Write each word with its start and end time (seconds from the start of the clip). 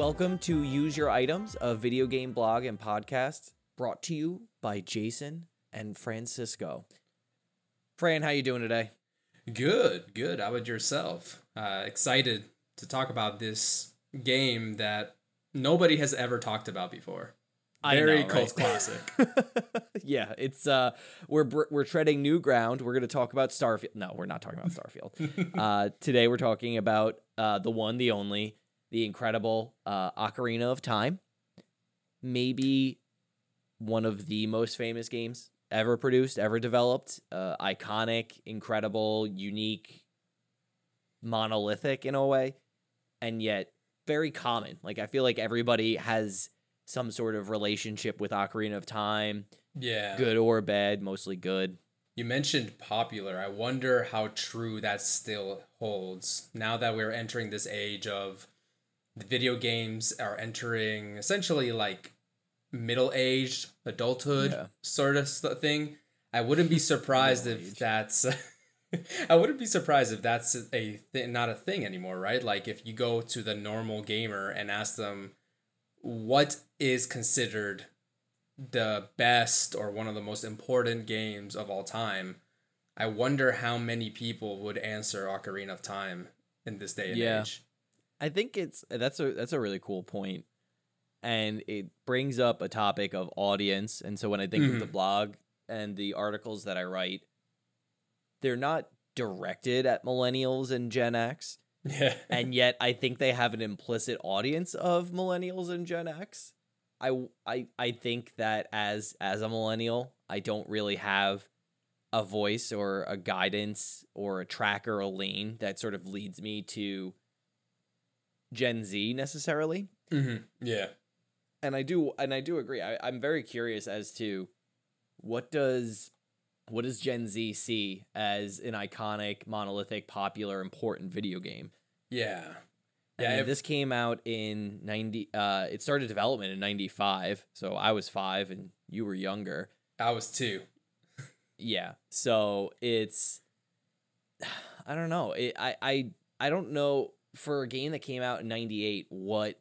Welcome 0.00 0.38
to 0.38 0.62
Use 0.62 0.96
Your 0.96 1.10
Items, 1.10 1.58
a 1.60 1.74
video 1.74 2.06
game 2.06 2.32
blog 2.32 2.64
and 2.64 2.80
podcast 2.80 3.52
brought 3.76 4.02
to 4.04 4.14
you 4.14 4.44
by 4.62 4.80
Jason 4.80 5.48
and 5.74 5.94
Francisco. 5.94 6.86
Fran, 7.98 8.22
how 8.22 8.30
you 8.30 8.42
doing 8.42 8.62
today? 8.62 8.92
Good, 9.52 10.14
good. 10.14 10.40
How 10.40 10.54
about 10.54 10.66
yourself? 10.66 11.42
Uh, 11.54 11.82
excited 11.84 12.44
to 12.78 12.88
talk 12.88 13.10
about 13.10 13.40
this 13.40 13.92
game 14.24 14.76
that 14.76 15.16
nobody 15.52 15.98
has 15.98 16.14
ever 16.14 16.38
talked 16.38 16.66
about 16.66 16.90
before. 16.90 17.34
I 17.84 17.96
Very 17.96 18.22
know, 18.22 18.28
cult 18.28 18.54
right? 18.56 18.66
classic. 18.66 19.00
yeah, 20.02 20.32
it's 20.38 20.66
uh 20.66 20.92
we're 21.28 21.46
we're 21.70 21.84
treading 21.84 22.22
new 22.22 22.40
ground. 22.40 22.80
We're 22.80 22.94
going 22.94 23.02
to 23.02 23.06
talk 23.06 23.34
about 23.34 23.50
Starfield. 23.50 23.94
No, 23.94 24.14
we're 24.16 24.24
not 24.24 24.40
talking 24.40 24.60
about 24.60 24.72
Starfield. 24.72 25.50
uh 25.58 25.90
today 26.00 26.26
we're 26.26 26.38
talking 26.38 26.78
about 26.78 27.20
uh 27.36 27.58
the 27.58 27.70
one, 27.70 27.98
the 27.98 28.12
only, 28.12 28.56
the 28.90 29.04
incredible 29.04 29.74
uh 29.86 30.10
Ocarina 30.12 30.64
of 30.72 30.82
Time. 30.82 31.20
Maybe 32.22 32.98
one 33.78 34.04
of 34.04 34.26
the 34.26 34.46
most 34.46 34.76
famous 34.76 35.08
games 35.08 35.50
ever 35.70 35.96
produced, 35.96 36.38
ever 36.38 36.58
developed. 36.58 37.20
Uh 37.32 37.56
iconic, 37.60 38.40
incredible, 38.44 39.26
unique, 39.26 40.04
monolithic 41.22 42.04
in 42.04 42.14
a 42.14 42.26
way, 42.26 42.54
and 43.20 43.42
yet 43.42 43.72
very 44.06 44.30
common. 44.30 44.78
Like 44.82 44.98
I 44.98 45.06
feel 45.06 45.22
like 45.22 45.38
everybody 45.38 45.96
has 45.96 46.50
some 46.86 47.10
sort 47.10 47.36
of 47.36 47.50
relationship 47.50 48.20
with 48.20 48.32
Ocarina 48.32 48.76
of 48.76 48.84
Time, 48.84 49.44
yeah. 49.78 50.16
good 50.16 50.36
or 50.36 50.60
bad, 50.60 51.02
mostly 51.02 51.36
good. 51.36 51.78
You 52.16 52.24
mentioned 52.24 52.78
popular. 52.78 53.38
I 53.38 53.48
wonder 53.48 54.08
how 54.10 54.28
true 54.34 54.80
that 54.80 55.00
still 55.00 55.62
holds 55.78 56.48
now 56.52 56.76
that 56.76 56.96
we're 56.96 57.12
entering 57.12 57.50
this 57.50 57.66
age 57.66 58.06
of 58.06 58.48
the 59.16 59.26
video 59.26 59.56
games 59.56 60.12
are 60.18 60.38
entering 60.38 61.16
essentially 61.16 61.72
like 61.72 62.12
middle 62.72 63.10
aged 63.14 63.70
adulthood 63.84 64.52
Yeah. 64.52 64.66
sort 64.82 65.16
of 65.16 65.28
thing. 65.60 65.96
I 66.32 66.40
wouldn't 66.42 66.70
be 66.70 66.78
surprised 66.92 67.46
if 67.46 67.76
that's. 67.78 68.26
I 69.28 69.36
wouldn't 69.36 69.58
be 69.60 69.66
surprised 69.66 70.12
if 70.12 70.20
that's 70.22 70.56
a 70.72 71.00
th- 71.12 71.28
not 71.28 71.48
a 71.48 71.54
thing 71.54 71.84
anymore, 71.84 72.18
right? 72.18 72.42
Like 72.42 72.66
if 72.66 72.84
you 72.84 72.92
go 72.92 73.20
to 73.20 73.42
the 73.42 73.54
normal 73.54 74.02
gamer 74.02 74.48
and 74.50 74.68
ask 74.70 74.96
them 74.96 75.32
what 76.00 76.56
is 76.80 77.06
considered 77.06 77.86
the 78.58 79.08
best 79.16 79.74
or 79.74 79.90
one 79.90 80.06
of 80.08 80.14
the 80.14 80.20
most 80.20 80.42
important 80.44 81.06
games 81.06 81.54
of 81.54 81.70
all 81.70 81.84
time, 81.84 82.36
I 82.96 83.06
wonder 83.06 83.52
how 83.52 83.78
many 83.78 84.10
people 84.10 84.60
would 84.62 84.76
answer 84.78 85.26
Ocarina 85.26 85.70
of 85.72 85.82
Time 85.82 86.28
in 86.66 86.78
this 86.78 86.94
day 86.94 87.10
and 87.10 87.18
Yeah. 87.18 87.40
age. 87.42 87.64
I 88.20 88.28
think 88.28 88.56
it's 88.56 88.84
that's 88.90 89.18
a 89.20 89.32
that's 89.32 89.52
a 89.52 89.60
really 89.60 89.78
cool 89.78 90.02
point, 90.02 90.44
and 91.22 91.62
it 91.66 91.86
brings 92.06 92.38
up 92.38 92.60
a 92.62 92.68
topic 92.68 93.14
of 93.14 93.30
audience. 93.36 94.00
And 94.00 94.18
so 94.18 94.28
when 94.28 94.40
I 94.40 94.46
think 94.46 94.64
of 94.72 94.78
the 94.80 94.86
Mhm. 94.86 94.92
blog 94.92 95.34
and 95.68 95.96
the 95.96 96.14
articles 96.14 96.64
that 96.64 96.76
I 96.76 96.84
write, 96.84 97.22
they're 98.42 98.56
not 98.56 98.88
directed 99.14 99.86
at 99.86 100.04
millennials 100.04 100.70
and 100.70 100.90
Gen 100.92 101.14
X, 101.14 101.58
Yeah. 101.84 102.14
and 102.30 102.54
yet 102.54 102.76
I 102.80 102.92
think 102.92 103.18
they 103.18 103.32
have 103.32 103.54
an 103.54 103.60
implicit 103.62 104.18
audience 104.22 104.74
of 104.74 105.10
millennials 105.10 105.68
and 105.70 105.86
Gen 105.86 106.08
X. 106.08 106.52
I 107.00 107.28
I 107.46 107.66
I 107.78 107.92
think 107.92 108.34
that 108.36 108.68
as 108.72 109.16
as 109.20 109.40
a 109.40 109.48
millennial, 109.48 110.12
I 110.28 110.40
don't 110.40 110.68
really 110.68 110.96
have 110.96 111.48
a 112.12 112.24
voice 112.24 112.72
or 112.72 113.04
a 113.04 113.16
guidance 113.16 114.04
or 114.14 114.40
a 114.40 114.44
track 114.46 114.86
or 114.88 114.98
a 114.98 115.08
lane 115.08 115.56
that 115.60 115.78
sort 115.78 115.94
of 115.94 116.06
leads 116.06 116.42
me 116.42 116.60
to 116.60 117.14
Gen 118.52 118.84
Z 118.84 119.12
necessarily. 119.14 119.88
hmm 120.10 120.36
Yeah. 120.60 120.86
And 121.62 121.76
I 121.76 121.82
do 121.82 122.12
and 122.18 122.32
I 122.32 122.40
do 122.40 122.58
agree. 122.58 122.80
I, 122.82 122.96
I'm 123.02 123.20
very 123.20 123.42
curious 123.42 123.86
as 123.86 124.12
to 124.14 124.48
what 125.18 125.50
does 125.50 126.10
what 126.70 126.84
does 126.84 127.00
Gen 127.00 127.26
Z 127.26 127.52
see 127.54 128.06
as 128.14 128.58
an 128.60 128.74
iconic, 128.74 129.46
monolithic, 129.46 130.06
popular, 130.08 130.60
important 130.60 131.10
video 131.12 131.38
game? 131.40 131.70
Yeah. 132.10 132.44
I 133.18 133.22
Yeah. 133.22 133.30
mean, 133.30 133.38
if- 133.40 133.46
this 133.46 133.60
came 133.62 133.92
out 133.92 134.20
in 134.24 134.80
90 134.82 135.28
uh 135.34 135.66
it 135.70 135.82
started 135.82 136.08
development 136.08 136.52
in 136.52 136.58
95 136.60 137.44
so 137.52 137.74
i 137.74 137.92
was 137.92 138.08
5 138.08 138.50
and 138.50 138.70
you 138.88 139.04
were 139.04 139.14
younger 139.14 139.68
I 139.98 140.10
was 140.12 140.30
two. 140.30 140.62
yeah 141.58 141.92
so 142.08 142.70
it's 142.80 143.42
i 144.86 144.94
don't 144.94 145.10
know 145.10 145.32
it, 145.32 145.54
i 145.58 145.76
i 145.82 146.10
i 146.40 146.48
don't 146.50 146.72
know 146.72 147.12
for 147.34 147.62
a 147.62 147.68
game 147.68 147.92
that 147.92 148.00
came 148.00 148.22
out 148.22 148.40
in 148.40 148.48
98 148.48 149.06
what 149.10 149.58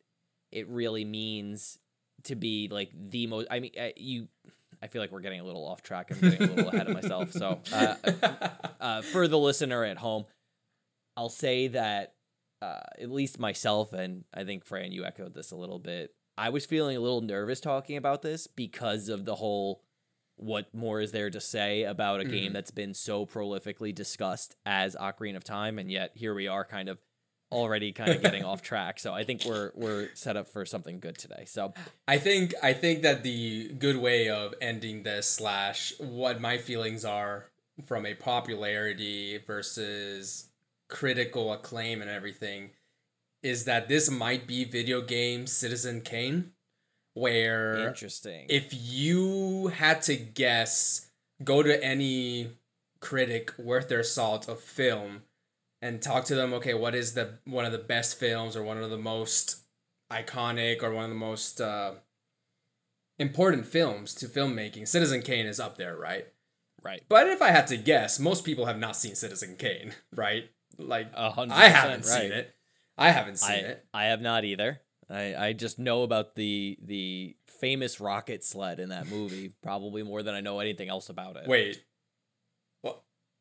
it 0.52 0.68
really 0.68 1.06
means 1.06 1.78
to 2.24 2.36
be 2.36 2.68
like 2.72 2.90
the 2.94 3.28
most 3.28 3.48
i 3.52 3.60
mean 3.60 3.72
uh, 3.80 3.90
you 3.96 4.28
i 4.82 4.88
feel 4.88 5.02
like 5.02 5.12
we're 5.12 5.20
getting 5.20 5.40
a 5.40 5.44
little 5.44 5.66
off 5.68 5.82
track 5.84 6.10
i'm 6.12 6.20
getting 6.20 6.50
a 6.50 6.52
little 6.54 6.70
ahead 6.70 6.88
of 6.88 6.94
myself 6.94 7.32
so 7.32 7.60
uh, 7.74 7.96
uh, 8.82 9.02
for 9.04 9.28
the 9.28 9.38
listener 9.38 9.84
at 9.84 9.98
home, 9.98 10.26
I'll 11.16 11.30
say 11.30 11.68
that 11.70 12.14
uh, 12.62 12.80
at 13.00 13.12
least 13.12 13.40
myself 13.40 13.94
and 13.94 14.24
I 14.34 14.44
think 14.46 14.66
Fran, 14.66 14.92
you 14.94 15.04
echoed 15.06 15.34
this 15.34 15.52
a 15.52 15.56
little 15.56 15.80
bit. 15.80 16.14
I 16.38 16.50
was 16.50 16.66
feeling 16.66 16.96
a 16.96 17.00
little 17.02 17.20
nervous 17.22 17.60
talking 17.60 17.98
about 17.98 18.22
this 18.22 18.48
because 18.48 19.10
of 19.10 19.26
the 19.26 19.36
whole 19.36 19.82
what 20.38 20.74
more 20.74 21.02
is 21.02 21.12
there 21.12 21.30
to 21.30 21.42
say 21.42 21.84
about 21.84 22.22
a 22.22 22.26
game 22.26 22.52
Mhm. 22.52 22.54
that's 22.54 22.72
been 22.72 22.94
so 22.94 23.26
prolifically 23.26 23.94
discussed 23.94 24.56
as 24.66 24.96
Ocarina 24.96 25.36
of 25.36 25.44
Time, 25.44 25.78
and 25.78 25.92
yet 25.92 26.12
here 26.16 26.34
we 26.34 26.48
are, 26.48 26.64
kind 26.64 26.88
of 26.88 27.00
already 27.52 27.92
kind 27.92 28.12
of 28.12 28.22
getting 28.22 28.44
off 28.44 28.62
track. 28.62 29.00
So 29.00 29.14
I 29.14 29.24
think 29.24 29.46
we're 29.46 29.72
we're 29.76 30.10
set 30.14 30.38
up 30.38 30.48
for 30.48 30.66
something 30.66 31.00
good 31.00 31.18
today. 31.18 31.44
So 31.46 31.74
I 32.08 32.18
think 32.18 32.54
I 32.62 32.74
think 32.74 33.02
that 33.04 33.24
the 33.24 33.70
good 33.70 33.98
way 33.98 34.30
of 34.30 34.54
ending 34.62 35.04
this 35.04 35.28
slash 35.28 35.94
what 36.00 36.42
my 36.42 36.58
feelings 36.58 37.06
are 37.06 37.48
from 37.86 38.06
a 38.06 38.14
popularity 38.14 39.38
versus 39.38 40.50
critical 40.90 41.54
acclaim 41.54 42.02
and 42.02 42.10
everything 42.10 42.72
is 43.42 43.66
that 43.66 43.88
this 43.88 44.10
might 44.10 44.48
be 44.48 44.64
video 44.64 45.02
game 45.02 45.48
Citizen 45.48 46.02
Kane 46.02 46.52
where 47.14 47.88
interesting. 47.88 48.46
if 48.50 48.70
you 48.72 49.68
had 49.68 50.02
to 50.02 50.16
guess 50.16 51.10
go 51.44 51.64
to 51.64 51.84
any 51.84 52.52
critic 53.00 53.54
worth 53.58 53.88
their 53.88 54.04
salt 54.04 54.48
of 54.50 54.60
film 54.60 55.22
and 55.82 56.02
talk 56.02 56.26
to 56.26 56.36
them 56.36 56.54
okay 56.54 56.74
what 56.74 56.96
is 56.96 57.14
the 57.14 57.40
one 57.46 57.66
of 57.66 57.72
the 57.72 57.78
best 57.78 58.20
films 58.20 58.56
or 58.56 58.64
one 58.64 58.78
of 58.78 58.90
the 58.90 58.98
most 58.98 59.62
iconic 60.12 60.82
or 60.84 60.92
one 60.92 61.04
of 61.04 61.10
the 61.10 61.16
most 61.16 61.62
uh, 61.62 61.94
important 63.18 63.66
films 63.66 64.14
to 64.14 64.28
filmmaking 64.28 64.88
citizen 64.88 65.22
kane 65.22 65.46
is 65.46 65.60
up 65.60 65.78
there 65.78 65.96
right 65.98 66.28
right. 66.84 67.04
but 67.10 67.28
if 67.28 67.42
i 67.42 67.50
had 67.50 67.68
to 67.68 67.78
guess 67.78 68.20
most 68.20 68.44
people 68.44 68.66
have 68.66 68.80
not 68.80 68.96
seen 68.96 69.16
citizen 69.16 69.56
kane 69.58 69.94
right 70.16 70.50
like 70.78 71.12
A 71.14 71.32
hundred 71.32 71.54
i 71.54 71.68
haven't 71.68 72.02
percent 72.02 72.24
seen 72.24 72.32
it 72.32 72.56
i 72.98 73.12
haven't 73.12 73.38
seen 73.38 73.66
I, 73.66 73.70
it 73.70 73.86
I 73.94 74.06
have 74.06 74.22
not 74.22 74.46
either. 74.46 74.82
I, 75.10 75.36
I 75.36 75.54
just 75.54 75.80
know 75.80 76.04
about 76.04 76.36
the 76.36 76.78
the 76.84 77.36
famous 77.48 78.00
rocket 78.00 78.44
sled 78.44 78.80
in 78.80 78.90
that 78.90 79.08
movie 79.08 79.54
probably 79.62 80.04
more 80.04 80.22
than 80.24 80.36
I 80.36 80.42
know 80.42 80.60
anything 80.60 80.90
else 80.90 81.10
about 81.10 81.36
it. 81.36 81.48
Wait. 81.48 81.84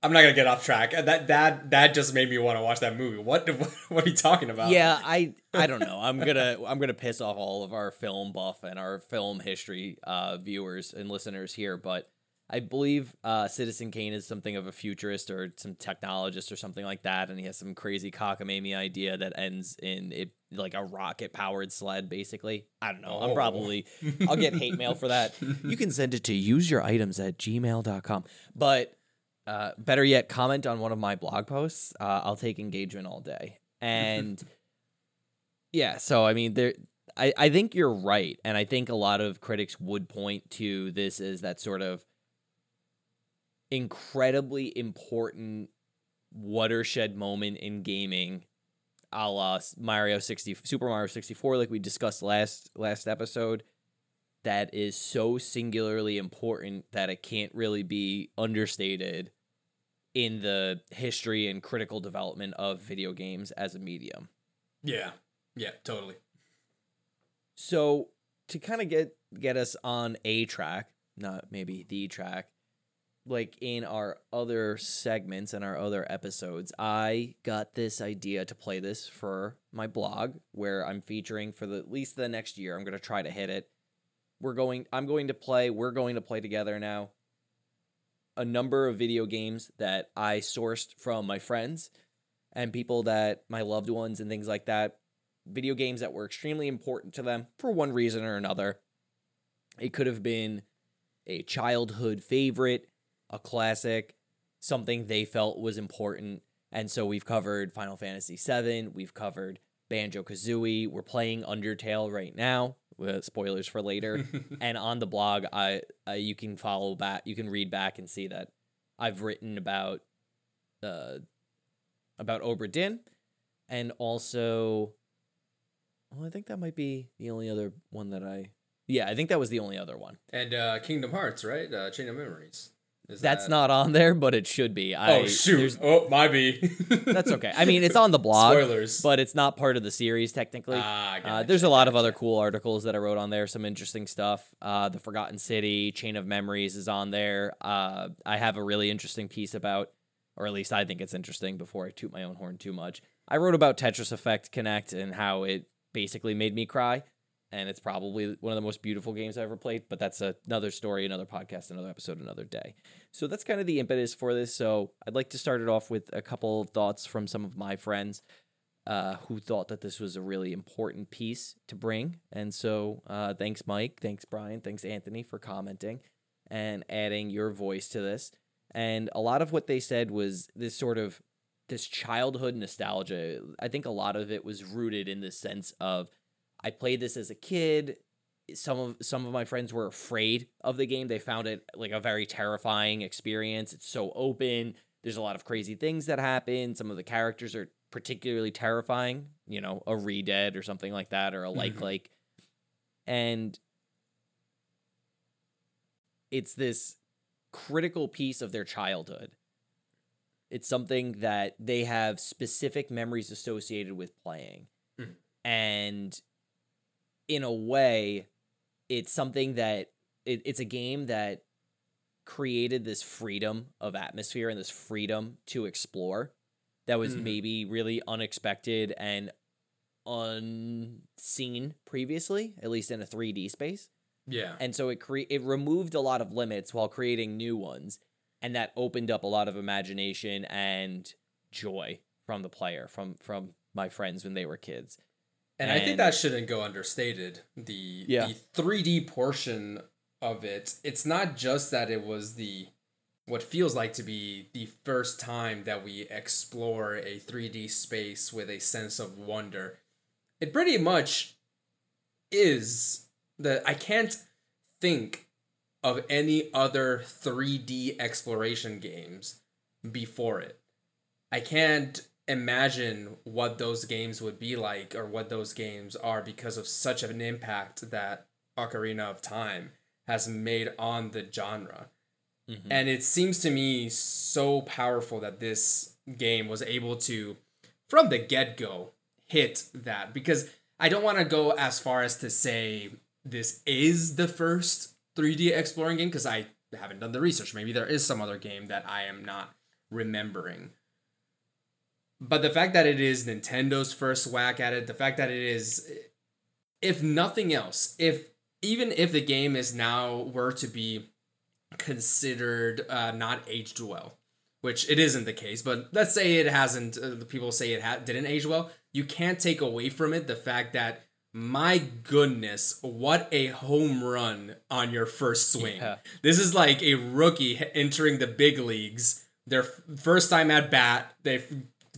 I'm 0.03 0.13
not 0.13 0.21
gonna 0.23 0.33
get 0.35 0.47
off 0.47 0.65
track. 0.65 0.93
That 0.93 1.27
that 1.27 1.71
that 1.71 1.95
just 1.95 2.15
made 2.15 2.31
me 2.31 2.39
want 2.39 2.57
to 2.59 2.63
watch 2.63 2.81
that 2.81 2.97
movie. 2.97 3.19
What 3.19 3.49
what 3.89 4.05
are 4.07 4.09
you 4.09 4.15
talking 4.15 4.49
about? 4.51 4.71
Yeah, 4.71 4.99
I 5.05 5.35
I 5.53 5.67
don't 5.67 5.81
know. 5.81 5.99
I'm 6.01 6.19
gonna 6.19 6.57
I'm 6.67 6.79
gonna 6.79 6.95
piss 6.95 7.21
off 7.21 7.37
all 7.37 7.65
of 7.65 7.73
our 7.73 7.91
film 7.91 8.33
buff 8.33 8.63
and 8.63 8.79
our 8.79 9.01
film 9.01 9.41
history 9.41 9.99
uh, 10.05 10.37
viewers 10.39 10.95
and 10.95 11.09
listeners 11.11 11.53
here, 11.55 11.77
but 11.77 12.09
I 12.51 12.61
believe 12.61 13.15
uh, 13.25 13.47
Citizen 13.47 13.91
Kane 13.91 14.15
is 14.15 14.27
something 14.27 14.57
of 14.57 14.67
a 14.67 14.73
futurist 14.73 15.31
or 15.31 15.53
some 15.57 15.75
technologist 15.75 16.51
or 16.51 16.57
something 16.57 16.85
like 16.85 17.03
that, 17.03 17.29
and 17.29 17.39
he 17.39 17.45
has 17.45 17.59
some 17.59 17.75
crazy 17.75 18.11
cockamamie 18.11 18.75
idea 18.75 19.19
that 19.19 19.35
ends 19.39 19.77
in 19.83 20.13
it 20.13 20.31
like 20.51 20.73
a 20.73 20.83
rocket 20.83 21.35
powered 21.35 21.71
sled, 21.73 22.09
basically. 22.09 22.65
I 22.81 22.93
don't 22.93 23.03
know. 23.03 23.19
I'm 23.21 23.31
Oh. 23.33 23.35
probably 23.35 23.85
I'll 24.27 24.37
get 24.37 24.55
hate 24.55 24.79
mail 24.79 24.95
for 24.95 25.09
that. 25.09 25.35
You 25.65 25.77
can 25.77 25.91
send 25.91 26.15
it 26.15 26.25
to 26.25 26.33
useyouritems 26.33 27.23
at 27.23 27.37
gmail.com. 27.37 28.25
But 28.57 28.98
uh, 29.49 29.73
better 29.79 30.05
yet, 30.05 30.29
comment 30.29 30.67
on 30.67 30.79
one 30.79 30.93
of 30.93 30.99
my 30.99 31.17
blog 31.17 31.47
posts. 31.47 31.95
Uh, 31.99 32.21
I'll 32.23 32.37
take 32.37 32.59
engagement 32.59 33.07
all 33.07 33.23
day. 33.23 33.59
And 33.81 34.43
yeah, 35.73 35.97
so 35.97 36.27
I 36.27 36.35
mean, 36.35 36.53
there, 36.53 36.75
I, 37.17 37.33
I 37.35 37.49
think 37.49 37.75
you're 37.75 37.95
right. 37.95 38.39
And 38.45 38.59
I 38.59 38.67
think 38.67 38.91
a 38.91 38.95
lot 38.95 39.23
of 39.23 39.41
critics 39.41 39.81
would 39.81 40.07
point 40.07 40.51
to 40.53 40.91
this 40.91 41.19
as 41.19 41.41
that 41.41 41.61
sort 41.61 41.81
of 41.81 42.05
incredibly 43.71 44.77
important 44.77 45.71
watershed 46.35 47.17
moment 47.17 47.57
in 47.57 47.83
gaming 47.83 48.45
a 49.13 49.31
la 49.31 49.59
Mario 49.79 50.19
60 50.19 50.59
Super 50.65 50.89
Mario 50.89 51.07
64 51.07 51.57
like 51.57 51.71
we 51.71 51.79
discussed 51.79 52.23
last 52.23 52.71
last 52.77 53.09
episode 53.09 53.63
that 54.45 54.73
is 54.75 54.95
so 54.95 55.39
singularly 55.39 56.19
important 56.19 56.85
that 56.93 57.09
it 57.09 57.23
can't 57.23 57.55
really 57.55 57.83
be 57.83 58.31
understated 58.37 59.31
in 60.19 60.43
the 60.43 60.81
history 60.91 61.47
and 61.47 61.63
critical 61.63 62.01
development 62.01 62.53
of 62.59 62.83
video 62.83 63.13
games 63.13 63.53
as 63.53 63.77
a 63.77 63.79
medium. 63.79 64.29
Yeah. 64.83 65.11
Yeah, 65.55 65.71
totally. 65.85 66.17
So 67.55 68.09
to 68.49 68.59
kind 68.59 68.83
of 68.83 68.89
get 68.89 69.17
get 69.39 69.57
us 69.57 69.77
on 69.85 70.17
a 70.25 70.45
track, 70.47 70.89
not 71.17 71.47
maybe 71.53 71.87
the 71.89 72.09
track, 72.09 72.49
like 73.27 73.59
in 73.61 73.85
our 73.85 74.17
other 74.33 74.77
segments 74.77 75.55
and 75.55 75.65
our 75.65 75.79
other 75.79 76.05
episodes, 76.11 76.73
I 76.81 77.37
got 77.45 77.77
this 77.77 78.01
idea 78.01 78.45
to 78.45 78.57
play 78.57 78.81
this 78.81 79.07
for 79.07 79.57
my 79.73 79.87
blog 79.87 80.39
where 80.51 80.85
I'm 80.85 81.01
featuring 81.01 81.53
for 81.53 81.67
the, 81.67 81.79
at 81.79 81.93
least 81.93 82.17
the 82.17 82.29
next 82.29 82.59
year. 82.59 82.77
I'm 82.77 82.83
going 82.83 82.93
to 82.93 82.99
try 82.99 83.23
to 83.23 83.31
hit 83.31 83.51
it. 83.51 83.69
We're 84.41 84.55
going 84.55 84.87
I'm 84.93 85.07
going 85.07 85.29
to 85.29 85.35
play, 85.35 85.71
we're 85.71 85.93
going 85.93 86.17
to 86.17 86.21
play 86.21 86.41
together 86.41 86.81
now 86.81 87.11
a 88.39 88.45
number 88.45 88.87
of 88.87 88.97
video 88.97 89.27
games 89.27 89.71
that 89.79 90.11
I 90.17 90.39
sourced 90.39 90.95
from 90.97 91.27
my 91.27 91.41
friends 91.41 91.91
and 92.53 92.73
people 92.73 93.03
that 93.03 93.43
my 93.49 93.63
loved 93.63 93.91
ones 93.91 94.21
and 94.21 94.31
things 94.31 94.47
like 94.47 94.67
that. 94.67 94.97
Video 95.45 95.75
games 95.75 96.01
that 96.01 96.13
were 96.13 96.25
extremely 96.25 96.69
important 96.69 97.15
to 97.15 97.23
them 97.23 97.49
for 97.59 97.73
one 97.73 97.93
reason 97.93 98.25
or 98.25 98.37
another. 98.37 98.79
It 99.81 99.93
could 99.93 100.07
have 100.07 100.23
been 100.23 100.63
a 101.27 101.43
childhood 101.43 102.23
favorite, 102.23 102.89
a 103.29 103.41
classic, 103.41 104.15
something 104.61 105.07
they 105.07 105.25
felt 105.25 105.59
was 105.59 105.77
important. 105.77 106.43
And 106.71 106.91
so 106.91 107.07
we've 107.07 107.25
covered 107.25 107.73
Final 107.73 107.97
Fantasy 107.97 108.37
VII, 108.37 108.89
we've 108.95 109.15
covered 109.15 109.59
Banjo 109.91 110.23
Kazooie, 110.23 110.89
we're 110.89 111.03
playing 111.03 111.43
Undertale 111.43 112.13
right 112.13 112.35
now. 112.37 112.77
With 112.99 113.25
spoilers 113.25 113.69
for 113.69 113.81
later. 113.81 114.25
and 114.61 114.77
on 114.77 114.99
the 114.99 115.07
blog, 115.07 115.45
I 115.53 115.83
uh, 116.07 116.13
you 116.13 116.35
can 116.35 116.57
follow 116.57 116.97
back, 116.97 117.23
you 117.25 117.37
can 117.37 117.49
read 117.49 117.71
back 117.71 117.99
and 117.99 118.11
see 118.11 118.27
that 118.29 118.49
I've 118.99 119.23
written 119.23 119.57
about 119.57 120.01
uh 120.83 121.19
about 122.19 122.43
Obra 122.43 122.71
Dinn, 122.71 123.01
and 123.69 123.93
also, 123.99 124.93
well, 126.13 126.27
I 126.27 126.31
think 126.31 126.47
that 126.47 126.59
might 126.59 126.75
be 126.75 127.09
the 127.19 127.31
only 127.31 127.49
other 127.49 127.73
one 127.91 128.11
that 128.11 128.23
I. 128.23 128.51
Yeah, 128.87 129.07
I 129.07 129.15
think 129.15 129.29
that 129.29 129.39
was 129.39 129.51
the 129.51 129.61
only 129.61 129.77
other 129.77 129.99
one. 129.99 130.17
And 130.33 130.55
uh, 130.55 130.79
Kingdom 130.81 131.11
Hearts, 131.11 131.45
right? 131.45 131.73
Uh, 131.73 131.91
Chain 131.91 132.09
of 132.09 132.17
Memories. 132.17 132.71
Is 133.09 133.23
That's 133.23 133.45
that... 133.45 133.51
not 133.51 133.71
on 133.71 133.93
there, 133.93 134.13
but 134.13 134.35
it 134.35 134.47
should 134.47 134.75
be. 134.75 134.95
I, 134.95 135.21
oh 135.21 135.27
shoot! 135.27 135.79
Oh, 135.83 136.07
my 136.11 136.29
be. 136.29 136.59
that's 136.89 137.33
okay. 137.33 137.53
I 137.57 137.65
mean, 137.65 137.83
it's 137.83 137.97
on 137.97 138.11
the 138.11 138.19
blog. 138.19 138.53
Spoilers. 138.53 139.01
But 139.01 139.19
it's 139.19 139.35
not 139.35 139.57
part 139.57 139.79
of 139.79 139.83
the 139.83 139.91
series 139.91 140.31
technically. 140.33 140.79
Ah, 140.79 141.21
uh, 141.25 141.43
there's 141.43 141.63
a 141.63 141.71
lot 141.71 141.89
of 141.89 141.97
other 141.97 142.13
cool 142.13 142.39
articles 142.39 142.85
that 142.85 142.95
I 142.95 142.99
wrote 142.99 143.17
on 143.17 143.31
there. 143.31 143.47
Some 143.47 143.65
interesting 143.65 144.07
stuff. 144.07 144.47
Uh, 144.61 144.91
the 144.91 144.99
Forgotten 144.99 145.39
City, 145.39 145.91
Chain 145.91 146.17
of 146.17 146.27
Memories 146.27 146.77
is 146.77 146.87
on 146.87 147.11
there. 147.11 147.55
Uh, 147.63 148.09
I 148.27 148.37
have 148.37 148.59
a 148.59 148.63
really 148.63 148.91
interesting 148.91 149.29
piece 149.29 149.55
about, 149.55 149.89
or 150.37 150.47
at 150.47 150.53
least 150.53 150.75
I 150.75 150.85
think 150.85 151.01
it's 151.01 151.15
interesting. 151.15 151.57
Before 151.57 151.87
I 151.87 151.91
toot 151.91 152.13
my 152.13 152.25
own 152.25 152.35
horn 152.35 152.59
too 152.59 152.75
much, 152.75 153.01
I 153.27 153.39
wrote 153.39 153.55
about 153.55 153.79
Tetris 153.79 154.13
Effect 154.13 154.53
Connect 154.53 154.93
and 154.93 155.15
how 155.15 155.45
it 155.45 155.65
basically 155.95 156.35
made 156.35 156.55
me 156.55 156.67
cry 156.67 157.05
and 157.51 157.69
it's 157.69 157.81
probably 157.81 158.37
one 158.41 158.53
of 158.53 158.57
the 158.57 158.63
most 158.63 158.83
beautiful 158.83 159.13
games 159.13 159.39
I've 159.39 159.45
ever 159.45 159.57
played. 159.57 159.85
But 159.89 159.99
that's 159.99 160.21
another 160.21 160.71
story, 160.71 161.07
another 161.07 161.27
podcast, 161.27 161.71
another 161.71 161.89
episode, 161.89 162.21
another 162.21 162.45
day. 162.45 162.75
So 163.11 163.27
that's 163.27 163.45
kind 163.45 163.61
of 163.61 163.67
the 163.67 163.81
impetus 163.81 164.15
for 164.15 164.35
this. 164.35 164.55
So 164.55 164.93
I'd 165.07 165.15
like 165.15 165.31
to 165.31 165.39
start 165.39 165.61
it 165.61 165.69
off 165.69 165.91
with 165.91 166.11
a 166.13 166.23
couple 166.23 166.61
of 166.61 166.71
thoughts 166.71 167.07
from 167.07 167.27
some 167.27 167.45
of 167.45 167.57
my 167.57 167.77
friends 167.77 168.23
uh, 168.87 169.17
who 169.29 169.39
thought 169.39 169.69
that 169.69 169.81
this 169.83 170.01
was 170.01 170.17
a 170.17 170.21
really 170.23 170.53
important 170.53 171.11
piece 171.11 171.55
to 171.69 171.75
bring. 171.75 172.17
And 172.33 172.53
so 172.53 173.03
uh, 173.07 173.35
thanks, 173.35 173.67
Mike. 173.67 174.01
Thanks, 174.01 174.25
Brian. 174.25 174.61
Thanks, 174.61 174.85
Anthony, 174.85 175.23
for 175.23 175.39
commenting 175.39 176.01
and 176.51 176.85
adding 176.89 177.31
your 177.31 177.51
voice 177.51 177.89
to 177.91 178.01
this. 178.01 178.33
And 178.75 179.11
a 179.15 179.21
lot 179.21 179.43
of 179.43 179.53
what 179.53 179.67
they 179.67 179.81
said 179.81 180.11
was 180.11 180.49
this 180.55 180.75
sort 180.75 180.99
of 180.99 181.21
this 181.69 181.87
childhood 181.87 182.55
nostalgia. 182.55 183.41
I 183.61 183.69
think 183.69 183.85
a 183.85 183.91
lot 183.91 184.17
of 184.17 184.31
it 184.31 184.45
was 184.45 184.65
rooted 184.65 185.09
in 185.09 185.21
the 185.21 185.31
sense 185.31 185.73
of 185.81 186.09
I 186.63 186.71
played 186.71 187.01
this 187.01 187.17
as 187.17 187.31
a 187.31 187.35
kid. 187.35 187.97
Some 188.55 188.79
of 188.79 188.97
some 189.03 189.27
of 189.27 189.33
my 189.33 189.45
friends 189.45 189.73
were 189.73 189.87
afraid 189.87 190.49
of 190.63 190.77
the 190.77 190.87
game. 190.87 191.09
They 191.09 191.19
found 191.19 191.47
it 191.47 191.63
like 191.75 191.93
a 191.93 192.01
very 192.01 192.27
terrifying 192.27 193.03
experience. 193.03 193.73
It's 193.73 193.89
so 193.89 194.13
open. 194.15 194.75
There's 195.03 195.17
a 195.17 195.23
lot 195.23 195.37
of 195.37 195.45
crazy 195.45 195.75
things 195.75 196.07
that 196.07 196.19
happen. 196.19 196.75
Some 196.75 196.91
of 196.91 196.97
the 196.97 197.03
characters 197.03 197.55
are 197.55 197.71
particularly 197.91 198.51
terrifying, 198.51 199.27
you 199.47 199.61
know, 199.61 199.83
a 199.87 199.93
ReDead 199.93 200.57
or 200.57 200.63
something 200.63 200.93
like 200.93 201.11
that 201.11 201.35
or 201.35 201.45
a 201.45 201.51
like 201.51 201.75
mm-hmm. 201.75 201.85
like 201.85 202.11
and 203.07 203.59
it's 206.31 206.55
this 206.55 206.97
critical 207.53 208.09
piece 208.09 208.43
of 208.43 208.53
their 208.53 208.65
childhood. 208.65 209.33
It's 210.51 210.69
something 210.69 211.13
that 211.21 211.57
they 211.59 211.85
have 211.85 212.21
specific 212.21 212.91
memories 212.91 213.31
associated 213.31 213.95
with 213.95 214.17
playing. 214.23 214.67
Mm. 215.01 215.15
And 215.45 216.21
in 217.29 217.43
a 217.43 217.53
way, 217.53 218.27
it's 218.89 219.13
something 219.13 219.55
that 219.55 219.91
it, 220.25 220.43
it's 220.45 220.61
a 220.61 220.65
game 220.65 221.07
that 221.07 221.43
created 222.27 222.85
this 222.85 223.03
freedom 223.03 223.67
of 223.81 223.95
atmosphere 223.95 224.49
and 224.49 224.59
this 224.59 224.71
freedom 224.71 225.39
to 225.47 225.67
explore 225.67 226.33
that 226.87 226.99
was 226.99 227.15
mm. 227.15 227.23
maybe 227.23 227.65
really 227.65 228.03
unexpected 228.07 228.95
and 228.99 229.31
unseen 230.07 231.75
previously, 231.87 232.55
at 232.63 232.71
least 232.71 232.91
in 232.91 233.01
a 233.01 233.07
3D 233.07 233.51
space. 233.51 233.89
Yeah. 234.27 234.55
And 234.61 234.75
so 234.75 234.89
it 234.89 234.97
cre- 234.97 235.29
it 235.31 235.43
removed 235.43 235.95
a 235.95 236.01
lot 236.01 236.21
of 236.21 236.33
limits 236.33 236.75
while 236.75 236.89
creating 236.89 237.37
new 237.37 237.57
ones 237.57 237.99
and 238.43 238.55
that 238.55 238.73
opened 238.77 239.11
up 239.11 239.23
a 239.23 239.27
lot 239.27 239.49
of 239.49 239.57
imagination 239.57 240.45
and 240.47 241.13
joy 241.51 241.99
from 242.27 242.43
the 242.43 242.49
player 242.49 242.87
from 242.89 243.15
from 243.15 243.51
my 243.75 243.89
friends 243.89 244.25
when 244.25 244.35
they 244.35 244.47
were 244.47 244.57
kids. 244.57 244.99
And, 245.59 245.71
and 245.71 245.81
I 245.81 245.85
think 245.85 245.97
that 245.97 246.15
shouldn't 246.15 246.47
go 246.47 246.63
understated. 246.63 247.41
The 247.57 248.05
yeah. 248.07 248.27
the 248.27 248.63
3D 248.63 249.07
portion 249.09 249.81
of 250.23 250.45
it, 250.45 250.75
it's 250.85 251.05
not 251.05 251.37
just 251.37 251.71
that 251.71 251.91
it 251.91 252.05
was 252.05 252.35
the 252.35 252.69
what 253.27 253.43
feels 253.43 253.75
like 253.75 253.93
to 253.93 254.03
be 254.03 254.49
the 254.55 254.71
first 254.85 255.21
time 255.21 255.65
that 255.65 255.85
we 255.85 256.03
explore 256.11 256.97
a 256.97 257.21
3D 257.21 257.71
space 257.71 258.33
with 258.33 258.49
a 258.49 258.59
sense 258.59 258.99
of 258.99 259.19
wonder. 259.19 259.79
It 260.41 260.53
pretty 260.53 260.79
much 260.79 261.35
is 262.31 263.07
that 263.39 263.63
I 263.67 263.75
can't 263.75 264.17
think 264.81 265.27
of 265.83 266.05
any 266.09 266.51
other 266.55 267.03
3D 267.05 268.01
exploration 268.01 268.79
games 268.79 269.41
before 269.91 270.41
it. 270.41 270.59
I 271.31 271.41
can't 271.41 272.01
imagine 272.29 273.17
what 273.25 273.59
those 273.59 273.85
games 273.85 274.21
would 274.21 274.39
be 274.39 274.55
like 274.55 274.95
or 274.95 275.07
what 275.07 275.31
those 275.31 275.53
games 275.55 275.97
are 275.97 276.23
because 276.23 276.57
of 276.57 276.69
such 276.69 277.03
an 277.03 277.21
impact 277.21 277.91
that 277.91 278.27
Ocarina 278.57 279.11
of 279.11 279.23
Time 279.23 279.73
has 280.07 280.29
made 280.29 280.69
on 280.79 281.11
the 281.11 281.27
genre. 281.33 281.89
Mm-hmm. 282.49 282.71
And 282.71 282.89
it 282.89 283.03
seems 283.03 283.41
to 283.41 283.51
me 283.51 283.89
so 283.89 284.63
powerful 284.63 285.21
that 285.21 285.41
this 285.41 285.97
game 286.17 286.49
was 286.49 286.63
able 286.63 286.97
to, 286.97 287.37
from 287.89 288.09
the 288.09 288.19
get 288.19 288.57
go, 288.57 288.91
hit 289.27 289.65
that. 289.75 290.15
Because 290.15 290.51
I 290.79 290.89
don't 290.89 291.03
want 291.03 291.19
to 291.19 291.25
go 291.25 291.51
as 291.53 291.79
far 291.79 292.03
as 292.03 292.17
to 292.19 292.31
say 292.31 292.91
this 293.25 293.63
is 293.67 294.17
the 294.17 294.29
first 294.29 294.95
3D 295.17 295.57
exploring 295.57 295.99
game, 295.99 296.09
because 296.09 296.27
I 296.27 296.47
haven't 296.79 297.01
done 297.01 297.13
the 297.13 297.21
research. 297.21 297.55
Maybe 297.55 297.73
there 297.73 297.87
is 297.87 298.07
some 298.07 298.21
other 298.21 298.39
game 298.39 298.67
that 298.67 298.85
I 298.89 299.03
am 299.03 299.25
not 299.25 299.55
remembering. 299.91 300.71
But 302.21 302.43
the 302.43 302.51
fact 302.51 302.73
that 302.75 302.87
it 302.87 303.01
is 303.01 303.27
Nintendo's 303.27 303.93
first 303.93 304.31
whack 304.33 304.59
at 304.61 304.73
it, 304.73 304.87
the 304.87 304.95
fact 304.95 305.19
that 305.19 305.31
it 305.31 305.43
is, 305.43 305.91
if 306.83 307.03
nothing 307.03 307.55
else, 307.55 307.95
if 307.99 308.29
even 308.61 308.93
if 308.93 309.13
the 309.13 309.21
game 309.21 309.55
is 309.55 309.75
now 309.75 310.17
were 310.17 310.53
to 310.53 310.67
be 310.67 311.11
considered 311.79 312.85
uh, 312.89 313.13
not 313.13 313.43
aged 313.47 313.81
well, 313.81 314.19
which 314.63 314.91
it 314.91 314.99
isn't 314.99 315.27
the 315.27 315.33
case, 315.33 315.63
but 315.63 315.89
let's 315.93 316.13
say 316.15 316.37
it 316.37 316.47
hasn't, 316.47 316.99
uh, 316.99 317.25
people 317.29 317.53
say 317.53 317.73
it 317.73 317.83
ha- 317.83 317.99
didn't 318.05 318.27
age 318.27 318.47
well, 318.47 318.71
you 318.93 319.05
can't 319.05 319.39
take 319.39 319.61
away 319.61 319.89
from 319.89 320.13
it 320.13 320.27
the 320.27 320.35
fact 320.35 320.73
that 320.73 321.05
my 321.33 321.79
goodness, 321.79 322.79
what 322.81 323.29
a 323.31 323.49
home 323.49 324.03
run 324.03 324.57
on 324.71 324.91
your 324.91 325.07
first 325.07 325.53
swing. 325.53 325.77
Yeah. 325.77 325.97
This 326.23 326.39
is 326.39 326.55
like 326.55 326.83
a 326.83 326.95
rookie 326.95 327.61
entering 327.75 328.19
the 328.19 328.27
big 328.27 328.59
leagues. 328.59 329.25
Their 329.47 329.63
first 329.63 330.31
time 330.31 330.51
at 330.51 330.71
bat, 330.71 331.15
they 331.23 331.45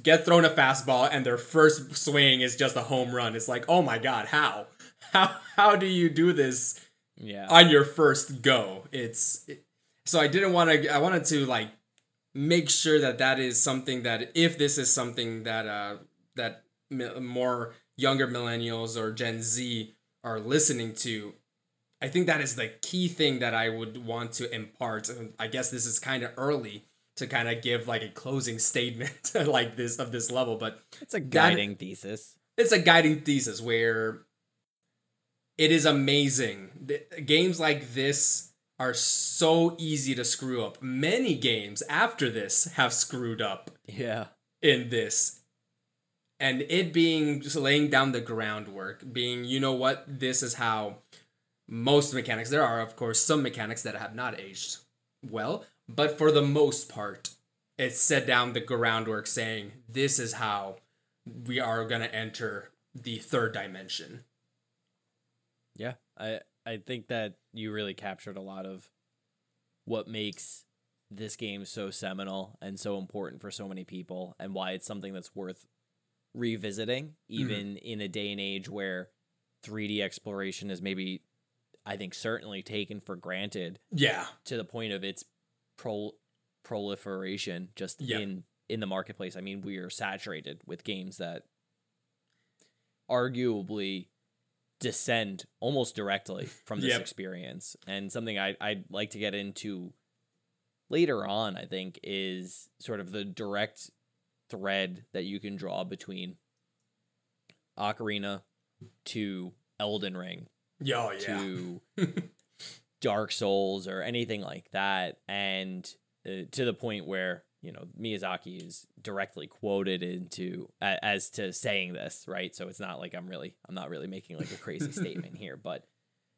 get 0.02 0.24
thrown 0.24 0.44
a 0.44 0.50
fastball 0.50 1.08
and 1.10 1.24
their 1.24 1.38
first 1.38 1.96
swing 1.96 2.40
is 2.40 2.56
just 2.56 2.76
a 2.76 2.82
home 2.82 3.14
run. 3.14 3.34
It's 3.36 3.48
like, 3.48 3.64
oh 3.68 3.82
my 3.82 3.98
god, 3.98 4.26
how? 4.26 4.66
How 5.12 5.34
how 5.56 5.76
do 5.76 5.86
you 5.86 6.08
do 6.08 6.32
this? 6.32 6.78
Yeah. 7.16 7.46
On 7.48 7.68
your 7.68 7.84
first 7.84 8.42
go, 8.42 8.84
it's 8.92 9.44
it, 9.48 9.64
so 10.06 10.20
I 10.20 10.28
didn't 10.28 10.52
want 10.52 10.70
to. 10.70 10.88
I 10.88 10.98
wanted 10.98 11.24
to 11.26 11.46
like 11.46 11.70
make 12.34 12.70
sure 12.70 13.00
that 13.00 13.18
that 13.18 13.40
is 13.40 13.60
something 13.60 14.02
that 14.04 14.30
if 14.34 14.56
this 14.56 14.78
is 14.78 14.92
something 14.92 15.42
that 15.44 15.66
uh 15.66 15.96
that 16.36 16.64
more 16.90 17.74
younger 17.96 18.28
millennials 18.28 18.96
or 18.96 19.10
Gen 19.10 19.42
Z 19.42 19.94
are 20.22 20.38
listening 20.38 20.94
to, 20.96 21.34
I 22.00 22.08
think 22.08 22.26
that 22.26 22.40
is 22.40 22.56
the 22.56 22.68
key 22.82 23.08
thing 23.08 23.40
that 23.40 23.54
I 23.54 23.68
would 23.68 24.04
want 24.04 24.32
to 24.34 24.54
impart. 24.54 25.10
I 25.38 25.46
guess 25.48 25.70
this 25.70 25.86
is 25.86 25.98
kind 25.98 26.22
of 26.22 26.32
early 26.36 26.84
to 27.20 27.26
kind 27.26 27.48
of 27.48 27.62
give 27.62 27.86
like 27.88 28.02
a 28.02 28.08
closing 28.08 28.58
statement 28.58 29.32
like 29.46 29.76
this 29.76 29.98
of 29.98 30.12
this 30.12 30.30
level, 30.30 30.56
but 30.56 30.80
it's 31.00 31.14
a 31.14 31.20
guiding 31.20 31.70
that, 31.70 31.78
thesis. 31.78 32.36
It's 32.58 32.72
a 32.72 32.78
guiding 32.78 33.22
thesis 33.22 33.62
where 33.62 34.22
it 35.56 35.70
is 35.72 35.86
amazing. 35.86 36.70
The- 36.84 37.04
games 37.24 37.60
like 37.60 37.94
this 37.94 38.52
are 38.78 38.94
so 38.94 39.76
easy 39.78 40.14
to 40.14 40.24
screw 40.24 40.64
up. 40.64 40.82
Many 40.82 41.34
games 41.36 41.82
after 41.88 42.30
this 42.30 42.64
have 42.74 42.92
screwed 42.92 43.42
up 43.42 43.70
Yeah. 43.86 44.26
in 44.62 44.88
this. 44.88 45.40
And 46.38 46.62
it 46.62 46.92
being 46.94 47.42
just 47.42 47.56
laying 47.56 47.90
down 47.90 48.12
the 48.12 48.22
groundwork, 48.22 49.12
being, 49.12 49.44
you 49.44 49.60
know 49.60 49.74
what, 49.74 50.04
this 50.08 50.42
is 50.42 50.54
how 50.54 50.96
most 51.68 52.14
mechanics, 52.14 52.48
there 52.48 52.64
are, 52.64 52.80
of 52.80 52.96
course, 52.96 53.20
some 53.20 53.42
mechanics 53.42 53.82
that 53.82 53.94
have 53.94 54.14
not 54.14 54.40
aged 54.40 54.78
well, 55.30 55.66
but 55.94 56.16
for 56.18 56.30
the 56.30 56.42
most 56.42 56.88
part, 56.88 57.30
it 57.78 57.94
set 57.94 58.26
down 58.26 58.52
the 58.52 58.60
groundwork 58.60 59.26
saying, 59.26 59.72
this 59.88 60.18
is 60.18 60.34
how 60.34 60.76
we 61.46 61.58
are 61.60 61.86
going 61.86 62.02
to 62.02 62.14
enter 62.14 62.70
the 62.94 63.18
third 63.18 63.52
dimension. 63.52 64.24
Yeah, 65.76 65.94
I 66.18 66.40
I 66.66 66.78
think 66.78 67.08
that 67.08 67.34
you 67.52 67.72
really 67.72 67.94
captured 67.94 68.36
a 68.36 68.42
lot 68.42 68.66
of 68.66 68.90
what 69.84 70.08
makes 70.08 70.64
this 71.10 71.36
game 71.36 71.64
so 71.64 71.90
seminal 71.90 72.58
and 72.60 72.78
so 72.78 72.98
important 72.98 73.40
for 73.40 73.50
so 73.50 73.66
many 73.66 73.84
people 73.84 74.36
and 74.38 74.54
why 74.54 74.72
it's 74.72 74.86
something 74.86 75.12
that's 75.12 75.34
worth 75.34 75.66
revisiting 76.34 77.06
mm-hmm. 77.06 77.40
even 77.40 77.76
in 77.78 78.00
a 78.00 78.08
day 78.08 78.30
and 78.30 78.40
age 78.40 78.68
where 78.68 79.08
3D 79.66 80.00
exploration 80.00 80.70
is 80.70 80.80
maybe 80.80 81.22
I 81.84 81.96
think 81.96 82.14
certainly 82.14 82.62
taken 82.62 83.00
for 83.00 83.16
granted 83.16 83.80
Yeah. 83.90 84.26
to 84.44 84.56
the 84.56 84.64
point 84.64 84.92
of 84.92 85.02
its 85.02 85.24
pro- 85.80 86.12
proliferation 86.62 87.70
just 87.74 88.00
in 88.02 88.44
in 88.68 88.80
the 88.80 88.86
marketplace. 88.86 89.36
I 89.36 89.40
mean, 89.40 89.62
we 89.62 89.78
are 89.78 89.90
saturated 89.90 90.60
with 90.66 90.84
games 90.84 91.16
that 91.16 91.42
arguably 93.10 94.08
descend 94.78 95.44
almost 95.60 95.94
directly 95.96 96.46
from 96.46 96.80
this 96.80 96.90
Yep. 96.90 97.00
experience. 97.00 97.76
And 97.86 98.10
something 98.12 98.38
I 98.38 98.56
I'd 98.60 98.84
like 98.90 99.10
to 99.10 99.18
get 99.18 99.34
into 99.34 99.92
later 100.88 101.26
on, 101.26 101.56
I 101.56 101.66
think, 101.66 101.98
is 102.02 102.68
sort 102.78 103.00
of 103.00 103.10
the 103.12 103.24
direct 103.24 103.90
thread 104.48 105.04
that 105.12 105.24
you 105.24 105.38
can 105.40 105.56
draw 105.56 105.84
between 105.84 106.36
Ocarina 107.78 108.42
to 109.06 109.52
Elden 109.78 110.16
Ring 110.16 110.48
Oh, 110.82 111.10
yeah. 111.10 111.18
to 111.18 111.80
Dark 113.00 113.32
Souls 113.32 113.86
or 113.88 114.02
anything 114.02 114.40
like 114.42 114.70
that, 114.72 115.18
and 115.28 115.88
uh, 116.26 116.44
to 116.52 116.64
the 116.64 116.74
point 116.74 117.06
where 117.06 117.44
you 117.62 117.72
know 117.72 117.84
Miyazaki 118.00 118.66
is 118.66 118.86
directly 119.02 119.46
quoted 119.46 120.02
into 120.02 120.68
a, 120.80 121.02
as 121.04 121.30
to 121.30 121.52
saying 121.52 121.92
this, 121.92 122.24
right? 122.28 122.54
So 122.54 122.68
it's 122.68 122.80
not 122.80 122.98
like 122.98 123.14
I'm 123.14 123.26
really 123.26 123.54
I'm 123.68 123.74
not 123.74 123.90
really 123.90 124.06
making 124.06 124.38
like 124.38 124.52
a 124.52 124.56
crazy 124.56 124.92
statement 125.00 125.36
here, 125.36 125.56
but 125.56 125.84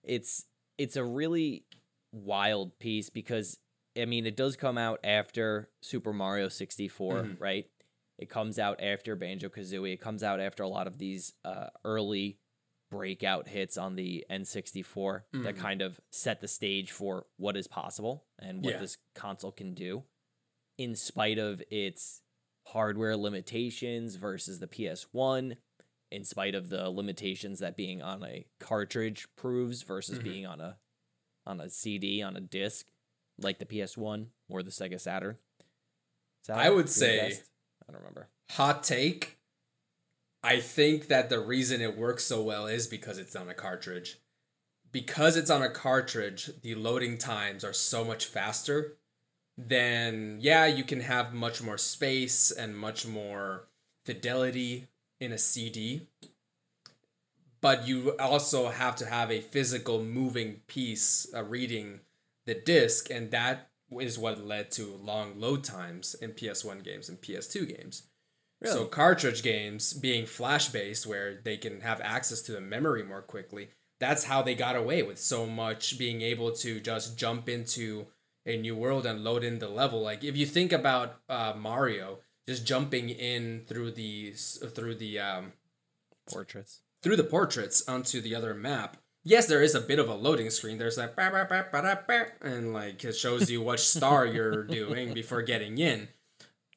it's 0.04 0.44
it's 0.78 0.96
a 0.96 1.04
really 1.04 1.64
wild 2.12 2.78
piece 2.78 3.08
because 3.10 3.58
I 3.98 4.04
mean 4.04 4.26
it 4.26 4.36
does 4.36 4.56
come 4.56 4.78
out 4.78 5.00
after 5.04 5.68
Super 5.80 6.12
Mario 6.12 6.48
64, 6.48 7.14
Mhm. 7.22 7.36
right? 7.40 7.66
It 8.18 8.28
comes 8.28 8.58
out 8.58 8.80
after 8.80 9.16
Banjo 9.16 9.48
Kazooie. 9.48 9.94
It 9.94 10.00
comes 10.00 10.22
out 10.22 10.38
after 10.38 10.62
a 10.62 10.68
lot 10.68 10.86
of 10.86 10.98
these 10.98 11.32
uh, 11.44 11.68
early 11.84 12.38
breakout 12.92 13.48
hits 13.48 13.78
on 13.78 13.96
the 13.96 14.24
N64 14.28 15.24
that 15.32 15.54
Mhm. 15.54 15.58
kind 15.58 15.80
of 15.80 15.98
set 16.10 16.42
the 16.42 16.46
stage 16.46 16.92
for 16.92 17.26
what 17.38 17.56
is 17.56 17.66
possible 17.66 18.26
and 18.38 18.62
what 18.62 18.74
Yeah. 18.74 18.80
this 18.80 18.98
console 19.14 19.50
can 19.50 19.72
do 19.72 20.04
in 20.76 20.94
spite 20.94 21.38
of 21.38 21.62
its 21.70 22.22
hardware 22.66 23.16
limitations 23.16 24.16
versus 24.16 24.58
the 24.58 24.66
PS1 24.68 25.56
in 26.10 26.22
spite 26.22 26.54
of 26.54 26.68
the 26.68 26.90
limitations 26.90 27.60
that 27.60 27.76
being 27.78 28.02
on 28.02 28.22
a 28.22 28.46
cartridge 28.60 29.26
proves 29.36 29.80
versus 29.82 30.18
Mhm. 30.18 30.22
being 30.24 30.46
on 30.46 30.60
a 30.60 30.78
on 31.44 31.60
a 31.60 31.68
CD 31.70 32.22
on 32.22 32.36
a 32.36 32.40
disc 32.40 32.86
like 33.38 33.58
the 33.58 33.66
PS1 33.66 34.30
or 34.48 34.62
the 34.62 34.70
Sega 34.70 35.00
Saturn. 35.00 35.38
I 36.48 36.68
would 36.70 36.88
say- 36.90 37.32
I 37.32 37.90
don't 37.92 37.96
remember. 37.96 38.28
Hot 38.50 38.84
take. 38.84 39.38
I 40.42 40.58
think 40.60 41.06
that 41.08 41.30
the 41.30 41.38
reason 41.38 41.80
it 41.80 41.96
works 41.96 42.24
so 42.24 42.42
well 42.42 42.66
is 42.66 42.86
because 42.86 43.18
it's 43.18 43.36
on 43.36 43.48
a 43.48 43.54
cartridge. 43.54 44.18
Because 44.90 45.36
it's 45.36 45.50
on 45.50 45.62
a 45.62 45.70
cartridge, 45.70 46.50
the 46.62 46.74
loading 46.74 47.16
times 47.16 47.64
are 47.64 47.72
so 47.72 48.04
much 48.04 48.26
faster. 48.26 48.96
Then, 49.56 50.38
yeah, 50.40 50.66
you 50.66 50.84
can 50.84 51.00
have 51.00 51.32
much 51.32 51.62
more 51.62 51.78
space 51.78 52.50
and 52.50 52.76
much 52.76 53.06
more 53.06 53.68
fidelity 54.04 54.88
in 55.20 55.32
a 55.32 55.38
CD. 55.38 56.08
But 57.60 57.86
you 57.86 58.16
also 58.18 58.68
have 58.68 58.96
to 58.96 59.06
have 59.06 59.30
a 59.30 59.40
physical 59.40 60.02
moving 60.02 60.62
piece 60.66 61.32
uh, 61.34 61.44
reading 61.44 62.00
the 62.44 62.54
disc, 62.54 63.08
and 63.08 63.30
that 63.30 63.70
is 64.00 64.18
what 64.18 64.44
led 64.44 64.72
to 64.72 64.98
long 65.00 65.38
load 65.38 65.62
times 65.62 66.14
in 66.14 66.32
PS1 66.32 66.82
games 66.82 67.08
and 67.08 67.20
PS2 67.20 67.68
games. 67.68 68.08
So 68.70 68.84
cartridge 68.84 69.42
games 69.42 69.92
being 69.92 70.26
flash 70.26 70.68
based 70.68 71.06
where 71.06 71.40
they 71.42 71.56
can 71.56 71.80
have 71.80 72.00
access 72.00 72.40
to 72.42 72.52
the 72.52 72.60
memory 72.60 73.02
more 73.02 73.22
quickly. 73.22 73.70
That's 73.98 74.24
how 74.24 74.42
they 74.42 74.54
got 74.54 74.76
away 74.76 75.02
with 75.02 75.18
so 75.18 75.46
much 75.46 75.98
being 75.98 76.22
able 76.22 76.52
to 76.52 76.80
just 76.80 77.16
jump 77.16 77.48
into 77.48 78.06
a 78.44 78.56
new 78.56 78.74
world 78.74 79.06
and 79.06 79.22
load 79.24 79.44
in 79.44 79.58
the 79.58 79.68
level. 79.68 80.02
Like 80.02 80.24
if 80.24 80.36
you 80.36 80.46
think 80.46 80.72
about 80.72 81.16
uh, 81.28 81.54
Mario 81.56 82.18
just 82.46 82.66
jumping 82.66 83.08
in 83.10 83.62
through 83.66 83.92
the 83.92 84.32
through 84.32 84.96
the 84.96 85.18
um, 85.18 85.52
Portraits. 86.30 86.80
through 87.02 87.16
the 87.16 87.24
portraits 87.24 87.86
onto 87.88 88.20
the 88.20 88.34
other 88.34 88.54
map. 88.54 88.96
Yes, 89.24 89.46
there 89.46 89.62
is 89.62 89.74
a 89.76 89.80
bit 89.80 90.00
of 90.00 90.08
a 90.08 90.14
loading 90.14 90.50
screen. 90.50 90.78
There's 90.78 90.96
ba, 90.96 92.26
and 92.40 92.72
like 92.72 93.04
it 93.04 93.14
shows 93.14 93.50
you 93.50 93.62
what 93.62 93.78
star 93.78 94.26
you're 94.26 94.64
doing 94.80 95.14
before 95.14 95.42
getting 95.42 95.78
in. 95.78 96.08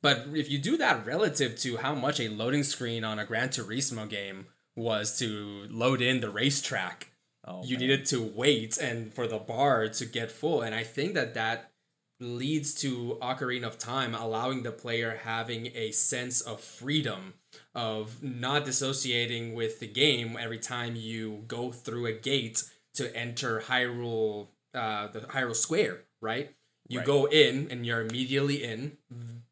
But 0.06 0.28
if 0.36 0.52
you 0.52 0.60
do 0.60 0.78
that 0.78 1.04
relative 1.04 1.58
to 1.62 1.78
how 1.78 1.96
much 1.96 2.20
a 2.20 2.30
loading 2.30 2.64
screen 2.64 3.04
on 3.04 3.18
a 3.18 3.26
Gran 3.26 3.50
Turismo 3.50 4.08
game 4.08 4.46
was 4.76 5.18
to 5.18 5.66
load 5.72 6.00
in 6.00 6.20
the 6.22 6.30
racetrack, 6.30 7.10
Oh, 7.44 7.64
you 7.64 7.72
man. 7.72 7.80
needed 7.80 8.06
to 8.08 8.22
wait 8.22 8.78
and 8.78 9.12
for 9.12 9.26
the 9.26 9.40
bar 9.40 9.88
to 9.88 10.06
get 10.06 10.32
full. 10.32 10.62
And 10.62 10.76
I 10.76 10.84
think 10.84 11.16
that 11.16 11.34
that 11.34 11.72
leads 12.20 12.76
to 12.82 13.18
Ocarina 13.20 13.64
of 13.66 13.80
Time 13.80 14.14
allowing 14.14 14.62
the 14.62 14.72
player 14.72 15.22
having 15.24 15.72
a 15.74 15.90
sense 15.90 16.40
of 16.40 16.62
freedom 16.62 17.34
of 17.74 18.22
not 18.22 18.66
dissociating 18.66 19.56
with 19.56 19.80
the 19.80 19.88
game 19.88 20.38
every 20.40 20.60
time 20.60 20.96
you 20.96 21.46
go 21.48 21.72
through 21.72 22.06
a 22.06 22.14
gate 22.14 22.62
to 22.94 23.04
enter 23.18 23.62
Hyrule 23.62 24.50
uh, 24.76 25.08
the 25.08 25.22
Hyrule 25.22 25.56
Square, 25.56 26.04
right? 26.22 26.54
You 26.88 27.00
Right. 27.00 27.06
go 27.08 27.26
in 27.26 27.68
and 27.72 27.86
you're 27.86 28.02
immediately 28.02 28.64
in, 28.64 28.98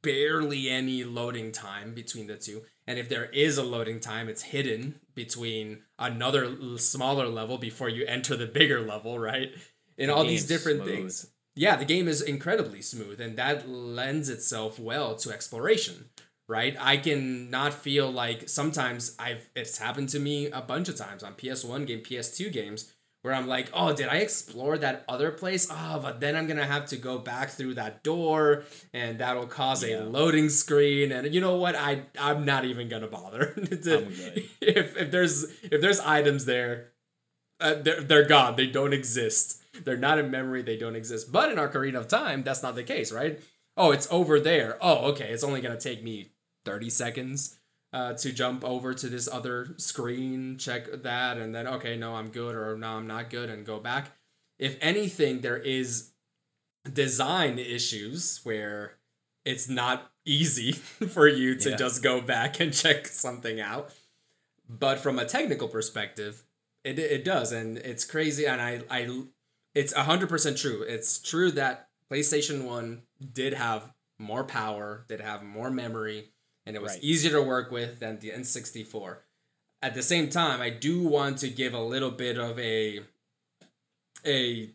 barely 0.02 0.70
any 0.70 1.04
loading 1.04 1.52
time 1.52 1.94
between 1.94 2.28
the 2.28 2.36
two. 2.38 2.63
And 2.86 3.00
if 3.00 3.10
there 3.10 3.25
is 3.25 3.58
a 3.58 3.63
loading 3.63 4.00
time, 4.00 4.28
it's 4.30 4.44
hidden 4.44 5.00
between 5.16 5.84
another 5.98 6.78
smaller 6.78 7.28
level 7.28 7.58
before 7.58 7.90
you 7.90 8.06
enter 8.06 8.36
the 8.36 8.46
bigger 8.48 8.82
level, 8.82 9.18
right? 9.20 9.54
And 9.98 10.10
The 10.10 10.16
all 10.16 10.25
these 10.25 10.46
different 10.48 10.82
smooth. 10.84 10.96
things. 10.96 11.28
Yeah, 11.56 11.75
the 11.75 11.86
game 11.86 12.08
is 12.08 12.22
incredibly 12.22 12.82
smooth 12.82 13.22
and 13.22 13.38
that 13.38 13.70
lends 13.70 14.28
itself 14.30 14.80
well 14.80 15.16
to 15.18 15.32
exploration, 15.32 16.10
right? 16.48 16.75
I 16.80 16.98
can 16.98 17.50
not 17.50 17.74
feel 17.74 18.12
like 18.12 18.50
sometimes 18.50 19.16
I've 19.20 19.50
it's 19.56 19.78
happened 19.78 20.10
to 20.10 20.20
me 20.20 20.48
a 20.48 20.62
bunch 20.62 20.90
of 20.90 20.96
times 20.98 21.24
on 21.24 21.36
PS1 21.36 21.86
game, 21.86 22.02
PS2 22.02 22.52
games 22.52 22.92
where 23.24 23.34
I'm 23.34 23.48
like, 23.48 23.70
oh, 23.74 23.94
did 23.94 24.10
I 24.10 24.18
explore 24.18 24.77
that 24.77 25.06
other 25.08 25.32
place? 25.32 25.68
Oh, 25.72 25.98
but 26.01 26.20
then 26.20 26.36
I'm 26.36 26.46
gonna 26.46 26.65
have 26.65 26.86
to 26.88 26.98
go 26.98 27.18
back 27.18 27.50
through 27.50 27.75
that 27.75 28.03
door, 28.03 28.63
and 28.94 29.18
that'll 29.20 29.48
cause 29.48 29.84
Yeah. 29.84 30.01
a 30.01 30.03
loading 30.03 30.50
screen. 30.50 31.12
And 31.12 31.34
you 31.34 31.42
know 31.42 31.56
what? 31.56 31.75
I 31.75 32.03
I'm 32.20 32.46
not 32.46 32.65
even 32.65 32.89
gonna 32.89 33.08
bother. 33.08 33.53
Good. 33.56 34.44
if 34.62 34.96
if 34.98 35.10
there's 35.10 35.44
if 35.63 35.82
there's 35.82 36.00
items 36.01 36.46
there, 36.46 36.92
uh, 37.62 37.75
they're 37.75 38.01
they're 38.01 38.25
gone. 38.27 38.56
They 38.58 38.68
don't 38.68 38.94
exist. 38.94 39.62
They're 39.86 39.98
not 39.98 40.20
in 40.20 40.30
memory. 40.30 40.62
They 40.62 40.77
don't 40.77 40.96
exist. 40.96 41.32
But 41.32 41.50
in 41.51 41.58
Ocarina 41.58 41.96
of 41.96 42.08
Time, 42.10 42.44
that's 42.44 42.62
not 42.62 42.75
the 42.75 42.84
case, 42.84 43.12
right? 43.12 43.39
Oh, 43.77 43.92
it's 43.92 44.08
over 44.12 44.39
there. 44.39 44.77
Oh, 44.82 45.12
okay. 45.12 45.30
It's 45.32 45.44
only 45.46 45.62
gonna 45.62 45.80
take 45.80 46.03
me 46.03 46.32
thirty 46.65 46.89
seconds 46.89 47.58
uh, 47.93 48.13
to 48.15 48.31
jump 48.33 48.65
over 48.65 48.93
to 48.93 49.07
this 49.07 49.29
other 49.31 49.75
screen, 49.77 50.57
check 50.57 50.88
that, 51.03 51.38
and 51.38 51.53
then 51.55 51.67
okay, 51.67 51.95
no, 51.95 52.15
I'm 52.15 52.29
good, 52.29 52.55
or 52.55 52.75
no, 52.77 52.97
I'm 52.97 53.07
not 53.07 53.29
good, 53.29 53.50
and 53.50 53.65
go 53.65 53.79
back. 53.79 54.12
If 54.59 54.77
anything, 54.81 55.41
there 55.41 55.57
is 55.57 56.12
design 56.91 57.59
issues 57.59 58.41
where 58.43 58.97
it's 59.45 59.69
not 59.69 60.12
easy 60.25 60.71
for 61.09 61.27
you 61.27 61.55
to 61.55 61.71
Yeah. 61.71 61.75
just 61.75 62.01
go 62.03 62.21
back 62.21 62.59
and 62.59 62.73
check 62.73 63.07
something 63.07 63.59
out. 63.59 63.91
But 64.67 65.00
from 65.00 65.19
a 65.19 65.25
technical 65.25 65.67
perspective, 65.67 66.43
it, 66.83 66.97
it 67.00 67.23
does, 67.23 67.51
and 67.51 67.77
it's 67.77 68.05
crazy. 68.05 68.45
And 68.47 68.62
I, 68.62 68.81
I, 68.89 69.23
it's 69.75 69.93
hundred 69.93 70.29
percent 70.29 70.57
true. 70.57 70.83
It's 70.88 71.19
true 71.19 71.51
that 71.51 71.89
PlayStation 72.12 72.63
One 72.65 73.03
did 73.33 73.53
have 73.53 73.91
more 74.19 74.43
power, 74.43 75.05
did 75.07 75.19
have 75.21 75.43
more 75.43 75.69
memory, 75.69 76.29
and 76.65 76.75
it 76.75 76.82
was 76.82 76.93
Right. 76.93 77.03
easier 77.03 77.32
to 77.32 77.41
work 77.41 77.72
with 77.72 78.00
than 78.00 78.20
the 78.20 78.32
N64. 78.32 79.24
at 79.82 79.93
the 79.96 80.03
same 80.03 80.29
time, 80.29 80.62
I 80.62 80.70
do 80.70 81.01
want 81.03 81.39
to 81.39 81.50
give 81.50 81.74
a 81.74 81.82
little 81.84 82.12
bit 82.12 82.38
of 82.38 82.58
a 82.60 83.05
a 84.25 84.74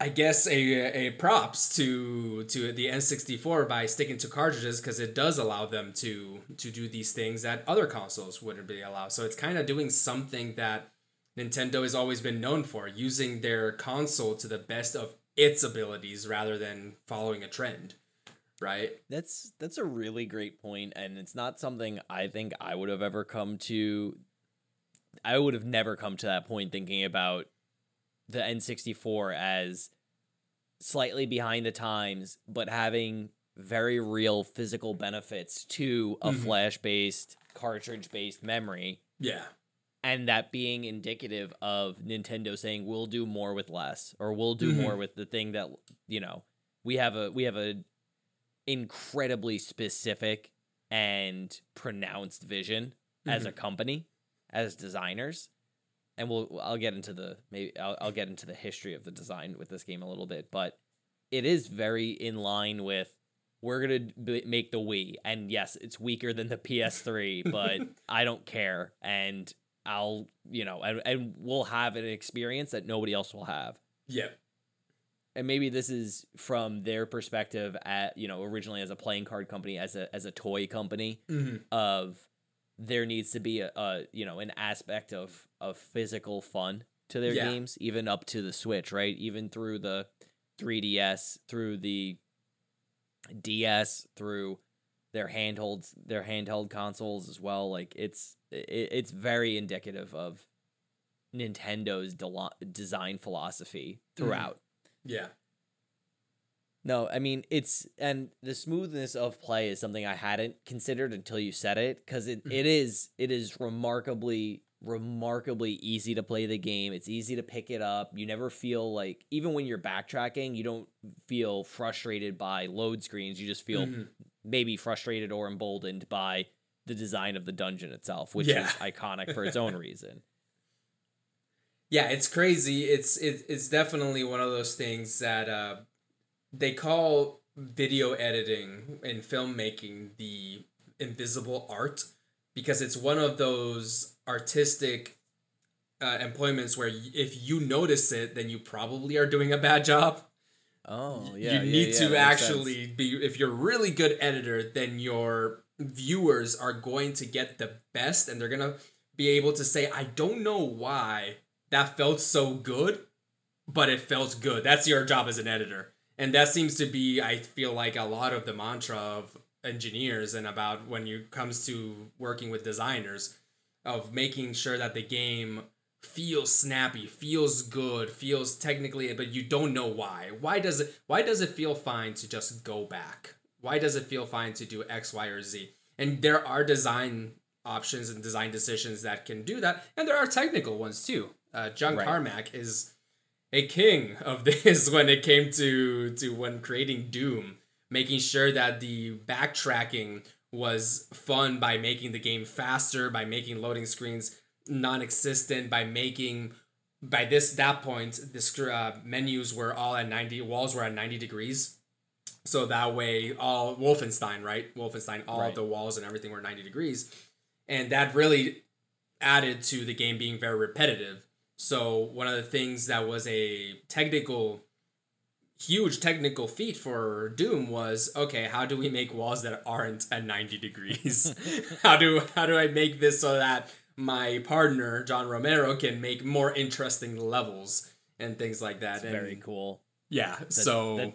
I 0.00 0.08
guess 0.10 0.46
a 0.46 0.52
a 0.52 1.10
props 1.12 1.74
to 1.76 2.44
to 2.44 2.72
the 2.72 2.86
N64 2.88 3.64
by 3.68 3.86
sticking 3.86 4.16
to 4.18 4.28
cartridges 4.28 4.80
because 4.80 5.00
it 5.00 5.14
does 5.14 5.38
allow 5.38 5.66
them 5.66 5.92
to 5.94 6.40
to 6.56 6.70
do 6.70 6.88
these 6.88 7.12
things 7.12 7.42
that 7.42 7.64
other 7.66 7.86
consoles 7.86 8.40
wouldn't 8.40 8.68
be 8.68 8.80
allowed. 8.80 9.12
So 9.12 9.24
it's 9.24 9.34
kind 9.36 9.58
of 9.58 9.66
doing 9.66 9.90
something 9.90 10.54
that 10.54 10.92
Nintendo 11.36 11.82
has 11.82 11.94
always 11.94 12.20
been 12.20 12.40
known 12.40 12.62
for, 12.64 12.86
using 12.88 13.40
their 13.40 13.72
console 13.72 14.36
to 14.36 14.46
the 14.48 14.58
best 14.58 14.94
of 14.96 15.14
its 15.36 15.62
abilities 15.64 16.26
rather 16.28 16.58
than 16.58 16.96
following 17.06 17.42
a 17.42 17.48
trend. 17.48 17.94
Right? 18.60 18.90
That's 19.08 19.52
that's 19.60 19.78
a 19.78 19.84
really 19.84 20.26
great 20.26 20.60
point 20.60 20.92
and 20.96 21.16
it's 21.18 21.34
not 21.34 21.60
something 21.60 22.00
I 22.10 22.26
think 22.26 22.52
I 22.60 22.74
would 22.74 22.88
have 22.88 23.02
ever 23.02 23.24
come 23.24 23.58
to 23.58 24.18
I 25.24 25.38
would 25.38 25.54
have 25.54 25.64
never 25.64 25.96
come 25.96 26.16
to 26.18 26.26
that 26.26 26.46
point 26.46 26.72
thinking 26.72 27.04
about 27.04 27.46
the 28.28 28.38
N64 28.40 29.34
as 29.36 29.90
slightly 30.80 31.26
behind 31.26 31.66
the 31.66 31.72
times, 31.72 32.38
but 32.46 32.68
having 32.68 33.30
very 33.56 33.98
real 33.98 34.44
physical 34.44 34.94
benefits 34.94 35.64
to 35.64 36.16
a 36.22 36.30
Mhm. 36.30 36.44
flash 36.44 36.78
based, 36.78 37.36
cartridge 37.54 38.10
based 38.10 38.42
memory. 38.42 39.00
Yeah. 39.18 39.46
And 40.04 40.28
that 40.28 40.52
being 40.52 40.84
indicative 40.84 41.52
of 41.60 41.98
Nintendo 41.98 42.56
saying 42.56 42.86
we'll 42.86 43.06
do 43.06 43.26
more 43.26 43.54
with 43.54 43.68
less, 43.70 44.14
or 44.20 44.32
we'll 44.32 44.54
do 44.54 44.72
Mhm. 44.72 44.76
more 44.82 44.96
with 44.96 45.14
the 45.16 45.26
thing 45.26 45.52
that 45.52 45.68
you 46.06 46.20
know 46.20 46.44
we 46.84 46.96
have 46.96 47.16
a 47.16 47.30
we 47.32 47.44
have 47.44 47.56
a 47.56 47.82
incredibly 48.68 49.58
specific 49.58 50.50
and 50.90 51.58
pronounced 51.74 52.42
vision 52.42 52.92
as 53.26 53.46
a 53.46 53.48
mm-hmm. 53.48 53.58
company, 53.58 54.06
as 54.52 54.76
designers, 54.76 55.48
and 56.18 56.28
we'll 56.28 56.60
I'll 56.62 56.76
get 56.76 56.94
into 56.94 57.14
the 57.14 57.38
maybe 57.50 57.76
I'll, 57.78 57.96
I'll 58.00 58.12
get 58.12 58.28
into 58.28 58.46
the 58.46 58.54
history 58.54 58.94
of 58.94 59.04
the 59.04 59.10
design 59.10 59.56
with 59.58 59.70
this 59.70 59.84
game 59.84 60.02
a 60.02 60.08
little 60.08 60.26
bit, 60.26 60.50
but 60.52 60.78
it 61.30 61.44
is 61.44 61.66
very 61.66 62.10
in 62.10 62.36
line 62.36 62.84
with 62.84 63.12
we're 63.62 63.80
gonna 63.80 64.10
b- 64.22 64.44
make 64.46 64.70
the 64.70 64.78
Wii, 64.78 65.14
and 65.24 65.50
yes, 65.50 65.76
it's 65.80 65.98
weaker 65.98 66.32
than 66.32 66.48
the 66.48 66.58
PS3, 66.58 67.50
but 67.50 67.80
I 68.08 68.24
don't 68.24 68.44
care, 68.44 68.92
and 69.02 69.50
I'll 69.86 70.28
you 70.50 70.66
know, 70.66 70.82
and, 70.82 71.02
and 71.06 71.34
we'll 71.38 71.64
have 71.64 71.96
an 71.96 72.04
experience 72.04 72.72
that 72.72 72.86
nobody 72.86 73.14
else 73.14 73.32
will 73.32 73.46
have. 73.46 73.78
Yeah. 74.08 74.28
And 75.38 75.46
maybe 75.46 75.68
this 75.68 75.88
is 75.88 76.26
from 76.36 76.82
their 76.82 77.06
perspective 77.06 77.76
at 77.84 78.18
you 78.18 78.26
know 78.28 78.42
originally 78.42 78.82
as 78.82 78.90
a 78.90 78.96
playing 78.96 79.24
card 79.24 79.48
company 79.48 79.78
as 79.78 79.94
a 79.96 80.12
as 80.14 80.24
a 80.24 80.30
toy 80.32 80.66
company 80.66 81.20
hmm 81.28 81.56
of 81.70 82.18
there 82.78 83.06
needs 83.06 83.30
to 83.30 83.40
be 83.40 83.60
a, 83.60 83.70
a 83.76 84.02
you 84.12 84.26
know 84.26 84.40
an 84.40 84.50
aspect 84.56 85.12
of 85.12 85.46
of 85.60 85.78
physical 85.78 86.42
fun 86.42 86.84
to 87.08 87.20
their 87.20 87.32
Yeah. 87.34 87.44
games 87.44 87.78
even 87.80 88.08
up 88.08 88.24
to 88.26 88.42
the 88.42 88.52
switch 88.52 88.92
right? 88.92 89.16
Even 89.16 89.48
through 89.48 89.78
the 89.78 90.06
3ds 90.60 91.38
through 91.48 91.78
the 91.78 92.18
ds 93.42 94.06
through 94.16 94.58
their 95.14 95.28
handholds 95.28 95.94
their 96.04 96.22
handheld 96.22 96.70
consoles 96.70 97.28
as 97.28 97.40
well. 97.40 97.70
Like 97.70 97.92
it's 97.96 98.36
it, 98.50 98.88
it's 98.92 99.10
very 99.10 99.56
indicative 99.56 100.14
of 100.14 100.44
nintendo's 101.34 102.14
delo- 102.14 102.50
design 102.72 103.18
philosophy 103.18 104.00
throughout 104.16 104.60
Yeah. 105.04 105.28
no, 106.84 107.08
I 107.08 107.18
mean 107.18 107.44
it's 107.50 107.86
and 107.98 108.30
the 108.42 108.54
smoothness 108.54 109.14
of 109.14 109.40
play 109.40 109.68
is 109.68 109.80
something 109.80 110.06
I 110.06 110.14
hadn't 110.14 110.56
considered 110.64 111.12
until 111.12 111.38
you 111.38 111.52
said 111.52 111.76
it 111.78 112.04
because 112.04 112.26
it, 112.28 112.44
Mhm. 112.44 112.52
it 112.52 112.66
is 112.66 113.10
it 113.18 113.30
is 113.30 113.58
remarkably 113.60 114.62
remarkably 114.80 115.72
easy 115.72 116.14
to 116.14 116.22
play 116.22 116.46
the 116.46 116.56
game. 116.56 116.92
It's 116.92 117.08
easy 117.08 117.34
to 117.34 117.42
pick 117.42 117.68
it 117.68 117.82
up. 117.82 118.16
You 118.16 118.26
never 118.26 118.48
feel 118.48 118.94
like 118.94 119.24
even 119.30 119.52
when 119.52 119.66
you're 119.66 119.76
backtracking, 119.76 120.54
you 120.54 120.62
don't 120.62 120.88
feel 121.26 121.64
frustrated 121.64 122.38
by 122.38 122.66
load 122.66 123.02
screens. 123.02 123.40
You 123.40 123.48
just 123.48 123.66
feel 123.66 123.86
Mhm. 123.86 124.08
maybe 124.44 124.76
frustrated 124.76 125.32
or 125.32 125.48
emboldened 125.48 126.08
by 126.08 126.46
the 126.86 126.94
design 126.94 127.36
of 127.36 127.44
the 127.44 127.50
dungeon 127.52 127.90
itself, 127.92 128.36
which 128.36 128.46
Yeah. 128.46 128.66
is 128.66 128.72
iconic 128.74 129.34
for 129.34 129.44
its 129.44 129.56
own 129.56 129.74
reason. 129.76 130.22
Yeah, 131.90 132.08
it's 132.08 132.28
crazy. 132.28 132.84
It's 132.84 133.16
it, 133.16 133.44
it's 133.48 133.68
definitely 133.68 134.24
one 134.24 134.40
of 134.40 134.50
those 134.50 134.74
things 134.74 135.18
that 135.20 135.48
uh, 135.48 135.76
they 136.52 136.72
call 136.72 137.40
video 137.56 138.12
editing 138.12 139.00
and 139.02 139.22
filmmaking 139.22 140.10
the 140.16 140.64
invisible 141.00 141.66
art 141.70 142.04
because 142.54 142.82
it's 142.82 142.96
one 142.96 143.18
of 143.18 143.38
those 143.38 144.16
artistic 144.28 145.18
uh, 146.00 146.18
employments 146.20 146.76
where 146.76 146.90
if 146.92 147.48
you 147.48 147.60
notice 147.60 148.12
it, 148.12 148.34
then 148.34 148.48
you 148.48 148.58
probably 148.58 149.16
are 149.16 149.26
doing 149.26 149.52
a 149.52 149.58
bad 149.58 149.84
job. 149.84 150.22
Oh 150.88 151.34
yeah. 151.36 151.60
you 151.60 151.70
need 151.70 151.92
to 151.96 152.16
actually 152.16 152.86
be 152.86 153.10
if 153.22 153.38
you're 153.38 153.50
a 153.50 153.54
really 153.54 153.90
good 153.90 154.16
editor 154.20 154.72
then 154.72 154.98
your 154.98 155.64
viewers 155.78 156.56
are 156.56 156.72
going 156.72 157.12
to 157.14 157.26
get 157.26 157.58
the 157.58 157.72
best 157.92 158.26
and 158.26 158.40
they're 158.40 158.48
going 158.48 158.60
to 158.60 158.76
be 159.14 159.28
able 159.28 159.52
to 159.52 159.64
say 159.64 159.90
i 159.90 160.04
don't 160.04 160.42
know 160.42 160.60
why 160.60 161.36
that 161.70 161.96
felt 161.96 162.20
so 162.20 162.54
good 162.54 163.00
but 163.66 163.88
it 163.88 164.00
felt 164.00 164.38
good 164.40 164.64
that's 164.64 164.88
your 164.88 165.04
job 165.04 165.28
as 165.28 165.38
an 165.38 165.48
editor 165.48 165.92
and 166.16 166.34
that 166.34 166.48
seems 166.48 166.74
to 166.74 166.86
be 166.86 167.20
i 167.20 167.36
feel 167.36 167.72
like 167.72 167.96
a 167.96 168.04
lot 168.04 168.32
of 168.32 168.46
the 168.46 168.54
mantra 168.54 168.96
of 168.96 169.36
engineers 169.64 170.34
and 170.34 170.46
about 170.46 170.86
when 170.86 171.06
you 171.06 171.24
comes 171.30 171.66
to 171.66 172.10
working 172.18 172.50
with 172.50 172.64
designers 172.64 173.36
of 173.84 174.12
making 174.12 174.52
sure 174.52 174.78
that 174.78 174.94
the 174.94 175.02
game 175.02 175.62
feels 176.02 176.54
snappy, 176.54 177.06
feels 177.06 177.62
good, 177.62 178.10
feels 178.10 178.56
technically, 178.56 179.12
but 179.14 179.28
you 179.28 179.42
don't 179.42 179.72
know 179.72 179.86
why. 179.86 180.30
Why 180.40 180.58
does 180.58 180.80
it? 180.80 180.94
Why 181.06 181.22
does 181.22 181.40
it 181.40 181.50
feel 181.50 181.74
fine 181.74 182.14
to 182.14 182.28
just 182.28 182.64
go 182.64 182.84
back? 182.84 183.34
Why 183.60 183.78
does 183.78 183.96
it 183.96 184.04
feel 184.04 184.26
fine 184.26 184.52
to 184.54 184.64
do 184.64 184.84
X, 184.88 185.12
Y, 185.12 185.26
or 185.26 185.42
Z? 185.42 185.70
And 185.98 186.22
there 186.22 186.46
are 186.46 186.62
design 186.62 187.32
options 187.64 188.08
and 188.08 188.22
design 188.22 188.50
decisions 188.50 189.02
that 189.02 189.26
can 189.26 189.42
do 189.42 189.60
that, 189.60 189.84
and 189.96 190.06
there 190.06 190.16
are 190.16 190.26
technical 190.26 190.78
ones 190.78 191.04
too. 191.04 191.30
Uh, 191.54 191.70
John 191.70 191.96
Right. 191.96 192.06
Carmack 192.06 192.54
is 192.54 192.92
a 193.52 193.66
king 193.66 194.16
of 194.16 194.44
this 194.44 194.90
when 194.90 195.08
it 195.08 195.22
came 195.22 195.50
to 195.52 196.10
to 196.14 196.34
when 196.34 196.60
creating 196.60 197.08
Doom, 197.10 197.56
making 197.90 198.18
sure 198.20 198.52
that 198.52 198.80
the 198.80 199.18
backtracking 199.26 200.24
was 200.52 201.08
fun 201.12 201.58
by 201.58 201.76
making 201.78 202.12
the 202.12 202.18
game 202.18 202.44
faster, 202.44 203.10
by 203.10 203.24
making 203.24 203.60
loading 203.60 203.86
screens 203.86 204.36
non-existent, 204.66 205.70
by 205.70 205.84
making 205.84 206.52
by 207.02 207.24
this 207.24 207.52
that 207.52 207.82
point 207.82 208.18
the 208.32 208.72
uh, 208.72 208.96
menus 209.04 209.54
were 209.54 209.72
all 209.72 209.94
at 209.94 210.08
90 210.08 210.40
walls 210.42 210.74
were 210.74 210.82
at 210.82 210.92
90 210.92 211.16
degrees 211.18 211.76
so 212.44 212.66
that 212.66 212.92
way 212.94 213.36
all 213.38 213.76
wolfenstein 213.76 214.42
right 214.42 214.74
wolfenstein 214.74 215.22
all 215.28 215.40
Right. 215.40 215.54
the 215.54 215.62
walls 215.62 215.96
and 215.96 216.04
everything 216.04 216.32
were 216.32 216.40
90 216.40 216.64
degrees 216.64 217.14
and 217.68 217.90
that 217.92 218.14
really 218.16 218.62
added 219.20 219.62
to 219.64 219.84
the 219.84 219.94
game 219.94 220.18
being 220.18 220.40
very 220.40 220.58
repetitive 220.58 221.24
so 221.58 221.98
one 221.98 222.26
of 222.26 222.36
the 222.36 222.42
things 222.42 222.86
that 222.86 223.06
was 223.06 223.26
a 223.26 223.74
technical 223.88 224.60
huge 225.60 225.98
technical 225.98 226.46
feat 226.46 226.76
for 226.76 227.30
doom 227.30 227.68
was 227.68 228.10
okay 228.14 228.44
how 228.44 228.64
do 228.64 228.76
we 228.76 228.88
make 228.88 229.12
walls 229.12 229.42
that 229.42 229.60
aren't 229.66 230.06
at 230.12 230.24
90 230.24 230.56
degrees 230.58 231.34
how 231.82 231.96
do 231.96 232.22
how 232.36 232.46
do 232.46 232.56
i 232.56 232.68
make 232.68 233.00
this 233.00 233.20
so 233.20 233.34
that 233.34 233.68
my 233.96 234.38
partner 234.46 235.02
john 235.02 235.26
romero 235.26 235.74
can 235.74 236.00
make 236.00 236.24
more 236.24 236.52
interesting 236.52 237.16
levels 237.18 237.90
and 238.20 238.38
things 238.38 238.62
like 238.62 238.80
that 238.80 239.02
and 239.02 239.10
very 239.10 239.36
cool. 239.36 239.80
yeah 240.10 240.38
so 240.48 240.96
that- 240.96 241.14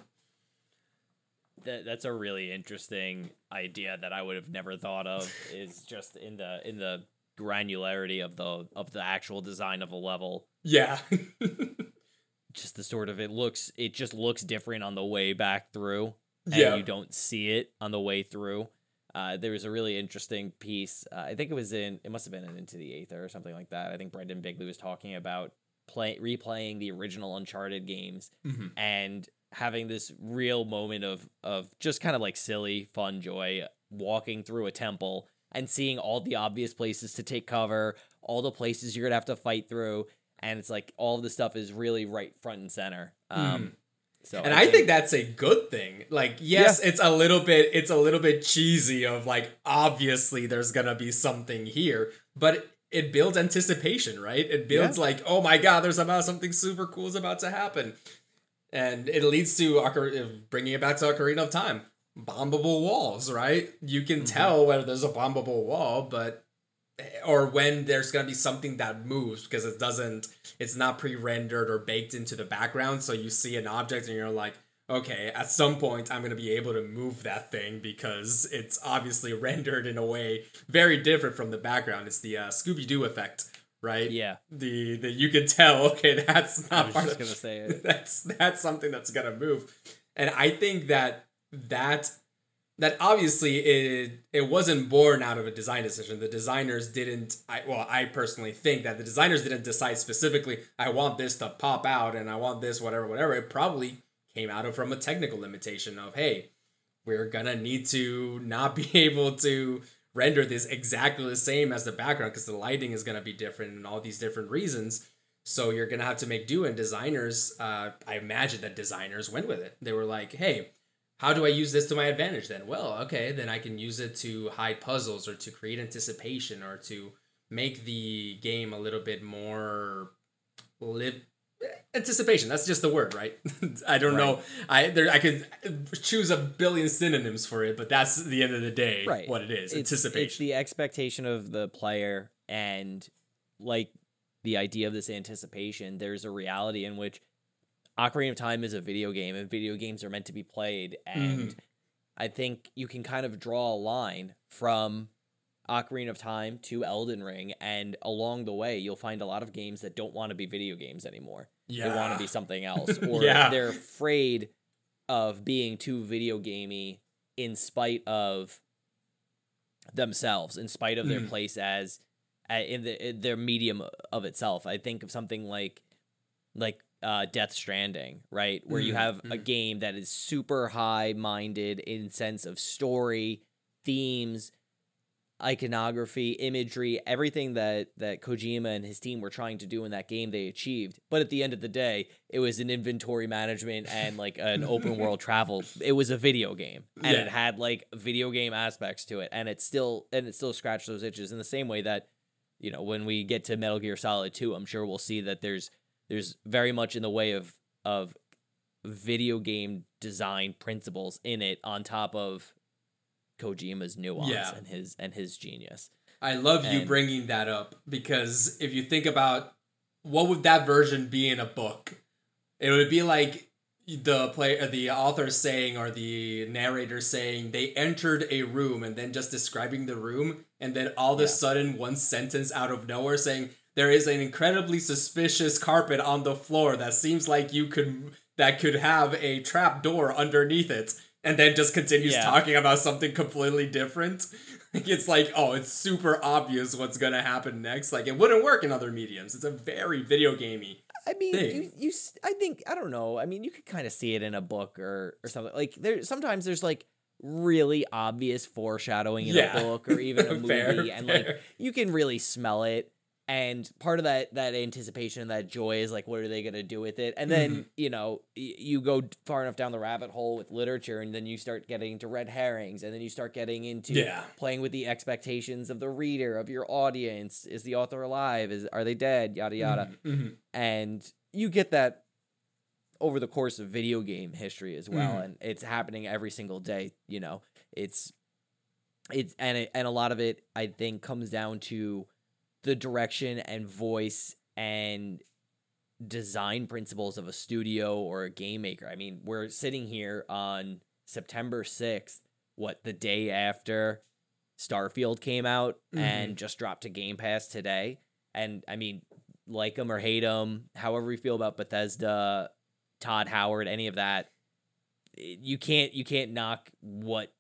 that 1.66 1.86
that's 1.86 2.04
a 2.04 2.12
really 2.12 2.52
interesting 2.52 3.30
idea 3.52 3.98
that 4.02 4.12
I 4.12 4.22
would 4.22 4.36
have 4.36 4.50
never 4.50 4.76
thought 4.76 5.08
of 5.08 5.34
is 5.54 5.84
just 5.84 6.18
in 6.18 6.36
the 6.36 6.60
in 6.68 6.78
the 6.78 7.04
granularity 7.38 8.24
of 8.24 8.36
the 8.36 8.68
of 8.76 8.92
the 8.92 9.02
actual 9.04 9.42
design 9.42 9.82
of 9.82 9.92
a 9.92 9.96
level. 9.96 10.46
Yeah. 10.64 11.00
Just 12.54 12.76
the 12.76 12.84
sort 12.84 13.10
of 13.10 13.20
it 13.20 13.32
looks 13.32 13.72
it 13.78 13.94
just 13.96 14.14
looks 14.14 14.44
different 14.44 14.84
on 14.84 14.94
the 14.94 15.04
way 15.04 15.34
back 15.34 15.74
through 15.74 16.14
and 16.46 16.56
yeah. 16.56 16.76
you 16.76 16.84
don't 16.84 17.12
see 17.14 17.50
it 17.50 17.72
on 17.82 17.90
the 17.92 18.00
way 18.00 18.22
through. 18.22 18.68
Uh, 19.16 19.38
there 19.38 19.52
was 19.52 19.64
a 19.64 19.72
really 19.72 19.98
interesting 19.98 20.52
piece 20.60 21.06
uh, 21.12 21.20
i 21.20 21.36
think 21.36 21.52
it 21.52 21.54
was 21.54 21.72
in 21.72 22.00
it 22.04 22.12
must 22.12 22.26
have 22.26 22.32
been 22.32 22.44
in 22.44 22.58
into 22.58 22.78
the 22.78 23.00
aether 23.02 23.24
or 23.24 23.30
something 23.30 23.54
like 23.54 23.70
that. 23.70 23.92
I 23.92 23.98
think 23.98 24.12
brendan 24.12 24.42
bigley 24.42 24.66
was 24.66 24.78
talking 24.78 25.16
about 25.16 25.52
play 25.88 26.18
replaying 26.22 26.80
the 26.80 26.92
original 26.92 27.36
uncharted 27.38 27.86
games 27.88 28.30
Mhm. 28.46 28.72
and 28.78 29.28
having 29.52 29.88
this 29.88 30.12
real 30.20 30.64
moment 30.66 31.04
of 31.04 31.28
of 31.44 31.70
just 31.80 32.02
kind 32.02 32.16
of 32.16 32.22
like 32.22 32.36
silly 32.38 32.86
fun 32.86 33.22
joy 33.22 33.64
walking 33.92 34.44
through 34.44 34.66
a 34.68 34.72
temple 34.72 35.28
and 35.54 35.70
seeing 35.70 35.98
all 36.00 36.20
the 36.22 36.36
obvious 36.36 36.74
places 36.74 37.14
to 37.14 37.24
take 37.24 37.48
cover 37.48 37.96
all 38.22 38.42
the 38.42 38.52
places 38.52 38.96
you're 38.96 39.06
gonna 39.06 39.16
have 39.16 39.26
to 39.26 39.36
fight 39.36 39.68
through 39.70 40.06
and 40.40 40.60
it's 40.60 40.70
like 40.70 40.94
all 40.98 41.18
of 41.18 41.24
the 41.24 41.30
stuff 41.30 41.56
is 41.56 41.72
really 41.74 42.06
right 42.06 42.34
front 42.42 42.60
and 42.62 42.72
center 42.72 43.14
um 43.30 43.74
So 44.24 44.42
and 44.42 44.54
I 44.54 44.68
think, 44.68 44.88
that's 44.88 45.12
a 45.14 45.24
good 45.24 45.70
thing. 45.70 46.06
Like, 46.10 46.38
yes, 46.40 46.80
it's 46.80 47.02
a 47.04 47.12
little 47.12 47.42
bit 47.42 47.72
it's 47.74 47.92
a 47.92 47.98
little 47.98 48.22
bit 48.22 48.42
cheesy 48.44 49.06
of 49.06 49.26
like 49.26 49.52
obviously 49.66 50.46
there's 50.48 50.72
gonna 50.72 50.96
be 50.96 51.12
something 51.12 51.66
here, 51.66 52.12
but 52.36 52.68
it 52.90 53.12
builds 53.12 53.36
anticipation, 53.38 54.22
right? 54.22 54.46
It 54.50 54.68
builds 54.70 54.98
Yeah. 54.98 55.02
like, 55.04 55.20
oh 55.26 55.42
my 55.42 55.58
god, 55.58 55.82
there's 55.84 56.00
about 56.00 56.24
something 56.24 56.54
super 56.54 56.86
cool 56.88 57.08
is 57.08 57.16
about 57.16 57.40
to 57.40 57.50
happen, 57.52 57.96
and 58.72 59.10
it 59.10 59.24
leads 59.24 59.58
to 59.58 59.74
Ocar- 59.76 60.50
bringing 60.50 60.74
it 60.74 60.80
back 60.82 60.98
to 60.98 61.06
Ocarina 61.06 61.40
of 61.44 61.50
Time, 61.50 61.82
bombable 62.18 62.82
walls, 62.82 63.32
right? 63.32 63.74
You 63.82 64.04
can 64.04 64.22
Mhm. 64.22 64.28
tell 64.32 64.66
whether 64.66 64.84
there's 64.84 65.04
a 65.04 65.10
bombable 65.10 65.64
wall, 65.66 66.04
but 66.04 66.46
or 67.26 67.48
when 67.48 67.86
there's 67.86 68.12
gonna 68.12 68.28
be 68.28 68.34
something 68.36 68.78
that 68.78 69.06
moves 69.06 69.44
because 69.44 69.66
it 69.66 69.80
doesn't, 69.80 70.28
it's 70.60 70.76
not 70.76 71.00
pre-rendered 71.00 71.70
or 71.70 71.80
baked 71.80 72.14
into 72.14 72.36
the 72.36 72.44
background, 72.46 73.02
so 73.04 73.14
you 73.14 73.30
see 73.32 73.56
an 73.56 73.68
object 73.68 74.08
and 74.08 74.16
you're 74.16 74.30
like. 74.30 74.56
Okay, 74.90 75.32
at 75.34 75.50
some 75.50 75.78
point 75.78 76.12
I'm 76.12 76.20
going 76.22 76.32
to 76.32 76.36
be 76.36 76.52
able 76.52 76.74
to 76.74 76.82
move 76.84 77.24
that 77.24 77.50
thing 77.52 77.80
because 77.80 78.46
it's 78.52 78.78
obviously 78.84 79.32
rendered 79.50 79.88
in 79.88 79.98
a 79.98 80.06
way 80.06 80.44
very 80.68 80.98
different 81.02 81.38
from 81.38 81.52
the 81.52 81.58
background. 81.58 82.06
It's 82.06 82.20
the 82.20 82.36
uh, 82.38 82.48
Scooby 82.50 82.86
Doo 82.86 83.06
effect, 83.06 83.46
right? 83.82 84.12
yeah. 84.12 84.36
The 84.52 84.98
the 84.98 85.10
you 85.10 85.30
can 85.30 85.48
tell. 85.48 85.86
Okay, 85.94 86.26
that's 86.28 86.70
I 86.70 86.76
not 86.76 86.86
was 86.88 86.94
part 86.96 87.06
just 87.06 87.16
of 87.16 87.20
gonna 87.20 87.36
say 87.36 87.58
it. 87.60 87.82
that's 87.90 88.24
that's 88.24 88.62
something 88.62 88.92
that's 88.92 89.10
gonna 89.10 89.32
move, 89.36 89.74
and 90.18 90.30
I 90.32 90.50
think 90.50 90.88
that 90.88 91.28
that 91.54 92.12
that 92.80 92.98
obviously 93.00 93.58
it 93.60 94.20
it 94.32 94.50
wasn't 94.50 94.90
born 94.90 95.22
out 95.22 95.38
of 95.38 95.46
a 95.46 95.52
design 95.52 95.84
decision. 95.84 96.20
The 96.20 96.28
designers 96.28 96.92
didn't. 96.92 97.38
I 97.48 97.62
well, 97.68 97.86
I 97.90 98.06
personally 98.06 98.52
think 98.52 98.84
that 98.84 98.98
the 98.98 99.04
designers 99.04 99.44
didn't 99.44 99.64
decide 99.64 99.98
specifically. 99.98 100.60
I 100.80 100.90
want 100.90 101.18
this 101.18 101.38
to 101.38 101.50
pop 101.50 101.86
out, 101.86 102.16
and 102.16 102.30
I 102.30 102.36
want 102.36 102.62
this 102.62 102.82
whatever 102.82 103.08
whatever. 103.08 103.34
It 103.34 103.50
probably 103.50 103.98
came 104.34 104.50
out 104.50 104.66
of 104.66 104.76
from 104.76 104.92
a 104.92 104.96
technical 104.96 105.40
limitation 105.40 106.00
of 106.00 106.16
hey, 106.16 106.50
we're 107.06 107.30
gonna 107.30 107.56
need 107.56 107.86
to 107.88 108.40
not 108.44 108.76
be 108.76 108.90
able 108.94 109.36
to 109.38 109.82
render 110.16 110.46
this 110.46 110.66
exactly 110.66 111.26
the 111.26 111.36
same 111.36 111.72
as 111.72 111.86
the 111.86 111.92
background 111.92 112.32
because 112.32 112.46
the 112.46 112.58
lighting 112.58 112.92
is 112.92 113.04
gonna 113.04 113.22
be 113.22 113.34
different 113.34 113.74
and 113.74 113.86
all 113.86 114.02
these 114.02 114.20
different 114.20 114.50
reasons. 114.50 115.08
So 115.46 115.70
you're 115.70 115.88
gonna 115.88 116.06
have 116.06 116.18
to 116.18 116.28
make 116.28 116.48
do. 116.48 116.66
And 116.66 116.76
designers, 116.76 117.54
uh, 117.60 117.92
I 118.08 118.16
imagine 118.16 118.62
that 118.62 118.76
designers 118.76 119.30
went 119.30 119.48
with 119.48 119.60
it. 119.60 119.78
They 119.82 119.92
were 119.92 120.06
like, 120.06 120.34
hey, 120.34 120.70
how 121.24 121.32
do 121.32 121.46
I 121.46 121.50
use 121.50 121.72
this 121.72 121.86
to 121.88 121.96
my 121.96 122.06
advantage 122.06 122.50
then? 122.50 122.68
Well, 122.68 122.98
okay, 123.04 123.32
then 123.32 123.48
I 123.48 123.58
can 123.58 123.78
use 123.78 124.02
it 124.02 124.16
to 124.18 124.50
hide 124.50 124.82
puzzles 124.82 125.26
or 125.26 125.36
to 125.36 125.52
create 125.52 125.80
anticipation 125.80 126.62
or 126.62 126.76
to 126.90 127.14
make 127.50 127.86
the 127.86 128.38
game 128.42 128.74
a 128.74 128.78
little 128.78 129.00
bit 129.00 129.24
more 129.24 130.12
live 130.82 131.22
anticipation. 131.94 132.50
That's 132.50 132.68
just 132.68 132.82
the 132.82 132.94
word, 132.94 133.14
right? 133.14 133.38
I 133.88 134.00
don't 134.00 134.18
know. 134.18 134.42
I 134.68 134.90
there 134.90 135.10
I 135.10 135.20
could 135.20 135.48
choose 136.02 136.30
a 136.30 136.36
billion 136.36 136.90
synonyms 136.90 137.46
for 137.46 137.64
it, 137.64 137.78
but 137.78 137.88
that's 137.88 138.22
the 138.22 138.44
end 138.44 138.54
of 138.54 138.62
the 138.62 138.72
day 138.72 139.06
Right. 139.08 139.30
what 139.30 139.42
it 139.42 139.52
is. 139.52 139.72
It's, 139.72 139.92
anticipation. 139.94 140.26
it's 140.26 140.38
the 140.38 140.54
expectation 140.54 141.26
of 141.26 141.52
the 141.52 141.70
player 141.70 142.32
and 142.50 143.08
like 143.62 143.92
the 144.44 144.58
idea 144.58 144.88
of 144.88 144.94
this 144.94 145.10
anticipation. 145.10 146.00
There's 146.00 146.26
a 146.26 146.32
reality 146.32 146.84
in 146.84 146.98
which 146.98 147.22
Ocarina 147.98 148.32
of 148.32 148.36
Time 148.36 148.64
is 148.64 148.74
a 148.74 148.82
video 148.82 149.12
game 149.12 149.36
and 149.36 149.50
video 149.50 149.76
games 149.76 150.04
are 150.04 150.10
meant 150.10 150.26
to 150.26 150.34
be 150.34 150.44
played. 150.44 150.98
And 151.06 151.50
Mhm. 151.50 151.58
I 152.18 152.28
think 152.28 152.72
you 152.76 152.88
can 152.88 153.04
kind 153.04 153.26
of 153.26 153.40
draw 153.40 153.74
a 153.74 153.76
line 153.76 154.36
from 154.50 155.10
Ocarina 155.70 156.10
of 156.10 156.18
Time 156.18 156.60
to 156.60 156.84
Elden 156.84 157.24
Ring. 157.24 157.54
And 157.62 157.96
along 158.02 158.46
the 158.46 158.54
way, 158.54 158.78
you'll 158.80 158.96
find 158.96 159.22
a 159.22 159.26
lot 159.26 159.44
of 159.44 159.54
games 159.54 159.82
that 159.82 159.96
don't 159.96 160.14
want 160.14 160.30
to 160.32 160.36
be 160.36 160.46
video 160.46 160.76
games 160.76 161.06
anymore. 161.06 161.50
yeah. 161.68 161.88
They 161.90 161.96
want 161.96 162.14
to 162.14 162.20
be 162.20 162.28
something 162.28 162.66
else. 162.66 162.90
Or 163.10 163.24
Yeah. 163.24 163.50
they're 163.50 163.70
afraid 163.70 164.50
of 165.08 165.46
being 165.46 165.78
too 165.78 166.04
video 166.04 166.38
gamey 166.40 167.02
in 167.38 167.56
spite 167.56 168.04
of 168.08 168.60
themselves, 169.94 170.58
in 170.58 170.68
spite 170.68 170.98
of 170.98 171.08
their 171.08 171.22
Mhm. 171.22 171.30
place 171.30 171.58
as 171.58 172.00
uh, 172.50 172.56
in 172.56 172.84
the 172.84 173.08
in 173.10 173.22
their 173.22 173.38
medium 173.38 173.82
of 174.12 174.26
itself. 174.26 174.66
I 174.68 174.78
think 174.78 175.02
of 175.04 175.10
something 175.12 175.46
like 175.46 175.82
like 176.56 176.84
uh, 177.04 177.26
Death 177.26 177.52
Stranding, 177.52 178.22
right, 178.32 178.62
where 178.66 178.80
you 178.82 178.94
Mhm, 178.94 178.98
have 178.98 179.20
a 179.26 179.38
mhm. 179.38 179.44
game 179.44 179.80
that 179.80 179.96
is 179.96 180.10
super 180.10 180.70
high 180.70 181.14
minded 181.14 181.80
in 181.80 182.10
sense 182.10 182.46
of 182.46 182.58
story, 182.60 183.42
themes, 183.86 184.52
iconography, 185.42 186.32
imagery, 186.34 187.02
everything 187.06 187.54
that 187.54 187.90
that 187.98 188.22
Kojima 188.22 188.76
and 188.76 188.86
his 188.86 189.00
team 189.00 189.20
were 189.20 189.30
trying 189.30 189.58
to 189.60 189.66
do 189.66 189.84
in 189.84 189.92
that 189.92 190.08
game 190.08 190.32
they 190.32 190.48
achieved. 190.48 191.00
But 191.10 191.22
at 191.22 191.30
the 191.30 191.44
end 191.44 191.54
of 191.54 191.62
the 191.62 191.68
day, 191.68 192.08
it 192.30 192.40
was 192.40 192.60
an 192.60 192.70
inventory 192.70 193.28
management 193.28 193.88
and 193.90 194.18
like 194.18 194.38
an 194.40 194.64
open 194.64 194.98
world 194.98 195.20
travel. 195.20 195.64
It 195.82 195.92
was 195.94 196.10
a 196.10 196.18
video 196.18 196.56
game 196.56 196.86
and 197.04 197.16
it 197.18 197.28
had 197.28 197.60
like 197.60 197.86
video 197.94 198.32
game 198.32 198.54
aspects 198.54 199.06
to 199.06 199.20
it 199.20 199.30
and 199.32 199.50
it 199.50 199.62
still 199.62 200.08
and 200.14 200.28
it 200.28 200.36
still 200.36 200.54
scratched 200.54 200.88
those 200.88 201.04
itches 201.04 201.32
in 201.32 201.38
the 201.38 201.44
same 201.44 201.68
way 201.68 201.82
that 201.82 202.08
you 202.60 202.72
know, 202.72 202.82
when 202.82 203.04
we 203.04 203.26
get 203.26 203.44
to 203.46 203.58
Metal 203.58 203.80
Gear 203.80 203.98
Solid 203.98 204.34
2, 204.34 204.54
I'm 204.54 204.66
sure 204.66 204.86
we'll 204.86 204.98
see 204.98 205.20
that 205.22 205.42
there's 205.42 205.70
there's 206.10 206.38
very 206.46 206.72
much 206.72 206.96
in 206.96 207.02
the 207.02 207.10
way 207.10 207.32
of 207.32 207.54
of 207.86 208.16
video 208.86 209.40
game 209.40 209.86
design 210.02 210.54
principles 210.60 211.20
in 211.24 211.42
it 211.42 211.60
on 211.64 211.84
top 211.84 212.16
of 212.16 212.54
Kojima's 213.40 213.98
nuance 213.98 214.30
Yeah. 214.30 214.56
and 214.56 214.68
his 214.68 214.96
and 215.00 215.14
his 215.14 215.38
genius. 215.38 215.90
I 216.22 216.36
love 216.36 216.66
you 216.66 216.86
bringing 216.86 217.28
that 217.28 217.50
up 217.50 217.76
because 217.88 218.58
if 218.62 218.74
you 218.74 218.84
think 218.84 219.06
about 219.06 219.54
what 220.04 220.28
would 220.30 220.44
that 220.44 220.66
version 220.66 221.08
be 221.10 221.28
in 221.30 221.40
a 221.40 221.46
book, 221.46 221.96
it 222.60 222.72
would 222.72 222.90
be 222.90 223.04
like 223.04 223.50
the 223.86 224.30
player, 224.30 224.62
uh, 224.62 224.68
the 224.68 224.90
author 224.90 225.30
saying 225.30 225.78
or 225.78 225.92
the 225.92 226.48
narrator 226.48 227.02
saying 227.02 227.52
they 227.52 227.72
entered 227.74 228.26
a 228.32 228.44
room 228.44 228.84
and 228.84 228.96
then 228.96 229.12
just 229.12 229.32
describing 229.32 229.86
the 229.86 229.96
room, 229.98 230.46
and 230.62 230.74
then 230.74 230.94
all 230.96 231.16
of 231.16 231.20
a 231.20 231.28
sudden 231.28 231.78
one 231.78 231.98
sentence 231.98 232.52
out 232.54 232.72
of 232.72 232.88
nowhere 232.88 233.18
saying 233.18 233.50
there 233.76 233.92
is 233.92 234.08
an 234.08 234.20
incredibly 234.20 234.80
suspicious 234.80 235.58
carpet 235.58 236.00
on 236.00 236.24
the 236.24 236.36
floor 236.36 236.76
that 236.78 236.94
seems 236.94 237.28
like 237.28 237.54
you 237.54 237.68
could 237.68 238.12
that 238.38 238.60
could 238.60 238.76
have 238.76 239.14
a 239.16 239.42
trap 239.42 239.84
door 239.84 240.14
underneath 240.16 240.72
it. 240.72 240.94
And 241.26 241.38
then 241.40 241.56
just 241.56 241.74
continues 241.74 242.14
Yeah. 242.14 242.24
talking 242.26 242.56
about 242.56 242.80
something 242.80 243.14
completely 243.14 243.66
different. 243.66 244.26
it's 244.74 245.08
like, 245.08 245.32
oh, 245.38 245.54
it's 245.54 245.72
super 245.72 246.20
obvious 246.22 246.76
what's 246.76 246.98
gonna 246.98 247.22
happen 247.22 247.62
next. 247.62 247.94
Like 247.94 248.08
it 248.08 248.18
wouldn't 248.18 248.44
work 248.44 248.64
in 248.66 248.72
other 248.74 248.92
mediums. 248.92 249.34
It's 249.34 249.46
a 249.46 249.52
very 249.52 250.02
video 250.04 250.36
gamey. 250.36 250.84
I 251.08 251.14
mean, 251.14 251.34
thing. 251.34 251.56
you, 251.56 251.72
you 251.78 251.92
I 252.24 252.34
think 252.34 252.64
I 252.68 252.76
don't 252.76 252.92
know. 252.92 253.18
I 253.18 253.26
mean, 253.26 253.44
you 253.46 253.52
could 253.52 253.66
kind 253.66 253.88
of 253.88 253.94
see 253.94 254.16
it 254.16 254.24
in 254.24 254.34
a 254.36 254.42
book 254.42 254.78
or 254.80 255.18
or 255.24 255.30
something. 255.30 255.54
Like 255.56 255.76
there 255.80 256.04
sometimes 256.04 256.44
there's 256.46 256.64
like 256.64 256.86
really 257.22 257.86
obvious 257.92 258.46
foreshadowing 258.46 259.28
in 259.28 259.36
Yeah. 259.36 259.58
a 259.58 259.62
book 259.62 259.88
or 259.88 260.00
even 260.00 260.28
a 260.28 260.34
movie 260.34 260.48
Fair, 260.48 260.70
and 260.94 261.08
fair. 261.08 261.18
like 261.26 261.42
you 261.58 261.72
can 261.72 261.92
really 261.94 262.20
smell 262.20 262.64
it 262.64 262.92
and 263.28 263.70
part 263.80 264.00
of 264.00 264.04
that 264.06 264.34
that 264.36 264.54
anticipation 264.54 265.22
and 265.22 265.32
that 265.32 265.48
joy 265.48 265.78
is 265.78 265.92
like 265.94 266.08
what 266.08 266.20
are 266.20 266.28
they 266.28 266.42
going 266.44 266.54
to 266.54 266.64
do 266.64 266.82
with 266.82 267.00
it 267.00 267.14
and 267.16 267.32
then 267.32 267.52
Mm-hmm. 267.52 267.62
you 267.78 267.90
know 267.90 268.22
y- 268.36 268.54
you 268.58 268.82
go 268.82 269.02
far 269.26 269.44
enough 269.44 269.56
down 269.56 269.72
the 269.72 269.80
rabbit 269.80 270.10
hole 270.12 270.36
with 270.36 270.52
literature 270.52 271.00
and 271.00 271.16
then 271.16 271.26
you 271.26 271.38
start 271.38 271.66
getting 271.68 271.94
into 271.94 272.08
red 272.08 272.28
herrings 272.28 272.84
and 272.84 272.94
then 272.94 273.00
you 273.02 273.10
start 273.10 273.34
getting 273.34 273.64
into 273.64 273.94
Yeah. 273.94 274.24
playing 274.38 274.60
with 274.62 274.74
the 274.74 274.88
expectations 274.88 275.70
of 275.70 275.80
the 275.80 275.90
reader 275.90 276.38
of 276.38 276.50
your 276.50 276.66
audience 276.70 277.46
is 277.46 277.64
the 277.64 277.76
author 277.76 278.02
alive 278.02 278.52
is 278.52 278.66
are 278.74 278.84
they 278.84 278.96
dead 278.96 279.38
yada 279.38 279.56
yada 279.56 279.90
Mhm. 280.04 280.36
and 280.54 281.14
you 281.32 281.50
get 281.50 281.72
that 281.72 282.04
over 283.00 283.20
the 283.20 283.28
course 283.28 283.58
of 283.60 283.70
video 283.70 284.02
game 284.02 284.34
history 284.34 284.76
as 284.76 284.90
well 284.90 285.14
Mhm. 285.16 285.24
and 285.24 285.38
it's 285.40 285.64
happening 285.64 286.08
every 286.08 286.30
single 286.32 286.60
day 286.60 286.92
you 287.08 287.20
know 287.22 287.42
it's 287.72 288.12
it's 289.12 289.36
and 289.38 289.58
it, 289.58 289.72
and 289.74 289.86
a 289.88 289.92
lot 289.92 290.12
of 290.12 290.20
it 290.20 290.44
i 290.56 290.68
think 290.68 291.02
comes 291.02 291.30
down 291.30 291.60
to 291.60 292.06
the 292.64 292.76
direction 292.76 293.40
and 293.40 293.68
voice 293.68 294.36
and 294.56 295.22
design 296.06 296.68
principles 296.68 297.18
of 297.18 297.28
a 297.28 297.34
studio 297.34 297.98
or 298.00 298.24
a 298.24 298.30
game 298.30 298.62
maker. 298.62 298.88
I 298.92 298.96
mean 298.96 299.22
we're 299.24 299.50
sitting 299.50 299.88
here 299.88 300.26
on 300.30 300.82
september 301.06 301.64
6th 301.64 302.22
what 302.56 302.84
the 302.84 302.94
day 302.94 303.30
after 303.30 304.02
starfield 304.60 305.20
came 305.20 305.46
out 305.46 305.78
and 305.94 306.38
just 306.38 306.58
dropped 306.60 306.84
to 306.84 306.90
game 306.90 307.18
pass 307.18 307.48
today. 307.48 308.00
And 308.34 308.64
i 308.68 308.76
mean 308.76 309.02
like 309.48 309.76
them 309.76 309.92
or 309.92 310.00
hate 310.00 310.22
them, 310.22 310.66
however 310.76 311.12
you 311.12 311.18
feel 311.18 311.36
about 311.36 311.58
Bethesda, 311.58 312.50
Todd 313.02 313.28
Howard, 313.28 313.68
any 313.68 313.88
of 313.88 313.96
that, 313.96 314.30
you 315.18 315.58
can't 315.58 315.94
you 315.94 316.04
can't 316.06 316.32
knock 316.32 316.70
what 316.82 317.34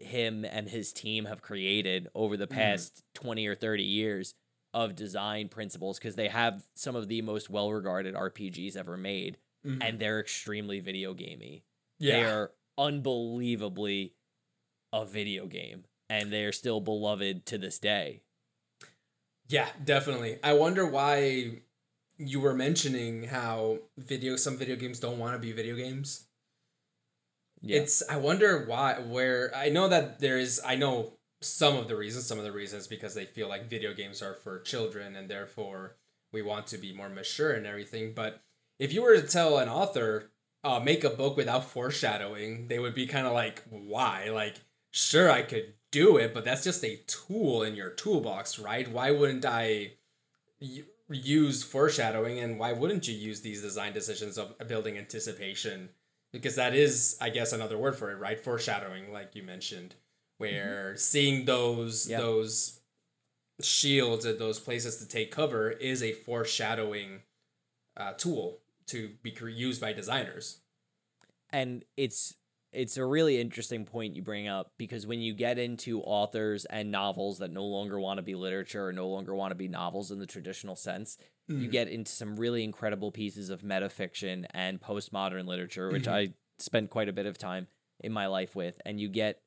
him 0.00 0.44
and 0.44 0.68
his 0.68 0.92
team 0.92 1.24
have 1.26 1.40
created 1.42 2.08
over 2.14 2.36
the 2.36 2.46
Mhm. 2.46 2.50
past 2.50 3.02
20 3.14 3.46
or 3.46 3.54
30 3.54 3.84
years 3.84 4.34
of 4.74 4.94
design 4.94 5.48
principles 5.48 5.98
because 5.98 6.14
they 6.16 6.28
have 6.28 6.66
some 6.74 6.94
of 6.96 7.08
the 7.08 7.22
most 7.22 7.48
well-regarded 7.50 8.14
RPGs 8.14 8.76
ever 8.76 8.96
made 8.96 9.38
Mhm. 9.64 9.82
and 9.82 9.98
they're 9.98 10.20
extremely 10.20 10.80
video 10.80 11.14
gamey. 11.14 11.64
yeah. 11.98 12.12
They 12.20 12.24
are 12.26 12.52
unbelievably 12.76 14.14
a 14.92 15.04
video 15.04 15.46
game 15.46 15.84
and 16.08 16.32
they're 16.32 16.52
still 16.52 16.80
beloved 16.80 17.44
to 17.46 17.58
this 17.58 17.78
day. 17.78 18.22
Yeah, 19.48 19.68
definitely. 19.82 20.38
I 20.44 20.52
wonder 20.52 20.86
why 20.86 21.62
you 22.18 22.40
were 22.40 22.54
mentioning 22.54 23.24
how 23.24 23.80
video 23.96 24.36
some 24.36 24.56
video 24.56 24.76
games 24.76 25.00
don't 25.00 25.18
want 25.18 25.34
to 25.34 25.38
be 25.38 25.52
video 25.52 25.74
games. 25.74 26.26
Yeah. 27.60 27.80
It's 27.80 28.02
I 28.08 28.16
wonder 28.18 28.64
why 28.66 29.00
where 29.00 29.54
I 29.54 29.68
know 29.70 29.88
that 29.88 30.20
there 30.20 30.38
is 30.38 30.60
I 30.64 30.76
know 30.76 31.17
some 31.40 31.76
of 31.76 31.88
the 31.88 31.96
reasons 31.96 32.26
some 32.26 32.38
of 32.38 32.44
the 32.44 32.52
reasons 32.52 32.86
because 32.86 33.14
they 33.14 33.24
feel 33.24 33.48
like 33.48 33.70
video 33.70 33.94
games 33.94 34.22
are 34.22 34.34
for 34.34 34.60
children 34.60 35.14
and 35.14 35.28
therefore 35.28 35.96
we 36.32 36.42
want 36.42 36.66
to 36.66 36.78
be 36.78 36.92
more 36.92 37.08
mature 37.08 37.52
and 37.52 37.66
everything. 37.66 38.12
But 38.14 38.42
if 38.78 38.92
you 38.92 39.02
were 39.02 39.16
to 39.16 39.26
tell 39.26 39.58
an 39.58 39.68
author 39.68 40.30
uh, 40.64 40.80
make 40.80 41.04
a 41.04 41.10
book 41.10 41.36
without 41.36 41.64
foreshadowing 41.64 42.68
they 42.68 42.78
would 42.78 42.94
be 42.94 43.06
kind 43.06 43.26
of 43.26 43.32
like 43.32 43.62
why? 43.70 44.30
Like 44.32 44.56
sure 44.90 45.30
I 45.30 45.42
could 45.42 45.74
do 45.90 46.16
it 46.16 46.34
but 46.34 46.44
that's 46.44 46.64
just 46.64 46.84
a 46.84 47.00
tool 47.06 47.62
in 47.62 47.76
your 47.76 47.90
toolbox 47.90 48.58
right? 48.58 48.90
Why 48.90 49.12
wouldn't 49.12 49.44
I 49.44 49.92
use 51.08 51.62
foreshadowing 51.62 52.40
and 52.40 52.58
why 52.58 52.72
wouldn't 52.72 53.06
you 53.06 53.14
use 53.14 53.40
these 53.40 53.62
design 53.62 53.92
decisions 53.92 54.38
of 54.38 54.54
building 54.66 54.98
anticipation? 54.98 55.90
Because 56.32 56.56
that 56.56 56.74
is 56.74 57.16
i 57.20 57.30
guess 57.30 57.52
another 57.52 57.78
word 57.78 57.94
for 57.94 58.10
it 58.10 58.18
right? 58.18 58.42
Foreshadowing 58.42 59.12
like 59.12 59.36
you 59.36 59.44
mentioned 59.44 59.94
where 60.38 60.90
mm-hmm. 60.90 60.96
seeing 60.96 61.44
those 61.44 62.08
yep. 62.08 62.20
those 62.20 62.80
shields 63.60 64.24
at 64.24 64.38
those 64.38 64.58
places 64.60 64.96
to 64.96 65.08
take 65.08 65.30
cover 65.30 65.70
is 65.70 66.02
a 66.02 66.12
foreshadowing 66.12 67.22
uh, 67.96 68.12
tool 68.12 68.58
to 68.86 69.10
be 69.22 69.34
used 69.52 69.80
by 69.80 69.92
designers 69.92 70.60
and 71.50 71.84
it's 71.96 72.34
it's 72.72 72.96
a 72.96 73.04
really 73.04 73.40
interesting 73.40 73.84
point 73.84 74.14
you 74.14 74.22
bring 74.22 74.46
up 74.46 74.72
because 74.76 75.06
when 75.06 75.20
you 75.20 75.32
get 75.32 75.58
into 75.58 76.02
authors 76.02 76.64
and 76.66 76.90
novels 76.90 77.38
that 77.38 77.50
no 77.50 77.64
longer 77.64 77.98
want 77.98 78.18
to 78.18 78.22
be 78.22 78.34
literature 78.34 78.86
or 78.86 78.92
no 78.92 79.08
longer 79.08 79.34
want 79.34 79.52
to 79.52 79.54
be 79.54 79.68
novels 79.68 80.10
in 80.10 80.18
the 80.18 80.26
traditional 80.26 80.76
sense, 80.76 81.16
mm. 81.50 81.54
you 81.54 81.62
mm-hmm. 81.62 81.70
get 81.70 81.88
into 81.88 82.12
some 82.12 82.36
really 82.36 82.62
incredible 82.62 83.10
pieces 83.10 83.48
of 83.48 83.62
metafiction 83.62 84.44
and 84.50 84.80
postmodern 84.80 85.46
literature, 85.46 85.90
which 85.90 86.04
mm-hmm. 86.04 86.12
I 86.12 86.34
spent 86.58 86.90
quite 86.90 87.08
a 87.08 87.12
bit 87.12 87.26
of 87.26 87.38
time 87.38 87.68
in 88.00 88.12
my 88.12 88.26
life 88.26 88.54
with. 88.54 88.78
And 88.84 89.00
you 89.00 89.08
get 89.08 89.40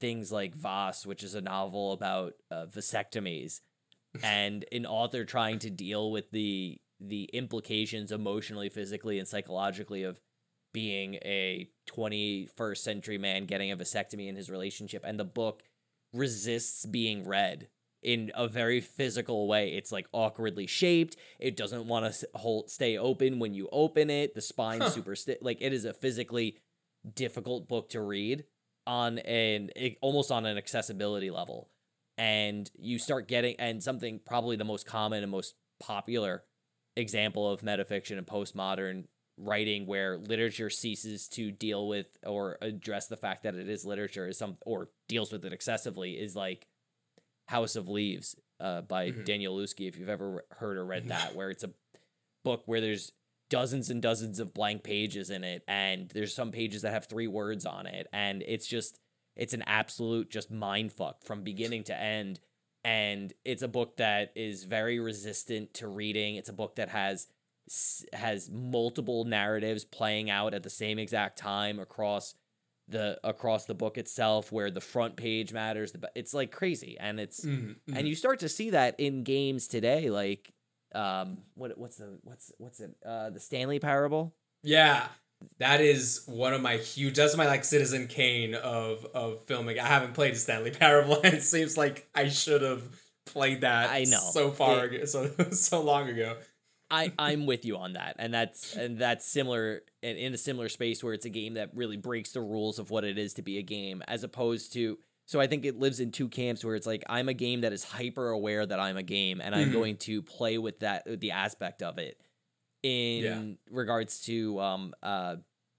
things 0.00 0.32
like 0.32 0.54
VAS, 0.54 1.06
which 1.06 1.22
is 1.22 1.34
a 1.34 1.40
novel 1.40 1.92
about 1.92 2.34
uh, 2.50 2.66
vasectomies, 2.66 3.60
and 4.22 4.64
an 4.72 4.86
author 4.86 5.24
trying 5.24 5.58
to 5.60 5.70
deal 5.70 6.10
with 6.10 6.30
the 6.30 6.80
the 7.00 7.24
implications 7.32 8.12
emotionally, 8.12 8.68
physically, 8.68 9.18
and 9.18 9.26
psychologically 9.26 10.02
of 10.02 10.20
being 10.72 11.14
a 11.16 11.68
21st 11.88 12.76
century 12.76 13.18
man 13.18 13.46
getting 13.46 13.72
a 13.72 13.76
vasectomy 13.76 14.28
in 14.28 14.36
his 14.36 14.50
relationship. 14.50 15.02
And 15.04 15.18
the 15.18 15.24
book 15.24 15.62
resists 16.12 16.86
being 16.86 17.24
read 17.24 17.68
in 18.02 18.30
a 18.34 18.48
very 18.48 18.80
physical 18.80 19.48
way. 19.48 19.72
It's 19.72 19.92
like 19.92 20.06
awkwardly 20.12 20.66
shaped. 20.66 21.16
It 21.38 21.56
doesn't 21.56 21.86
want 21.86 22.12
to 22.12 22.28
hold 22.34 22.70
stay 22.70 22.96
open 22.96 23.38
when 23.38 23.54
you 23.54 23.68
open 23.72 24.10
it. 24.10 24.34
The 24.34 24.40
spine 24.40 24.80
huh. 24.80 24.90
super 24.90 25.16
sti- 25.16 25.38
like 25.40 25.58
it 25.60 25.72
is 25.72 25.84
a 25.84 25.92
physically 25.92 26.58
difficult 27.14 27.68
book 27.68 27.90
to 27.90 28.00
read 28.00 28.44
on 28.90 29.18
an 29.20 29.70
almost 30.00 30.32
on 30.32 30.44
an 30.44 30.58
accessibility 30.58 31.30
level 31.30 31.68
and 32.18 32.72
you 32.76 32.98
start 32.98 33.28
getting 33.28 33.54
and 33.60 33.80
something 33.80 34.18
probably 34.26 34.56
the 34.56 34.64
most 34.64 34.84
common 34.84 35.22
and 35.22 35.30
most 35.30 35.54
popular 35.78 36.42
example 36.96 37.48
of 37.48 37.60
metafiction 37.60 38.18
and 38.18 38.26
postmodern 38.26 39.04
writing 39.38 39.86
where 39.86 40.18
literature 40.18 40.68
ceases 40.68 41.28
to 41.28 41.52
deal 41.52 41.86
with 41.86 42.06
or 42.26 42.58
address 42.60 43.06
the 43.06 43.16
fact 43.16 43.44
that 43.44 43.54
it 43.54 43.68
is 43.68 43.84
literature 43.84 44.26
is 44.26 44.36
some 44.36 44.56
or 44.66 44.88
deals 45.08 45.30
with 45.30 45.44
it 45.44 45.52
excessively 45.52 46.14
is 46.14 46.34
like 46.34 46.66
House 47.46 47.76
of 47.76 47.88
Leaves 47.88 48.34
uh, 48.58 48.80
by 48.80 49.12
mm-hmm. 49.12 49.22
Danielewski 49.22 49.86
if 49.86 49.96
you've 49.96 50.08
ever 50.08 50.44
heard 50.58 50.76
or 50.76 50.84
read 50.84 51.06
that 51.10 51.34
where 51.36 51.50
it's 51.50 51.62
a 51.62 51.70
book 52.42 52.64
where 52.66 52.80
there's 52.80 53.12
dozens 53.50 53.90
and 53.90 54.00
dozens 54.00 54.40
of 54.40 54.54
blank 54.54 54.82
pages 54.82 55.28
in 55.28 55.44
it 55.44 55.62
and 55.68 56.08
there's 56.10 56.34
some 56.34 56.50
pages 56.50 56.82
that 56.82 56.92
have 56.92 57.06
three 57.06 57.26
words 57.26 57.66
on 57.66 57.86
it 57.86 58.06
and 58.12 58.42
it's 58.46 58.66
just 58.66 58.98
it's 59.36 59.52
an 59.52 59.62
absolute 59.66 60.30
just 60.30 60.50
mind 60.50 60.92
fuck 60.92 61.22
from 61.24 61.42
beginning 61.42 61.82
to 61.82 61.94
end 61.94 62.40
and 62.84 63.34
it's 63.44 63.62
a 63.62 63.68
book 63.68 63.96
that 63.98 64.32
is 64.34 64.64
very 64.64 64.98
resistant 64.98 65.74
to 65.74 65.88
reading 65.88 66.36
it's 66.36 66.48
a 66.48 66.54
book 66.54 66.76
that 66.76 66.88
has 66.88 67.26
has 68.12 68.48
multiple 68.50 69.24
narratives 69.24 69.84
playing 69.84 70.30
out 70.30 70.54
at 70.54 70.62
the 70.62 70.70
same 70.70 70.98
exact 70.98 71.36
time 71.36 71.78
across 71.78 72.34
the 72.88 73.18
across 73.22 73.66
the 73.66 73.74
book 73.74 73.98
itself 73.98 74.50
where 74.50 74.70
the 74.70 74.80
front 74.80 75.16
page 75.16 75.52
matters 75.52 75.92
it's 76.14 76.34
like 76.34 76.50
crazy 76.50 76.96
and 76.98 77.20
it's 77.20 77.44
mm-hmm, 77.44 77.70
mm-hmm. 77.70 77.96
and 77.96 78.08
you 78.08 78.14
start 78.14 78.40
to 78.40 78.48
see 78.48 78.70
that 78.70 78.98
in 78.98 79.22
games 79.22 79.68
today 79.68 80.10
like 80.10 80.52
um 80.94 81.38
what 81.54 81.76
what's 81.78 81.96
the 81.96 82.18
what's 82.22 82.52
what's 82.58 82.80
it? 82.80 82.90
Uh 83.04 83.30
the 83.30 83.40
stanley 83.40 83.78
parable 83.78 84.34
yeah 84.62 85.06
that 85.58 85.80
is 85.80 86.22
one 86.26 86.52
of 86.52 86.60
my 86.60 86.76
huge 86.76 87.14
that's 87.14 87.36
my 87.36 87.46
like 87.46 87.64
citizen 87.64 88.06
kane 88.06 88.54
of 88.54 89.06
of 89.14 89.44
filming. 89.46 89.78
I 89.78 89.86
haven't 89.86 90.14
played 90.14 90.34
the 90.34 90.38
stanley 90.38 90.70
parable 90.72 91.20
and 91.22 91.34
it 91.34 91.42
seems 91.42 91.76
like 91.76 92.08
i 92.14 92.28
should 92.28 92.62
have 92.62 92.82
played 93.26 93.62
that 93.62 93.90
i 93.90 94.04
know. 94.04 94.18
so 94.18 94.50
far 94.50 94.86
it, 94.86 95.08
so 95.10 95.28
so 95.50 95.80
long 95.80 96.08
ago. 96.08 96.36
I 96.90 97.12
I'm 97.18 97.46
with 97.46 97.64
you 97.64 97.76
on 97.76 97.92
that, 97.92 98.16
and 98.18 98.34
that's 98.34 98.74
and 98.74 98.98
that's 98.98 99.24
similar 99.24 99.82
in, 100.02 100.16
in 100.16 100.34
a 100.34 100.38
similar 100.38 100.68
space 100.68 101.04
where 101.04 101.14
it's 101.14 101.24
a 101.24 101.30
game 101.30 101.54
that 101.54 101.70
really 101.74 101.96
breaks 101.96 102.32
the 102.32 102.40
rules 102.40 102.78
of 102.78 102.90
what 102.90 103.04
it 103.04 103.16
is 103.16 103.34
to 103.34 103.42
be 103.42 103.58
a 103.58 103.62
game, 103.62 104.02
as 104.08 104.24
opposed 104.24 104.72
to. 104.72 104.98
So 105.30 105.40
I 105.40 105.46
think 105.46 105.64
it 105.64 105.78
lives 105.78 106.00
in 106.00 106.10
two 106.10 106.26
camps 106.26 106.64
where 106.64 106.74
it's 106.74 106.88
like 106.88 107.04
I'm 107.08 107.28
a 107.28 107.34
game 107.34 107.60
that 107.60 107.72
is 107.72 107.84
hyper 107.84 108.30
aware 108.30 108.66
that 108.66 108.80
I'm 108.80 108.96
a 108.96 109.02
game, 109.04 109.40
and 109.40 109.54
I'm 109.54 109.66
mm-hmm. 109.66 109.72
going 109.72 109.96
to 109.98 110.22
play 110.22 110.58
with 110.58 110.80
that 110.80 111.20
the 111.20 111.30
aspect 111.30 111.84
of 111.84 111.98
it. 111.98 112.20
In 112.82 113.22
yeah. 113.22 113.40
regards 113.70 114.22
to 114.22 114.58
um 114.58 114.92
uh 115.04 115.36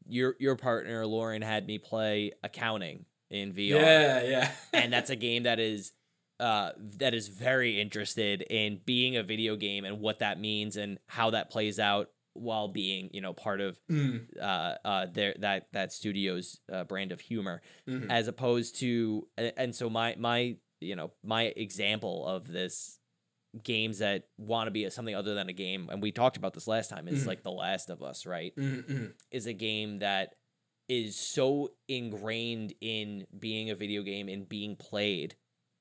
your 0.07 0.37
your 0.39 0.55
partner 0.55 1.05
Lauren 1.05 1.41
had 1.41 1.67
me 1.67 1.79
play 1.79 2.31
accounting 2.41 3.03
in 3.29 3.51
VR. 3.51 3.71
Yeah, 3.71 4.23
yeah. 4.23 4.51
and 4.73 4.93
that's 4.93 5.09
a 5.09 5.17
game 5.17 5.43
that 5.43 5.59
is 5.59 5.91
uh, 6.39 6.71
that 6.97 7.13
is 7.13 7.27
very 7.27 7.81
interested 7.81 8.43
in 8.43 8.79
being 8.85 9.17
a 9.17 9.23
video 9.23 9.57
game 9.57 9.83
and 9.83 9.99
what 9.99 10.19
that 10.19 10.39
means 10.39 10.77
and 10.77 10.97
how 11.07 11.31
that 11.31 11.49
plays 11.49 11.77
out 11.77 12.09
while 12.34 12.67
being 12.67 13.10
you 13.13 13.22
know 13.22 13.34
part 13.34 13.62
of 13.62 13.80
mm. 13.89 14.26
uh, 14.41 14.76
uh, 14.86 15.06
their 15.08 15.36
that 15.39 15.67
that 15.74 15.91
studio's 15.91 16.60
uh, 16.72 16.84
brand 16.84 17.12
of 17.12 17.20
humor 17.20 17.62
mm-hmm. 17.88 18.10
as 18.10 18.28
opposed 18.28 18.80
to 18.80 19.28
and 19.38 19.76
so 19.76 19.89
my 19.89 20.15
my 20.17 20.56
you 20.80 20.96
know 20.96 21.12
my 21.24 21.44
example 21.44 22.26
of 22.28 22.48
this 22.48 23.00
games 23.63 24.00
that 24.00 24.24
want 24.38 24.67
to 24.67 24.72
be 24.72 24.89
something 24.89 25.13
other 25.13 25.36
than 25.36 25.50
a 25.50 25.54
game 25.54 25.89
and 25.91 26.02
we 26.02 26.12
talked 26.12 26.38
about 26.38 26.54
this 26.54 26.67
last 26.67 26.89
time 26.89 27.08
is 27.08 27.20
mm-hmm. 27.20 27.30
like 27.30 27.44
the 27.44 27.52
last 27.52 27.89
of 27.89 28.02
us 28.02 28.26
right 28.26 28.56
mm-hmm. 28.56 29.08
is 29.30 29.46
a 29.46 29.54
game 29.54 30.00
that 30.00 30.36
is 30.91 31.15
so 31.15 31.72
ingrained 31.88 32.74
in 32.82 33.26
being 33.39 33.70
a 33.70 33.76
video 33.76 34.04
game 34.04 34.28
and 34.28 34.50
being 34.50 34.76
played 34.76 35.36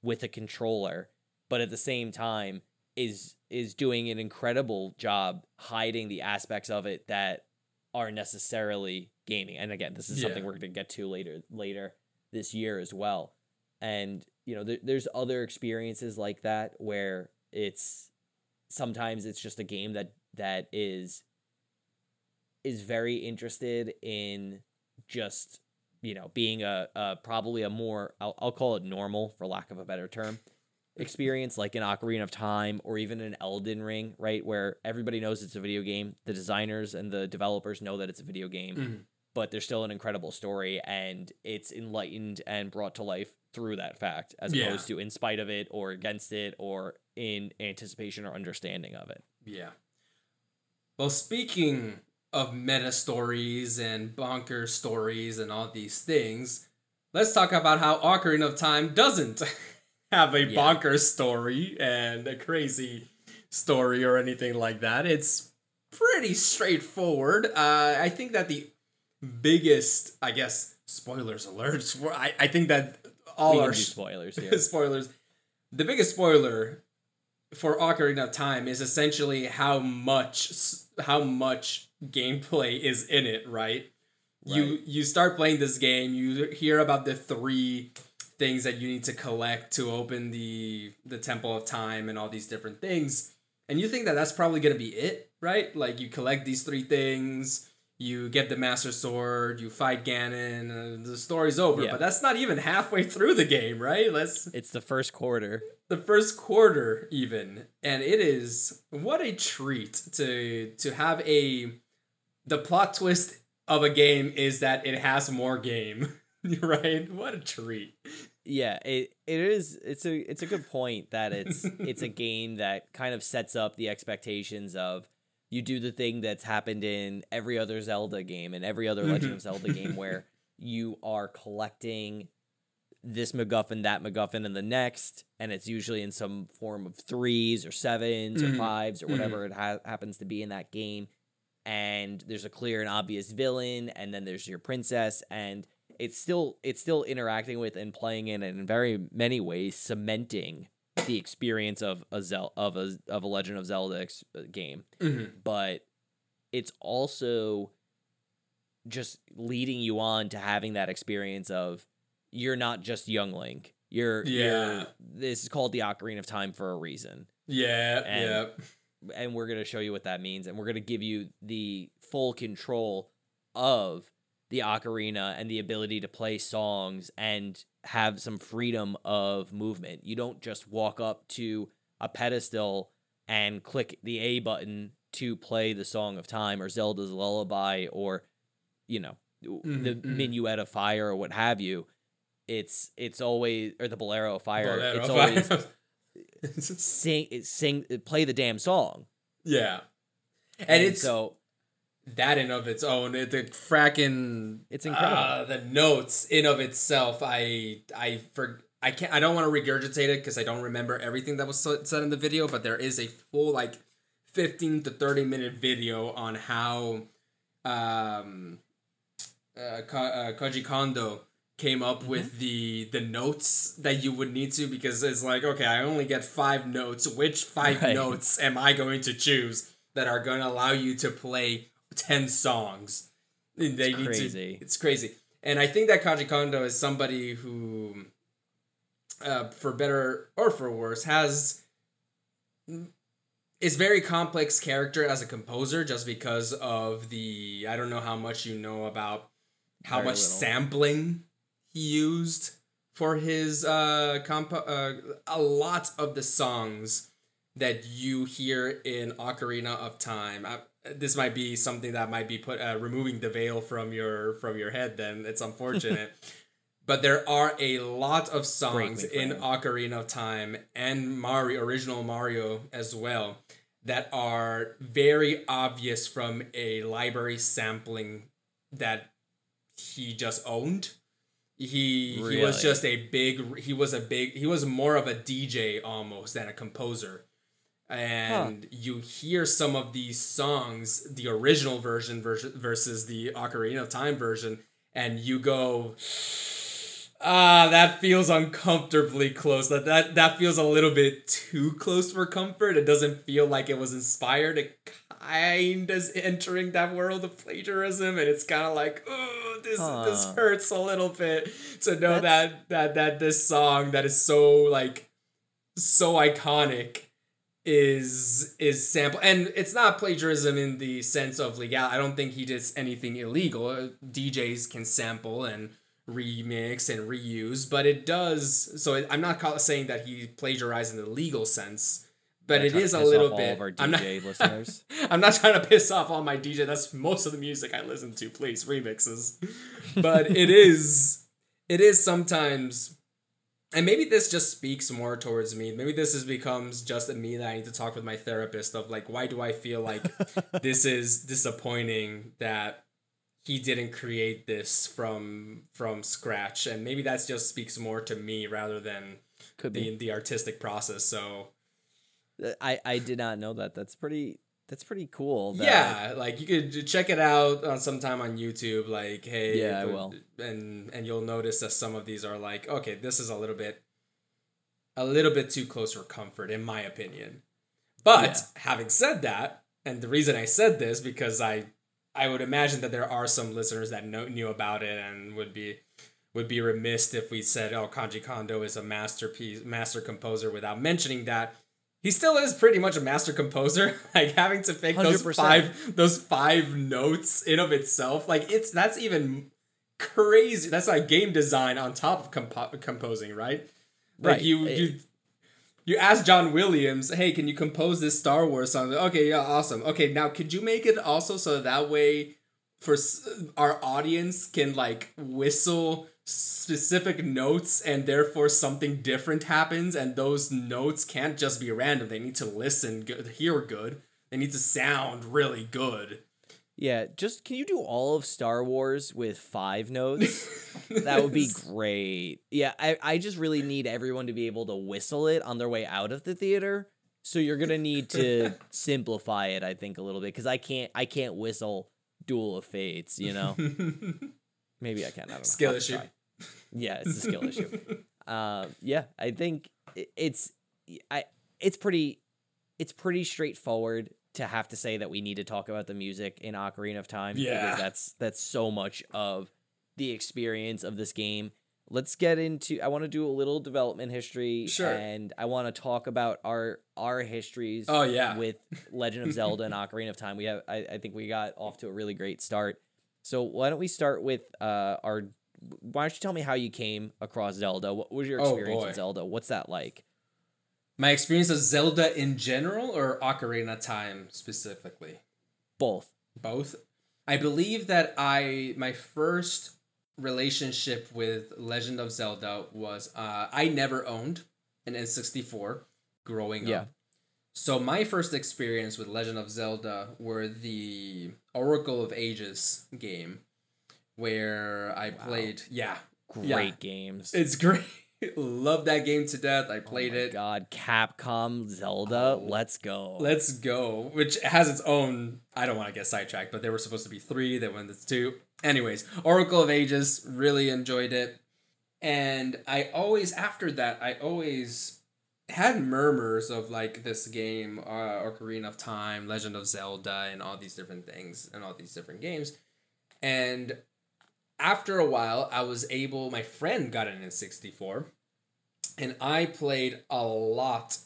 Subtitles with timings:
[0.05, 1.09] with a controller,
[1.49, 2.63] but at the same time
[2.95, 7.41] is is doing an incredible job hiding the aspects of it that
[7.93, 9.59] are necessarily gaming.
[9.59, 10.29] And again, this is yeah.
[10.29, 11.95] something we're going to get to later later
[12.33, 13.35] this year as well.
[13.81, 18.11] And you know, th- there's other experiences like that where it's
[18.69, 21.23] sometimes it's just a game that that is
[22.63, 24.61] is very interested in
[25.09, 25.61] just
[26.03, 29.71] you know, being a, a probably a more I'll, I'll call it normal for lack
[29.71, 30.39] of a better term
[31.01, 34.45] experience like an Ocarina of Time or even an Elden Ring, right?
[34.45, 36.17] Where everybody knows it's a video game.
[36.27, 38.95] The designers and the developers know that it's a video game, mm-hmm.
[39.35, 43.99] but there's still an incredible story and it's enlightened and brought to life through that
[43.99, 44.67] fact as yeah.
[44.67, 49.11] opposed to in spite of it or against it or in anticipation or understanding of
[49.11, 49.25] it.
[49.45, 49.71] Yeah.
[50.99, 52.01] Well, speaking
[52.33, 56.69] of meta stories and bonker stories and all these things,
[57.13, 59.43] let's talk about how Ocarina of Time doesn't
[60.13, 60.55] have a yeah.
[60.55, 63.09] bonker story and a crazy
[63.51, 65.07] story or anything like that.
[65.07, 65.53] It's
[65.91, 67.47] pretty straightforward.
[67.47, 68.69] Uh, I think that the
[69.43, 71.97] biggest, I guess, spoilers alerts.
[72.01, 72.99] For, I, I think that
[73.37, 74.57] all we our spoilers here.
[74.59, 75.09] spoilers.
[75.73, 76.83] The biggest spoiler
[77.55, 80.53] for Ocarina of Time is essentially how much
[81.01, 83.91] how much gameplay is in it, right?
[84.47, 84.57] right?
[84.57, 87.93] You you start playing this game, you hear about the three
[88.41, 92.29] things that you need to collect to open the the Temple of Time and all
[92.29, 93.35] these different things,
[93.69, 95.75] and you think that that's probably gonna be it, right?
[95.77, 101.07] Like you collect these three things, you get the Master Sword, you fight Ganon, and
[101.07, 101.85] the story's over.
[101.85, 101.93] Yeah.
[101.93, 104.13] But that's not even halfway through the game, right?
[104.13, 104.49] Let's.
[104.49, 110.73] It's the first quarter the first quarter even and it is what a treat to
[110.79, 111.73] to have a
[112.47, 113.35] the plot twist
[113.69, 116.13] of a game is that it has more game
[116.63, 117.95] right what a treat
[118.45, 122.57] yeah it it is it's a it's a good point that it's it's a game
[122.57, 125.09] that kind of sets up the expectations of
[125.51, 129.35] you do the thing that's happened in every other Zelda game and every other Legend
[129.35, 130.27] of Zelda game where
[130.59, 132.29] you are collecting
[133.03, 137.65] this MacGuffin, that MacGuffin, and the next, and it's usually in some form of threes
[137.65, 138.55] or 7s mm-hmm.
[138.55, 139.53] or fives or whatever mm-hmm.
[139.53, 141.09] it ha- happens to be in that game.
[141.65, 145.67] And there's a clear and obvious villain, and then there's your princess, and
[146.01, 150.69] it's still it's still interacting with and playing in in very many ways, cementing
[151.07, 154.85] the experience of a Zel- of a of a Legend of Zelda ex- uh, game.
[154.99, 155.25] Mm-hmm.
[155.45, 155.85] But
[156.53, 157.73] it's also
[158.89, 161.87] just leading you on to having that experience of
[162.33, 163.75] you're not just young Link.
[163.91, 164.77] You're yeah.
[164.79, 167.27] You're, this is called the Ocarina of Time for a reason.
[167.47, 169.15] Yeah, and, yeah.
[169.17, 172.33] And we're gonna show you what that means, and we're gonna give you the full
[172.33, 173.11] control
[173.55, 174.11] of
[174.51, 180.05] the ocarina and the ability to play songs and have some freedom of movement.
[180.05, 181.69] You don't just walk up to
[182.01, 182.91] a pedestal
[183.29, 188.25] and click the A button to play the Song of Time or Zelda's Lullaby or,
[188.89, 190.17] you know, mm-hmm, the mm-hmm.
[190.17, 191.87] Minuet of Fire or what have you
[192.51, 194.77] it's it's always or the bolero of fire.
[194.77, 195.69] Bolero it's fire.
[196.43, 199.07] always sing sing play the damn song.
[199.45, 199.81] Yeah,
[200.59, 201.37] and, and it's so
[202.17, 205.17] that in of its own the fracking it's incredible.
[205.17, 209.51] Uh, the notes in of itself, I I for I can't I don't want to
[209.51, 212.77] regurgitate it because I don't remember everything that was said in the video, but there
[212.77, 213.75] is a full like
[214.33, 217.03] fifteen to thirty minute video on how
[217.65, 218.59] um
[219.57, 221.23] uh, Ko- uh Koji Kondo
[221.61, 222.11] came up mm-hmm.
[222.11, 226.07] with the the notes that you would need to because it's like okay i only
[226.07, 227.95] get five notes which five right.
[227.95, 232.29] notes am i going to choose that are going to allow you to play 10
[232.29, 233.11] songs
[233.57, 235.11] they it's crazy to, it's crazy
[235.43, 238.07] and i think that Koji Kondo is somebody who
[239.25, 241.63] uh, for better or for worse has
[243.61, 248.17] is very complex character as a composer just because of the i don't know how
[248.17, 249.31] much you know about
[249.85, 250.31] how very much little.
[250.31, 251.25] sampling
[251.73, 252.53] he used
[252.93, 254.93] for his uh, comp uh,
[255.27, 257.11] a lot of the songs
[257.57, 260.45] that you hear in Ocarina of Time.
[260.47, 264.35] I, this might be something that might be put uh, removing the veil from your
[264.35, 264.97] from your head.
[264.97, 266.13] Then it's unfortunate.
[266.87, 272.63] but there are a lot of songs in Ocarina of Time and Mario original Mario
[272.73, 273.39] as well
[273.85, 278.25] that are very obvious from a library sampling
[278.73, 279.11] that
[279.77, 280.91] he just owned
[281.61, 282.37] he really?
[282.37, 285.81] he was just a big he was a big he was more of a DJ
[285.85, 287.27] almost than a composer.
[287.91, 288.69] And huh.
[288.71, 294.61] you hear some of these songs, the original version versus the Ocarina of Time version,
[294.95, 295.97] and you go,
[297.21, 299.69] ah, that feels uncomfortably close.
[299.69, 302.77] That that that feels a little bit too close for comfort.
[302.77, 304.57] It doesn't feel like it was inspired.
[304.57, 309.61] It kind of is entering that world of plagiarism, and it's kind of like, oh,
[309.65, 310.05] this huh.
[310.05, 311.51] this hurts a little bit
[311.83, 312.55] to know That's...
[312.55, 315.11] that that that this song that is so like
[315.77, 317.10] so iconic
[317.65, 322.33] is is sample and it's not plagiarism in the sense of legal i don't think
[322.33, 325.71] he did anything illegal uh, djs can sample and
[326.09, 331.09] remix and reuse but it does so i'm not saying that he plagiarized in the
[331.09, 332.07] legal sense
[332.47, 333.61] but it is a little bit.
[333.79, 334.85] I'm not, listeners.
[335.09, 336.67] I'm not trying to piss off all my DJ.
[336.67, 338.29] That's most of the music I listen to.
[338.29, 339.37] Please remixes,
[339.95, 341.29] but it is
[341.69, 342.97] it is sometimes,
[343.73, 345.73] and maybe this just speaks more towards me.
[345.73, 348.75] Maybe this is becomes just a me that I need to talk with my therapist
[348.75, 350.03] of like, why do I feel like
[350.63, 352.85] this is disappointing that
[353.45, 358.47] he didn't create this from from scratch, and maybe that just speaks more to me
[358.47, 359.17] rather than
[359.57, 359.97] Could the be.
[359.97, 361.05] the artistic process.
[361.05, 361.49] So
[362.45, 363.75] uh, I I did not know that.
[363.75, 364.41] That's pretty.
[364.71, 365.55] That's pretty cool.
[365.55, 368.89] That, yeah, like you could check it out on sometime on YouTube.
[368.89, 370.15] Like, hey, yeah, I will.
[370.39, 373.57] And and you'll notice that some of these are like, okay, this is a little
[373.57, 373.83] bit,
[374.97, 377.43] a little bit too close for comfort, in my opinion.
[378.05, 378.61] But Yeah.
[378.63, 381.67] having said that, and the reason I said this because I
[382.15, 385.53] I would imagine that there are some listeners that know, knew about it and would
[385.53, 385.81] be
[386.33, 390.81] would be remiss if we said, "Oh, Koji Kondo is a masterpiece, master composer," without
[390.81, 391.57] mentioning that
[392.03, 393.99] he still is pretty much a master composer.
[394.15, 395.35] like having to pick those 100%.
[395.37, 399.51] five those five notes in of itself, like it's that's even
[399.99, 400.69] crazy.
[400.71, 403.69] That's like game design on top of compo- composing, right?
[404.19, 404.43] Like Right.
[404.43, 404.95] you It- you
[405.87, 409.83] you ask John Williams, "Hey, can you compose this Star Wars song?" Okay, yeah, awesome.
[409.83, 412.37] Okay, now could you make it also so that way
[412.81, 413.27] for s-
[413.57, 421.05] our audience can like whistle specific notes and therefore something different happens and those notes
[421.05, 422.09] can't just be random.
[422.09, 424.03] They need to listen good, hear good.
[424.31, 426.23] They need to sound really good.
[426.77, 430.89] Yeah, just can you do all of Star Wars with five notes?
[430.89, 432.41] that would be great.
[432.51, 435.69] Yeah, I, I just really need everyone to be able to whistle it on their
[435.69, 436.89] way out of the theater.
[437.23, 440.91] So you're gonna need to simplify it, I think, a little bit because I can't
[440.95, 441.91] I can't whistle
[442.27, 443.19] Duel of Fates.
[443.19, 443.57] You know,
[444.81, 445.25] maybe I can.
[445.25, 445.43] I don't know.
[445.43, 445.99] Skill I'll issue.
[446.73, 447.69] Yeah, it's a skill issue.
[448.27, 449.69] Uh, yeah, I think
[450.17, 450.53] it's
[451.11, 451.25] I
[451.61, 452.21] it's pretty
[452.79, 456.39] it's pretty straightforward to have to say that we need to talk about the music
[456.41, 457.37] in Ocarina of Time.
[457.37, 457.63] Yeah.
[457.73, 459.51] because that's that's so much of
[459.97, 461.53] the experience of this game.
[461.93, 462.81] Let's get into.
[462.81, 464.93] I want to do a little development history, Sure.
[464.93, 467.87] and I want to talk about our our histories.
[467.89, 468.37] Oh, yeah.
[468.39, 468.57] with
[468.93, 470.37] Legend of Zelda and Ocarina of Time.
[470.37, 470.63] We have.
[470.69, 472.81] I, I think we got off to a really great start.
[473.23, 475.25] So why don't we start with uh, our?
[475.81, 477.93] Why don't you tell me how you came across Zelda?
[477.95, 478.87] What was your Oh, experience boy.
[478.89, 479.25] with Zelda?
[479.25, 480.05] What's that like?
[480.99, 485.21] My experience of Zelda in general or Ocarina of Time specifically?
[485.79, 486.13] Both.
[486.37, 486.75] both
[487.27, 489.73] i believe that i my first
[490.19, 494.43] relationship with legend of zelda was uh i never owned
[494.87, 495.81] an n64
[496.27, 496.81] growing Yeah.
[496.83, 496.89] up
[497.55, 503.41] so my first experience with legend of zelda were the oracle of ages game
[504.21, 505.17] where i Wow.
[505.27, 505.97] played yeah
[506.33, 506.71] Great Yeah.
[506.79, 507.33] games.
[507.35, 507.83] it's great
[508.37, 512.77] love that game to death i Oh played my it God, Capcom Zelda, Oh, let's
[512.79, 513.17] go.
[513.19, 514.11] Let's go.
[514.13, 515.41] Which has its own.
[515.57, 517.57] I don't want to get sidetracked, but there were supposed to be three.
[517.59, 518.35] They went to two.
[518.63, 520.25] Anyways, Oracle of Ages.
[520.29, 521.41] Really enjoyed it,
[522.03, 525.01] and I always after that I always
[525.49, 530.57] had murmurs of like this game, uh, Ocarina of Time, Legend of Zelda, and all
[530.59, 532.53] these different things and all these different games,
[533.23, 533.79] and
[534.61, 536.31] after a while I was able.
[536.31, 538.07] My friend got an N sixty four,
[538.99, 540.99] and I played a lot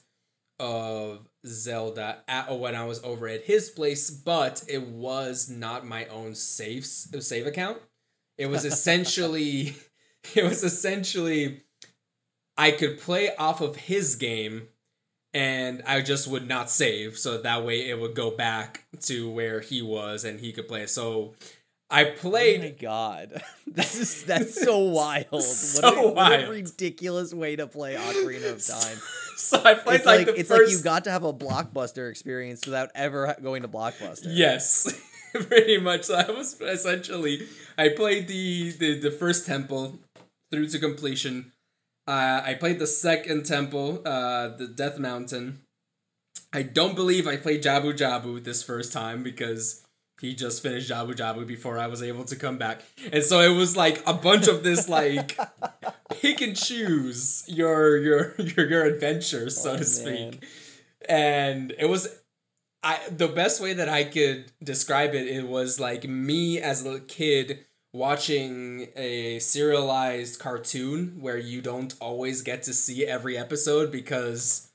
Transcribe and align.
of 0.58 1.28
Zelda 1.46 2.22
at 2.28 2.46
oh, 2.48 2.56
when 2.56 2.74
I 2.74 2.84
was 2.84 3.02
over 3.02 3.28
at 3.28 3.44
his 3.44 3.70
place, 3.70 4.10
but 4.10 4.64
it 4.68 4.82
was 4.82 5.48
not 5.48 5.86
my 5.86 6.06
own 6.06 6.34
save 6.34 6.86
save 6.86 7.46
account. 7.46 7.78
It 8.38 8.46
was 8.46 8.64
essentially 8.64 9.76
it 10.34 10.44
was 10.44 10.62
essentially 10.62 11.62
I 12.56 12.70
could 12.70 12.98
play 13.00 13.34
off 13.36 13.60
of 13.60 13.76
his 13.76 14.16
game 14.16 14.68
and 15.32 15.82
I 15.86 16.00
just 16.00 16.28
would 16.28 16.46
not 16.46 16.70
save 16.70 17.18
so 17.18 17.38
that 17.38 17.64
way 17.64 17.88
it 17.88 17.98
would 17.98 18.14
go 18.14 18.30
back 18.30 18.84
to 19.02 19.28
where 19.28 19.60
he 19.60 19.82
was 19.82 20.24
and 20.24 20.38
he 20.38 20.52
could 20.52 20.68
play. 20.68 20.86
So 20.86 21.34
I 21.94 22.02
Oh 22.02 22.08
my 22.08 22.16
played 22.16 22.78
God, 22.80 23.42
this 23.66 23.96
is 23.96 24.24
that's 24.24 24.60
so 24.60 24.78
wild. 25.00 25.42
So 25.42 25.82
what, 25.82 25.94
a, 25.98 26.02
what 26.02 26.08
a 26.08 26.14
wild. 26.14 26.48
ridiculous 26.50 27.32
way 27.32 27.56
to 27.56 27.66
play 27.66 27.94
Ocarina 27.94 28.52
of 28.52 28.66
Time. 28.66 28.98
so 29.36 29.62
I 29.64 29.74
played 29.74 29.96
It's 29.96 30.06
like, 30.06 30.26
like, 30.26 30.38
it's 30.38 30.48
first 30.48 30.70
like 30.72 30.78
you 30.78 30.82
got 30.82 31.04
to 31.04 31.10
have 31.10 31.24
a 31.24 31.32
blockbuster 31.32 32.10
experience 32.10 32.66
without 32.66 32.90
ever 32.94 33.34
going 33.42 33.62
to 33.62 33.68
blockbuster. 33.68 34.26
Yes, 34.28 34.92
pretty 35.32 35.78
much. 35.78 36.04
So 36.04 36.16
I 36.16 36.30
was 36.30 36.60
essentially 36.60 37.46
I 37.78 37.90
played 37.90 38.28
the 38.28 38.72
the, 38.72 38.98
the 39.00 39.10
first 39.10 39.46
temple 39.46 39.98
through 40.50 40.68
to 40.68 40.78
completion. 40.78 41.52
Uh, 42.06 42.42
I 42.44 42.54
played 42.54 42.78
the 42.78 42.86
second 42.86 43.46
temple, 43.46 44.02
uh, 44.04 44.48
the 44.48 44.66
Death 44.66 44.98
Mountain. 44.98 45.60
I 46.52 46.62
don't 46.62 46.94
believe 46.94 47.26
I 47.26 47.36
played 47.36 47.62
Jabu 47.62 47.96
Jabu 47.96 48.42
this 48.44 48.62
first 48.62 48.92
time 48.92 49.22
because 49.22 49.83
he 50.20 50.34
just 50.34 50.62
finished 50.62 50.90
Jabu 50.90 51.14
Jabu 51.14 51.46
before 51.46 51.78
I 51.78 51.86
was 51.86 52.02
able 52.02 52.24
to 52.24 52.36
come 52.36 52.56
back, 52.58 52.82
and 53.12 53.22
so 53.22 53.40
it 53.40 53.54
was 53.56 53.76
like 53.76 54.02
a 54.06 54.14
bunch 54.14 54.48
of 54.48 54.62
this 54.62 54.88
like 54.88 55.38
pick 56.10 56.40
and 56.40 56.56
choose 56.56 57.44
your 57.48 57.96
your 57.98 58.34
your 58.38 58.68
your 58.68 58.84
adventures, 58.84 59.60
so 59.60 59.72
Oh, 59.72 59.76
to 59.76 59.84
speak 59.84 60.30
man. 60.32 60.40
and 61.08 61.74
it 61.78 61.86
was 61.86 62.20
I 62.82 63.00
the 63.10 63.28
best 63.28 63.60
way 63.60 63.72
that 63.74 63.88
I 63.88 64.04
could 64.04 64.52
describe 64.62 65.14
it 65.14 65.26
it 65.26 65.46
was 65.48 65.80
like 65.80 66.06
me 66.08 66.60
as 66.60 66.84
a 66.86 67.00
kid 67.00 67.64
watching 67.92 68.88
a 68.96 69.38
serialized 69.38 70.38
cartoon 70.40 71.16
where 71.20 71.38
you 71.38 71.62
don't 71.62 71.94
always 72.00 72.42
get 72.42 72.62
to 72.64 72.74
see 72.74 73.06
every 73.06 73.38
episode 73.38 73.90
because 73.92 74.70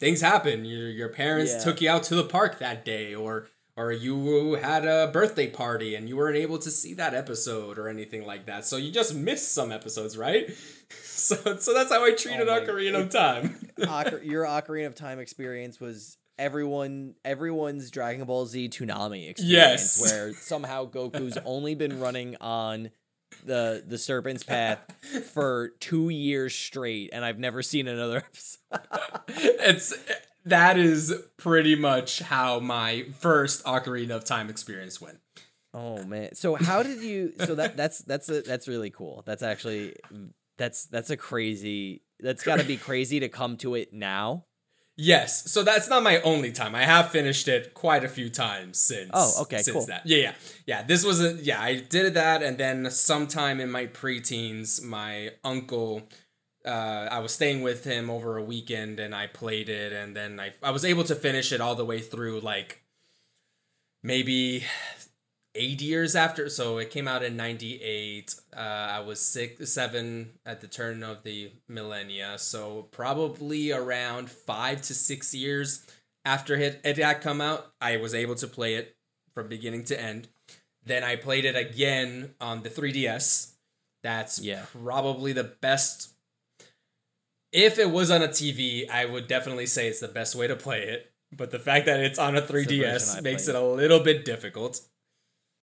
things 0.00 0.20
happen 0.20 0.64
your 0.64 0.88
your 0.88 1.08
parents 1.08 1.52
Yeah. 1.52 1.64
took 1.64 1.80
you 1.80 1.88
out 1.88 2.02
to 2.04 2.14
the 2.14 2.24
park 2.24 2.58
that 2.58 2.84
day 2.84 3.14
or 3.14 3.46
or 3.76 3.90
you 3.92 4.54
had 4.54 4.84
a 4.84 5.08
birthday 5.12 5.48
party 5.48 5.94
and 5.94 6.08
you 6.08 6.16
weren't 6.16 6.36
able 6.36 6.58
to 6.58 6.70
see 6.70 6.94
that 6.94 7.12
episode 7.14 7.78
or 7.78 7.88
anything 7.88 8.24
like 8.24 8.46
that 8.46 8.64
so 8.64 8.76
you 8.76 8.90
just 8.92 9.14
missed 9.14 9.52
some 9.52 9.72
episodes 9.72 10.16
right 10.16 10.50
so 11.02 11.34
so 11.58 11.74
that's 11.74 11.92
how 11.92 12.04
I 12.04 12.12
treated 12.12 12.48
Oh 12.48 12.60
Ocarina 12.60 13.02
of 13.02 13.10
Time 13.10 13.58
Ocar- 13.78 14.24
your 14.24 14.44
Ocarina 14.44 14.86
of 14.86 14.94
Time 14.94 15.18
experience 15.18 15.80
was 15.80 16.16
everyone 16.38 17.14
everyone's 17.24 17.90
Dragon 17.90 18.24
Ball 18.26 18.46
Z 18.46 18.68
Toonami 18.68 19.28
experience, 19.30 20.00
Yes. 20.00 20.02
where 20.02 20.32
somehow 20.40 20.84
Goku's 20.88 21.38
only 21.44 21.74
been 21.74 22.00
running 22.00 22.36
on 22.40 22.90
the 23.44 23.82
the 23.86 23.98
Serpent's 23.98 24.42
Path 24.44 24.78
for 25.32 25.70
two 25.80 26.08
years 26.08 26.54
straight, 26.54 27.10
and 27.12 27.24
I've 27.24 27.38
never 27.38 27.62
seen 27.62 27.88
another 27.88 28.18
episode. 28.18 28.58
it's 29.28 29.92
that 30.44 30.78
is 30.78 31.14
pretty 31.36 31.74
much 31.74 32.20
how 32.20 32.60
my 32.60 33.06
first 33.18 33.64
Ocarina 33.64 34.10
of 34.10 34.24
Time 34.24 34.50
experience 34.50 35.00
went. 35.00 35.18
Oh 35.72 36.04
man! 36.04 36.34
So 36.34 36.54
how 36.54 36.82
did 36.82 37.02
you? 37.02 37.32
So 37.38 37.54
that 37.56 37.76
that's 37.76 37.98
that's 37.98 38.28
a, 38.28 38.42
that's 38.42 38.68
really 38.68 38.90
cool. 38.90 39.22
That's 39.26 39.42
actually 39.42 39.96
that's 40.56 40.86
that's 40.86 41.10
a 41.10 41.16
crazy. 41.16 42.02
That's 42.20 42.44
got 42.44 42.60
to 42.60 42.64
be 42.64 42.76
crazy 42.76 43.20
to 43.20 43.28
come 43.28 43.56
to 43.58 43.74
it 43.74 43.92
now. 43.92 44.44
Yes, 44.96 45.50
so 45.50 45.64
that's 45.64 45.88
not 45.88 46.04
my 46.04 46.20
only 46.20 46.52
time. 46.52 46.76
I 46.76 46.84
have 46.84 47.10
finished 47.10 47.48
it 47.48 47.74
quite 47.74 48.04
a 48.04 48.08
few 48.08 48.30
times 48.30 48.78
since. 48.78 49.10
Oh, 49.12 49.42
okay, 49.42 49.58
since 49.58 49.76
cool. 49.76 49.86
that. 49.86 50.02
Yeah, 50.06 50.18
yeah, 50.18 50.32
yeah. 50.66 50.82
This 50.84 51.04
was 51.04 51.20
a 51.20 51.32
yeah. 51.32 51.60
I 51.60 51.80
did 51.80 52.14
that, 52.14 52.44
and 52.44 52.56
then 52.58 52.88
sometime 52.92 53.58
in 53.58 53.72
my 53.72 53.86
preteens, 53.86 54.80
my 54.80 55.30
uncle 55.42 56.08
uh, 56.64 57.08
I 57.10 57.18
was 57.18 57.34
staying 57.34 57.62
with 57.62 57.84
him 57.84 58.08
over 58.10 58.36
a 58.36 58.42
weekend 58.42 58.98
and 59.00 59.14
I 59.14 59.26
played 59.26 59.68
it 59.68 59.92
and 59.92 60.16
then 60.16 60.40
I 60.40 60.52
I 60.62 60.70
was 60.70 60.84
able 60.84 61.04
to 61.04 61.14
finish 61.14 61.52
it 61.52 61.60
all 61.60 61.74
the 61.74 61.84
way 61.84 62.00
through 62.00 62.40
like 62.40 62.82
maybe 64.02 64.64
eight 65.54 65.80
years 65.80 66.16
after. 66.16 66.48
So 66.48 66.78
it 66.78 66.90
came 66.90 67.06
out 67.08 67.22
in 67.22 67.36
'98. 67.36 68.34
Uh, 68.56 68.58
I 68.60 69.00
was 69.00 69.20
six, 69.20 69.70
seven 69.70 70.30
at 70.44 70.60
the 70.60 70.66
turn 70.68 71.02
of 71.02 71.22
the 71.22 71.52
millennia. 71.68 72.38
So 72.38 72.88
probably 72.90 73.70
around 73.72 74.30
five 74.30 74.82
to 74.82 74.94
six 74.94 75.34
years 75.34 75.86
after 76.24 76.54
it, 76.56 76.80
it 76.84 76.96
had 76.96 77.20
come 77.20 77.40
out, 77.40 77.72
I 77.80 77.98
was 77.98 78.14
able 78.14 78.34
to 78.36 78.46
play 78.46 78.76
it 78.76 78.96
from 79.34 79.48
beginning 79.48 79.84
to 79.84 80.00
end. 80.00 80.28
Then 80.84 81.04
I 81.04 81.16
played 81.16 81.44
it 81.44 81.56
again 81.56 82.34
on 82.40 82.62
the 82.62 82.70
3DS. 82.70 83.52
That's 84.02 84.38
Yeah. 84.40 84.64
probably 84.72 85.32
the 85.32 85.44
best. 85.44 86.13
If 87.54 87.78
it 87.78 87.90
was 87.90 88.10
on 88.10 88.20
a 88.20 88.26
TV, 88.28 88.90
I 88.90 89.04
would 89.04 89.28
definitely 89.28 89.66
say 89.66 89.86
it's 89.86 90.00
the 90.00 90.08
best 90.08 90.34
way 90.34 90.48
to 90.48 90.56
play 90.56 90.82
it. 90.82 91.12
But 91.32 91.52
the 91.52 91.58
fact 91.60 91.86
that 91.86 92.00
it's 92.00 92.18
on 92.18 92.36
a 92.36 92.42
3DS 92.42 93.22
makes 93.22 93.46
it 93.46 93.54
a 93.54 93.60
little 93.62 94.00
bit 94.00 94.24
difficult. 94.24 94.80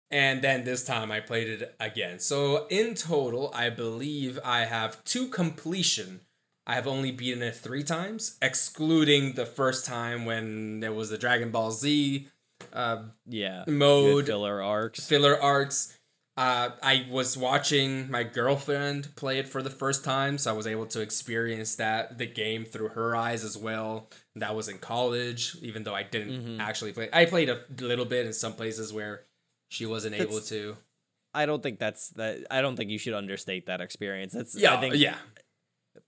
And 0.10 0.42
then 0.42 0.64
this 0.64 0.84
time 0.84 1.12
I 1.12 1.20
played 1.20 1.48
it 1.48 1.76
again. 1.80 2.20
So 2.20 2.66
in 2.70 2.96
total, 2.96 3.52
I 3.54 3.70
believe 3.70 4.40
I 4.44 4.66
have 4.66 5.04
two 5.04 5.28
completion. 5.28 6.22
I 6.68 6.74
have 6.74 6.88
only 6.88 7.12
beaten 7.12 7.44
it 7.44 7.56
three 7.56 7.84
times, 7.84 8.38
excluding 8.42 9.34
the 9.34 9.46
first 9.46 9.86
time 9.86 10.26
when 10.26 10.80
there 10.80 10.94
was 10.94 11.12
the 11.12 11.18
Dragon 11.20 11.52
Ball 11.52 11.72
Z 11.72 12.28
uh, 12.74 13.04
Yeah. 13.28 13.64
mode 13.68 14.26
filler 14.26 14.62
arcs. 14.62 15.06
filler 15.06 15.40
arcs. 15.40 15.95
Uh, 16.38 16.72
I 16.84 17.06
was 17.10 17.38
watching 17.38 18.12
my 18.12 18.24
girlfriend 18.24 19.16
play 19.16 19.40
it 19.40 19.48
for 19.48 19.62
the 19.64 19.70
first 19.70 20.04
time, 20.04 20.38
so 20.38 20.52
I 20.52 20.54
was 20.54 20.68
able 20.68 20.86
to 20.88 21.00
experience 21.00 21.76
that 21.78 22.18
the 22.18 22.26
game 22.26 22.66
through 22.66 22.90
her 22.90 23.16
eyes 23.16 23.46
as 23.46 23.58
well. 23.58 24.10
That 24.36 24.54
was 24.54 24.68
in 24.68 24.80
college, 24.80 25.56
even 25.62 25.84
though 25.84 25.96
I 25.96 26.04
didn't 26.04 26.58
Mhm. 26.58 26.60
actually 26.60 26.92
play. 26.92 27.08
I 27.14 27.24
played 27.26 27.48
a 27.48 27.62
little 27.80 28.04
bit 28.04 28.26
in 28.26 28.34
some 28.34 28.54
places 28.54 28.92
where 28.92 29.24
she 29.70 29.86
wasn't 29.86 30.16
able 30.16 30.42
to. 30.42 30.78
I 31.34 31.46
don't 31.46 31.64
think 31.64 31.80
that's 31.80 32.10
that. 32.12 32.46
I 32.52 32.62
don't 32.62 32.76
think 32.76 32.90
you 32.92 32.98
should 32.98 33.14
understate 33.14 33.68
that 33.68 33.80
experience. 33.80 34.34
That's 34.34 34.56
Yeah, 34.56 34.76
I 34.76 34.82
think 34.82 34.96
yeah, 34.96 35.18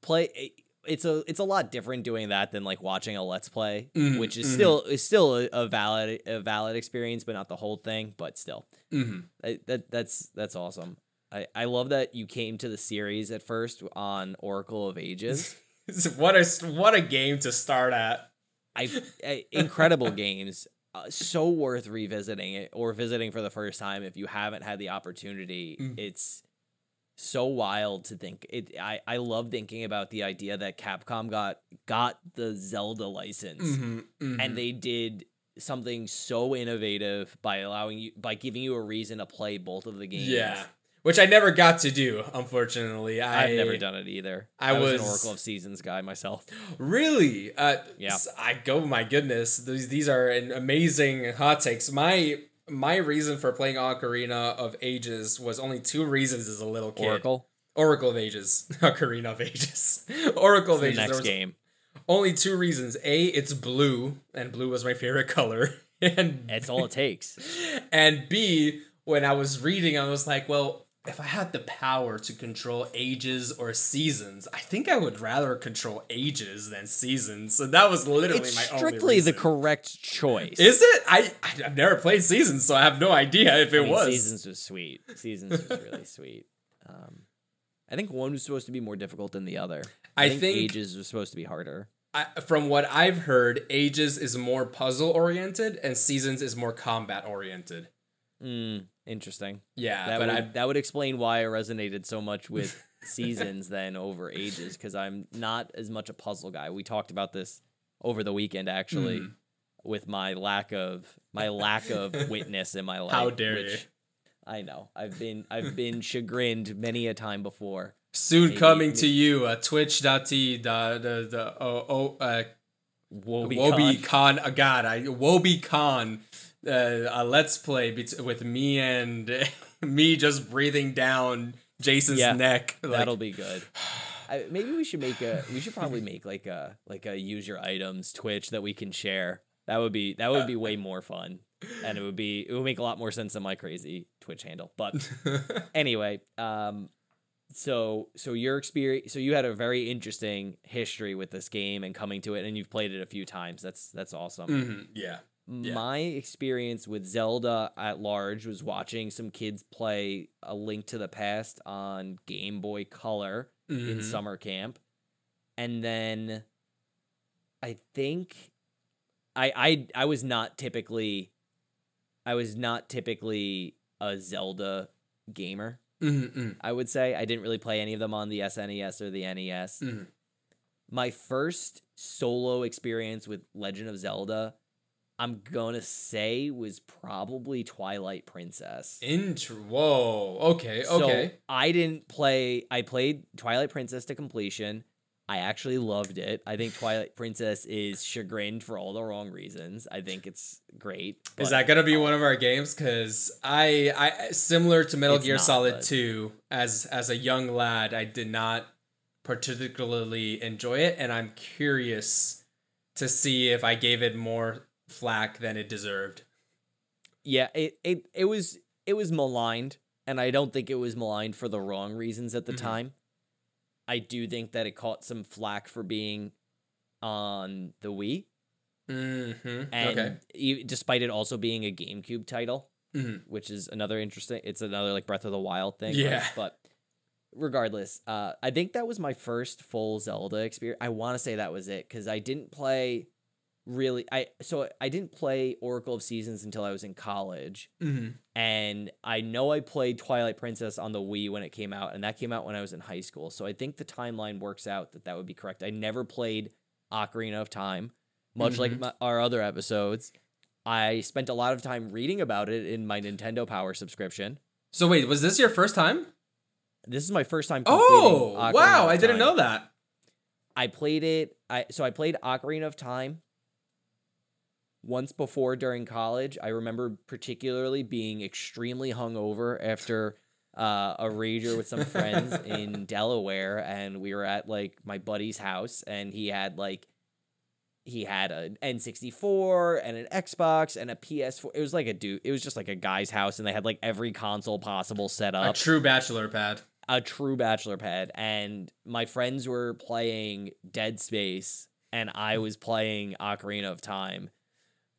play. 0.02 0.52
It's 0.88 1.06
a 1.06 1.24
it's 1.28 1.40
a 1.40 1.44
lot 1.44 1.72
different 1.72 2.04
doing 2.04 2.30
that 2.30 2.52
than 2.52 2.64
like 2.64 2.82
watching 2.82 3.16
a 3.18 3.24
let's 3.24 3.50
play, 3.50 3.90
Mhm, 3.96 4.20
which 4.20 4.38
is 4.38 4.48
mhm. 4.48 4.54
still 4.54 4.82
is 4.84 5.04
still 5.04 5.36
a, 5.38 5.50
a 5.52 5.68
valid 5.68 6.22
a 6.26 6.40
valid 6.40 6.76
experience, 6.76 7.24
but 7.24 7.34
not 7.34 7.48
the 7.48 7.56
whole 7.56 7.78
thing. 7.78 8.14
But 8.18 8.38
still, 8.38 8.66
hmm 8.92 9.20
I, 9.44 9.60
that 9.68 9.92
that's 9.92 10.30
that's 10.36 10.56
awesome. 10.56 10.98
I, 11.32 11.48
I 11.54 11.66
love 11.66 11.90
that 11.90 12.16
you 12.16 12.26
came 12.26 12.58
to 12.60 12.70
the 12.70 12.78
series 12.78 13.32
at 13.32 13.44
first 13.44 13.84
on 13.94 14.36
Oracle 14.40 14.88
of 14.88 14.98
Ages. 14.98 15.56
what 16.16 16.36
a 16.36 16.46
what 16.68 16.94
a 16.96 17.02
game 17.02 17.40
to 17.40 17.52
start 17.52 17.94
at. 17.94 18.32
I, 18.76 18.90
I 19.26 19.46
incredible 19.52 20.12
games, 20.26 20.68
uh, 20.94 21.10
so 21.10 21.50
worth 21.50 21.88
revisiting 21.88 22.54
it 22.54 22.70
or 22.74 22.94
visiting 22.94 23.32
for 23.32 23.42
the 23.42 23.50
first 23.50 23.80
time 23.80 24.04
if 24.04 24.16
you 24.16 24.28
haven't 24.28 24.64
had 24.64 24.80
the 24.80 24.90
opportunity. 24.90 25.78
Mm. 25.80 25.98
It's 25.98 26.44
so 27.20 27.46
wild 27.46 28.06
to 28.06 28.16
think 28.16 28.46
it. 28.50 28.76
I 28.80 29.00
I 29.08 29.18
love 29.18 29.50
thinking 29.52 29.84
about 29.84 30.12
the 30.12 30.24
idea 30.24 30.56
that 30.58 30.78
Capcom 30.78 31.30
got 31.30 31.60
got 31.88 32.20
the 32.36 32.56
Zelda 32.56 33.08
license 33.08 33.64
Mhm, 33.64 34.06
mhm. 34.22 34.38
and 34.40 34.58
they 34.58 34.72
did 34.72 35.26
something 35.58 36.06
so 36.06 36.56
innovative 36.56 37.36
by 37.42 37.58
allowing 37.58 37.98
you 37.98 38.12
by 38.16 38.36
giving 38.36 38.62
you 38.62 38.76
a 38.76 38.82
reason 38.82 39.18
to 39.18 39.26
play 39.26 39.58
both 39.58 39.88
of 39.88 39.98
the 39.98 40.06
games. 40.06 40.28
yeah, 40.28 40.66
which 41.02 41.18
I 41.18 41.26
never 41.26 41.50
got 41.50 41.80
to 41.80 41.90
do. 41.92 42.24
Unfortunately, 42.36 43.20
I, 43.22 43.46
I've 43.46 43.56
never 43.56 43.78
done 43.78 43.96
it 43.96 44.08
either. 44.08 44.48
I 44.60 44.76
I, 44.76 44.80
was, 44.80 45.02
an 45.02 45.08
Oracle 45.08 45.32
of 45.32 45.40
Seasons 45.40 45.82
guy 45.82 46.02
myself. 46.02 46.46
Really? 46.78 47.52
Uh, 47.56 47.78
Yeah. 47.98 48.16
I 48.38 48.54
go. 48.54 48.82
My 48.86 49.04
goodness, 49.04 49.58
these 49.58 49.88
these 49.90 50.08
are 50.08 50.28
an 50.30 50.52
amazing 50.52 51.34
hot 51.34 51.62
takes. 51.62 51.92
My 51.92 52.42
my 52.70 52.98
reason 52.98 53.38
for 53.38 53.52
playing 53.52 53.76
Ocarina 53.76 54.56
of 54.56 54.76
Ages 54.82 55.40
was 55.40 55.60
only 55.60 55.80
two 55.80 56.04
reasons 56.06 56.48
as 56.48 56.60
a 56.60 56.66
little 56.66 56.92
kid. 56.92 57.06
Oracle, 57.06 57.48
Oracle 57.76 58.10
of 58.10 58.18
Ages, 58.18 58.68
Ocarina 58.82 59.32
of 59.34 59.42
Ages, 59.42 60.06
Oracle 60.36 60.76
of 60.76 60.84
Ages. 60.84 60.98
Next 60.98 61.22
game. 61.22 61.56
only 62.08 62.34
two 62.34 62.58
reasons. 62.58 62.98
A, 63.04 63.26
it's 63.26 63.54
blue, 63.54 64.18
and 64.34 64.52
blue 64.52 64.70
was 64.70 64.84
my 64.84 64.94
favorite 64.94 65.28
color. 65.30 65.70
And 66.02 66.44
That's 66.48 66.70
all 66.70 66.86
it 66.86 66.92
takes. 66.92 67.40
and 67.92 68.28
B, 68.30 68.82
when 69.06 69.24
I 69.26 69.34
was 69.34 69.62
reading, 69.62 69.98
I 69.98 70.10
was 70.10 70.28
like, 70.28 70.48
well, 70.50 70.87
if 71.08 71.20
I 71.20 71.24
had 71.24 71.52
the 71.54 71.60
power 71.60 72.20
to 72.20 72.34
control 72.34 72.88
ages 72.94 73.52
or 73.52 73.74
seasons, 73.74 74.48
I 74.54 74.60
think 74.60 74.88
I 74.90 74.98
would 74.98 75.20
rather 75.20 75.56
control 75.56 76.04
ages 76.10 76.70
than 76.70 76.88
seasons. 76.88 77.56
So 77.56 77.68
that 77.68 77.90
was 77.90 78.08
literally 78.08 78.42
It's 78.42 78.56
my 78.56 78.66
only 78.72 78.78
strictly 78.90 79.20
the 79.22 79.34
correct 79.34 80.02
choice. 80.02 80.60
Is 80.60 80.82
it? 80.82 81.04
I 81.08 81.32
I- 81.44 81.64
I've 81.66 81.78
never 81.78 81.96
played 81.96 82.24
seasons, 82.24 82.66
so 82.66 82.76
I 82.76 82.82
have 82.84 83.00
no 83.00 83.12
idea 83.12 83.58
if 83.62 83.74
it 83.74 83.80
I 83.80 83.84
mean, 83.84 83.92
was. 83.92 84.08
Seasons 84.08 84.46
was 84.46 84.60
sweet. 84.60 85.02
Seasons 85.16 85.52
was 85.68 85.82
really 85.82 86.06
sweet. 86.18 86.46
Um, 86.88 87.24
I 87.90 87.96
think 87.96 88.12
one 88.12 88.32
was 88.34 88.44
supposed 88.44 88.66
to 88.66 88.72
be 88.72 88.80
more 88.82 88.96
difficult 88.96 89.32
than 89.32 89.46
the 89.46 89.58
other. 89.58 89.84
I 90.16 90.30
think, 90.30 90.42
think- 90.42 90.58
Ages 90.72 90.98
was 90.98 91.08
supposed 91.08 91.32
to 91.32 91.38
be 91.38 91.44
harder. 91.46 91.90
I, 92.14 92.26
from 92.46 92.70
what 92.70 92.90
I've 92.90 93.20
heard, 93.20 93.66
ages 93.70 94.18
is 94.18 94.36
more 94.38 94.66
puzzle 94.66 95.10
oriented, 95.12 95.78
and 95.84 95.96
seasons 95.96 96.42
is 96.42 96.56
more 96.56 96.72
combat 96.74 97.26
oriented. 97.28 97.90
Mm, 98.44 98.86
interesting. 99.08 99.62
Yeah, 99.76 100.06
That 100.08 100.20
but 100.20 100.28
would 100.28 100.38
I 100.38 100.42
that 100.54 100.68
would 100.68 100.78
explain 100.78 101.18
why 101.18 101.42
I 101.42 101.46
resonated 101.46 102.06
so 102.06 102.22
much 102.22 102.50
with 102.50 102.80
Seasons 103.04 103.70
than 103.70 103.96
over 103.96 104.30
Ages 104.32 104.76
because 104.78 104.94
I'm 104.96 105.28
not 105.34 105.72
as 105.76 105.90
much 105.90 106.10
a 106.10 106.14
puzzle 106.14 106.52
guy. 106.52 106.70
We 106.70 106.84
talked 106.84 107.10
about 107.12 107.32
this 107.34 107.62
over 108.04 108.24
the 108.24 108.34
weekend 108.34 108.68
actually 108.70 109.20
Mhm. 109.22 109.32
with 109.84 110.08
my 110.08 110.34
lack 110.34 110.72
of 110.74 111.06
my 111.34 111.50
lack 111.50 111.90
of 111.90 112.14
witness 112.30 112.76
in 112.76 112.86
my 112.86 113.00
life. 113.00 113.12
How 113.14 113.30
dare 113.30 113.56
which 113.56 113.72
you. 113.72 113.78
I 114.46 114.62
know. 114.62 114.90
I've 114.96 115.18
been 115.20 115.46
I've 115.50 115.76
been 115.76 116.02
chagrined 116.02 116.76
many 116.78 117.08
a 117.08 117.14
time 117.14 117.44
before. 117.44 117.96
soon 118.14 118.50
maybe- 118.50 118.58
coming 118.58 118.94
to 118.94 119.08
you, 119.08 119.46
uh, 119.46 119.56
twitch.t 119.56 120.58
the 120.58 121.00
the 121.02 121.28
the 121.30 121.54
oh, 121.64 121.86
oh 121.90 122.18
uh 122.20 122.44
Khan. 123.14 124.02
Khan, 124.02 124.40
uh, 124.40 124.50
God, 124.50 124.86
I 124.86 125.04
Woby 125.08 125.60
Khan, 125.62 126.22
uh, 126.66 127.10
a 127.12 127.24
let's 127.26 127.58
play 127.58 127.92
bet- 127.92 128.22
with 128.24 128.44
me 128.44 128.80
and 128.80 129.50
me 129.82 130.16
just 130.16 130.50
breathing 130.50 130.94
down 130.94 131.56
Jason's 131.82 132.20
Yeah, 132.20 132.34
neck. 132.34 132.78
Like, 132.82 132.92
That'll 132.94 133.18
be 133.18 133.32
good. 133.32 133.64
I, 134.30 134.46
maybe 134.52 134.72
we 134.72 134.84
should 134.84 135.00
make 135.00 135.22
a. 135.22 135.44
We 135.54 135.62
should 135.62 135.74
probably 135.74 136.02
make 136.02 136.26
like 136.26 136.48
a 136.48 136.78
like 136.88 137.06
a 137.06 137.18
use 137.18 137.48
your 137.48 137.60
items 137.60 138.12
Twitch 138.12 138.50
that 138.50 138.62
we 138.62 138.74
can 138.74 138.92
share. 138.92 139.42
That 139.68 139.78
would 139.78 139.94
be 139.94 140.16
that 140.16 140.32
would 140.32 140.48
be 140.48 140.58
way 140.58 140.76
more 140.76 141.02
fun, 141.02 141.40
and 141.86 141.98
it 141.98 142.02
would 142.02 142.18
be 142.18 142.46
it 142.48 142.54
would 142.54 142.64
make 142.66 142.80
a 142.80 142.84
lot 142.84 142.98
more 142.98 143.12
sense 143.12 143.34
than 143.34 143.44
my 143.44 143.56
crazy 143.56 144.08
Twitch 144.20 144.44
handle. 144.44 144.74
But 144.78 145.10
anyway, 145.76 146.20
um, 146.38 146.90
so 147.54 148.10
so 148.18 148.34
your 148.34 148.58
experience, 148.58 149.14
so 149.14 149.20
you 149.20 149.34
had 149.34 149.46
a 149.46 149.54
very 149.54 149.90
interesting 149.90 150.58
history 150.64 151.16
with 151.16 151.32
this 151.32 151.48
game 151.48 151.86
and 151.86 151.96
coming 151.96 152.22
to 152.24 152.36
it, 152.36 152.46
and 152.46 152.58
you've 152.58 152.70
played 152.70 152.92
it 152.92 153.02
a 153.02 153.06
few 153.06 153.26
times. 153.26 153.62
That's 153.62 153.90
that's 153.92 154.14
awesome. 154.14 154.48
Mhm, 154.50 154.88
yeah. 154.94 155.20
Yeah. 155.48 155.74
My 155.74 156.00
experience 156.00 156.88
with 156.88 157.06
Zelda 157.06 157.72
at 157.78 158.00
large 158.00 158.46
was 158.46 158.64
watching 158.64 159.10
some 159.12 159.32
kids 159.32 159.64
play 159.64 160.30
A 160.44 160.54
Link 160.54 160.88
to 160.88 160.98
the 160.98 161.08
Past 161.08 161.60
on 161.66 162.18
Game 162.26 162.60
Boy 162.62 162.86
Color 162.86 163.50
in 163.70 164.00
Mhm. 164.00 164.04
summer 164.04 164.38
camp. 164.38 164.80
And 165.58 165.84
then 165.84 166.44
I 167.64 167.78
think 167.94 168.36
I 169.36 169.52
I 169.56 169.88
I 169.96 170.06
was 170.06 170.24
not 170.24 170.58
typically 170.58 171.32
I 172.26 172.36
was 172.36 172.56
not 172.56 172.90
typically 172.90 173.78
a 174.02 174.18
Zelda 174.20 174.90
gamer, 175.34 175.80
Mhm, 176.02 176.32
mhm, 176.34 176.58
I 176.62 176.72
would 176.72 176.90
say. 176.90 177.16
I 177.16 177.26
didn't 177.26 177.42
really 177.42 177.58
play 177.58 177.82
any 177.82 177.94
of 177.94 178.00
them 178.00 178.14
on 178.14 178.30
the 178.30 178.40
SNES 178.42 179.02
or 179.02 179.10
the 179.10 179.24
NES. 179.24 179.80
mhm. 179.82 180.08
My 180.92 181.10
first 181.10 181.82
solo 181.96 182.64
experience 182.64 183.28
with 183.28 183.42
Legend 183.54 183.90
of 183.90 183.98
Zelda, 183.98 184.56
I'm 185.20 185.42
gonna 185.52 185.82
say 185.82 186.52
was 186.52 186.80
probably 186.80 187.64
Twilight 187.64 188.26
Princess. 188.26 189.00
Intro. 189.02 189.56
Whoa. 189.56 190.38
Okay. 190.42 190.84
Okay. 190.86 191.28
So 191.28 191.34
I 191.50 191.72
didn't 191.72 192.08
play. 192.08 192.66
I 192.70 192.84
played 192.84 193.24
Twilight 193.36 193.72
Princess 193.72 194.06
to 194.06 194.16
completion. 194.16 194.84
I 195.30 195.40
actually 195.40 195.78
loved 195.78 196.18
it. 196.20 196.42
I 196.48 196.56
think 196.56 196.74
Twilight 196.76 197.16
Princess 197.18 197.66
is 197.66 198.02
chagrined 198.02 198.64
for 198.64 198.78
all 198.78 198.94
the 198.94 199.04
wrong 199.04 199.30
reasons. 199.30 199.86
I 199.92 200.00
think 200.00 200.26
it's 200.26 200.62
great. 200.78 201.18
Is 201.38 201.50
that 201.50 201.68
gonna 201.68 201.84
be 201.84 201.98
one 201.98 202.14
of 202.14 202.22
our 202.22 202.36
games? 202.36 202.74
Because 202.74 203.38
I, 203.44 203.92
I 203.98 204.32
similar 204.32 204.84
to 204.86 204.98
Metal 204.98 205.20
Gear 205.20 205.38
Solid 205.38 205.82
Two, 205.82 206.32
as 206.50 206.86
as 206.86 207.10
a 207.10 207.18
young 207.18 207.50
lad, 207.50 207.94
I 207.94 208.06
did 208.06 208.30
not 208.30 208.68
particularly 209.24 210.42
enjoy 210.42 210.80
it, 210.80 210.96
and 210.98 211.12
I'm 211.12 211.32
curious 211.36 212.46
to 212.96 213.10
see 213.10 213.50
if 213.50 213.64
I 213.64 213.76
gave 213.76 214.02
it 214.02 214.16
more 214.16 214.67
flack 214.90 215.40
than 215.40 215.58
it 215.58 215.68
deserved. 215.70 216.24
yeah, 217.24 217.50
it, 217.54 217.78
it 217.84 218.08
it 218.14 218.26
was 218.26 218.58
it 218.86 218.94
was 218.94 219.12
maligned, 219.12 219.78
and 220.06 220.20
I 220.20 220.32
don't 220.32 220.54
think 220.54 220.70
it 220.70 220.76
was 220.76 220.96
maligned 220.96 221.36
for 221.36 221.48
the 221.50 221.60
wrong 221.60 221.94
reasons 221.94 222.34
at 222.36 222.46
the 222.46 222.54
Mhm. 222.54 222.58
time. 222.62 222.94
I 223.88 224.00
do 224.00 224.28
think 224.28 224.52
that 224.54 224.66
it 224.68 224.72
caught 224.76 225.04
some 225.04 225.24
flack 225.24 225.68
for 225.68 225.84
being 225.84 226.32
on 227.02 227.74
the 227.82 227.90
Wii, 227.92 228.26
Mm-hmm. 228.90 229.64
and 229.74 230.00
okay. 230.00 230.18
e- 230.34 230.64
despite 230.64 231.02
it 231.02 231.10
also 231.10 231.38
being 231.38 231.66
a 231.66 231.72
GameCube 231.72 232.26
title, 232.26 232.70
Mhm. 232.96 233.28
which 233.28 233.50
is 233.50 233.68
another 233.68 234.00
interesting. 234.00 234.42
It's 234.46 234.62
another 234.62 234.94
like 234.94 235.06
Breath 235.06 235.26
of 235.26 235.32
the 235.32 235.40
Wild 235.40 235.78
thing. 235.80 235.90
right? 235.96 236.04
Yeah. 236.04 236.28
but 236.36 236.58
regardless, 237.34 238.02
uh, 238.08 238.34
I 238.42 238.52
think 238.52 238.74
that 238.74 238.88
was 238.88 239.00
my 239.00 239.14
first 239.14 239.62
full 239.62 240.00
Zelda 240.00 240.38
experience. 240.38 240.78
I 240.82 240.90
want 240.90 241.16
to 241.16 241.20
say 241.20 241.36
that 241.36 241.52
was 241.52 241.68
it 241.68 241.88
because 241.88 242.08
I 242.08 242.20
didn't 242.20 242.52
play 242.52 243.08
really. 243.68 244.06
I 244.12 244.28
so 244.42 244.68
I 244.82 244.90
didn't 244.90 245.12
play 245.12 245.58
Oracle 245.62 245.94
of 245.94 246.02
Seasons 246.02 246.44
until 246.44 246.64
I 246.64 246.72
was 246.72 246.84
in 246.84 246.94
college, 246.96 247.70
Mm-hmm. 247.84 248.10
and 248.36 248.92
I 249.04 249.22
know 249.22 249.52
I 249.52 249.60
played 249.60 249.98
Twilight 250.00 250.38
Princess 250.38 250.78
on 250.80 250.92
the 250.94 251.00
Wii 251.02 251.30
when 251.30 251.44
it 251.44 251.52
came 251.52 251.74
out, 251.74 251.94
and 251.94 252.04
that 252.04 252.18
came 252.18 252.34
out 252.34 252.46
when 252.46 252.56
I 252.56 252.62
was 252.62 252.74
in 252.74 252.80
high 252.80 253.02
school. 253.02 253.30
So 253.30 253.46
I 253.46 253.54
think 253.54 253.78
the 253.78 253.86
timeline 253.86 254.40
works 254.40 254.66
out 254.66 254.94
that 254.94 255.04
that 255.06 255.18
would 255.18 255.26
be 255.28 255.34
correct. 255.36 255.62
I 255.64 255.70
never 255.70 256.04
played 256.04 256.50
Ocarina 256.92 257.42
of 257.42 257.50
Time, 257.50 257.92
much 258.36 258.58
like 258.58 258.72
Mhm. 258.72 258.80
my, 258.80 258.94
our 259.02 259.20
other 259.20 259.42
episodes. 259.42 260.12
I 260.66 261.02
spent 261.02 261.30
a 261.30 261.34
lot 261.34 261.54
of 261.54 261.62
time 261.62 261.92
reading 261.92 262.20
about 262.22 262.50
it 262.50 262.66
in 262.66 262.88
my 262.88 263.00
Nintendo 263.02 263.46
Power 263.48 263.74
subscription. 263.74 264.40
So 264.74 264.88
wait, 264.88 265.08
was 265.08 265.22
this 265.22 265.38
your 265.40 265.50
first 265.50 265.76
time? 265.76 266.08
This 266.86 267.04
is 267.04 267.12
my 267.12 267.24
first 267.24 267.50
time. 267.50 267.64
Oh, 267.66 268.36
Ocarina 268.38 268.54
wow! 268.54 268.88
I 268.88 268.98
didn't 268.98 269.18
know 269.20 269.36
that. 269.38 269.72
I 270.56 270.68
played 270.68 271.04
it. 271.04 271.38
I 271.50 271.66
so 271.72 271.84
I 271.84 271.92
played 271.92 272.18
Ocarina 272.24 272.66
of 272.68 272.76
Time 272.76 273.22
once 274.88 275.12
before 275.12 275.56
during 275.56 275.86
college. 275.86 276.38
I 276.42 276.48
remember 276.48 276.98
particularly 277.06 277.84
being 277.84 278.22
extremely 278.22 278.94
hungover 278.94 279.58
after 279.62 280.16
uh, 280.58 280.96
a 280.98 281.06
rager 281.06 281.56
with 281.56 281.68
some 281.68 281.86
friends 281.86 282.34
in 282.46 282.86
Delaware, 282.86 283.60
and 283.60 284.02
we 284.02 284.16
were 284.16 284.26
at 284.26 284.50
like 284.50 284.78
my 284.84 284.98
buddy's 284.98 285.38
house, 285.38 285.84
and 285.86 286.12
he 286.14 286.28
had 286.28 286.58
like 286.58 286.88
he 287.84 288.04
had 288.04 288.32
an 288.32 288.58
N64 288.64 289.80
and 289.84 289.98
an 289.98 290.08
Xbox 290.12 290.76
and 290.76 290.90
a 290.92 290.96
PS4. 290.96 291.52
It 291.54 291.62
was 291.62 291.74
like 291.74 291.88
a 291.88 291.94
dude. 291.94 292.22
It 292.24 292.32
was 292.32 292.42
just 292.42 292.58
like 292.58 292.68
a 292.68 292.76
guy's 292.76 293.10
house, 293.10 293.40
and 293.40 293.48
they 293.48 293.54
had 293.54 293.66
like 293.66 293.80
every 293.84 294.12
console 294.12 294.58
possible 294.58 295.10
set 295.10 295.36
up. 295.36 295.56
A 295.56 295.58
true 295.58 295.82
bachelor 295.82 296.28
pad. 296.28 296.62
a 296.90 297.02
true 297.02 297.36
bachelor 297.36 297.76
pad 297.78 298.12
and 298.16 298.72
my 298.86 299.06
friends 299.06 299.46
were 299.48 299.74
playing 299.74 300.52
Dead 300.70 301.02
Space 301.02 301.68
and 301.92 302.10
I 302.16 302.38
was 302.38 302.56
playing 302.56 303.16
Ocarina 303.20 303.70
of 303.72 303.82
Time 303.82 304.30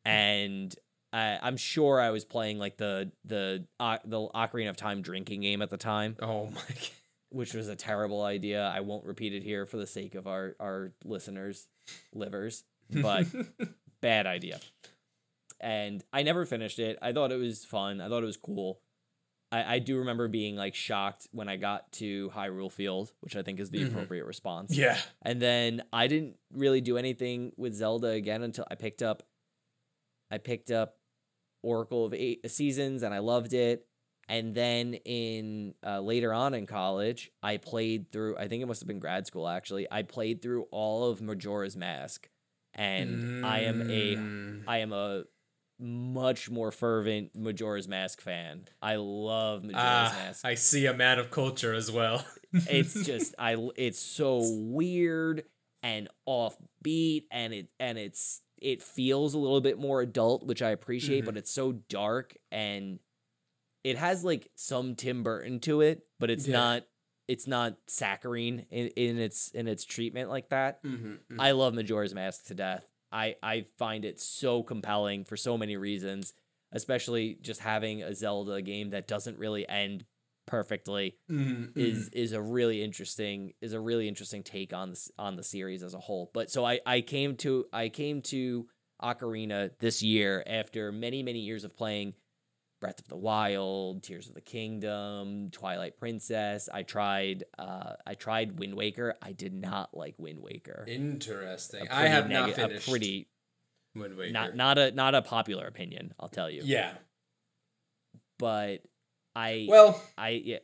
and 0.05 0.73
I, 1.11 1.39
I'm 1.41 1.57
sure 1.57 1.99
I 1.99 2.09
was 2.11 2.25
playing 2.25 2.59
like 2.59 2.77
the 2.77 3.11
the 3.25 3.65
uh, 3.79 3.97
the 4.05 4.17
Ocarina 4.17 4.69
of 4.69 4.77
Time 4.77 5.01
drinking 5.01 5.41
game 5.41 5.61
at 5.61 5.69
the 5.69 5.77
time, 5.77 6.15
Oh 6.21 6.45
my. 6.53 6.61
God. 6.67 6.89
which 7.31 7.53
was 7.53 7.67
a 7.67 7.75
terrible 7.75 8.23
idea. 8.23 8.63
I 8.67 8.79
won't 8.81 9.05
repeat 9.05 9.33
it 9.33 9.43
here 9.43 9.65
for 9.65 9.77
the 9.77 9.87
sake 9.87 10.15
of 10.15 10.27
our 10.27 10.55
our 10.59 10.91
listeners' 11.03 11.67
livers, 12.13 12.63
but 12.91 13.25
bad 14.01 14.25
idea. 14.27 14.59
And 15.61 16.03
I 16.13 16.23
never 16.23 16.45
finished 16.45 16.79
it. 16.79 16.97
I 17.01 17.11
thought 17.11 17.31
it 17.31 17.39
was 17.39 17.65
fun. 17.65 17.99
I 18.01 18.07
thought 18.07 18.23
it 18.23 18.27
was 18.27 18.37
cool. 18.37 18.79
I, 19.51 19.75
I 19.75 19.79
do 19.79 19.97
remember 19.97 20.27
being 20.27 20.55
like 20.55 20.73
shocked 20.75 21.27
when 21.31 21.49
I 21.49 21.57
got 21.57 21.91
to 21.93 22.29
Hyrule 22.35 22.71
Field, 22.71 23.11
which 23.19 23.35
I 23.35 23.41
think 23.41 23.59
is 23.59 23.69
the 23.69 23.79
Mhm. 23.79 23.87
appropriate 23.89 24.25
response. 24.25 24.75
yeah. 24.77 24.97
And 25.23 25.41
then 25.41 25.81
I 25.91 26.07
didn't 26.07 26.35
really 26.53 26.81
do 26.81 26.97
anything 26.97 27.51
with 27.57 27.73
Zelda 27.73 28.09
again 28.09 28.43
until 28.43 28.65
I 28.71 28.75
picked 28.75 29.01
up 29.01 29.23
I 30.31 30.37
picked 30.37 30.71
up 30.71 30.95
Oracle 31.63 32.05
of 32.05 32.13
Eight 32.13 32.49
Seasons 32.49 33.03
and 33.03 33.13
I 33.13 33.19
loved 33.19 33.53
it. 33.53 33.85
And 34.27 34.53
then 34.53 34.93
in 34.93 35.73
uh, 35.85 36.01
later 36.01 36.31
on 36.33 36.53
in 36.53 36.67
college, 36.67 37.31
I 37.41 37.57
played 37.57 38.11
through 38.11 38.37
I 38.37 38.47
think 38.47 38.61
it 38.61 38.67
must 38.67 38.81
have 38.81 38.87
been 38.87 38.99
grad 38.99 39.25
school 39.25 39.47
actually. 39.47 39.87
I 39.91 40.03
played 40.03 40.41
through 40.41 40.67
all 40.71 41.09
of 41.09 41.21
Majora's 41.21 41.75
Mask. 41.75 42.29
And 42.75 43.45
I 43.45 43.61
am 43.61 43.81
a 43.81 44.15
Mm. 44.15 44.63
Am 44.67 44.93
a 44.93 45.23
much 45.79 46.49
more 46.49 46.71
fervent 46.71 47.31
Majora's 47.35 47.87
Mask 47.87 48.21
fan. 48.21 48.65
I 48.81 48.97
love 48.97 49.63
Majora's 49.63 49.81
Ah, 49.83 50.15
Mask. 50.25 50.45
I 50.45 50.55
see 50.55 50.85
a 50.85 50.93
man 50.93 51.19
of 51.19 51.31
culture 51.31 51.73
as 51.73 51.91
well. 51.91 52.23
it's 52.53 52.93
just 53.05 53.33
I 53.39 53.55
it's 53.75 53.99
so 53.99 54.41
weird 54.43 55.43
and 55.81 56.09
offbeat 56.27 57.23
and 57.31 57.53
it 57.53 57.67
and 57.79 57.97
it's 57.97 58.41
it 58.61 58.81
feels 58.81 59.33
a 59.33 59.39
little 59.39 59.61
bit 59.61 59.77
more 59.79 60.01
adult, 60.01 60.45
which 60.45 60.61
I 60.61 60.69
appreciate, 60.71 61.23
Mhm. 61.23 61.25
but 61.25 61.37
it's 61.37 61.51
so 61.51 61.71
dark 61.73 62.35
and 62.51 62.99
it 63.83 63.97
has 63.97 64.23
like 64.23 64.51
some 64.55 64.95
Tim 64.95 65.23
Burton 65.23 65.59
to 65.61 65.81
it, 65.81 66.05
but 66.19 66.29
it's 66.29 66.47
Yeah. 66.47 66.53
not 66.57 66.85
it's 67.27 67.45
not 67.45 67.77
saccharine 67.87 68.65
in, 68.71 68.87
in 68.95 69.19
its 69.19 69.51
in 69.51 69.67
its 69.67 69.85
treatment 69.85 70.29
like 70.31 70.49
that. 70.49 70.81
Mm-hmm. 70.83 71.39
I 71.39 71.51
love 71.51 71.75
Majora's 71.75 72.15
Mask 72.15 72.45
to 72.47 72.55
death. 72.55 72.87
I 73.11 73.35
I 73.43 73.61
find 73.77 74.03
it 74.03 74.19
so 74.19 74.63
compelling 74.63 75.25
for 75.25 75.37
so 75.37 75.55
many 75.57 75.77
reasons, 75.77 76.33
especially 76.71 77.35
just 77.35 77.59
having 77.61 78.01
a 78.01 78.15
Zelda 78.15 78.61
game 78.63 78.89
that 78.89 79.07
doesn't 79.07 79.37
really 79.37 79.67
end 79.69 80.05
perfectly 80.49 81.15
Mm-hmm. 81.31 81.79
is 81.79 82.09
is 82.09 82.31
a 82.33 82.41
really 82.41 82.81
interesting 82.83 83.53
is 83.61 83.73
a 83.73 83.79
really 83.79 84.07
interesting 84.07 84.43
take 84.43 84.73
on 84.73 84.89
this 84.89 85.11
on 85.17 85.35
the 85.35 85.43
series 85.43 85.83
as 85.83 85.93
a 85.93 85.99
whole. 85.99 86.31
But 86.33 86.49
so 86.51 86.65
I 86.65 86.79
I 86.85 87.01
came 87.01 87.35
to 87.37 87.65
I 87.71 87.89
came 87.89 88.21
to 88.23 88.67
Ocarina 89.01 89.71
this 89.79 90.01
year 90.03 90.43
after 90.47 90.91
many 90.91 91.23
many 91.23 91.39
years 91.39 91.63
of 91.63 91.77
playing 91.77 92.15
Breath 92.81 92.99
of 92.99 93.09
the 93.09 93.17
Wild, 93.17 94.03
Tears 94.03 94.27
of 94.29 94.33
the 94.33 94.41
Kingdom, 94.41 95.49
Twilight 95.51 95.99
Princess. 95.99 96.67
I 96.73 96.83
tried 96.83 97.43
uh 97.57 97.93
I 98.07 98.15
tried 98.15 98.57
Wind 98.59 98.73
Waker. 98.73 99.15
I 99.21 99.33
did 99.33 99.53
not 99.53 99.95
like 99.95 100.15
Wind 100.17 100.39
Waker. 100.41 100.85
Interesting. 100.87 101.87
I 101.91 102.07
have 102.07 102.25
pretty 102.25 102.39
not 102.39 102.53
finished. 102.53 102.87
a 102.87 102.91
pretty 102.91 103.27
Wind 103.95 104.15
Waker. 104.17 104.31
not 104.31 104.55
not 104.55 104.77
a 104.77 104.91
not 104.91 105.13
a 105.13 105.21
popular 105.21 105.67
opinion, 105.67 106.13
I'll 106.19 106.29
tell 106.29 106.49
you. 106.49 106.61
Yeah. 106.65 106.93
But 108.37 108.79
I 109.35 109.67
Well, 109.69 110.01
I 110.17 110.29
yeah, 110.29 110.59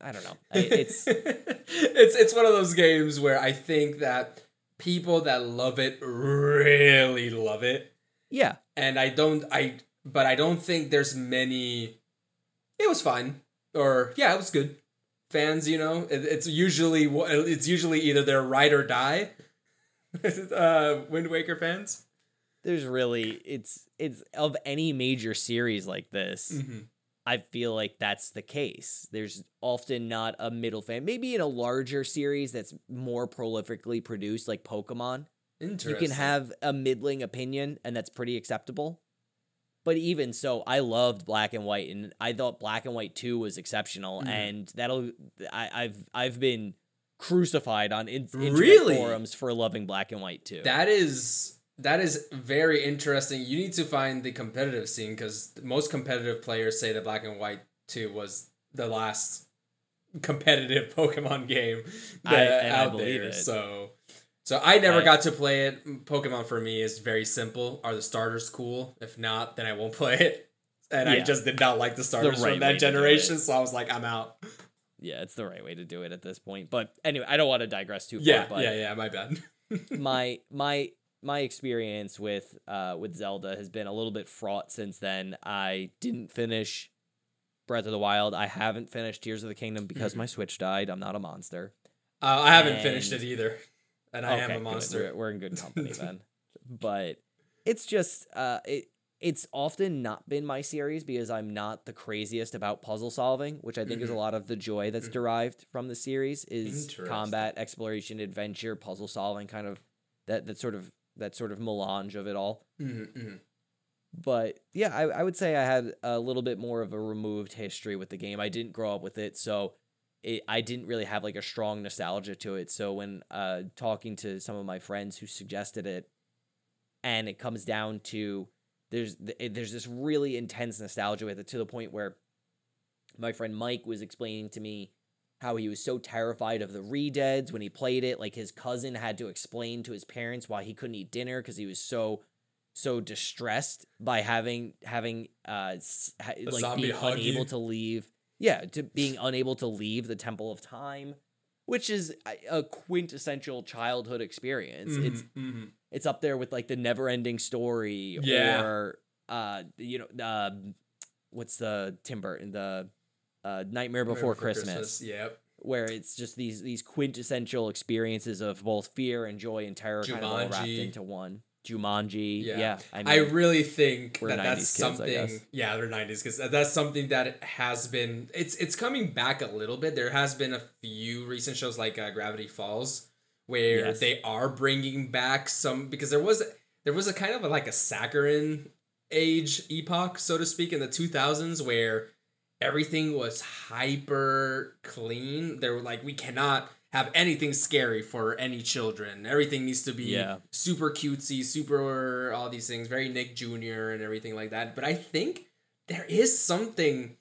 I 0.00 0.12
don't 0.12 0.24
know. 0.24 0.36
I, 0.52 0.58
it's 0.58 1.06
it's 1.08 2.16
it's 2.16 2.34
one 2.34 2.46
of 2.46 2.52
those 2.52 2.74
games 2.74 3.18
where 3.20 3.38
I 3.40 3.52
think 3.52 3.98
that 3.98 4.42
people 4.78 5.22
that 5.22 5.42
love 5.42 5.78
it 5.78 5.98
really 6.02 7.30
love 7.30 7.62
it, 7.62 7.92
yeah. 8.30 8.56
and 8.76 8.98
I 8.98 9.08
don't. 9.08 9.44
I 9.50 9.76
but 10.04 10.26
I 10.26 10.34
don't 10.34 10.62
think 10.62 10.90
there's 10.90 11.14
many. 11.14 11.96
It 12.78 12.88
was 12.88 13.02
fine, 13.02 13.40
or 13.74 14.12
yeah, 14.16 14.34
it 14.34 14.36
was 14.36 14.50
good. 14.50 14.76
Fans, 15.30 15.68
you 15.68 15.76
know, 15.76 16.06
it, 16.08 16.24
it's 16.24 16.46
usually 16.46 17.04
it's 17.04 17.66
usually 17.66 18.00
either 18.00 18.22
they're 18.22 18.42
ride 18.42 18.72
or 18.72 18.86
die. 18.86 19.30
uh, 20.54 21.00
Wind 21.10 21.28
Waker 21.28 21.56
fans. 21.56 22.04
there's 22.64 22.84
really 22.84 23.40
it's 23.44 23.86
it's 23.98 24.22
of 24.34 24.56
any 24.64 24.92
major 24.92 25.34
series 25.34 25.86
like 25.86 26.10
this 26.10 26.52
Mm-hmm. 26.54 26.78
I 27.26 27.36
feel 27.38 27.74
like 27.74 27.98
that's 27.98 28.30
the 28.30 28.42
case 28.42 29.06
there's 29.12 29.42
often 29.60 30.08
not 30.08 30.34
a 30.38 30.50
middle 30.50 30.82
fan 30.82 31.04
maybe 31.04 31.34
in 31.34 31.40
a 31.40 31.46
larger 31.46 32.04
series 32.04 32.52
that's 32.52 32.72
more 32.88 33.26
prolifically 33.28 34.02
produced 34.02 34.46
like 34.48 34.62
pokemon 34.64 35.26
you 35.60 35.96
can 35.96 36.10
have 36.10 36.52
a 36.62 36.72
middling 36.72 37.22
opinion 37.22 37.78
and 37.84 37.96
that's 37.96 38.10
pretty 38.10 38.36
acceptable 38.36 39.00
but 39.84 39.96
even 39.96 40.32
so 40.32 40.62
i 40.66 40.78
loved 40.80 41.24
black 41.26 41.54
and 41.54 41.64
white 41.64 41.88
and 41.90 42.12
i 42.20 42.32
thought 42.32 42.60
black 42.60 42.84
and 42.86 42.94
white 42.94 43.14
2 43.16 43.38
was 43.38 43.56
exceptional 43.58 44.22
Mhm. 44.22 44.28
and 44.28 44.72
that'll 44.74 45.10
I, 45.52 45.70
i've 45.72 45.96
i've 46.14 46.38
been 46.40 46.74
crucified 47.18 47.92
on 47.92 48.08
in, 48.08 48.28
Really? 48.34 48.96
forums 48.96 49.32
for 49.32 49.52
loving 49.54 49.86
black 49.86 50.12
and 50.12 50.20
white 50.20 50.44
2 50.44 50.62
That 50.64 50.88
is 50.88 51.58
that 51.78 52.00
is 52.00 52.26
very 52.32 52.82
interesting. 52.84 53.42
You 53.42 53.58
need 53.58 53.72
to 53.74 53.84
find 53.84 54.22
the 54.22 54.32
competitive 54.32 54.88
scene 54.88 55.10
because 55.10 55.52
most 55.62 55.90
competitive 55.90 56.42
players 56.42 56.80
say 56.80 56.92
that 56.92 57.04
Black 57.04 57.24
and 57.24 57.38
White 57.38 57.60
Two 57.88 58.12
was 58.12 58.50
the 58.74 58.86
last 58.86 59.46
competitive 60.22 60.94
Pokemon 60.96 61.48
game 61.48 61.82
I- 62.24 62.34
that 62.36 62.64
I 62.66 62.68
out 62.70 62.92
believe 62.92 63.20
there. 63.20 63.30
it. 63.30 63.34
So, 63.34 63.90
so 64.44 64.60
I 64.64 64.78
never 64.78 65.00
I- 65.00 65.04
got 65.04 65.22
to 65.22 65.32
play 65.32 65.66
it. 65.66 66.04
Pokemon 66.04 66.46
for 66.46 66.60
me 66.60 66.80
is 66.82 66.98
very 67.00 67.24
simple. 67.24 67.80
Are 67.84 67.94
the 67.94 68.02
starters 68.02 68.48
cool? 68.50 68.96
If 69.00 69.18
not, 69.18 69.56
then 69.56 69.66
I 69.66 69.72
won't 69.74 69.92
play 70.02 70.14
it. 70.18 70.42
And 70.90 71.08
I 71.08 71.18
just 71.20 71.44
did 71.44 71.58
not 71.58 71.78
like 71.78 71.96
the 71.96 72.04
starters 72.04 72.40
right 72.40 72.52
from 72.52 72.60
that 72.60 72.78
generation, 72.78 73.38
so 73.38 73.52
I 73.52 73.58
was 73.58 73.72
like, 73.74 73.92
I'm 73.92 74.04
out. 74.04 74.36
yeah, 75.00 75.20
it's 75.22 75.34
the 75.34 75.44
right 75.44 75.64
way 75.64 75.74
to 75.74 75.84
do 75.84 76.02
it 76.02 76.12
at 76.12 76.22
this 76.22 76.38
point. 76.38 76.70
But 76.70 76.94
anyway, 77.04 77.26
I 77.28 77.36
don't 77.36 77.48
want 77.48 77.62
to 77.62 77.66
digress 77.66 78.06
too 78.06 78.18
Yeah. 78.22 78.46
But 78.48 78.62
yeah, 78.62 78.72
yeah. 78.72 78.94
My 78.94 79.08
bad. 79.08 79.36
my 79.90 80.38
my 80.48 80.90
my 81.26 81.40
experience 81.40 82.18
with 82.18 82.56
uh 82.66 82.96
with 82.98 83.14
Zelda 83.14 83.54
has 83.56 83.68
been 83.68 83.86
a 83.86 83.92
little 83.92 84.12
bit 84.12 84.28
fraught 84.28 84.72
since 84.72 84.98
then. 84.98 85.36
I 85.42 85.90
didn't 86.00 86.32
finish 86.32 86.90
Breath 87.66 87.84
of 87.86 87.92
the 87.92 87.98
Wild. 87.98 88.32
I 88.34 88.46
haven't 88.46 88.90
finished 88.90 89.22
Tears 89.22 89.42
of 89.42 89.48
the 89.48 89.54
Kingdom 89.54 89.86
because 89.86 90.14
Mhm. 90.14 90.18
my 90.18 90.26
Switch 90.26 90.56
died. 90.56 90.88
I'm 90.88 91.00
not 91.00 91.16
a 91.16 91.18
monster. 91.18 91.72
Uh, 92.22 92.40
I 92.42 92.50
haven't 92.54 92.80
finished 92.80 93.12
it 93.12 93.22
either, 93.22 93.58
and 94.12 94.24
I 94.24 94.36
am 94.38 94.52
a 94.52 94.60
monster. 94.60 94.98
We're, 95.12 95.14
we're 95.14 95.30
in 95.32 95.38
good 95.40 95.56
company 95.58 95.92
then. 95.98 96.22
But 96.68 97.20
it's 97.64 97.84
just 97.84 98.26
uh 98.34 98.60
it 98.64 98.86
it's 99.18 99.46
often 99.50 100.02
not 100.02 100.28
been 100.28 100.44
my 100.44 100.60
series 100.60 101.02
because 101.02 101.30
I'm 101.30 101.54
not 101.54 101.86
the 101.86 101.92
craziest 101.92 102.54
about 102.54 102.82
puzzle 102.82 103.10
solving, 103.10 103.56
which 103.62 103.78
I 103.78 103.84
think 103.86 104.02
is 104.02 104.10
a 104.10 104.12
Mhm. 104.12 104.16
lot 104.16 104.34
of 104.34 104.46
the 104.46 104.56
joy 104.56 104.90
that's 104.90 105.08
derived 105.08 105.64
from 105.72 105.88
the 105.88 105.94
series 105.94 106.44
is 106.44 106.86
combat, 107.08 107.54
exploration, 107.56 108.20
adventure, 108.20 108.76
puzzle 108.76 109.08
solving, 109.08 109.46
kind 109.46 109.66
of 109.66 109.80
that 110.26 110.46
that 110.46 110.58
sort 110.58 110.74
of 110.74 110.92
that 111.16 111.34
sort 111.34 111.52
of 111.52 111.58
melange 111.58 112.16
of 112.16 112.26
it 112.26 112.36
all. 112.36 112.66
Mm-hmm. 112.80 113.36
But 114.18 114.60
yeah, 114.72 114.96
I, 114.96 115.02
I 115.02 115.22
would 115.22 115.36
say 115.36 115.56
I 115.56 115.64
had 115.64 115.92
a 116.02 116.18
little 116.18 116.42
bit 116.42 116.58
more 116.58 116.80
of 116.80 116.92
a 116.92 117.00
removed 117.00 117.52
history 117.52 117.96
with 117.96 118.08
the 118.08 118.16
game. 118.16 118.40
I 118.40 118.48
didn't 118.48 118.72
grow 118.72 118.94
up 118.94 119.02
with 119.02 119.18
it, 119.18 119.36
so 119.36 119.74
it, 120.22 120.42
I 120.48 120.60
didn't 120.60 120.86
really 120.86 121.04
have 121.04 121.22
like 121.22 121.36
a 121.36 121.42
strong 121.42 121.82
nostalgia 121.82 122.34
to 122.36 122.56
it. 122.56 122.70
So 122.70 122.94
when 122.94 123.22
uh, 123.30 123.62
talking 123.76 124.16
to 124.16 124.40
some 124.40 124.56
of 124.56 124.64
my 124.64 124.78
friends 124.78 125.18
who 125.18 125.26
suggested 125.26 125.86
it, 125.86 126.08
and 127.04 127.28
it 127.28 127.38
comes 127.38 127.64
down 127.64 128.00
to 128.04 128.48
there's 128.90 129.16
th- 129.16 129.52
there's 129.52 129.72
this 129.72 129.86
really 129.86 130.36
intense 130.36 130.80
nostalgia 130.80 131.26
with 131.26 131.38
it 131.38 131.48
to 131.48 131.58
the 131.58 131.66
point 131.66 131.92
where 131.92 132.16
my 133.18 133.32
friend 133.32 133.56
Mike 133.56 133.86
was 133.86 134.02
explaining 134.02 134.48
to 134.50 134.60
me 134.60 134.92
how 135.40 135.56
he 135.56 135.68
was 135.68 135.82
so 135.84 135.98
terrified 135.98 136.62
of 136.62 136.72
the 136.72 136.82
re-deads 136.82 137.52
when 137.52 137.62
he 137.62 137.68
played 137.68 138.04
it 138.04 138.18
like 138.18 138.34
his 138.34 138.50
cousin 138.50 138.94
had 138.94 139.18
to 139.18 139.28
explain 139.28 139.82
to 139.82 139.92
his 139.92 140.04
parents 140.04 140.48
why 140.48 140.64
he 140.64 140.74
couldn't 140.74 140.94
eat 140.94 141.10
dinner 141.10 141.40
because 141.40 141.56
he 141.56 141.66
was 141.66 141.78
so 141.78 142.22
so 142.72 143.00
distressed 143.00 143.86
by 144.00 144.20
having 144.20 144.74
having 144.84 145.28
uh 145.46 145.76
ha- 146.22 146.32
like 146.50 146.76
being 146.76 146.92
unable 146.94 147.18
you. 147.40 147.44
to 147.44 147.56
leave 147.58 148.06
yeah 148.38 148.60
to 148.60 148.82
being 148.82 149.16
unable 149.20 149.54
to 149.54 149.66
leave 149.66 150.06
the 150.06 150.16
temple 150.16 150.52
of 150.52 150.60
time 150.60 151.14
which 151.66 151.90
is 151.90 152.14
a- 152.50 152.62
quintessential 152.62 153.62
childhood 153.62 154.20
experience 154.20 154.96
it's 154.96 155.22
mm-hmm. 155.36 155.64
it's 155.90 156.06
up 156.06 156.20
there 156.20 156.36
with 156.36 156.52
like 156.52 156.68
the 156.68 156.76
never 156.76 157.08
ending 157.08 157.38
story 157.38 158.18
Yeah. 158.22 158.62
or 158.62 158.98
uh 159.28 159.62
you 159.78 159.98
know 159.98 160.24
uh 160.24 160.50
what's 161.30 161.56
the 161.56 161.96
Tim 162.04 162.20
Burton 162.20 162.52
the 162.52 162.88
uh 163.46 163.64
Nightmare 163.70 164.04
Before, 164.04 164.34
Christmas, 164.34 165.00
Yep. 165.02 165.38
where 165.58 165.84
it's 165.84 166.16
just 166.16 166.36
these 166.36 166.62
these 166.62 166.82
quintessential 166.82 167.68
experiences 167.68 168.40
of 168.40 168.62
both 168.64 168.88
fear 168.94 169.24
and 169.26 169.38
joy 169.38 169.66
and 169.66 169.76
terror 169.76 170.02
kind 170.04 170.24
of 170.24 170.30
all 170.30 170.48
wrapped 170.48 170.66
into 170.68 171.02
one. 171.02 171.42
Jumanji, 171.66 172.44
Yeah. 172.44 172.58
yeah. 172.58 172.78
I 172.92 172.98
mean, 172.98 173.08
I 173.08 173.16
really 173.16 173.64
think 173.64 174.18
we're 174.22 174.28
that 174.28 174.38
90s 174.38 174.44
that's 174.44 174.58
kids, 174.76 174.98
something. 174.98 175.40
Yeah, 175.50 175.76
they're 175.76 175.88
nineties 175.88 176.22
because 176.22 176.38
that's 176.38 176.72
something 176.72 177.08
that 177.08 177.42
has 177.42 177.88
been. 177.88 178.30
It's 178.34 178.54
it's 178.56 178.76
coming 178.76 179.12
back 179.12 179.42
a 179.42 179.46
little 179.46 179.76
bit. 179.76 179.96
There 179.96 180.10
has 180.10 180.34
been 180.34 180.52
a 180.54 180.62
few 180.82 181.26
recent 181.26 181.56
shows 181.56 181.76
like 181.76 181.98
uh, 181.98 182.10
Gravity 182.10 182.46
Falls 182.48 183.08
where 183.46 183.86
Yes. 183.86 184.00
they 184.00 184.20
are 184.22 184.48
bringing 184.48 185.10
back 185.10 185.48
some 185.48 185.88
because 185.88 186.10
there 186.10 186.22
was 186.22 186.42
there 186.84 186.92
was 186.94 187.08
a 187.08 187.12
kind 187.12 187.34
of 187.34 187.42
a, 187.44 187.48
like 187.48 187.66
a 187.66 187.72
saccharine 187.72 188.70
age 189.10 189.62
epoch, 189.68 190.18
so 190.20 190.38
to 190.38 190.46
speak, 190.46 190.72
in 190.72 190.80
the 190.80 190.88
two 190.88 191.08
thousands 191.08 191.60
where 191.62 192.08
everything 192.60 193.16
was 193.16 193.40
hyper 193.40 194.76
clean. 194.82 195.60
They 195.60 195.70
were 195.70 195.80
like, 195.82 196.04
we 196.04 196.14
cannot 196.14 196.70
have 196.92 197.10
anything 197.14 197.52
scary 197.52 198.00
for 198.00 198.34
any 198.38 198.62
children. 198.62 199.26
Everything 199.26 199.66
needs 199.66 199.82
to 199.82 199.92
be 199.92 200.04
Yeah. 200.04 200.38
super 200.50 200.90
cutesy, 200.90 201.44
super 201.44 202.32
all 202.32 202.48
these 202.48 202.66
things, 202.68 202.88
very 202.88 203.08
Nick 203.08 203.36
Jr. 203.36 203.90
and 203.90 204.02
everything 204.02 204.34
like 204.34 204.50
that. 204.50 204.74
But 204.74 204.84
I 204.84 204.94
think 204.94 205.46
there 205.88 206.06
is 206.08 206.38
something 206.38 207.16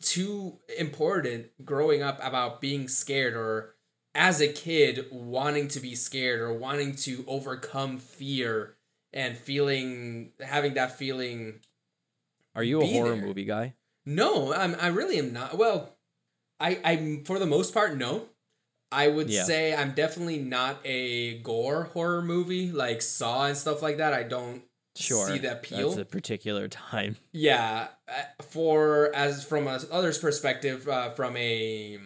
too 0.00 0.58
important 0.78 1.46
growing 1.64 2.02
up 2.02 2.18
about 2.22 2.60
being 2.60 2.88
scared 2.88 3.34
or 3.34 3.76
as 4.14 4.40
a 4.40 4.48
kid 4.52 5.06
wanting 5.12 5.68
to 5.68 5.80
be 5.80 5.94
scared 5.94 6.40
or 6.40 6.52
wanting 6.52 6.96
to 6.96 7.24
overcome 7.28 7.98
fear 7.98 8.74
and 9.12 9.36
feeling 9.36 10.32
having 10.40 10.74
that 10.74 10.96
feeling 10.98 11.60
are 12.56 12.64
you 12.64 12.80
a 12.80 12.86
horror 12.86 13.14
there. 13.16 13.24
movie 13.24 13.44
guy? 13.44 13.74
No, 14.06 14.52
I'm 14.52 14.76
I 14.80 14.88
really 14.88 15.18
am 15.18 15.32
not. 15.32 15.56
Well, 15.58 15.96
I 16.60 16.80
I'm 16.84 17.24
for 17.24 17.38
the 17.38 17.46
most 17.46 17.72
part 17.74 17.96
no. 17.96 18.26
I 18.92 19.08
would 19.08 19.28
Yeah. 19.28 19.42
say 19.44 19.74
I'm 19.74 19.92
definitely 19.92 20.38
not 20.38 20.78
a 20.84 21.38
gore 21.38 21.84
horror 21.84 22.22
movie 22.22 22.70
like 22.70 23.02
Saw 23.02 23.46
and 23.46 23.56
stuff 23.56 23.82
like 23.82 23.96
that. 23.96 24.12
I 24.14 24.22
don't 24.22 24.62
Sure. 24.96 25.26
see 25.26 25.38
the 25.38 25.52
appeal. 25.52 25.88
That's 25.90 26.00
a 26.02 26.04
particular 26.04 26.68
time. 26.92 27.16
yeah, 27.32 27.88
uh, 28.08 28.42
for 28.42 29.10
as 29.14 29.42
from 29.44 29.66
a 29.66 29.80
other's 29.90 30.18
perspective, 30.18 30.88
uh, 30.88 31.10
from 31.10 31.36
a 31.36 31.98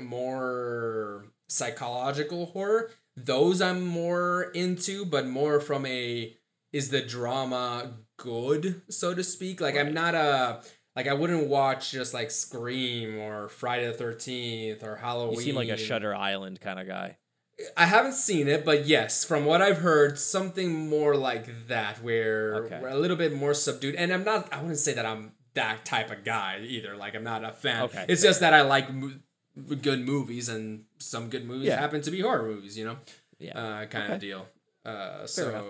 more 0.00 1.26
psychological 1.48 2.46
horror, 2.46 2.90
those 3.16 3.60
I'm 3.62 3.82
more 3.86 4.44
into, 4.54 5.04
but 5.04 5.26
more 5.26 5.60
from 5.60 5.86
a 5.86 6.36
is 6.72 6.90
the 6.90 7.00
drama 7.02 7.92
good, 8.18 8.82
so 8.90 9.14
to 9.14 9.22
speak. 9.22 9.60
Like 9.60 9.76
I'm 9.76 9.94
not 9.94 10.14
a 10.16 10.62
like 10.96 11.06
I 11.06 11.12
wouldn't 11.12 11.48
watch 11.48 11.90
just 11.90 12.14
like 12.14 12.30
Scream 12.30 13.18
or 13.18 13.48
Friday 13.48 13.86
the 13.86 13.92
Thirteenth 13.92 14.82
or 14.82 14.96
Halloween. 14.96 15.36
You 15.38 15.44
seem 15.44 15.54
like 15.56 15.68
a 15.68 15.76
Shutter 15.76 16.14
Island 16.14 16.60
kind 16.60 16.78
of 16.78 16.86
guy. 16.86 17.16
I 17.76 17.86
haven't 17.86 18.14
seen 18.14 18.48
it, 18.48 18.64
but 18.64 18.86
yes, 18.86 19.24
from 19.24 19.44
what 19.44 19.62
I've 19.62 19.78
heard, 19.78 20.18
something 20.18 20.88
more 20.88 21.16
like 21.16 21.68
that, 21.68 22.02
where 22.02 22.56
Okay. 22.64 22.80
we're 22.82 22.88
a 22.88 22.98
little 22.98 23.16
bit 23.16 23.32
more 23.32 23.54
subdued. 23.54 23.94
And 23.94 24.12
I'm 24.12 24.24
not. 24.24 24.52
I 24.52 24.60
wouldn't 24.60 24.78
say 24.80 24.92
that 24.94 25.06
I'm 25.06 25.32
that 25.54 25.84
type 25.84 26.10
of 26.10 26.24
guy 26.24 26.58
either. 26.62 26.96
Like 26.96 27.14
I'm 27.14 27.22
not 27.22 27.44
a 27.44 27.52
fan. 27.52 27.82
Okay, 27.84 28.06
It's 28.08 28.22
just 28.22 28.40
that 28.40 28.52
I 28.54 28.62
like 28.62 28.92
mo- 28.92 29.12
good 29.80 30.00
movies, 30.04 30.48
and 30.48 30.84
some 30.98 31.28
good 31.28 31.44
movies 31.46 31.68
Yeah. 31.68 31.78
happen 31.80 32.00
to 32.02 32.10
be 32.10 32.20
horror 32.22 32.42
movies. 32.42 32.76
You 32.76 32.86
know, 32.86 32.96
Yeah. 33.38 33.56
uh, 33.56 33.86
kind 33.86 34.04
Okay. 34.04 34.14
of 34.14 34.20
deal. 34.20 34.48
Uh, 34.84 35.26
enough. 35.38 35.64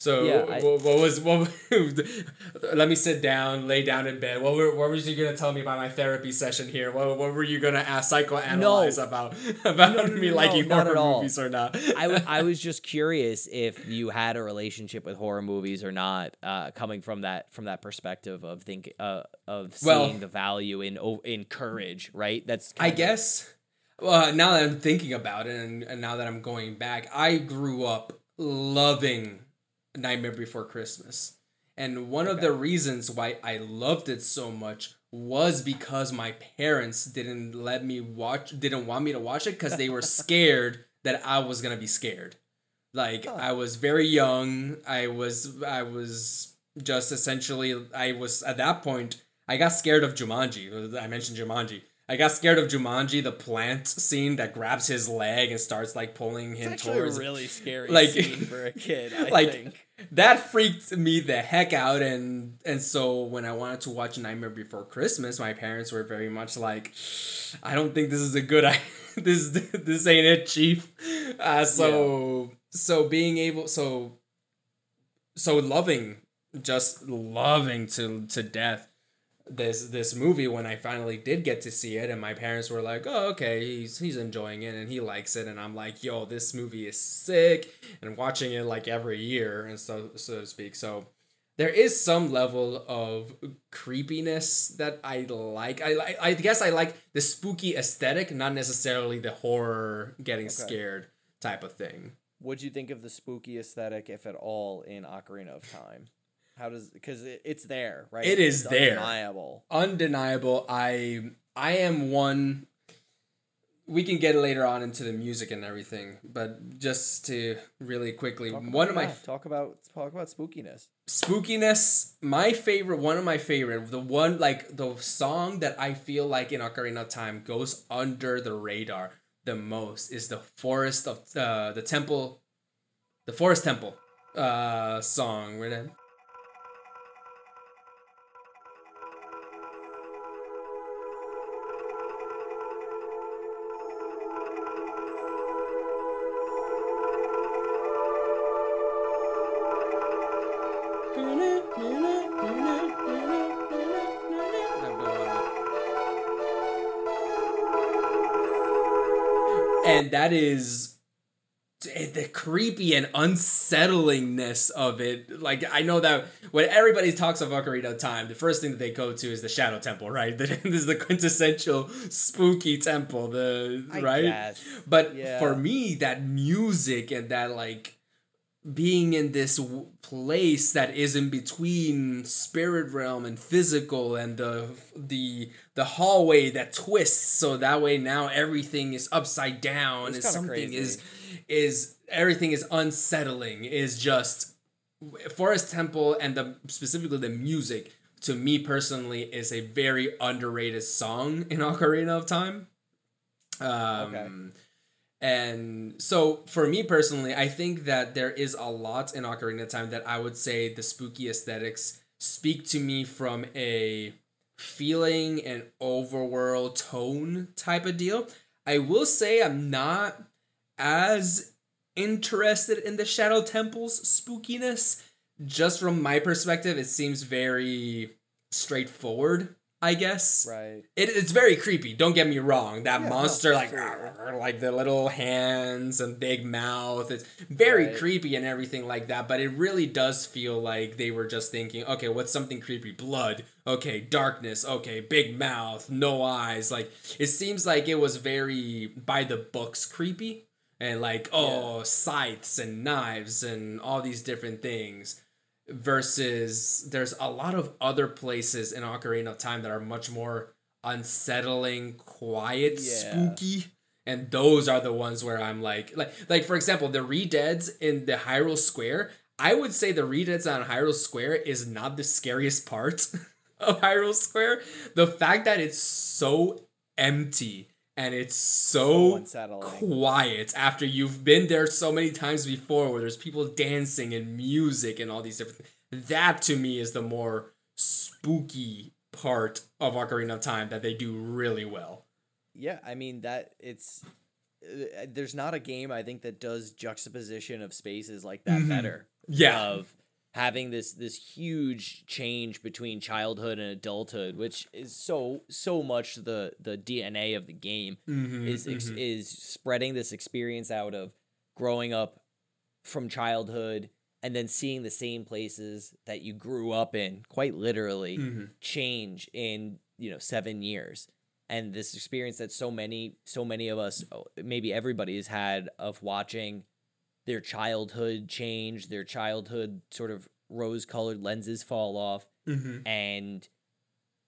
So. 0.00 0.24
Yeah, 0.24 0.44
I- 0.56 0.60
what, 0.60 0.82
what 0.82 0.98
was 0.98 1.20
what? 1.20 1.48
let 2.74 2.88
me 2.88 2.94
sit 2.94 3.22
down, 3.22 3.68
lay 3.68 3.82
down 3.84 4.06
in 4.06 4.18
bed. 4.18 4.42
What 4.42 4.54
were 4.56 4.74
what 4.74 4.90
was 4.90 5.08
you 5.08 5.14
gonna 5.22 5.36
tell 5.36 5.52
me 5.52 5.60
about 5.60 5.78
my 5.78 5.88
therapy 5.88 6.32
session 6.32 6.68
here? 6.68 6.90
What, 6.90 7.16
what 7.18 7.32
were 7.32 7.42
you 7.44 7.60
gonna 7.60 7.78
ask 7.78 8.12
psychoanalyze 8.12 8.96
No. 8.98 9.04
about 9.04 9.34
about 9.64 9.96
No, 9.96 10.06
no, 10.06 10.14
me 10.14 10.30
liking 10.32 10.68
horror 10.68 10.94
movies 10.94 11.38
or 11.38 11.48
not? 11.48 11.76
I, 11.96 12.02
w- 12.08 12.20
I 12.26 12.42
was 12.50 12.60
just 12.60 12.82
curious 12.82 13.48
if 13.50 13.86
you 13.88 14.08
had 14.10 14.36
a 14.36 14.42
relationship 14.42 15.04
with 15.04 15.16
horror 15.16 15.42
movies 15.42 15.84
or 15.84 15.92
not, 15.92 16.36
uh, 16.42 16.70
coming 16.72 17.02
from 17.02 17.20
that 17.20 17.52
from 17.52 17.66
that 17.66 17.82
perspective 17.82 18.42
of 18.44 18.62
think 18.62 18.92
uh, 18.98 19.22
of 19.46 19.76
seeing 19.76 19.96
Well- 19.98 20.12
the 20.18 20.26
value 20.28 20.80
in 20.80 20.98
in 21.24 21.44
courage, 21.44 22.10
right? 22.12 22.44
That's 22.46 22.74
I 22.80 22.88
of- 22.88 22.96
guess. 22.96 23.54
Well, 24.02 24.34
now 24.34 24.52
that 24.52 24.62
I'm 24.62 24.80
thinking 24.80 25.12
about 25.12 25.46
it, 25.46 25.56
and, 25.56 25.82
and 25.82 26.00
now 26.00 26.16
that 26.16 26.26
I'm 26.26 26.40
going 26.40 26.76
back, 26.76 27.06
I 27.14 27.36
grew 27.36 27.84
up 27.84 28.18
loving 28.38 29.40
Nightmare 29.96 30.32
Before 30.32 30.64
Christmas, 30.64 31.36
and 31.76 32.10
one 32.10 32.26
of 32.26 32.40
the 32.40 32.52
reasons 32.52 33.10
why 33.10 33.38
I 33.42 33.58
loved 33.58 34.08
it 34.08 34.22
so 34.22 34.50
much 34.50 34.94
was 35.12 35.62
because 35.62 36.12
my 36.12 36.32
parents 36.56 37.04
didn't 37.04 37.54
let 37.54 37.84
me 37.84 38.00
watch, 38.00 38.58
didn't 38.58 38.86
want 38.86 39.04
me 39.04 39.12
to 39.12 39.18
watch 39.18 39.46
it 39.46 39.52
because 39.52 39.76
they 39.76 39.88
were 39.88 40.02
scared 40.20 40.84
that 41.02 41.22
I 41.24 41.38
was 41.40 41.60
gonna 41.62 41.76
be 41.76 41.86
scared. 41.86 42.36
Like 42.94 43.24
Huh. 43.26 43.34
I 43.34 43.52
was 43.52 43.76
very 43.76 44.06
young. 44.06 44.76
I 44.86 45.06
was 45.08 45.62
I 45.62 45.82
was 45.82 46.54
just 46.82 47.12
essentially 47.12 47.86
I 47.94 48.12
was 48.12 48.42
at 48.42 48.56
that 48.58 48.82
point 48.82 49.22
I 49.48 49.56
got 49.56 49.68
scared 49.68 50.04
of 50.04 50.14
Jumanji. 50.14 50.96
I 51.00 51.06
mentioned 51.08 51.38
Jumanji. 51.38 51.82
I 52.10 52.16
got 52.16 52.32
scared 52.32 52.58
of 52.58 52.66
Jumanji, 52.66 53.22
the 53.22 53.30
plant 53.30 53.86
scene 53.86 54.34
that 54.36 54.52
grabs 54.52 54.88
his 54.88 55.08
leg 55.08 55.52
and 55.52 55.60
starts 55.60 55.94
like 55.94 56.16
pulling 56.16 56.56
him 56.56 56.72
It's 56.72 56.82
towards 56.84 57.16
a 57.16 57.20
really 57.20 57.46
scary 57.46 57.88
like- 57.98 58.08
scene 58.08 58.40
for 58.40 58.66
a 58.66 58.72
kid. 58.72 59.12
I 59.14 59.28
like, 59.38 59.52
think. 59.52 59.86
that 60.10 60.50
freaked 60.50 60.90
me 60.96 61.20
the 61.20 61.40
heck 61.40 61.72
out 61.72 62.02
and 62.02 62.58
and 62.66 62.82
so 62.82 63.22
when 63.22 63.44
I 63.44 63.52
wanted 63.52 63.82
to 63.82 63.90
watch 63.90 64.18
Nightmare 64.18 64.50
Before 64.50 64.84
Christmas, 64.84 65.38
my 65.38 65.52
parents 65.52 65.92
were 65.92 66.02
very 66.02 66.28
much 66.28 66.56
like, 66.56 66.92
I 67.62 67.76
don't 67.76 67.94
think 67.94 68.10
this 68.10 68.20
is 68.20 68.34
a 68.34 68.42
good 68.42 68.64
this 69.16 69.50
this 69.50 70.04
ain't 70.08 70.26
it, 70.26 70.46
chief. 70.46 70.90
Uh, 71.38 71.64
so 71.64 72.50
so 72.72 73.08
being 73.08 73.38
able 73.38 73.68
so 73.68 74.18
so 75.36 75.58
loving 75.58 76.16
just 76.60 77.08
loving 77.08 77.86
to 77.86 78.26
to 78.26 78.42
death 78.42 78.88
this 79.50 79.88
this 79.88 80.14
movie 80.14 80.46
when 80.48 80.64
I 80.64 80.76
finally 80.76 81.16
did 81.16 81.44
get 81.44 81.60
to 81.62 81.70
see 81.70 81.96
it 81.96 82.08
and 82.10 82.20
my 82.20 82.34
parents 82.34 82.70
were 82.70 82.80
like, 82.82 83.04
"Oh, 83.06 83.30
okay, 83.30 83.64
he's 83.64 83.98
he's 83.98 84.16
enjoying 84.16 84.62
it 84.62 84.74
and 84.74 84.88
he 84.90 85.00
likes 85.00 85.36
it." 85.36 85.46
And 85.48 85.58
I'm 85.60 85.74
like, 85.74 86.02
"Yo, 86.04 86.24
this 86.24 86.54
movie 86.54 86.86
is 86.86 87.00
sick." 87.00 87.74
And 88.00 88.16
watching 88.16 88.52
it 88.52 88.64
like 88.64 88.86
every 88.88 89.18
year 89.20 89.66
and 89.66 89.78
so 89.78 90.10
so 90.16 90.40
to 90.40 90.46
speak. 90.46 90.74
So 90.76 91.06
there 91.58 91.68
is 91.68 92.00
some 92.00 92.32
level 92.32 92.84
of 92.88 93.34
creepiness 93.70 94.68
that 94.78 95.00
I 95.02 95.26
like. 95.28 95.80
I 95.82 96.16
I 96.20 96.34
guess 96.34 96.62
I 96.62 96.70
like 96.70 96.94
the 97.12 97.20
spooky 97.20 97.76
aesthetic, 97.76 98.30
not 98.32 98.54
necessarily 98.54 99.18
the 99.18 99.32
horror 99.32 100.14
getting 100.22 100.46
Okay. 100.46 100.54
scared 100.54 101.06
type 101.40 101.64
of 101.64 101.72
thing. 101.72 102.12
What'd 102.38 102.62
you 102.62 102.70
think 102.70 102.90
of 102.90 103.02
the 103.02 103.10
spooky 103.10 103.58
aesthetic, 103.58 104.08
if 104.08 104.26
at 104.26 104.34
all, 104.34 104.82
in 104.82 105.04
Ocarina 105.04 105.56
of 105.56 105.70
Time? 105.70 106.06
How 106.60 106.68
does 106.68 106.90
because 106.90 107.24
it, 107.24 107.40
it's 107.44 107.64
there, 107.64 108.06
right? 108.10 108.24
It 108.24 108.38
is 108.38 108.62
It's 108.62 108.70
there. 108.70 108.98
undeniable. 108.98 109.64
undeniable 109.70 110.66
i 110.68 111.20
i 111.56 111.72
am 111.78 112.10
one 112.10 112.66
we 113.86 114.04
can 114.04 114.18
get 114.18 114.36
later 114.36 114.64
on 114.64 114.82
into 114.82 115.02
the 115.02 115.12
music 115.12 115.50
and 115.50 115.64
everything, 115.64 116.18
but 116.22 116.78
just 116.78 117.26
to 117.26 117.56
really 117.80 118.12
quickly, 118.12 118.52
Talk 118.52 118.62
one 118.80 118.88
of 118.88 118.94
my 118.94 119.06
talk 119.24 119.46
about 119.46 119.78
talk 119.92 120.12
about 120.12 120.28
spookiness. 120.28 120.86
spookiness 121.08 122.12
my 122.22 122.52
favorite 122.52 123.00
one 123.00 123.16
of 123.18 123.24
my 123.24 123.38
favorite 123.38 123.90
the 123.90 123.98
one 123.98 124.38
like 124.38 124.76
the 124.76 124.94
song 124.98 125.58
that 125.58 125.74
i 125.80 125.92
feel 125.94 126.26
like 126.36 126.52
in 126.52 126.60
ocarina 126.60 127.00
of 127.02 127.08
time 127.08 127.42
goes 127.44 127.84
under 127.90 128.40
the 128.40 128.52
radar 128.54 129.06
the 129.44 129.56
most 129.56 130.10
is 130.12 130.28
the 130.28 130.38
forest 130.62 131.08
of 131.08 131.18
uh, 131.36 131.72
the 131.72 131.82
temple 131.82 132.40
the 133.26 133.32
forest 133.32 133.64
temple 133.64 133.92
uh 134.36 135.00
song 135.00 135.58
where 135.58 135.70
and 160.10 160.12
that 160.12 160.32
is 160.32 160.96
eh, 161.94 162.10
the 162.12 162.26
creepy 162.28 162.94
and 162.94 163.06
unsettlingness 163.14 164.70
of 164.70 165.00
it. 165.00 165.40
Like 165.40 165.64
I 165.72 165.82
know 165.82 166.00
that 166.00 166.26
when 166.50 166.68
everybody 166.68 167.12
talks 167.12 167.40
of 167.40 167.50
Ocarina 167.50 167.92
of 167.92 167.98
Time, 167.98 168.28
the 168.28 168.34
first 168.34 168.60
thing 168.60 168.72
that 168.72 168.78
they 168.78 168.90
go 168.90 169.12
to 169.12 169.26
is 169.32 169.42
the 169.42 169.48
Shadow 169.48 169.78
Temple, 169.78 170.10
right? 170.10 170.36
this 170.38 170.50
is 170.64 170.86
the 170.86 170.96
quintessential 170.96 171.88
spooky 172.08 172.78
temple, 172.78 173.28
the 173.28 173.86
I 173.92 174.00
right. 174.00 174.22
guess. 174.22 174.64
But 174.86 175.14
Yeah. 175.14 175.38
for 175.38 175.54
me, 175.54 175.94
that 175.96 176.22
music 176.24 177.10
and 177.10 177.28
that 177.30 177.52
like 177.52 177.94
being 178.74 179.14
in 179.14 179.32
this 179.32 179.56
w- 179.56 179.86
place 180.02 180.72
that 180.74 180.94
is 180.94 181.16
in 181.16 181.30
between 181.30 182.24
spirit 182.26 182.92
realm 182.92 183.24
and 183.24 183.38
physical 183.38 184.16
and 184.16 184.36
the 184.36 184.68
the 184.94 185.50
the 185.74 185.84
hallway 185.84 186.50
that 186.50 186.72
twists 186.74 187.38
so 187.38 187.56
that 187.56 187.80
way 187.80 187.96
now 187.96 188.28
everything 188.28 188.92
is 188.92 189.08
upside 189.12 189.60
down 189.62 190.08
It's 190.08 190.16
and 190.16 190.24
something 190.24 190.48
crazy. 190.70 190.76
is 190.76 191.02
is 191.48 191.94
everything 192.08 192.52
is 192.52 192.66
unsettling 192.70 193.64
is 193.64 193.98
just 193.98 194.52
Forest 195.34 195.70
Temple 195.70 196.16
and 196.20 196.34
the 196.34 196.56
specifically 196.68 197.16
the 197.16 197.30
music 197.30 197.92
to 198.22 198.34
me 198.34 198.58
personally 198.58 199.22
is 199.22 199.50
a 199.52 199.60
very 199.60 200.10
underrated 200.20 200.82
song 200.82 201.46
in 201.48 201.60
Ocarina 201.60 202.10
of 202.18 202.26
Time. 202.26 202.66
Um, 203.58 203.70
Okay. 204.14 204.28
And 205.20 206.00
so 206.00 206.40
for 206.46 206.66
me 206.66 206.82
personally, 206.82 207.34
I 207.34 207.48
think 207.48 207.84
that 207.84 208.14
there 208.14 208.30
is 208.30 208.54
a 208.54 208.70
lot 208.70 209.14
in 209.14 209.24
Ocarina 209.24 209.62
of 209.62 209.68
Time 209.68 209.90
that 209.90 210.06
I 210.08 210.18
would 210.18 210.36
say 210.36 210.72
the 210.72 210.82
spooky 210.82 211.28
aesthetics 211.28 212.00
speak 212.18 212.66
to 212.68 212.80
me 212.80 213.04
from 213.04 213.44
a 213.54 214.14
feeling 214.58 215.44
and 215.44 215.64
overworld 215.80 216.76
tone 216.76 217.48
type 217.56 217.86
of 217.86 217.96
deal. 217.96 218.26
I 218.66 218.78
will 218.78 219.06
say 219.06 219.42
I'm 219.42 219.70
not 219.70 220.22
as 220.78 221.52
interested 221.96 222.78
in 222.78 222.96
the 222.96 223.04
Shadow 223.04 223.42
Temple's 223.42 224.00
spookiness. 224.00 225.02
Just 225.44 225.80
from 225.80 226.02
my 226.02 226.18
perspective, 226.18 226.78
it 226.78 226.86
seems 226.86 227.22
very 227.22 228.10
straightforward, 228.52 229.54
I 229.82 229.94
guess. 229.94 230.46
Right. 230.48 230.82
It, 230.94 231.08
it's 231.08 231.32
very 231.32 231.56
creepy. 231.56 231.94
Don't 231.94 232.12
get 232.12 232.26
me 232.28 232.38
wrong. 232.38 232.82
That 232.82 233.00
Yeah, 233.00 233.08
no, 233.08 233.14
monster, 233.14 233.54
like, 233.54 233.72
absolutely. 233.72 234.38
like 234.38 234.60
the 234.60 234.72
little 234.72 235.08
hands 235.08 236.00
and 236.02 236.20
big 236.20 236.44
mouth. 236.44 237.10
It's 237.10 237.24
very 237.48 237.86
Right. 237.86 237.96
creepy 237.96 238.36
and 238.36 238.44
everything 238.44 238.86
like 238.86 239.08
that. 239.08 239.26
But 239.26 239.40
it 239.40 239.48
really 239.48 239.86
does 239.86 240.26
feel 240.26 240.60
like 240.60 240.98
they 240.98 241.10
were 241.10 241.26
just 241.26 241.50
thinking, 241.50 241.84
okay, 241.84 242.08
what's 242.08 242.30
something 242.30 242.60
creepy? 242.60 242.92
Blood. 242.92 243.44
Okay, 243.66 244.00
darkness. 244.00 244.66
Okay, 244.66 245.00
big 245.00 245.38
mouth, 245.38 245.88
no 245.88 246.22
eyes. 246.22 246.70
Like 246.70 246.90
it 247.18 247.28
seems 247.28 247.64
like 247.66 247.88
it 247.88 247.96
was 248.00 248.16
very 248.16 248.86
by 248.88 249.24
the 249.24 249.36
books 249.38 249.86
creepy 249.86 250.44
and 250.78 251.00
like 251.00 251.28
oh 251.32 251.82
scythes 251.84 252.58
and 252.58 252.82
knives 252.84 253.42
and 253.42 253.80
all 253.80 254.00
these 254.02 254.22
different 254.22 254.62
things 254.62 255.20
versus 255.70 256.88
there's 256.90 257.14
a 257.20 257.30
lot 257.30 257.54
of 257.54 257.72
other 257.80 258.06
places 258.06 258.72
in 258.72 258.82
Ocarina 258.82 259.30
of 259.32 259.38
Time 259.38 259.62
that 259.62 259.70
are 259.70 259.80
much 259.80 260.10
more 260.10 260.52
unsettling, 260.84 261.94
quiet, 261.94 262.74
Yeah. 262.80 263.10
spooky. 263.34 263.66
And 264.06 264.30
those 264.30 264.68
are 264.68 264.80
the 264.80 264.92
ones 264.92 265.22
where 265.22 265.40
I'm 265.40 265.60
like 265.62 265.96
like 265.96 266.12
like 266.28 266.44
for 266.44 266.56
example, 266.56 266.88
the 266.88 267.00
Redeads 267.04 267.70
in 267.80 268.06
the 268.06 268.14
Hyrule 268.14 268.58
Square, 268.58 269.10
I 269.38 269.54
would 269.54 269.72
say 269.72 269.92
the 269.92 270.02
Redeads 270.06 270.46
on 270.46 270.66
Hyrule 270.66 270.94
Square 270.94 271.36
is 271.36 271.66
not 271.66 271.96
the 271.96 272.04
scariest 272.04 272.66
part 272.66 273.06
of 273.60 273.80
Hyrule 273.80 274.14
Square. 274.14 274.62
The 274.94 275.06
fact 275.06 275.44
that 275.44 275.60
it's 275.60 275.78
so 275.78 276.64
empty 276.98 277.68
and 278.00 278.14
it's 278.14 278.34
so 278.34 279.22
quiet 279.60 280.54
after 280.56 280.86
you've 280.86 281.22
been 281.22 281.48
there 281.48 281.66
so 281.66 281.92
many 281.92 282.10
times 282.10 282.46
before 282.46 282.90
where 282.90 283.00
there's 283.00 283.18
people 283.18 283.46
dancing 283.46 284.14
and 284.14 284.36
music 284.38 284.98
and 284.98 285.10
all 285.10 285.20
these 285.20 285.36
different 285.36 285.58
things. 285.90 286.08
That 286.08 286.40
to 286.42 286.56
me 286.56 286.78
is 286.80 286.92
the 286.92 287.02
more 287.02 287.52
spooky 287.76 288.94
part 289.12 289.62
of 289.80 289.94
Ocarina 289.94 290.34
of 290.34 290.40
Time 290.40 290.70
that 290.70 290.80
they 290.82 290.94
do 290.94 291.12
really 291.12 291.64
well. 291.66 292.06
Yeah, 292.54 292.78
I 292.86 292.94
mean 292.94 293.20
that 293.22 293.50
it's 293.58 294.02
uh, 294.64 295.06
there's 295.08 295.34
not 295.34 295.54
a 295.54 295.58
game 295.58 295.90
I 295.92 296.02
think 296.02 296.22
that 296.22 296.40
does 296.40 296.70
juxtaposition 296.72 297.60
of 297.62 297.72
spaces 297.74 298.24
like 298.24 298.44
that 298.44 298.60
Mhm. 298.62 298.68
better. 298.68 299.08
Yeah. 299.28 299.60
Of 299.62 299.92
having 300.34 300.70
this 300.70 300.92
this 300.92 301.16
huge 301.16 302.06
change 302.06 302.62
between 302.62 303.00
childhood 303.00 303.58
and 303.58 303.70
adulthood, 303.70 304.36
which 304.36 304.68
is 304.72 304.94
so 304.94 305.42
so 305.48 305.82
much 305.82 306.16
the 306.16 306.52
the 306.60 306.78
DNA 306.78 307.36
of 307.36 307.46
the 307.46 307.52
game 307.52 307.98
Mm-hmm, 308.08 308.46
is 308.46 308.66
ex- 308.66 308.88
is 308.88 309.28
spreading 309.28 309.94
this 309.94 310.12
experience 310.12 310.70
out 310.70 310.94
of 310.94 311.12
growing 311.56 311.92
up 311.92 312.20
from 312.84 313.08
childhood 313.08 313.90
and 314.22 314.34
then 314.34 314.48
seeing 314.48 314.82
the 314.82 314.90
same 314.90 315.24
places 315.24 315.94
that 316.06 316.22
you 316.22 316.32
grew 316.32 316.72
up 316.72 316.94
in 316.94 317.22
quite 317.28 317.54
literally 317.54 318.18
mm-hmm. 318.18 318.44
change 318.60 319.28
in 319.32 319.78
you 319.98 320.10
know 320.10 320.18
7 320.18 320.62
years 320.62 321.08
and 321.48 321.74
this 321.74 321.94
experience 321.94 322.38
that 322.38 322.52
so 322.52 322.70
many 322.70 323.16
so 323.24 323.44
many 323.44 323.68
of 323.68 323.78
us 323.78 324.04
oh, 324.12 324.24
maybe 324.42 324.72
everybody 324.72 325.16
has 325.16 325.26
had 325.26 325.68
of 325.78 326.02
watching 326.02 326.64
their 327.26 327.40
childhood 327.40 328.28
change 328.28 328.88
their 328.88 329.04
childhood 329.04 329.80
sort 329.90 330.10
of 330.10 330.28
rose 330.48 330.84
colored 330.86 331.22
lenses 331.22 331.62
fall 331.62 331.96
off 331.96 332.26
Mm-hmm. 332.48 332.86
and 332.86 333.48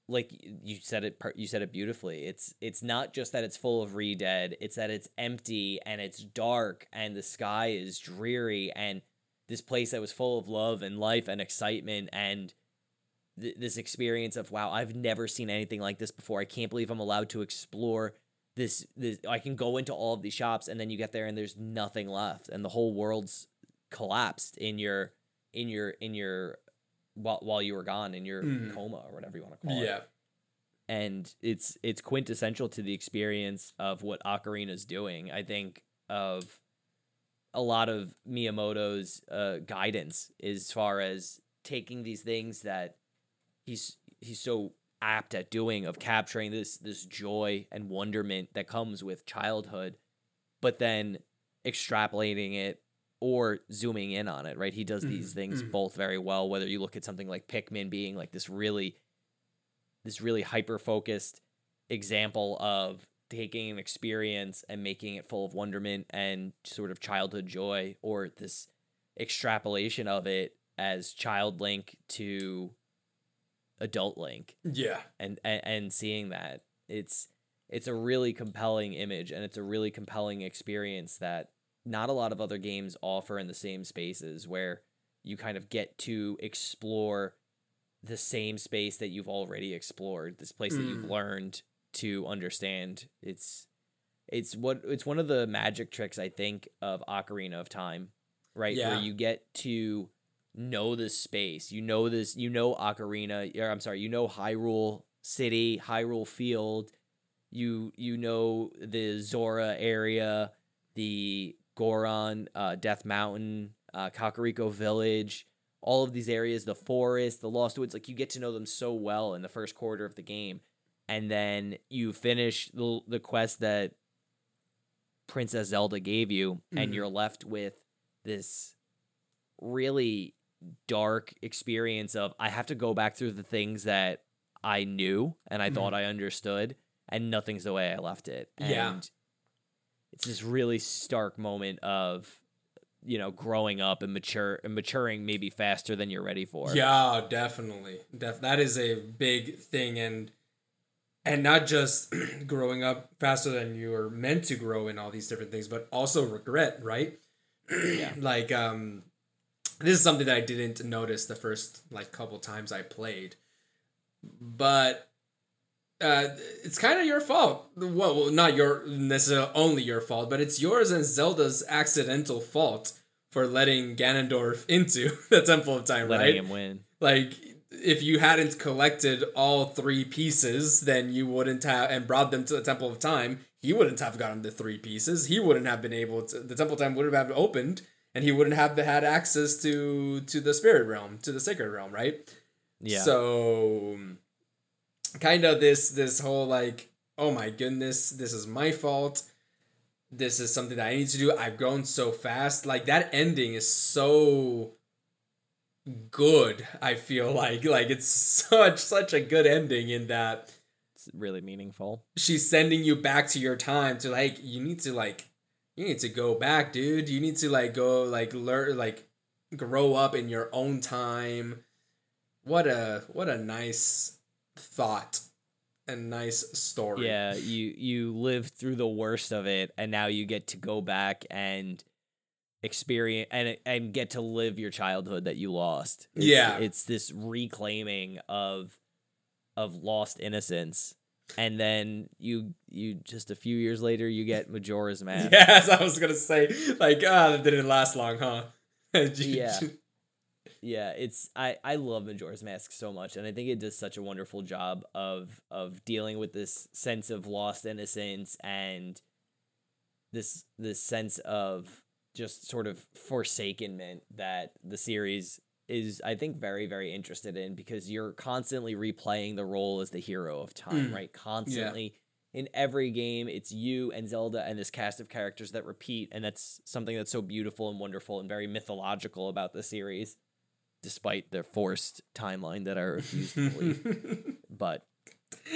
like 0.08 0.30
you 0.62 0.76
said 0.80 1.02
it 1.04 1.16
you 1.34 1.46
said 1.46 1.62
it 1.62 1.72
beautifully 1.72 2.26
it's 2.26 2.54
it's 2.60 2.82
not 2.82 3.14
just 3.14 3.32
that 3.32 3.42
it's 3.44 3.56
full 3.56 3.82
of 3.82 3.94
re-dead 3.94 4.54
it's 4.60 4.76
that 4.76 4.90
it's 4.90 5.08
empty 5.16 5.80
and 5.86 6.00
it's 6.00 6.18
dark 6.22 6.86
and 6.92 7.16
the 7.16 7.22
sky 7.22 7.68
is 7.68 7.98
dreary 7.98 8.70
and 8.76 9.00
this 9.48 9.60
place 9.62 9.92
that 9.92 10.00
was 10.00 10.12
full 10.12 10.38
of 10.38 10.46
love 10.48 10.82
and 10.82 10.98
life 10.98 11.26
and 11.28 11.40
excitement 11.40 12.10
and 12.12 12.52
th- 13.40 13.56
this 13.58 13.76
experience 13.76 14.36
of 14.36 14.50
wow 14.50 14.70
i've 14.70 14.94
never 14.94 15.26
seen 15.26 15.48
anything 15.48 15.80
like 15.80 15.98
this 15.98 16.10
before 16.10 16.40
i 16.40 16.44
can't 16.44 16.70
believe 16.70 16.90
i'm 16.90 17.00
allowed 17.00 17.28
to 17.30 17.40
explore 17.42 18.12
this 18.56 18.86
this 18.96 19.18
i 19.28 19.38
can 19.38 19.56
go 19.56 19.76
into 19.78 19.92
all 19.94 20.14
of 20.14 20.22
these 20.22 20.34
shops 20.34 20.68
and 20.68 20.78
then 20.78 20.90
you 20.90 20.96
get 20.98 21.12
there 21.12 21.26
and 21.26 21.36
there's 21.38 21.56
nothing 21.56 22.08
left 22.08 22.48
and 22.48 22.64
the 22.64 22.68
whole 22.68 22.92
world's 22.94 23.46
collapsed 23.90 24.56
in 24.58 24.78
your 24.78 25.12
in 25.52 25.68
your 25.68 25.90
in 25.90 26.14
your 26.14 26.58
while, 27.14 27.38
while 27.42 27.62
you 27.62 27.74
were 27.74 27.82
gone 27.82 28.14
in 28.14 28.24
your 28.24 28.42
Mhm. 28.42 28.74
coma 28.74 28.96
or 29.06 29.12
whatever 29.12 29.36
you 29.38 29.42
want 29.44 29.60
to 29.60 29.66
call 29.66 29.80
it 29.82 29.84
Yeah. 29.86 30.00
and 30.88 31.34
it's 31.42 31.76
it's 31.82 32.00
quintessential 32.00 32.68
to 32.70 32.82
the 32.82 32.92
experience 32.94 33.72
of 33.78 34.02
what 34.02 34.22
Ocarina's 34.24 34.84
doing. 34.84 35.30
I 35.30 35.42
think 35.42 35.82
of 36.08 36.58
a 37.54 37.60
lot 37.60 37.88
of 37.90 38.14
Miyamoto's 38.26 39.22
uh, 39.30 39.58
guidance 39.58 40.30
as 40.42 40.72
far 40.72 41.00
as 41.00 41.40
taking 41.64 42.02
these 42.02 42.22
things 42.22 42.62
that 42.62 42.96
he's 43.66 43.98
he's 44.20 44.40
so 44.40 44.72
apt 45.02 45.34
at 45.34 45.50
doing 45.50 45.84
of 45.84 45.98
capturing 45.98 46.50
this 46.50 46.78
this 46.78 47.04
joy 47.04 47.66
and 47.70 47.90
wonderment 47.90 48.50
that 48.54 48.66
comes 48.68 49.04
with 49.04 49.26
childhood, 49.26 49.96
but 50.62 50.78
then 50.78 51.18
extrapolating 51.66 52.54
it 52.54 52.80
or 53.20 53.60
zooming 53.70 54.12
in 54.12 54.28
on 54.28 54.46
it. 54.46 54.56
Right, 54.56 54.74
he 54.74 54.84
does 54.84 55.04
these 55.04 55.32
Mhm, 55.32 55.34
things 55.34 55.62
mhm. 55.62 55.70
both 55.70 55.94
very 55.94 56.18
well. 56.18 56.48
Whether 56.48 56.66
you 56.66 56.80
look 56.80 56.96
at 56.96 57.04
something 57.04 57.28
like 57.28 57.48
Pikmin 57.48 57.90
being 57.90 58.16
like 58.16 58.32
this 58.32 58.48
really 58.48 58.96
this 60.04 60.20
really 60.20 60.42
hyper 60.42 60.78
focused 60.78 61.40
example 61.88 62.56
of 62.60 63.06
taking 63.30 63.70
an 63.70 63.78
experience 63.78 64.64
and 64.68 64.82
making 64.82 65.14
it 65.14 65.26
full 65.26 65.44
of 65.46 65.54
wonderment 65.54 66.06
and 66.10 66.52
sort 66.64 66.90
of 66.90 67.00
childhood 67.00 67.46
joy 67.46 67.96
or 68.02 68.28
this 68.36 68.68
extrapolation 69.18 70.08
of 70.08 70.26
it 70.26 70.56
as 70.76 71.12
child 71.12 71.60
link 71.60 71.96
to 72.08 72.74
adult 73.82 74.16
link 74.16 74.56
Yeah. 74.64 75.00
and 75.18 75.38
and, 75.44 75.60
and 75.64 75.92
seeing 75.92 76.30
that 76.30 76.62
it's 76.88 77.28
it's 77.68 77.86
a 77.86 77.94
really 77.94 78.32
compelling 78.32 78.92
image 78.94 79.30
and 79.32 79.42
it's 79.44 79.56
a 79.56 79.62
really 79.62 79.90
compelling 79.90 80.40
experience 80.42 81.16
that 81.18 81.50
not 81.84 82.08
a 82.08 82.12
lot 82.12 82.30
of 82.32 82.40
other 82.40 82.58
games 82.58 82.96
offer 83.02 83.38
in 83.38 83.46
the 83.48 83.54
same 83.54 83.84
spaces 83.84 84.46
where 84.46 84.82
you 85.24 85.36
kind 85.36 85.56
of 85.56 85.68
get 85.68 85.98
to 85.98 86.36
explore 86.40 87.34
the 88.04 88.16
same 88.16 88.58
space 88.58 88.96
that 88.98 89.08
you've 89.08 89.28
already 89.28 89.74
explored, 89.74 90.38
this 90.38 90.52
place 90.52 90.74
that 90.76 90.82
you've 90.82 91.04
Mm. 91.04 91.10
learned 91.10 91.62
to 91.94 92.26
understand. 92.26 93.06
It's 93.22 93.66
it's 94.28 94.56
what 94.56 94.82
it's 94.84 95.04
one 95.06 95.18
of 95.18 95.28
the 95.28 95.46
magic 95.46 95.90
tricks 95.90 96.18
I 96.18 96.28
think 96.28 96.68
of 96.80 97.02
Ocarina 97.08 97.60
of 97.60 97.68
Time, 97.68 98.08
right? 98.54 98.76
Yeah. 98.76 98.90
Where 98.90 98.98
you 99.02 99.12
get 99.14 99.52
to 99.54 100.08
know 100.54 100.94
this 100.94 101.16
space. 101.18 101.72
You 101.72 101.80
know 101.82 102.08
this 102.08 102.36
you 102.36 102.50
know 102.50 102.74
Ocarina, 102.74 103.58
or 103.58 103.70
I'm 103.70 103.80
sorry, 103.80 104.00
you 104.00 104.08
know 104.08 104.28
Hyrule 104.28 105.02
City, 105.22 105.80
Hyrule 105.84 106.26
Field. 106.26 106.90
You 107.50 107.92
you 107.96 108.16
know 108.16 108.70
the 108.80 109.20
Zora 109.20 109.76
area, 109.78 110.52
the 110.94 111.56
Goron, 111.76 112.48
uh, 112.54 112.76
Death 112.76 113.04
Mountain, 113.04 113.70
uh, 113.94 114.10
Kakariko 114.10 114.70
Village, 114.70 115.46
all 115.80 116.02
of 116.04 116.12
these 116.12 116.28
areas, 116.28 116.64
the 116.64 116.74
forest, 116.74 117.40
the 117.40 117.50
Lost 117.50 117.78
Woods, 117.78 117.94
like 117.94 118.08
you 118.08 118.14
get 118.14 118.30
to 118.30 118.40
know 118.40 118.52
them 118.52 118.66
so 118.66 118.92
well 118.94 119.34
in 119.34 119.42
the 119.42 119.48
first 119.48 119.74
quarter 119.74 120.04
of 120.04 120.14
the 120.14 120.22
game. 120.22 120.60
And 121.08 121.30
then 121.30 121.76
you 121.90 122.12
finish 122.12 122.70
the, 122.72 123.00
the 123.08 123.18
quest 123.18 123.60
that 123.60 123.92
Princess 125.26 125.68
Zelda 125.68 125.98
gave 126.00 126.30
you, 126.30 126.62
and 126.76 126.90
Mhm. 126.90 126.94
you're 126.94 127.08
left 127.08 127.44
with 127.44 127.74
this 128.24 128.76
really 129.60 130.34
dark 130.88 131.32
experience 131.42 132.14
of 132.14 132.32
I 132.38 132.48
have 132.48 132.66
to 132.66 132.74
go 132.74 132.94
back 132.94 133.16
through 133.16 133.32
the 133.32 133.42
things 133.42 133.84
that 133.84 134.22
I 134.62 134.84
knew 134.84 135.34
and 135.48 135.62
I 135.62 135.70
Mhm. 135.70 135.74
thought 135.74 135.94
I 135.94 136.04
understood, 136.04 136.76
and 137.08 137.30
nothing's 137.30 137.64
the 137.64 137.72
way 137.72 137.92
I 137.92 137.96
left 137.96 138.28
it. 138.28 138.50
Yeah. 138.58 138.92
And 138.94 139.10
it's 140.12 140.26
this 140.26 140.42
really 140.42 140.78
stark 140.78 141.38
moment 141.38 141.78
of 141.80 142.38
you 143.04 143.18
know 143.18 143.30
growing 143.32 143.80
up 143.80 144.02
and 144.02 144.12
mature 144.12 144.60
and 144.62 144.74
maturing 144.74 145.26
maybe 145.26 145.50
faster 145.50 145.96
than 145.96 146.10
you're 146.10 146.22
ready 146.22 146.44
for. 146.44 146.74
Yeah, 146.74 147.26
definitely. 147.28 147.98
Def- 148.16 148.40
that 148.42 148.60
is 148.60 148.78
a 148.78 148.94
big 149.00 149.58
thing 149.58 149.98
and 149.98 150.30
and 151.24 151.42
not 151.42 151.66
just 151.66 152.12
growing 152.46 152.82
up 152.84 153.10
faster 153.18 153.50
than 153.50 153.74
you 153.74 153.94
are 153.94 154.10
meant 154.10 154.44
to 154.44 154.56
grow 154.56 154.88
in 154.88 154.98
all 154.98 155.10
these 155.10 155.28
different 155.28 155.50
things, 155.50 155.66
but 155.68 155.88
also 155.92 156.24
regret, 156.24 156.78
right? 156.82 157.18
Yeah. 157.70 158.12
like 158.18 158.52
um 158.52 159.04
this 159.82 159.98
is 159.98 160.02
something 160.02 160.26
that 160.26 160.36
I 160.36 160.40
didn't 160.40 160.84
notice 160.84 161.26
the 161.26 161.34
first 161.34 161.82
like 161.90 162.12
couple 162.12 162.38
times 162.38 162.72
I 162.72 162.82
played. 162.82 163.36
But 164.40 165.08
uh, 166.00 166.28
it's 166.64 166.78
kind 166.78 167.00
of 167.00 167.06
your 167.06 167.20
fault. 167.20 167.68
Well, 167.76 167.90
well, 168.14 168.30
not 168.30 168.54
your 168.54 168.86
necessarily 168.86 169.50
only 169.54 169.82
your 169.82 170.00
fault, 170.00 170.30
but 170.30 170.40
it's 170.40 170.60
yours 170.60 170.90
and 170.90 171.04
Zelda's 171.04 171.62
accidental 171.68 172.40
fault 172.40 172.92
for 173.30 173.46
letting 173.46 173.96
Ganondorf 173.96 174.64
into 174.68 175.10
the 175.30 175.42
Temple 175.42 175.76
of 175.76 175.84
Time, 175.84 176.08
letting 176.08 176.26
right? 176.26 176.36
him 176.36 176.48
win. 176.48 176.80
Like, 177.00 177.34
if 177.70 178.02
you 178.02 178.18
hadn't 178.18 178.58
collected 178.58 179.24
all 179.34 179.66
three 179.66 180.04
pieces, 180.04 180.82
then 180.82 181.12
you 181.12 181.26
wouldn't 181.26 181.64
have, 181.64 181.90
and 181.90 182.06
brought 182.06 182.30
them 182.30 182.44
to 182.44 182.54
the 182.54 182.62
Temple 182.62 182.90
of 182.90 182.98
Time, 182.98 183.40
he 183.60 183.72
wouldn't 183.72 184.00
have 184.00 184.18
gotten 184.18 184.42
the 184.42 184.50
three 184.50 184.78
pieces. 184.78 185.26
He 185.26 185.40
wouldn't 185.40 185.66
have 185.66 185.80
been 185.80 185.92
able 185.92 186.22
to, 186.22 186.40
the 186.40 186.54
Temple 186.54 186.74
of 186.74 186.80
Time 186.80 186.94
would 186.94 187.12
have 187.12 187.32
opened, 187.32 187.82
and 188.14 188.24
he 188.24 188.32
wouldn't 188.32 188.56
have 188.56 188.76
had 188.76 189.04
access 189.04 189.60
to 189.62 190.20
to 190.20 190.40
the 190.40 190.54
spirit 190.54 190.86
realm, 190.86 191.18
to 191.22 191.32
the 191.32 191.40
sacred 191.40 191.70
realm, 191.70 191.92
right? 191.92 192.28
Yeah. 192.80 193.00
So 193.00 193.98
kind 195.20 195.44
of 195.44 195.60
this 195.60 195.90
this 195.90 196.20
whole 196.20 196.46
like, 196.46 196.90
oh 197.18 197.32
my 197.32 197.50
goodness, 197.50 198.10
this 198.10 198.32
is 198.32 198.46
my 198.46 198.72
fault. 198.72 199.22
This 200.10 200.40
is 200.40 200.52
something 200.52 200.76
that 200.76 200.88
I 200.88 200.96
need 200.96 201.08
to 201.08 201.18
do. 201.18 201.36
I've 201.36 201.56
grown 201.56 201.84
so 201.84 202.12
fast. 202.12 202.66
Like 202.66 202.84
that 202.86 203.08
ending 203.12 203.54
is 203.54 203.72
so 203.72 204.72
good. 206.10 206.66
I 206.80 206.94
feel 206.94 207.32
like 207.42 207.64
like 207.64 207.90
it's 207.90 208.08
such 208.08 208.78
such 208.78 209.12
a 209.12 209.20
good 209.20 209.46
ending 209.46 209.88
in 209.88 210.08
that 210.08 210.52
it's 210.94 211.08
really 211.14 211.40
meaningful. 211.40 212.04
she's 212.16 212.48
sending 212.48 212.84
you 212.84 212.94
back 212.94 213.26
to 213.28 213.38
your 213.38 213.56
time 213.56 213.98
to 213.98 214.10
like 214.10 214.36
you 214.40 214.62
need 214.62 214.80
to 214.80 214.92
like 214.92 215.26
you 215.76 215.84
need 215.86 215.98
to 215.98 216.08
go 216.08 216.34
back 216.34 216.72
dude 216.72 217.08
you 217.08 217.20
need 217.20 217.36
to 217.36 217.48
like 217.48 217.74
go 217.74 218.02
like 218.04 218.32
learn 218.34 218.76
like 218.76 219.08
grow 219.56 219.94
up 219.94 220.14
in 220.14 220.28
your 220.28 220.48
own 220.52 220.80
time 220.80 221.64
what 222.44 222.66
a 222.66 223.04
what 223.12 223.28
a 223.28 223.38
nice 223.38 224.18
thought 224.56 225.20
and 225.88 226.10
nice 226.10 226.44
story 226.58 227.06
Yeah, 227.06 227.34
you 227.34 227.74
you 227.76 228.14
lived 228.14 228.54
through 228.54 228.76
the 228.76 228.86
worst 228.86 229.32
of 229.32 229.46
it, 229.46 229.72
and 229.76 229.90
now 229.90 230.06
you 230.06 230.26
get 230.26 230.48
to 230.48 230.56
go 230.56 230.80
back 230.80 231.24
and 231.30 231.82
experience 232.62 233.28
and 233.32 233.56
and 233.66 233.92
get 233.92 234.10
to 234.10 234.20
live 234.20 234.58
your 234.58 234.70
childhood 234.70 235.24
that 235.24 235.36
you 235.36 235.52
lost. 235.52 236.06
It's, 236.14 236.24
Yeah. 236.26 236.58
it's 236.58 236.84
this 236.84 237.12
reclaiming 237.12 238.18
of 238.28 238.72
of 239.56 239.74
lost 239.74 240.20
innocence, 240.20 240.94
and 241.38 241.58
then 241.58 242.08
you 242.18 242.54
you 242.70 242.94
just 242.94 243.30
a 243.30 243.34
few 243.36 243.56
years 243.56 243.82
later 243.82 244.08
you 244.08 244.24
get 244.24 244.50
Majora's 244.50 245.02
Mask. 245.04 245.30
yes 245.32 245.68
i 245.68 245.82
was 245.82 245.98
gonna 245.98 246.14
say 246.14 246.48
like 246.80 247.02
ah 247.06 247.30
that 247.30 247.44
didn't 247.44 247.68
last 247.68 247.96
long 247.96 248.18
huh 248.18 248.44
Yeah. 248.94 249.58
yeah 250.60 250.90
it's 250.90 251.30
i 251.34 251.56
i 251.64 251.76
love 251.76 252.04
majora's 252.04 252.42
mask 252.42 252.72
so 252.72 252.92
much 252.92 253.16
and 253.16 253.26
i 253.26 253.32
think 253.32 253.48
it 253.48 253.58
does 253.58 253.78
such 253.78 253.96
a 253.96 254.02
wonderful 254.02 254.42
job 254.42 254.84
of 254.94 255.40
of 255.50 255.84
dealing 255.84 256.18
with 256.18 256.32
this 256.32 256.68
sense 256.72 257.08
of 257.10 257.26
lost 257.26 257.64
innocence 257.66 258.36
and 258.44 259.00
this 260.12 260.44
this 260.58 260.82
sense 260.82 261.18
of 261.18 261.82
just 262.14 262.48
sort 262.50 262.66
of 262.66 262.78
forsakenment 263.08 264.02
that 264.14 264.52
the 264.62 264.76
series 264.76 265.40
is 265.68 266.02
i 266.04 266.14
think 266.14 266.36
very 266.38 266.66
very 266.66 266.92
interested 266.94 267.36
in 267.36 267.54
because 267.54 267.90
you're 267.90 268.12
constantly 268.12 268.74
replaying 268.74 269.36
the 269.36 269.44
role 269.44 269.80
as 269.80 269.90
the 269.90 270.00
hero 270.00 270.40
of 270.40 270.52
time 270.54 270.88
Mm. 270.90 270.94
right? 270.94 271.12
Constantly 271.12 271.94
in 272.34 272.48
every 272.54 272.90
game 272.90 273.28
it's 273.28 273.52
you 273.52 273.92
and 273.92 274.08
zelda 274.08 274.42
and 274.46 274.58
this 274.58 274.70
cast 274.70 275.00
of 275.00 275.08
characters 275.08 275.52
that 275.52 275.64
repeat 275.66 276.08
and 276.12 276.24
that's 276.24 276.60
something 276.64 276.96
that's 276.96 277.12
so 277.12 277.22
beautiful 277.22 277.68
and 277.70 277.78
wonderful 277.78 278.20
and 278.20 278.28
very 278.28 278.46
mythological 278.46 279.28
about 279.28 279.52
the 279.52 279.62
series 279.62 280.16
despite 280.82 281.30
the 281.30 281.42
forced 281.42 282.00
timeline 282.14 282.64
that 282.64 282.76
i 282.78 282.82
refuse 282.82 283.32
to 283.34 283.50
believe. 283.50 284.36
But 284.50 284.84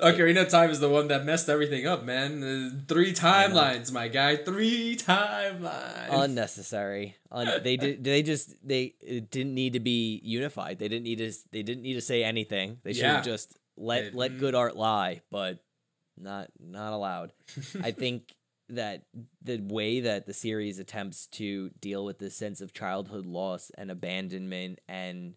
Ocarina 0.00 0.42
of 0.42 0.48
Time 0.48 0.70
is 0.70 0.80
the 0.80 0.88
one 0.88 1.08
that 1.08 1.24
messed 1.24 1.48
everything 1.48 1.86
up, 1.86 2.04
man. 2.04 2.42
Uh, 2.42 2.84
three 2.88 3.12
timelines, 3.12 3.92
my 3.92 4.08
guy. 4.08 4.36
Three 4.36 4.96
timelines. 4.96 6.08
unnecessary 6.10 7.16
Un- 7.30 7.62
they 7.62 7.76
did 7.76 8.02
they 8.04 8.22
just 8.22 8.54
they 8.66 8.94
didn't 9.30 9.54
need 9.54 9.74
to 9.74 9.80
be 9.80 10.20
unified 10.24 10.78
they 10.78 10.88
didn't 10.88 11.04
need 11.04 11.18
to 11.18 11.32
they 11.52 11.62
didn't 11.62 11.82
need 11.82 11.94
to 11.94 12.00
say 12.00 12.24
anything 12.24 12.78
they 12.82 12.92
should 12.92 13.02
Yeah. 13.02 13.14
have 13.16 13.24
just 13.24 13.56
let 13.76 14.12
They- 14.12 14.18
let 14.18 14.38
good 14.38 14.54
art 14.56 14.76
lie 14.76 15.20
but 15.30 15.58
not 16.18 16.48
not 16.58 16.92
allowed 16.92 17.32
i 17.84 17.92
think 17.92 18.34
that 18.68 19.04
the 19.42 19.58
way 19.58 20.00
that 20.00 20.26
the 20.26 20.34
series 20.34 20.78
attempts 20.80 21.26
to 21.28 21.70
deal 21.80 22.04
with 22.04 22.18
this 22.18 22.34
sense 22.36 22.60
of 22.60 22.72
childhood 22.72 23.26
loss 23.26 23.70
and 23.78 23.90
abandonment 23.90 24.80
and 24.88 25.34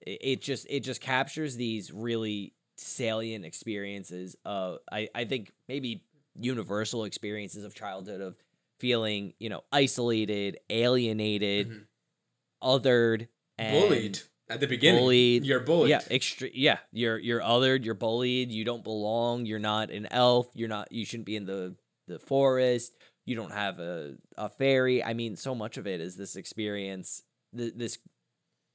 it, 0.00 0.18
it 0.22 0.42
just 0.42 0.66
it 0.70 0.80
just 0.80 1.00
captures 1.02 1.56
these 1.56 1.92
really 1.92 2.54
salient 2.76 3.44
experiences 3.44 4.36
of 4.44 4.78
i 4.90 5.08
i 5.14 5.24
think 5.24 5.52
maybe 5.68 6.02
universal 6.40 7.04
experiences 7.04 7.64
of 7.64 7.74
childhood 7.74 8.20
of 8.20 8.36
feeling 8.80 9.32
you 9.38 9.48
know 9.48 9.62
isolated 9.72 10.58
alienated 10.70 11.68
Mhm. 11.70 11.84
othered 12.62 13.28
and 13.58 13.80
bullied 13.88 14.18
at 14.50 14.60
the 14.60 14.66
beginning. 14.66 15.00
bullied. 15.02 15.44
You're 15.44 15.60
bullied. 15.60 15.90
yeah 15.90 16.00
extre- 16.02 16.50
yeah 16.54 16.78
you're 16.92 17.18
you're 17.18 17.40
othered 17.40 17.84
you're 17.84 17.94
bullied 17.94 18.50
you 18.50 18.64
don't 18.64 18.82
belong 18.84 19.46
you're 19.46 19.58
not 19.60 19.90
an 19.90 20.06
elf 20.10 20.48
you're 20.54 20.68
not 20.68 20.90
you 20.90 21.04
shouldn't 21.04 21.26
be 21.26 21.36
in 21.36 21.46
the 21.46 21.76
the 22.08 22.18
forest 22.18 22.96
you 23.24 23.36
don't 23.36 23.52
have 23.52 23.78
a, 23.78 24.16
a 24.36 24.48
fairy 24.50 25.02
i 25.02 25.14
mean 25.14 25.36
so 25.36 25.54
much 25.54 25.76
of 25.78 25.86
it 25.86 26.00
is 26.00 26.16
this 26.16 26.36
experience 26.36 27.22
th- 27.56 27.72
this 27.76 27.98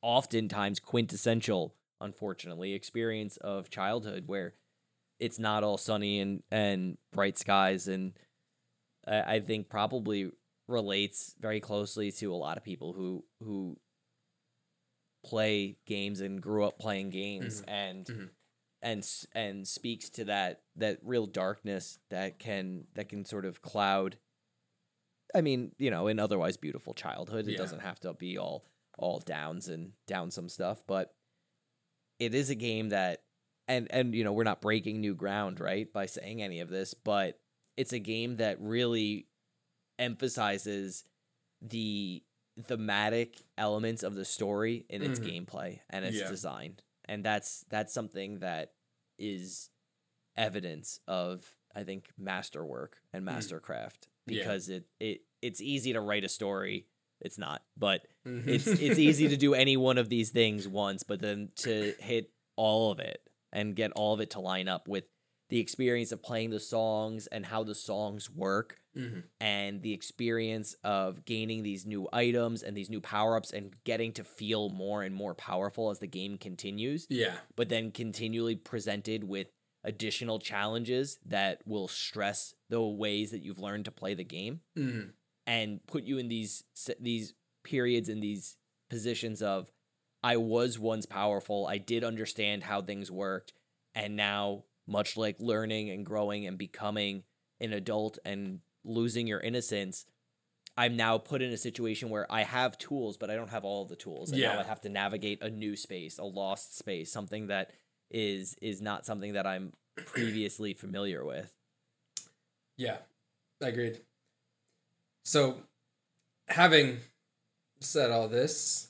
oftentimes 0.02 0.80
quintessential 0.80 1.76
unfortunately 2.02 2.74
experience 2.74 3.38
of 3.38 3.70
childhood 3.70 4.24
where 4.28 4.54
it's 5.20 5.40
not 5.40 5.64
all 5.64 5.78
sunny 5.78 6.20
and 6.20 6.44
and 6.52 6.98
bright 7.12 7.38
skies 7.38 7.88
and 7.88 8.14
I, 9.08 9.36
I 9.36 9.40
think 9.40 9.70
probably 9.70 10.32
relates 10.68 11.36
very 11.40 11.60
closely 11.60 12.12
to 12.14 12.34
a 12.34 12.36
lot 12.36 12.58
of 12.58 12.64
people 12.64 12.94
who 12.94 13.26
who 13.42 13.78
play 15.24 15.78
games 15.86 16.22
and 16.22 16.42
grew 16.42 16.64
up 16.64 16.80
playing 16.80 17.10
games 17.10 17.62
and 17.68 18.06
Mhm. 18.06 18.30
and 18.82 19.26
and 19.36 19.68
speaks 19.68 20.10
to 20.12 20.24
that 20.26 20.64
that 20.76 21.00
real 21.04 21.26
darkness 21.26 22.00
that 22.10 22.40
can 22.40 22.88
that 22.94 23.10
can 23.10 23.26
sort 23.26 23.46
of 23.46 23.62
cloud 23.62 24.18
I 25.36 25.42
mean, 25.42 25.76
you 25.78 25.92
know, 25.92 26.08
an 26.08 26.18
otherwise 26.18 26.58
beautiful 26.58 26.96
childhood. 26.96 27.48
It 27.48 27.52
Yeah. 27.52 27.58
doesn't 27.58 27.82
have 27.82 28.00
to 28.00 28.14
be 28.14 28.38
all 28.38 28.66
all 28.98 29.20
downs 29.20 29.68
and 29.70 29.94
down 30.08 30.32
some 30.32 30.50
stuff, 30.50 30.84
but 30.88 31.16
it 32.20 32.34
is 32.36 32.50
a 32.50 32.56
game 32.56 32.90
that 32.90 33.24
and 33.68 33.88
and 33.92 34.14
you 34.14 34.24
know 34.24 34.34
we're 34.34 34.44
not 34.44 34.62
breaking 34.62 35.00
new 35.00 35.16
ground 35.16 35.60
right 35.60 35.92
by 35.94 36.06
saying 36.06 36.42
any 36.42 36.60
of 36.60 36.70
this 36.70 36.94
but 36.94 37.40
it's 37.78 37.94
a 37.94 38.00
game 38.00 38.38
that 38.38 38.60
really 38.60 39.28
emphasizes 39.98 41.04
the 41.62 42.24
thematic 42.64 43.38
elements 43.58 44.04
of 44.04 44.16
the 44.16 44.26
story 44.26 44.86
in 44.90 45.02
its 45.02 45.20
Mhm. 45.20 45.46
gameplay 45.46 45.80
and 45.90 46.04
its 46.06 46.18
Yeah. 46.18 46.30
design 46.30 46.80
and 47.06 47.24
that's 47.24 47.62
that's 47.70 47.94
something 47.94 48.40
that 48.40 48.74
is 49.18 49.70
evidence 50.36 51.00
of 51.08 51.56
i 51.76 51.84
think 51.84 52.10
masterwork 52.18 53.02
and 53.14 53.26
Mm. 53.26 53.34
mastercraft 53.38 54.08
Yeah. 54.26 54.40
because 54.40 54.70
it 54.70 54.86
it 55.00 55.26
it's 55.42 55.62
easy 55.62 55.94
to 55.94 56.02
write 56.02 56.24
a 56.24 56.30
story 56.30 56.88
it's 57.22 57.38
not 57.38 57.62
but 57.78 58.06
Mhm. 58.26 58.48
it's 58.48 58.68
it's 58.68 59.00
easy 59.00 59.28
to 59.30 59.38
do 59.38 59.54
any 59.54 59.78
one 59.78 59.98
of 59.98 60.10
these 60.10 60.30
things 60.32 60.68
once, 60.68 61.04
but 61.04 61.20
then 61.22 61.52
to 61.58 61.94
hit 62.00 62.32
all 62.56 62.92
of 62.92 63.00
it 63.00 63.22
and 63.52 63.76
get 63.76 63.92
all 63.94 64.14
of 64.14 64.20
it 64.20 64.30
to 64.32 64.40
line 64.40 64.68
up 64.68 64.88
with 64.88 65.06
the 65.50 65.60
experience 65.60 66.12
of 66.12 66.22
playing 66.22 66.52
the 66.52 66.60
songs 66.60 67.26
and 67.28 67.46
how 67.48 67.64
the 67.64 67.74
songs 67.74 68.30
work 68.30 68.78
Mhm. 68.96 69.24
and 69.40 69.82
the 69.82 69.94
experience 69.94 70.76
of 70.84 71.26
gaining 71.26 71.64
these 71.64 71.86
new 71.88 72.08
items 72.14 72.62
and 72.62 72.78
these 72.78 72.90
new 72.90 73.02
power-ups 73.02 73.52
and 73.52 73.74
getting 73.84 74.12
to 74.14 74.24
feel 74.24 74.70
more 74.70 75.02
and 75.02 75.16
more 75.16 75.34
powerful 75.34 75.90
as 75.90 75.98
the 76.00 76.08
game 76.08 76.38
continues 76.38 77.08
yeah. 77.10 77.40
but 77.56 77.70
then 77.70 77.92
continually 77.92 78.56
presented 78.56 79.24
with 79.24 79.48
additional 79.84 80.38
challenges 80.40 81.18
that 81.26 81.66
will 81.66 81.88
stress 81.88 82.54
the 82.70 82.82
ways 82.82 83.32
that 83.32 83.42
you've 83.42 83.58
learned 83.60 83.86
to 83.86 83.92
play 83.92 84.14
the 84.14 84.24
game 84.26 84.62
Mhm. 84.78 85.14
And 85.50 85.80
put 85.88 86.04
you 86.04 86.20
in 86.20 86.28
these 86.28 86.64
these 87.00 87.34
periods 87.64 88.08
in 88.08 88.20
these 88.20 88.56
positions 88.88 89.42
of 89.42 89.72
I 90.22 90.38
was 90.38 90.78
once 90.78 91.06
powerful, 91.08 91.66
I 91.66 91.80
did 91.80 92.04
understand 92.04 92.64
how 92.64 92.82
things 92.82 93.10
worked, 93.10 93.54
and 93.96 94.16
now 94.16 94.66
much 94.88 95.18
like 95.18 95.38
learning 95.40 95.90
and 95.90 96.06
growing 96.06 96.46
and 96.46 96.58
becoming 96.58 97.24
an 97.60 97.74
adult 97.74 98.20
and 98.24 98.60
losing 98.84 99.26
your 99.28 99.40
innocence, 99.40 100.06
I'm 100.78 100.96
now 100.96 101.18
put 101.18 101.42
in 101.42 101.52
a 101.52 101.58
situation 101.58 102.10
where 102.10 102.32
I 102.32 102.44
have 102.44 102.78
tools, 102.78 103.18
but 103.18 103.32
I 103.32 103.36
don't 103.36 103.50
have 103.50 103.66
all 103.66 103.84
of 103.84 103.90
the 103.90 103.96
tools. 103.96 104.32
And 104.32 104.42
now 104.42 104.60
I 104.60 104.64
have 104.64 104.82
to 104.82 104.90
navigate 104.90 105.42
a 105.42 105.50
new 105.50 105.76
space, 105.76 106.20
a 106.20 106.26
lost 106.26 106.78
space, 106.78 107.12
something 107.12 107.48
that 107.48 107.72
is 108.12 108.56
is 108.62 108.82
not 108.82 109.04
something 109.04 109.34
that 109.34 109.48
I'm 109.48 109.74
previously 109.96 110.76
familiar 110.76 111.26
with. 111.26 111.56
Yeah, 112.78 112.98
I 113.64 113.70
agreed. 113.70 114.02
So, 115.30 115.58
having 116.48 117.02
said 117.82 118.10
all 118.10 118.28
this, 118.28 118.88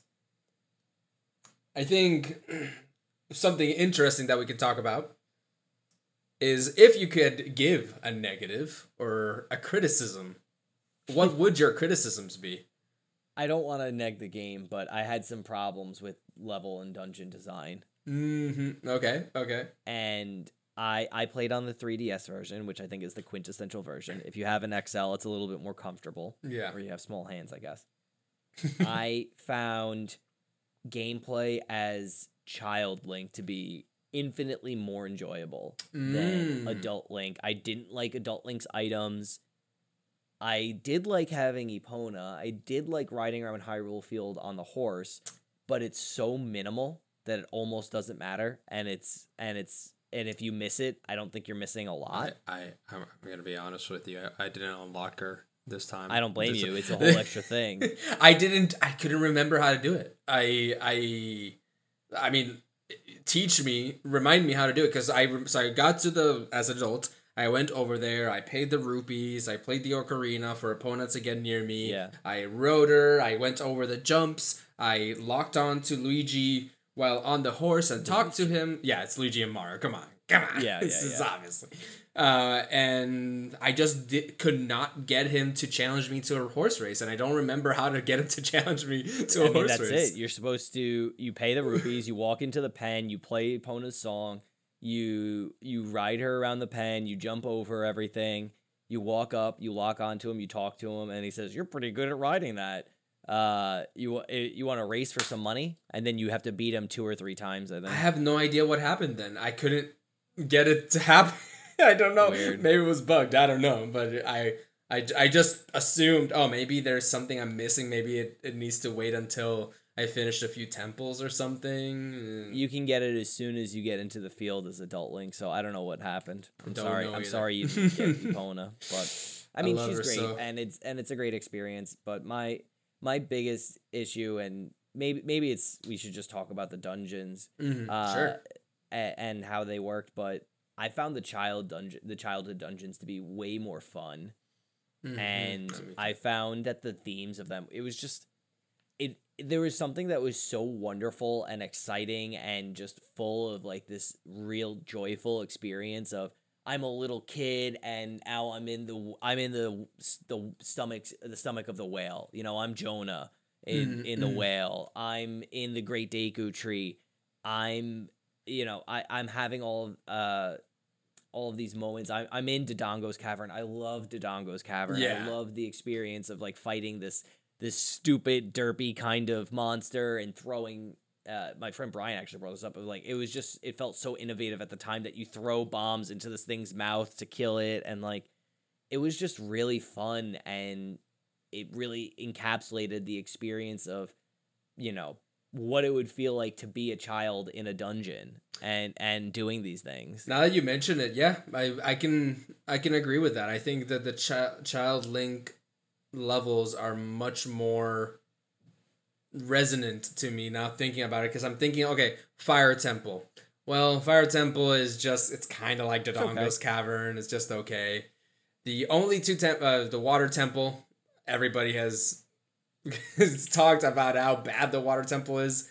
I 1.75 1.83
think 1.83 2.37
something 3.33 3.69
interesting 3.69 4.27
that 4.27 4.39
we 4.39 4.45
could 4.45 4.57
talk 4.57 4.77
about 4.77 5.17
is 6.39 6.73
if 6.77 6.97
you 6.97 7.07
could 7.07 7.55
give 7.55 7.99
a 8.01 8.11
negative 8.11 8.87
or 8.97 9.47
a 9.51 9.57
criticism, 9.57 10.37
what 11.11 11.35
would 11.35 11.59
your 11.59 11.73
criticisms 11.73 12.37
be? 12.37 12.67
I 13.35 13.45
don't 13.45 13.65
want 13.65 13.81
to 13.81 13.91
neg 13.91 14.19
the 14.19 14.29
game, 14.29 14.65
but 14.69 14.89
I 14.89 15.03
had 15.03 15.25
some 15.25 15.43
problems 15.43 16.01
with 16.01 16.15
level 16.37 16.79
and 16.79 16.93
dungeon 16.93 17.29
design. 17.29 17.83
Mm-hmm. 18.07 18.87
Okay, 18.87 19.25
okay. 19.35 19.67
And 19.85 20.49
I 20.79 21.07
I 21.11 21.25
played 21.25 21.51
on 21.51 21.65
the 21.65 21.73
3DS 21.73 22.27
version, 22.27 22.65
which 22.65 22.79
I 22.79 22.87
think 22.87 23.03
is 23.03 23.13
the 23.13 23.21
quintessential 23.21 23.81
version. 23.83 24.21
If 24.25 24.37
you 24.37 24.45
have 24.45 24.63
an 24.63 24.71
XL, 24.71 25.13
it's 25.13 25.25
a 25.25 25.29
little 25.29 25.49
bit 25.49 25.61
more 25.61 25.73
comfortable, 25.73 26.37
Yeah. 26.41 26.71
or 26.73 26.79
you 26.79 26.89
have 26.89 27.01
small 27.01 27.25
hands, 27.25 27.51
I 27.51 27.59
guess. 27.59 27.85
I 28.79 29.27
found 29.45 30.17
gameplay 30.87 31.59
as 31.69 32.29
Child 32.45 33.05
Link 33.05 33.33
to 33.33 33.43
be 33.43 33.85
infinitely 34.13 34.75
more 34.75 35.05
enjoyable 35.05 35.75
than 35.93 36.63
Mm. 36.63 36.69
Adult 36.71 37.11
Link. 37.11 37.37
I 37.43 37.53
didn't 37.53 37.91
like 37.93 38.15
Adult 38.15 38.45
Link's 38.45 38.65
items. 38.73 39.39
I 40.41 40.79
did 40.81 41.05
like 41.05 41.29
having 41.29 41.67
Epona. 41.69 42.35
I 42.37 42.49
did 42.51 42.87
like 42.87 43.11
riding 43.11 43.43
around 43.43 43.63
Hyrule 43.63 44.03
Field 44.03 44.37
on 44.41 44.55
the 44.55 44.63
horse, 44.63 45.21
but 45.67 45.81
it's 45.83 45.99
so 45.99 46.37
minimal 46.37 47.01
that 47.25 47.39
it 47.39 47.45
almost 47.51 47.91
doesn't 47.91 48.17
matter. 48.17 48.61
And 48.69 48.87
it's 48.87 49.27
and 49.37 49.57
it's 49.57 49.93
and 50.13 50.27
if 50.27 50.41
you 50.41 50.51
miss 50.51 50.79
it, 50.79 50.97
I 51.07 51.15
don't 51.15 51.31
think 51.31 51.47
you're 51.47 51.57
missing 51.57 51.87
a 51.87 51.95
lot. 51.95 52.33
I, 52.47 52.53
I 52.53 52.65
I'm 52.91 53.05
gonna 53.25 53.43
be 53.43 53.55
honest 53.57 53.89
with 53.89 54.07
you. 54.07 54.19
I, 54.39 54.45
I 54.45 54.49
didn't 54.49 54.69
unlock 54.73 55.19
her 55.19 55.45
this 55.67 55.85
time. 55.85 56.11
I 56.11 56.19
don't 56.19 56.33
blame 56.33 56.53
This- 56.53 56.63
you. 56.63 56.75
It's 56.75 56.89
a 56.89 56.97
whole 56.97 57.07
extra 57.17 57.41
thing. 57.41 57.83
I 58.21 58.33
didn't. 58.33 58.75
I 58.81 58.91
couldn't 58.91 59.21
remember 59.21 59.59
how 59.59 59.73
to 59.73 59.79
do 59.79 59.93
it. 59.93 60.17
I 60.27 60.75
I 60.81 61.53
I 62.19 62.29
mean, 62.31 62.57
teach 63.25 63.63
me, 63.63 63.99
remind 64.03 64.45
me 64.45 64.53
how 64.53 64.65
to 64.67 64.73
do 64.73 64.83
it 64.83 64.87
because 64.87 65.09
I 65.09 65.27
so 65.45 65.59
I 65.59 65.69
got 65.69 65.99
to 65.99 66.11
the 66.11 66.47
as 66.51 66.69
an 66.69 66.77
adult. 66.77 67.09
I 67.37 67.47
went 67.47 67.71
over 67.71 67.97
there. 67.97 68.29
I 68.29 68.41
paid 68.41 68.69
the 68.69 68.79
rupees. 68.79 69.47
I 69.47 69.55
played 69.55 69.83
the 69.83 69.91
ocarina 69.91 70.57
for 70.57 70.71
opponents 70.71 71.13
to 71.13 71.21
get 71.21 71.41
near 71.41 71.63
me. 71.63 71.91
Yeah. 71.91 72.09
I 72.25 72.43
rode 72.43 72.89
her. 72.89 73.21
I 73.21 73.37
went 73.37 73.61
over 73.61 73.87
the 73.87 73.95
jumps. 73.95 74.61
I 74.77 75.15
locked 75.17 75.55
on 75.55 75.79
to 75.83 75.95
Luigi 75.95 76.71
while 76.99 77.19
on 77.19 77.43
the 77.43 77.51
horse 77.51 77.89
and 77.89 78.05
talk 78.05 78.33
to 78.33 78.45
him. 78.45 78.79
Yeah, 78.83 79.03
it's 79.03 79.17
Luigi 79.17 79.41
and 79.41 79.53
Mario. 79.53 79.77
Come 79.77 79.95
on, 79.95 80.03
come 80.27 80.43
on. 80.43 80.61
Yeah, 80.61 80.79
this 80.81 81.01
yeah, 81.01 81.07
is 81.07 81.19
yeah. 81.19 81.27
obviously. 81.27 81.69
Uh, 82.13 82.63
and 82.69 83.55
I 83.61 83.71
just 83.71 84.09
di- 84.09 84.31
could 84.31 84.59
not 84.59 85.05
get 85.05 85.27
him 85.27 85.53
to 85.53 85.67
challenge 85.67 86.11
me 86.11 86.19
to 86.21 86.41
a 86.43 86.49
horse 86.49 86.81
race, 86.81 86.99
and 86.99 87.09
I 87.09 87.15
don't 87.15 87.33
remember 87.33 87.71
how 87.71 87.87
to 87.87 88.01
get 88.01 88.19
him 88.19 88.27
to 88.27 88.41
challenge 88.53 88.85
me 88.85 89.03
to 89.03 89.39
a 89.39 89.41
I 89.41 89.45
mean, 89.45 89.53
horse 89.53 89.69
that's 89.69 89.79
race. 89.79 89.89
That's 89.89 90.11
it. 90.11 90.17
You're 90.17 90.27
supposed 90.27 90.73
to 90.73 91.13
you 91.17 91.31
pay 91.31 91.53
the 91.53 91.63
rupees, 91.63 92.07
you 92.07 92.15
walk 92.15 92.41
into 92.41 92.59
the 92.59 92.69
pen, 92.69 93.09
you 93.09 93.17
play 93.17 93.57
Epona's 93.57 93.99
song, 93.99 94.41
you 94.81 95.55
you 95.61 95.85
ride 95.85 96.19
her 96.19 96.37
around 96.37 96.59
the 96.59 96.67
pen, 96.67 97.07
you 97.07 97.15
jump 97.15 97.45
over 97.45 97.85
everything, 97.85 98.51
you 98.89 98.99
walk 98.99 99.33
up, 99.33 99.55
you 99.59 99.71
lock 99.71 100.01
onto 100.01 100.29
him, 100.29 100.41
you 100.41 100.47
talk 100.47 100.79
to 100.79 100.91
him, 100.91 101.09
and 101.09 101.23
he 101.23 101.31
says, 101.31 101.55
"You're 101.55 101.63
pretty 101.63 101.91
good 101.91 102.09
at 102.09 102.17
riding 102.17 102.55
that." 102.55 102.87
Uh, 103.29 103.83
you 103.93 104.21
eh, 104.27 104.49
you 104.53 104.65
want 104.65 104.79
to 104.79 104.85
race 104.85 105.11
for 105.11 105.23
some 105.23 105.39
money, 105.39 105.77
and 105.91 106.05
then 106.05 106.17
you 106.17 106.29
have 106.29 106.41
to 106.43 106.51
beat 106.51 106.73
him 106.73 106.87
two 106.87 107.05
or 107.05 107.13
three 107.13 107.35
times. 107.35 107.71
I 107.71 107.75
think. 107.75 107.89
I 107.89 107.95
have 107.95 108.19
no 108.19 108.37
idea 108.39 108.65
what 108.65 108.79
happened 108.79 109.17
then. 109.17 109.37
I 109.37 109.51
couldn't 109.51 109.89
get 110.47 110.67
it 110.67 110.89
to 110.91 110.99
happen. 110.99 111.35
I 111.79 111.93
don't 111.93 112.15
know. 112.15 112.31
Weird. 112.31 112.63
Maybe 112.63 112.81
it 112.81 112.87
was 112.87 113.01
bugged. 113.01 113.35
I 113.35 113.45
don't 113.47 113.61
know. 113.61 113.87
But 113.91 114.25
I, 114.27 114.53
I, 114.89 115.05
I 115.17 115.27
just 115.27 115.69
assumed, 115.73 116.31
oh, 116.33 116.47
maybe 116.47 116.79
there's 116.79 117.07
something 117.07 117.39
I'm 117.39 117.55
missing. 117.55 117.89
Maybe 117.89 118.17
it, 118.19 118.39
it 118.43 118.55
needs 118.55 118.79
to 118.79 118.91
wait 118.91 119.13
until 119.13 119.73
I 119.97 120.07
finish 120.07 120.41
a 120.41 120.47
few 120.47 120.65
temples 120.65 121.21
or 121.21 121.29
something. 121.29 122.49
You 122.51 122.67
can 122.67 122.85
get 122.85 123.01
it 123.01 123.15
as 123.15 123.31
soon 123.31 123.57
as 123.57 123.75
you 123.75 123.83
get 123.83 123.99
into 123.99 124.19
the 124.19 124.29
field 124.29 124.67
as 124.67 124.79
Adult 124.79 125.11
Link. 125.11 125.33
So 125.33 125.49
I 125.51 125.61
don't 125.61 125.73
know 125.73 125.83
what 125.83 126.01
happened. 126.01 126.49
I'm 126.65 126.73
Don't 126.73 126.85
sorry. 126.85 127.07
I'm 127.07 127.15
either. 127.15 127.25
sorry 127.25 127.55
you 127.55 127.67
didn't 127.67 127.95
get 127.95 128.23
Epona, 128.23 128.71
but 128.89 129.45
I 129.55 129.59
I 129.59 129.63
mean 129.63 129.75
love 129.75 129.89
she's 129.89 129.99
great 129.99 130.19
so. 130.19 130.37
and 130.37 130.57
it's 130.57 130.79
and 130.79 130.99
it's 130.99 131.11
a 131.11 131.15
great 131.15 131.33
experience. 131.33 131.95
But 132.05 132.25
my 132.25 132.61
my 133.01 133.19
biggest 133.19 133.77
issue 133.91 134.39
and 134.39 134.71
maybe 134.95 135.21
maybe 135.23 135.51
it's 135.51 135.79
we 135.87 135.97
should 135.97 136.13
just 136.13 136.29
talk 136.29 136.51
about 136.51 136.69
the 136.69 136.77
dungeons 136.77 137.49
Mhm, 137.61 137.89
uh, 137.89 138.13
sure. 138.13 138.41
a- 138.91 139.19
and 139.19 139.43
how 139.45 139.63
they 139.63 139.79
worked. 139.79 140.11
But 140.15 140.45
I 140.77 140.89
found 140.89 141.15
the 141.15 141.21
child 141.21 141.69
dungeon 141.69 141.99
the 142.03 142.15
childhood 142.15 142.57
dungeons 142.57 142.97
to 142.99 143.05
be 143.05 143.19
way 143.21 143.57
more 143.57 143.81
fun 143.81 144.33
Mhm. 145.05 145.17
and 145.17 145.93
I 145.97 146.13
found 146.13 146.65
that 146.65 146.81
the 146.81 146.93
themes 146.93 147.39
of 147.39 147.47
them 147.47 147.67
it 147.71 147.81
was 147.81 147.95
just 147.95 148.27
it 148.97 149.17
there 149.37 149.61
was 149.61 149.77
something 149.77 150.07
that 150.07 150.21
was 150.21 150.41
so 150.41 150.61
wonderful 150.61 151.45
and 151.45 151.63
exciting 151.63 152.35
and 152.35 152.75
just 152.75 152.99
full 153.15 153.49
of 153.53 153.63
like 153.63 153.87
this 153.87 154.17
real 154.25 154.75
joyful 154.75 155.41
experience 155.41 156.11
of 156.11 156.33
I'm 156.69 156.83
a 156.83 156.89
little 156.89 157.21
kid 157.21 157.77
and 157.81 158.21
now 158.27 158.51
I'm 158.51 158.67
in 158.67 158.85
the 158.85 159.15
I'm 159.23 159.39
in 159.39 159.51
the 159.51 159.87
the 160.27 160.53
stomach 160.61 161.05
the 161.21 161.35
stomach 161.35 161.67
of 161.67 161.77
the 161.77 161.85
whale. 161.85 162.29
You 162.31 162.43
know, 162.43 162.59
I'm 162.59 162.75
Jonah 162.75 163.31
in 163.65 163.89
Mhm, 163.89 164.05
in 164.05 164.19
the 164.19 164.27
mhm. 164.27 164.35
whale. 164.35 164.91
I'm 164.95 165.43
in 165.51 165.73
the 165.73 165.81
great 165.81 166.11
Deku 166.11 166.53
tree. 166.53 166.99
I'm 167.43 168.09
you 168.45 168.65
know, 168.65 168.83
I 168.87 169.03
I'm 169.09 169.27
having 169.27 169.63
all 169.63 169.87
of 169.87 169.97
uh 170.07 170.57
all 171.31 171.49
of 171.49 171.57
these 171.57 171.73
moments. 171.73 172.11
I'm 172.11 172.27
I'm 172.31 172.47
in 172.47 172.65
Dodongo's 172.65 173.17
cavern. 173.17 173.49
I 173.49 173.61
love 173.61 174.09
Dodongo's 174.09 174.61
cavern. 174.61 175.01
Yeah. 175.01 175.25
I 175.25 175.29
love 175.29 175.55
the 175.55 175.65
experience 175.65 176.29
of 176.29 176.39
like 176.39 176.55
fighting 176.55 176.99
this 176.99 177.23
this 177.59 177.77
stupid 177.77 178.53
derpy 178.53 178.95
kind 178.95 179.31
of 179.31 179.51
monster 179.51 180.17
and 180.17 180.35
throwing 180.35 180.97
uh, 181.27 181.49
my 181.59 181.71
friend 181.71 181.91
Brian 181.91 182.17
actually 182.17 182.39
brought 182.39 182.51
this 182.51 182.63
up. 182.63 182.75
Like 182.75 183.05
it 183.05 183.15
was 183.15 183.31
just 183.31 183.59
it 183.61 183.77
felt 183.77 183.95
so 183.95 184.17
innovative 184.17 184.61
at 184.61 184.69
the 184.69 184.75
time 184.75 185.03
that 185.03 185.15
you 185.15 185.25
throw 185.25 185.65
bombs 185.65 186.11
into 186.11 186.29
this 186.29 186.43
thing's 186.43 186.73
mouth 186.73 187.15
to 187.17 187.25
kill 187.25 187.57
it 187.57 187.83
and 187.85 188.01
like 188.01 188.29
it 188.89 188.97
was 188.97 189.17
just 189.17 189.37
really 189.39 189.79
fun 189.79 190.37
and 190.45 190.97
it 191.51 191.67
really 191.73 192.13
encapsulated 192.19 193.05
the 193.05 193.17
experience 193.17 193.87
of 193.87 194.13
you 194.77 194.91
know 194.91 195.17
what 195.51 195.83
it 195.83 195.93
would 195.93 196.11
feel 196.11 196.35
like 196.35 196.57
to 196.57 196.67
be 196.67 196.91
a 196.91 196.95
child 196.95 197.49
in 197.49 197.65
a 197.65 197.73
dungeon 197.73 198.39
and 198.61 198.93
and 198.97 199.33
doing 199.33 199.63
these 199.63 199.81
things. 199.81 200.27
Now 200.27 200.41
that 200.41 200.53
you 200.53 200.61
mention 200.61 200.99
it, 200.99 201.13
yeah, 201.13 201.37
I 201.53 201.75
I 201.83 201.95
can 201.95 202.55
I 202.67 202.77
can 202.77 202.93
agree 202.93 203.19
with 203.19 203.33
that. 203.35 203.49
I 203.49 203.59
think 203.59 203.87
that 203.87 204.03
the 204.03 204.13
chi- 204.13 204.61
child 204.63 205.05
link 205.05 205.55
levels 206.13 206.75
are 206.75 206.95
much 206.95 207.47
more 207.47 208.19
resonant 209.33 210.03
to 210.17 210.31
me 210.31 210.49
now 210.49 210.69
thinking 210.69 211.03
about 211.03 211.25
it 211.25 211.29
because 211.29 211.43
I'm 211.43 211.57
thinking, 211.57 211.85
okay, 211.85 212.15
fire 212.37 212.75
temple. 212.75 213.25
Well, 213.69 213.99
Fire 213.99 214.25
Temple 214.25 214.73
is 214.73 214.97
just 214.97 215.31
it's 215.31 215.45
kind 215.45 215.79
of 215.79 215.85
like 215.85 216.03
Dodongo's 216.03 216.57
okay. 216.57 216.63
Cavern. 216.69 217.19
It's 217.19 217.27
just 217.27 217.51
okay. 217.51 218.05
The 218.65 218.87
only 218.87 219.19
two 219.19 219.35
temp 219.35 219.61
uh, 219.61 219.83
the 219.83 219.99
Water 219.99 220.27
Temple, 220.27 220.87
everybody 221.27 221.73
has 221.73 222.23
talked 223.51 223.83
about 223.83 224.17
how 224.17 224.37
bad 224.37 224.71
the 224.71 224.79
Water 224.79 225.03
Temple 225.03 225.37
is. 225.37 225.69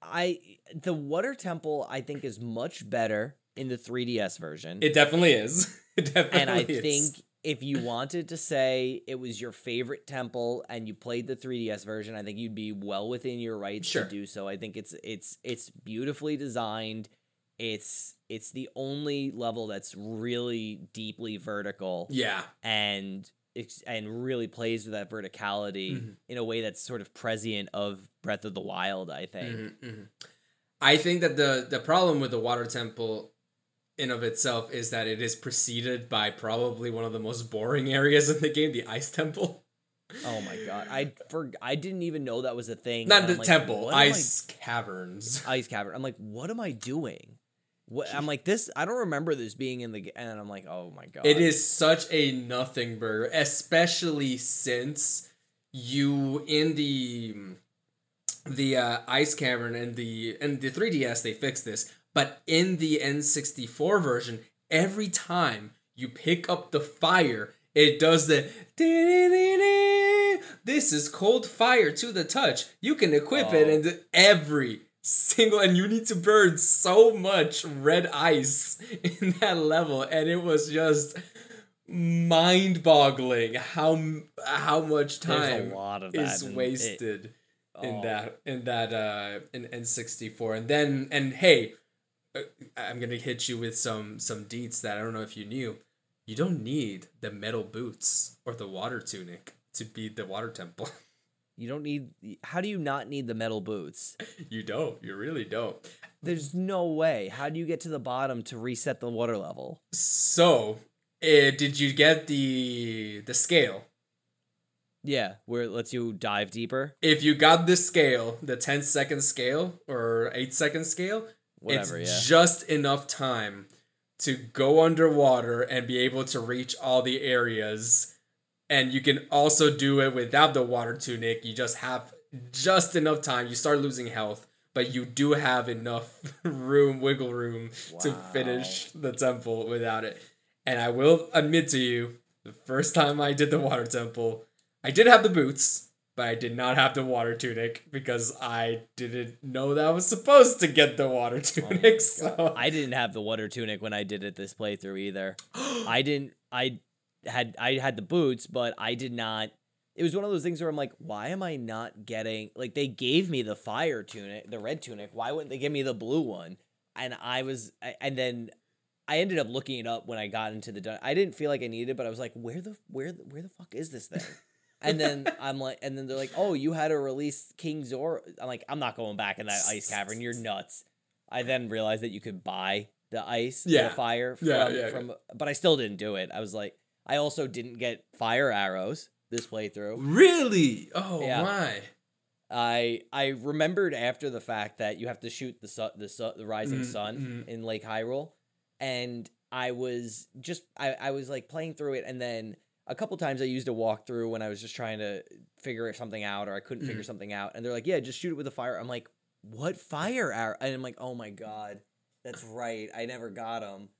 I 0.00 0.38
the 0.80 0.94
water 0.94 1.34
temple 1.34 1.88
I 1.90 2.02
think 2.02 2.22
is 2.22 2.40
much 2.40 2.88
better 2.88 3.34
in 3.56 3.66
the 3.66 3.76
3DS 3.76 4.38
version. 4.38 4.78
It 4.80 4.94
definitely 4.94 5.32
is. 5.32 5.76
It 5.96 6.14
definitely 6.14 6.40
and 6.40 6.50
I 6.50 6.58
is. 6.60 6.80
think 6.80 7.24
if 7.44 7.62
you 7.62 7.80
wanted 7.80 8.28
to 8.30 8.36
say 8.36 9.02
it 9.06 9.14
was 9.18 9.40
your 9.40 9.52
favorite 9.52 10.06
temple 10.06 10.64
and 10.68 10.88
you 10.88 10.94
played 10.94 11.26
the 11.26 11.36
3DS 11.36 11.84
version, 11.84 12.14
I 12.14 12.22
think 12.22 12.38
you'd 12.38 12.54
be 12.54 12.72
well 12.72 13.08
within 13.08 13.38
your 13.38 13.56
rights 13.56 13.88
Sure. 13.88 14.04
to 14.04 14.10
do 14.10 14.26
so. 14.26 14.48
I 14.48 14.56
think 14.56 14.76
it's 14.76 14.94
it's 15.04 15.38
it's 15.44 15.70
beautifully 15.70 16.36
designed. 16.36 17.08
It's 17.58 18.14
it's 18.28 18.50
the 18.52 18.68
only 18.76 19.30
level 19.30 19.66
that's 19.66 19.94
really 19.96 20.88
deeply 20.92 21.36
vertical 21.38 22.06
yeah, 22.10 22.42
and 22.62 23.28
and 23.88 24.22
really 24.22 24.46
plays 24.46 24.84
with 24.84 24.92
that 24.92 25.10
verticality 25.10 25.90
Mhm. 25.96 26.16
in 26.28 26.38
a 26.38 26.44
way 26.44 26.60
that's 26.60 26.80
sort 26.80 27.00
of 27.00 27.12
prescient 27.14 27.68
of 27.74 28.08
Breath 28.22 28.44
of 28.44 28.54
the 28.54 28.60
Wild, 28.60 29.10
I 29.10 29.26
think. 29.26 29.56
Mhm, 29.56 29.78
mhm. 29.80 30.08
I 30.80 30.96
think 30.96 31.22
that 31.22 31.36
the 31.36 31.66
the 31.68 31.80
problem 31.80 32.20
with 32.20 32.30
the 32.30 32.38
Water 32.38 32.64
Temple 32.66 33.32
in 33.98 34.10
of 34.10 34.22
itself 34.22 34.72
is 34.72 34.90
that 34.90 35.06
it 35.06 35.20
is 35.20 35.36
preceded 35.36 36.08
by 36.08 36.30
probably 36.30 36.90
one 36.90 37.04
of 37.04 37.12
the 37.12 37.18
most 37.18 37.50
boring 37.50 37.92
areas 37.92 38.30
in 38.30 38.40
the 38.40 38.48
game, 38.48 38.72
the 38.72 38.86
Ice 38.86 39.10
Temple. 39.10 39.64
Oh 40.24 40.40
my 40.40 40.58
god. 40.64 40.88
I 40.90 41.12
for 41.28 41.50
I 41.60 41.74
didn't 41.74 42.02
even 42.02 42.24
know 42.24 42.42
that 42.42 42.56
was 42.56 42.68
a 42.68 42.76
thing. 42.76 43.08
Not 43.08 43.26
the 43.26 43.34
like, 43.34 43.46
temple, 43.46 43.90
am 43.90 43.94
I 43.94 44.04
ice 44.04 44.40
caverns. 44.40 45.44
ice 45.48 45.68
cavern. 45.68 45.94
I'm 45.94 46.02
like, 46.02 46.16
what 46.16 46.50
am 46.50 46.60
I 46.60 46.70
doing? 46.70 47.36
What 47.88 48.14
I'm 48.14 48.26
like 48.26 48.44
this. 48.44 48.70
I 48.74 48.86
don't 48.86 48.98
remember 48.98 49.34
this 49.34 49.54
being 49.54 49.82
in 49.82 49.92
the. 49.92 50.10
And 50.16 50.40
I'm 50.40 50.48
like, 50.48 50.66
oh 50.66 50.92
my 50.96 51.06
god. 51.06 51.26
It 51.26 51.38
is 51.38 51.68
such 51.68 52.06
a 52.10 52.32
nothing 52.32 52.98
burger, 52.98 53.30
especially 53.34 54.38
since 54.38 55.28
you 55.72 56.42
in 56.46 56.74
the 56.74 57.36
the 58.46 58.76
uh, 58.78 58.98
ice 59.06 59.34
cavern 59.34 59.74
and 59.74 59.94
the 59.94 60.38
and 60.40 60.60
the 60.60 60.70
3DS 60.70 61.22
they 61.22 61.34
fixed 61.34 61.66
this, 61.66 61.92
but 62.18 62.42
in 62.48 62.78
the 62.78 62.98
N64 63.00 64.02
version, 64.02 64.40
every 64.72 65.08
time 65.08 65.70
you 65.94 66.08
pick 66.08 66.48
up 66.50 66.72
the 66.72 66.80
fire, 66.80 67.54
it 67.76 68.00
does 68.00 68.26
the 68.26 68.50
this 70.64 70.92
is 70.92 71.08
cold 71.08 71.46
fire 71.46 71.92
to 71.92 72.10
the 72.10 72.24
touch. 72.24 72.64
You 72.80 72.96
can 72.96 73.14
equip 73.14 73.52
it 73.52 73.68
Oh. 73.68 73.74
and 73.74 74.00
every 74.12 74.80
single 75.00 75.60
and 75.60 75.76
you 75.76 75.86
need 75.86 76.06
to 76.06 76.16
burn 76.16 76.58
so 76.58 77.14
much 77.14 77.64
red 77.64 78.08
ice 78.08 78.80
in 79.20 79.30
that 79.38 79.56
level 79.58 80.02
and 80.02 80.28
it 80.28 80.42
was 80.42 80.68
just 80.70 81.16
mind-boggling 81.86 83.54
how 83.54 83.96
how 84.44 84.80
much 84.80 85.20
time 85.20 85.70
a 85.70 85.74
lot 85.74 86.02
of 86.02 86.12
that. 86.12 86.20
is 86.34 86.42
and 86.42 86.52
it- 86.52 86.56
wasted 86.56 87.34
in 87.82 87.94
oh, 87.94 88.02
that 88.02 88.40
in 88.44 88.64
that 88.64 88.92
uh 88.92 89.38
in 89.54 89.62
N64 89.66 90.56
and 90.58 90.68
then 90.68 91.08
and 91.12 91.32
hey 91.32 91.74
I'm 92.76 92.98
going 93.00 93.10
to 93.10 93.18
hit 93.18 93.48
you 93.48 93.58
with 93.58 93.76
some 93.78 94.18
some 94.18 94.44
deets 94.44 94.80
that 94.82 94.98
I 94.98 95.00
don't 95.02 95.12
know 95.14 95.22
if 95.22 95.36
you 95.36 95.44
knew 95.44 95.76
you 96.26 96.36
don't 96.36 96.62
need 96.62 97.08
the 97.20 97.30
metal 97.30 97.62
boots 97.64 98.36
or 98.44 98.54
the 98.54 98.68
water 98.68 99.00
tunic 99.00 99.54
to 99.74 99.84
be 99.84 100.08
the 100.08 100.26
water 100.26 100.50
temple 100.50 100.88
You 101.60 101.68
don't 101.68 101.82
need. 101.82 102.10
How 102.44 102.60
do 102.60 102.68
you 102.68 102.78
not 102.78 103.08
need 103.08 103.26
the 103.26 103.34
metal 103.34 103.60
boots? 103.60 104.16
you 104.48 104.62
don't 104.62 105.02
you 105.02 105.16
really 105.16 105.44
don't 105.44 105.76
There's 106.22 106.54
no 106.54 106.86
way. 106.86 107.28
How 107.28 107.48
do 107.48 107.58
you 107.58 107.66
get 107.66 107.80
to 107.80 107.88
the 107.88 107.98
bottom 107.98 108.42
to 108.44 108.56
reset 108.58 109.00
the 109.00 109.08
water 109.10 109.36
level? 109.36 109.80
so 109.92 110.78
uh, 111.20 111.50
did 111.58 111.80
you 111.80 111.92
get 111.92 112.28
the 112.28 113.22
the 113.26 113.34
scale 113.34 113.86
Yeah, 115.02 115.34
where 115.46 115.62
it 115.62 115.70
lets 115.70 115.92
you 115.92 116.12
dive 116.12 116.50
deeper. 116.52 116.94
if 117.02 117.24
you 117.24 117.34
got 117.34 117.66
the 117.66 117.76
scale 117.76 118.38
the 118.42 118.56
10 118.56 118.82
second 118.82 119.22
scale 119.22 119.80
or 119.88 120.30
8 120.34 120.54
second 120.54 120.84
scale 120.84 121.26
Whatever. 121.60 121.98
it's 121.98 122.28
yeah. 122.30 122.38
just 122.38 122.62
enough 122.64 123.06
time 123.06 123.66
to 124.20 124.34
go 124.34 124.82
underwater 124.82 125.62
and 125.62 125.86
be 125.86 125.98
able 125.98 126.24
to 126.24 126.40
reach 126.40 126.74
all 126.82 127.02
the 127.02 127.22
areas. 127.22 128.16
And 128.68 128.92
you 128.92 129.00
can 129.00 129.26
also 129.30 129.74
do 129.74 130.00
it 130.00 130.14
without 130.14 130.54
the 130.54 130.62
water 130.62 130.96
tunic. 130.96 131.44
You 131.44 131.54
just 131.54 131.78
have 131.78 132.12
just 132.52 132.96
enough 132.96 133.22
time. 133.22 133.46
You 133.46 133.54
start 133.54 133.80
losing 133.80 134.08
health, 134.08 134.46
but 134.74 134.94
you 134.94 135.04
do 135.04 135.32
have 135.32 135.68
enough 135.68 136.20
room, 136.44 137.00
wiggle 137.00 137.32
room 137.32 137.70
to 138.00 138.12
finish 138.32 138.90
the 138.92 139.12
temple 139.12 139.66
without 139.66 140.04
it. 140.04 140.20
And 140.66 140.80
I 140.80 140.90
will 140.90 141.28
admit 141.32 141.68
to 141.68 141.78
you, 141.78 142.18
the 142.44 142.52
first 142.52 142.94
time 142.94 143.20
I 143.20 143.32
did 143.32 143.50
the 143.50 143.58
water 143.58 143.86
temple, 143.86 144.44
I 144.84 144.90
did 144.90 145.06
have 145.06 145.22
the 145.22 145.30
boots, 145.30 145.87
but 146.18 146.26
I 146.26 146.34
did 146.34 146.56
not 146.56 146.76
have 146.76 146.94
the 146.94 147.04
water 147.04 147.36
tunic 147.36 147.84
because 147.92 148.36
I 148.42 148.80
didn't 148.96 149.36
know 149.40 149.74
that 149.74 149.84
I 149.84 149.90
was 149.90 150.04
supposed 150.04 150.58
to 150.58 150.66
get 150.66 150.96
the 150.96 151.08
water 151.08 151.36
oh 151.36 151.40
tunic. 151.40 152.00
so 152.00 152.52
I 152.56 152.70
didn't 152.70 152.90
have 152.90 153.12
the 153.12 153.20
water 153.22 153.48
tunic 153.48 153.80
when 153.80 153.92
I 153.92 154.02
did 154.02 154.24
it 154.24 154.34
this 154.34 154.52
playthrough 154.52 154.98
either. 154.98 155.36
I 155.54 156.02
didn't. 156.02 156.32
I 156.50 156.80
had 157.24 157.54
I 157.56 157.74
had 157.74 157.94
the 157.94 158.02
boots, 158.02 158.48
but 158.48 158.74
I 158.78 158.96
did 158.96 159.12
not. 159.12 159.50
It 159.94 160.02
was 160.02 160.12
one 160.12 160.24
of 160.24 160.32
those 160.32 160.42
things 160.42 160.60
where 160.60 160.68
I'm 160.68 160.74
like, 160.74 160.90
why 160.98 161.28
am 161.28 161.40
I 161.40 161.54
not 161.54 162.04
getting 162.04 162.50
like 162.56 162.74
they 162.74 162.88
gave 162.88 163.30
me 163.30 163.42
the 163.42 163.54
fire 163.54 164.02
tunic, 164.02 164.50
the 164.50 164.58
red 164.58 164.82
tunic. 164.82 165.10
Why 165.12 165.30
wouldn't 165.30 165.50
they 165.50 165.58
give 165.58 165.70
me 165.70 165.82
the 165.82 165.94
blue 165.94 166.22
one? 166.22 166.56
And 166.96 167.16
I 167.22 167.42
was, 167.42 167.70
and 168.00 168.18
then 168.18 168.50
I 169.06 169.18
ended 169.18 169.38
up 169.38 169.48
looking 169.48 169.78
it 169.78 169.86
up 169.86 170.08
when 170.08 170.18
I 170.18 170.26
got 170.26 170.52
into 170.52 170.72
the. 170.72 170.80
dun- 170.80 170.98
I 171.00 171.14
didn't 171.14 171.36
feel 171.36 171.48
like 171.48 171.62
I 171.62 171.68
needed, 171.68 171.92
it, 171.92 171.96
but 171.96 172.06
I 172.06 172.10
was 172.10 172.18
like, 172.18 172.32
where 172.34 172.60
the 172.60 172.76
where 172.90 173.12
the, 173.12 173.22
where 173.22 173.42
the 173.42 173.48
fuck 173.48 173.72
is 173.72 173.90
this 173.90 174.08
thing? 174.08 174.20
And 174.80 174.98
then 175.00 175.26
I'm 175.40 175.58
like, 175.58 175.78
and 175.82 175.96
then 175.98 176.06
they're 176.06 176.16
like, 176.16 176.32
oh, 176.36 176.54
you 176.54 176.72
had 176.72 176.88
to 176.88 176.98
release 176.98 177.52
King 177.56 177.84
Zora. 177.84 178.20
I'm 178.40 178.46
like, 178.48 178.64
I'm 178.68 178.78
not 178.78 178.96
going 178.96 179.16
back 179.16 179.38
in 179.38 179.46
that 179.46 179.62
ice 179.68 179.88
cavern. 179.90 180.20
You're 180.20 180.34
nuts. 180.34 180.84
I 181.30 181.42
then 181.42 181.68
realized 181.68 182.02
that 182.02 182.10
you 182.10 182.20
could 182.20 182.42
buy 182.44 182.88
the 183.10 183.26
ice, 183.28 183.64
Yeah. 183.66 183.88
the 183.88 183.94
fire 183.94 184.36
from, 184.36 184.48
Yeah, 184.48 184.68
yeah, 184.68 184.88
from, 184.90 185.12
but 185.34 185.48
I 185.48 185.52
still 185.52 185.76
didn't 185.76 185.96
do 185.98 186.14
it. 186.16 186.30
I 186.32 186.40
was 186.40 186.54
like, 186.54 186.74
I 187.06 187.16
also 187.16 187.46
didn't 187.46 187.78
get 187.78 188.04
fire 188.18 188.50
arrows 188.52 189.08
this 189.30 189.46
playthrough. 189.46 189.96
really? 189.98 190.90
Oh 190.94 191.20
my! 191.26 191.80
I 192.50 193.02
I 193.12 193.28
remembered 193.28 193.92
after 193.94 194.30
the 194.30 194.40
fact 194.40 194.78
that 194.78 194.98
you 194.98 195.08
have 195.08 195.20
to 195.20 195.30
shoot 195.30 195.60
the 195.60 195.68
sun, 195.68 195.90
the 195.96 196.08
sun, 196.08 196.32
the 196.36 196.46
rising 196.46 196.80
Mm, 196.80 196.84
sun 196.84 197.16
mm. 197.18 197.48
in 197.48 197.62
Lake 197.62 197.84
Hyrule, 197.84 198.32
and 198.80 199.28
I 199.52 199.72
was 199.72 200.28
just 200.40 200.62
I 200.78 200.92
I 200.94 201.10
was 201.10 201.28
like 201.28 201.48
playing 201.48 201.74
through 201.74 201.94
it, 201.94 202.04
and 202.06 202.20
then 202.20 202.56
a 202.88 202.94
couple 202.94 203.16
times 203.16 203.40
I 203.40 203.44
used 203.44 203.68
a 203.68 203.72
walkthrough 203.72 204.30
when 204.30 204.42
I 204.42 204.48
was 204.48 204.60
just 204.60 204.74
trying 204.74 204.98
to 204.98 205.22
figure 205.60 205.92
something 205.92 206.24
out 206.24 206.48
or 206.48 206.54
I 206.54 206.60
couldn't 206.60 206.86
figure 206.86 207.02
mm-hmm. 207.02 207.06
something 207.06 207.32
out, 207.32 207.52
and 207.54 207.64
they're 207.64 207.72
like, 207.72 207.86
yeah, 207.86 208.00
just 208.00 208.18
shoot 208.18 208.30
it 208.30 208.36
with 208.36 208.46
a 208.46 208.52
fire. 208.52 208.76
I'm 208.76 208.88
like, 208.88 209.08
what 209.42 209.76
fire 209.76 210.32
arrow? 210.32 210.56
And 210.60 210.74
I'm 210.74 210.82
like, 210.82 210.96
oh 210.98 211.14
my 211.14 211.30
god, 211.30 211.80
that's 212.24 212.42
right, 212.44 212.88
I 212.96 213.06
never 213.06 213.30
got 213.30 213.60
them. 213.60 213.90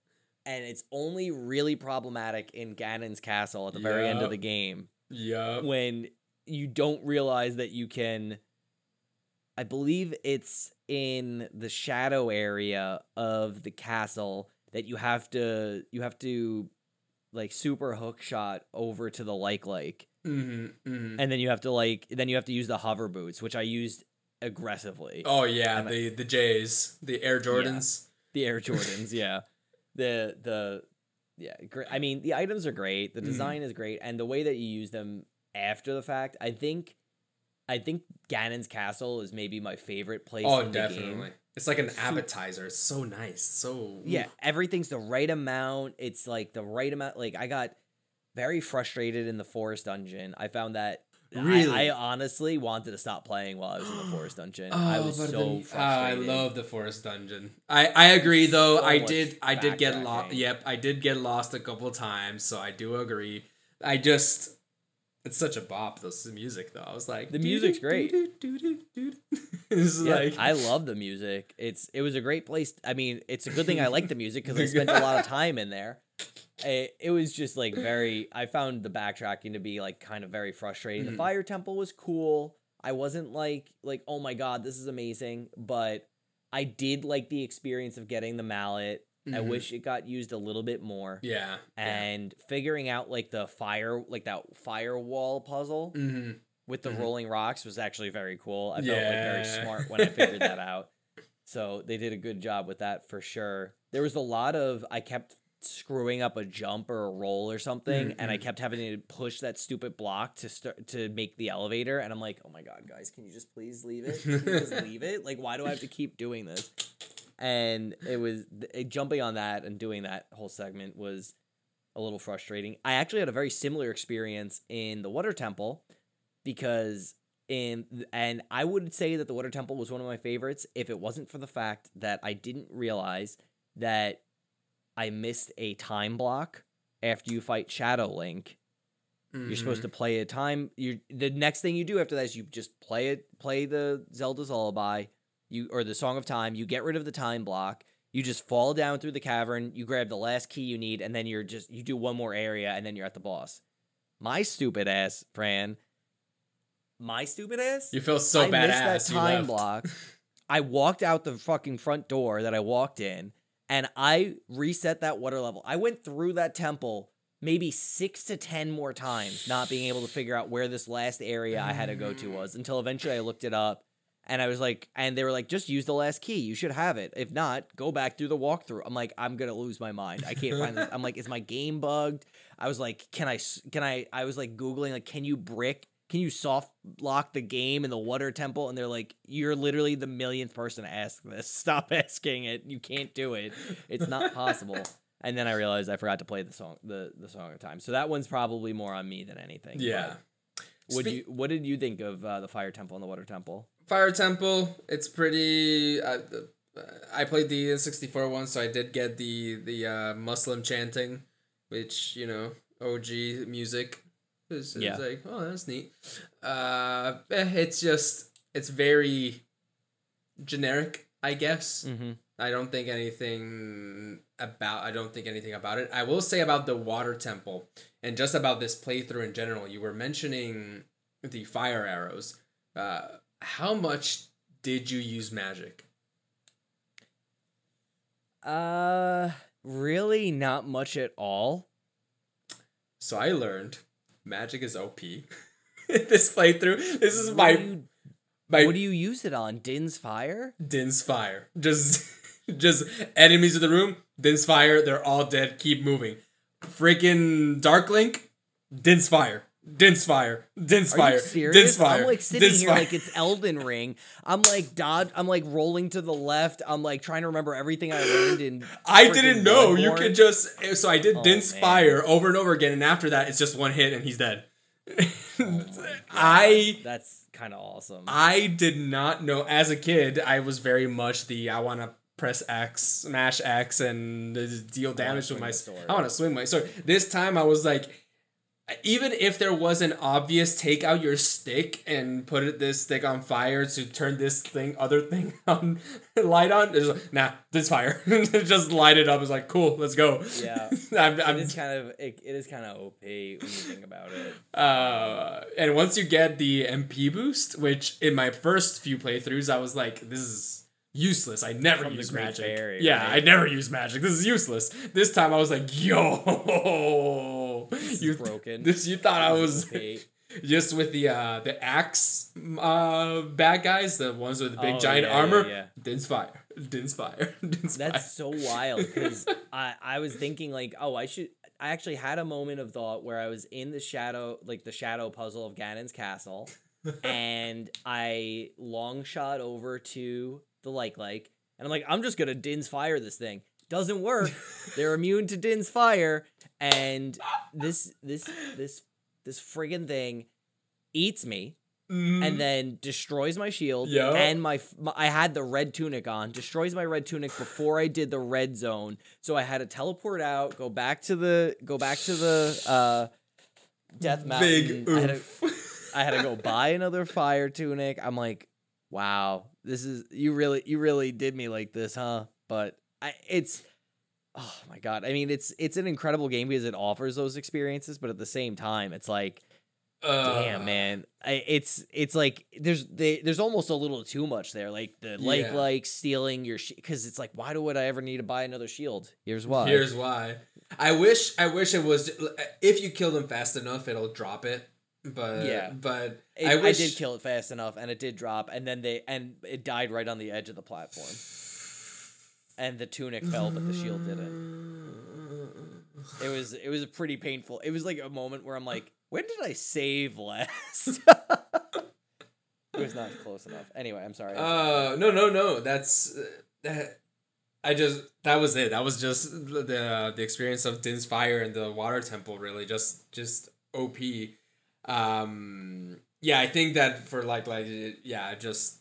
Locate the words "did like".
86.65-87.29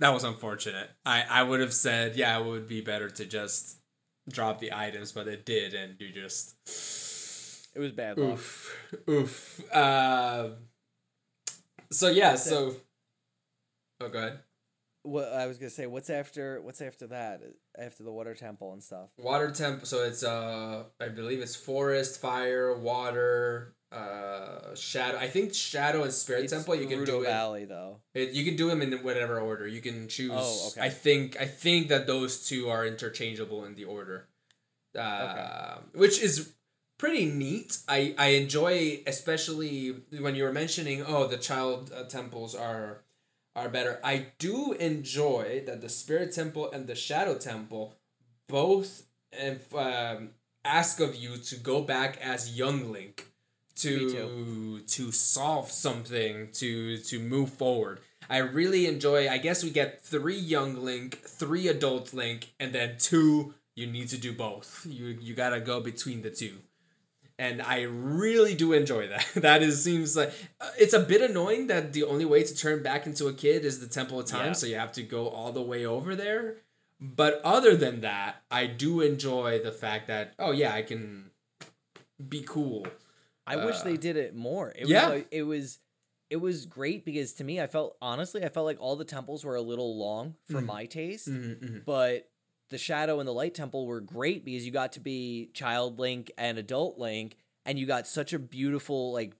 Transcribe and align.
that 0.00 0.12
was 0.12 0.24
unfortunate. 0.24 0.90
I 1.06 1.22
I 1.28 1.42
would 1.42 1.60
have 1.60 1.72
said 1.74 2.16
yeah, 2.16 2.38
it 2.38 2.44
would 2.44 2.66
be 2.66 2.80
better 2.80 3.08
to 3.10 3.24
just 3.24 3.78
drop 4.28 4.58
the 4.60 4.72
items, 4.72 5.12
but 5.12 5.28
it 5.28 5.44
did, 5.44 5.74
and 5.74 5.94
you 6.00 6.10
just 6.10 6.56
it 7.74 7.78
was 7.80 7.92
bad 7.92 8.18
luck. 8.18 8.32
oof 8.32 8.76
oof. 9.08 9.74
Uh, 9.74 10.50
so 11.90 12.08
yeah, 12.08 12.30
What's 12.30 12.44
so 12.44 12.74
oh, 14.00 14.08
go 14.08 14.18
ahead. 14.18 14.38
what 15.04 15.32
i 15.32 15.46
was 15.46 15.58
gonna 15.58 15.70
say 15.70 15.86
what's 15.86 16.10
after 16.10 16.60
what's 16.62 16.80
after 16.80 17.06
that 17.08 17.40
after 17.78 18.02
the 18.04 18.12
water 18.12 18.34
temple 18.34 18.72
and 18.72 18.82
stuff 18.82 19.10
Water 19.18 19.50
temple. 19.50 19.86
So 19.86 20.04
it's 20.04 20.22
uh, 20.24 20.84
I 21.00 21.08
believe 21.08 21.40
it's 21.40 21.56
forest, 21.56 22.20
fire, 22.20 22.74
water, 22.76 23.74
uh, 23.92 24.74
shadow. 24.74 25.18
I 25.18 25.28
think 25.28 25.54
shadow 25.54 26.02
and 26.02 26.12
spirit 26.12 26.44
It's 26.44 26.52
temple. 26.52 26.74
You 26.74 26.86
can 26.86 27.04
do 27.04 27.22
it, 27.22 27.26
valley 27.26 27.64
though 27.64 27.98
it. 28.14 28.30
You 28.30 28.44
can 28.44 28.56
do 28.56 28.68
them 28.68 28.82
in 28.82 28.92
whatever 29.02 29.40
order. 29.40 29.66
You 29.66 29.80
can 29.80 30.08
choose. 30.08 30.30
Oh, 30.32 30.68
okay. 30.68 30.80
I 30.80 30.88
think 30.88 31.36
I 31.40 31.46
think 31.46 31.88
that 31.88 32.06
those 32.06 32.46
two 32.46 32.68
are 32.68 32.86
interchangeable 32.86 33.64
in 33.64 33.74
the 33.74 33.84
order, 33.84 34.28
uh, 34.98 35.78
which 35.94 36.22
is 36.22 36.54
pretty 36.98 37.26
neat. 37.26 37.78
I 37.88 38.14
I 38.18 38.28
enjoy 38.28 39.02
especially 39.06 39.96
when 40.18 40.34
you 40.34 40.44
were 40.44 40.52
mentioning 40.52 41.04
oh 41.06 41.26
the 41.26 41.38
child 41.38 41.92
uh, 41.94 42.04
temples 42.04 42.54
are 42.54 43.02
are 43.54 43.68
better. 43.68 44.00
I 44.02 44.28
do 44.38 44.72
enjoy 44.72 45.62
that 45.66 45.80
the 45.80 45.88
spirit 45.88 46.32
temple 46.32 46.70
and 46.70 46.86
the 46.86 46.94
shadow 46.94 47.36
temple 47.36 47.96
both 48.48 49.06
if, 49.32 49.74
um, 49.74 50.30
ask 50.64 51.00
of 51.00 51.16
you 51.16 51.36
to 51.38 51.56
go 51.56 51.82
back 51.82 52.18
as 52.22 52.56
young 52.56 52.92
Link 52.92 53.31
to 53.76 54.80
to 54.86 55.12
solve 55.12 55.70
something 55.70 56.48
to 56.54 56.98
to 56.98 57.18
move 57.18 57.50
forward. 57.50 58.00
I 58.30 58.38
really 58.38 58.86
enjoy. 58.86 59.28
I 59.28 59.38
guess 59.38 59.64
we 59.64 59.70
get 59.70 60.02
three 60.02 60.38
young 60.38 60.76
Link, 60.84 61.20
three 61.26 61.68
adult 61.68 62.14
Link, 62.14 62.52
and 62.60 62.72
then 62.72 62.96
two. 62.98 63.54
You 63.74 63.86
need 63.86 64.08
to 64.10 64.18
do 64.18 64.32
both. 64.32 64.86
You 64.88 65.06
you 65.20 65.34
gotta 65.34 65.60
go 65.60 65.80
between 65.80 66.22
the 66.22 66.30
two 66.30 66.58
and 67.38 67.60
I 67.62 67.82
really 67.82 68.54
do 68.54 68.72
enjoy 68.72 69.08
that. 69.08 69.26
That 69.34 69.62
is 69.62 69.82
seems 69.82 70.16
like 70.16 70.32
uh, 70.60 70.70
it's 70.78 70.92
a 70.94 71.00
bit 71.00 71.22
annoying 71.22 71.66
that 71.68 71.92
the 71.92 72.04
only 72.04 72.24
way 72.24 72.42
to 72.44 72.54
turn 72.54 72.82
back 72.82 73.06
into 73.06 73.26
a 73.26 73.32
kid 73.32 73.64
is 73.64 73.80
the 73.80 73.86
Temple 73.88 74.20
of 74.20 74.26
Time, 74.26 74.46
Yeah. 74.48 74.52
so 74.52 74.66
you 74.66 74.76
have 74.76 74.92
to 74.92 75.02
go 75.02 75.28
all 75.28 75.52
the 75.52 75.62
way 75.62 75.84
over 75.84 76.14
there. 76.14 76.56
But 77.00 77.40
other 77.42 77.74
than 77.74 78.02
that, 78.02 78.42
I 78.50 78.66
do 78.66 79.00
enjoy 79.00 79.58
the 79.58 79.72
fact 79.72 80.06
that 80.06 80.34
oh 80.38 80.52
yeah, 80.52 80.72
I 80.74 80.82
can 80.82 81.30
be 82.28 82.42
cool. 82.46 82.86
I 83.46 83.56
wish 83.64 83.76
Uh, 83.76 83.84
they 83.84 83.96
did 83.96 84.16
it 84.16 84.34
more. 84.34 84.70
It 84.70 84.86
yeah. 84.88 85.06
was 85.08 85.14
like, 85.18 85.28
it 85.30 85.42
was 85.42 85.78
it 86.30 86.36
was 86.40 86.64
great 86.66 87.04
because 87.04 87.34
to 87.34 87.44
me 87.44 87.60
I 87.60 87.66
felt 87.66 87.96
honestly 88.00 88.42
I 88.44 88.48
felt 88.48 88.64
like 88.66 88.80
all 88.80 88.96
the 88.96 89.04
temples 89.04 89.44
were 89.44 89.54
a 89.56 89.60
little 89.62 89.98
long 89.98 90.36
for 90.48 90.60
Mhm. 90.62 90.66
my 90.66 90.86
taste, 90.86 91.28
Mm-hmm, 91.28 91.78
but 91.84 92.28
the 92.70 92.78
shadow 92.78 93.18
and 93.20 93.28
the 93.28 93.34
light 93.34 93.54
temple 93.54 93.86
were 93.86 94.00
great 94.00 94.44
because 94.44 94.64
you 94.64 94.72
got 94.72 94.92
to 94.92 95.00
be 95.00 95.50
child 95.52 95.98
link 95.98 96.30
and 96.38 96.56
adult 96.56 96.98
link 96.98 97.36
and 97.66 97.78
you 97.78 97.84
got 97.86 98.06
such 98.06 98.32
a 98.32 98.38
beautiful 98.38 99.12
like 99.12 99.34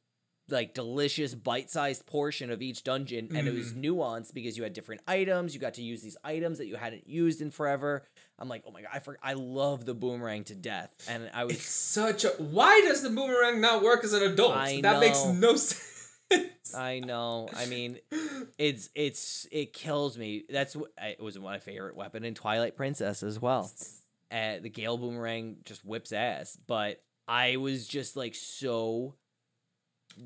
like 0.51 0.75
delicious 0.75 1.35
bite-sized 1.35 2.05
portion 2.05 2.51
of 2.51 2.61
each 2.61 2.83
dungeon 2.85 3.29
and 3.35 3.49
it 3.49 3.55
was 3.55 3.73
nuanced 3.73 4.35
because 4.35 4.57
you 4.59 4.63
had 4.65 4.73
different 4.75 5.01
items 5.07 5.55
you 5.55 5.61
got 5.61 5.73
to 5.75 5.83
use 5.83 6.03
these 6.03 6.17
items 6.25 6.59
that 6.59 6.67
you 6.67 6.75
hadn't 6.77 7.09
used 7.09 7.41
in 7.41 7.51
forever 7.51 8.03
i'm 8.43 8.49
like 8.49 8.63
oh 8.67 8.71
my 8.71 8.83
god 8.83 8.91
i 8.93 8.99
for- 8.99 9.19
i 9.23 9.33
love 9.33 9.87
the 9.87 9.95
boomerang 9.95 10.45
to 10.45 10.55
death 10.55 10.93
and 11.09 11.31
i 11.33 11.45
was 11.45 11.55
It's 11.55 11.65
such 11.65 12.25
a 12.25 12.29
why 12.39 12.83
does 12.83 13.03
the 13.03 13.09
boomerang 13.09 13.61
not 13.63 13.83
work 13.83 14.05
as 14.05 14.13
an 14.13 14.23
adult? 14.23 14.55
I 14.57 14.81
that 14.83 15.01
makes 15.01 15.25
no 15.25 15.55
sense. 15.57 15.89
I 16.75 17.01
know. 17.01 17.49
I 17.55 17.67
mean, 17.67 17.99
it's 18.59 18.89
it's 18.95 19.47
it 19.53 19.73
kills 19.75 20.17
me. 20.17 20.45
That's 20.49 20.75
what 20.75 20.91
it 20.99 21.21
was 21.21 21.39
my 21.39 21.59
favorite 21.59 21.95
weapon 21.97 22.25
in 22.25 22.35
Twilight 22.35 22.75
Princess 22.77 23.23
as 23.23 23.39
well. 23.41 23.71
Uh, 24.31 24.55
the 24.63 24.71
Gale 24.71 24.97
boomerang 24.97 25.57
just 25.67 25.85
whips 25.85 26.11
ass, 26.13 26.57
but 26.67 27.03
I 27.29 27.57
was 27.57 27.87
just 27.87 28.17
like 28.17 28.35
so 28.35 29.15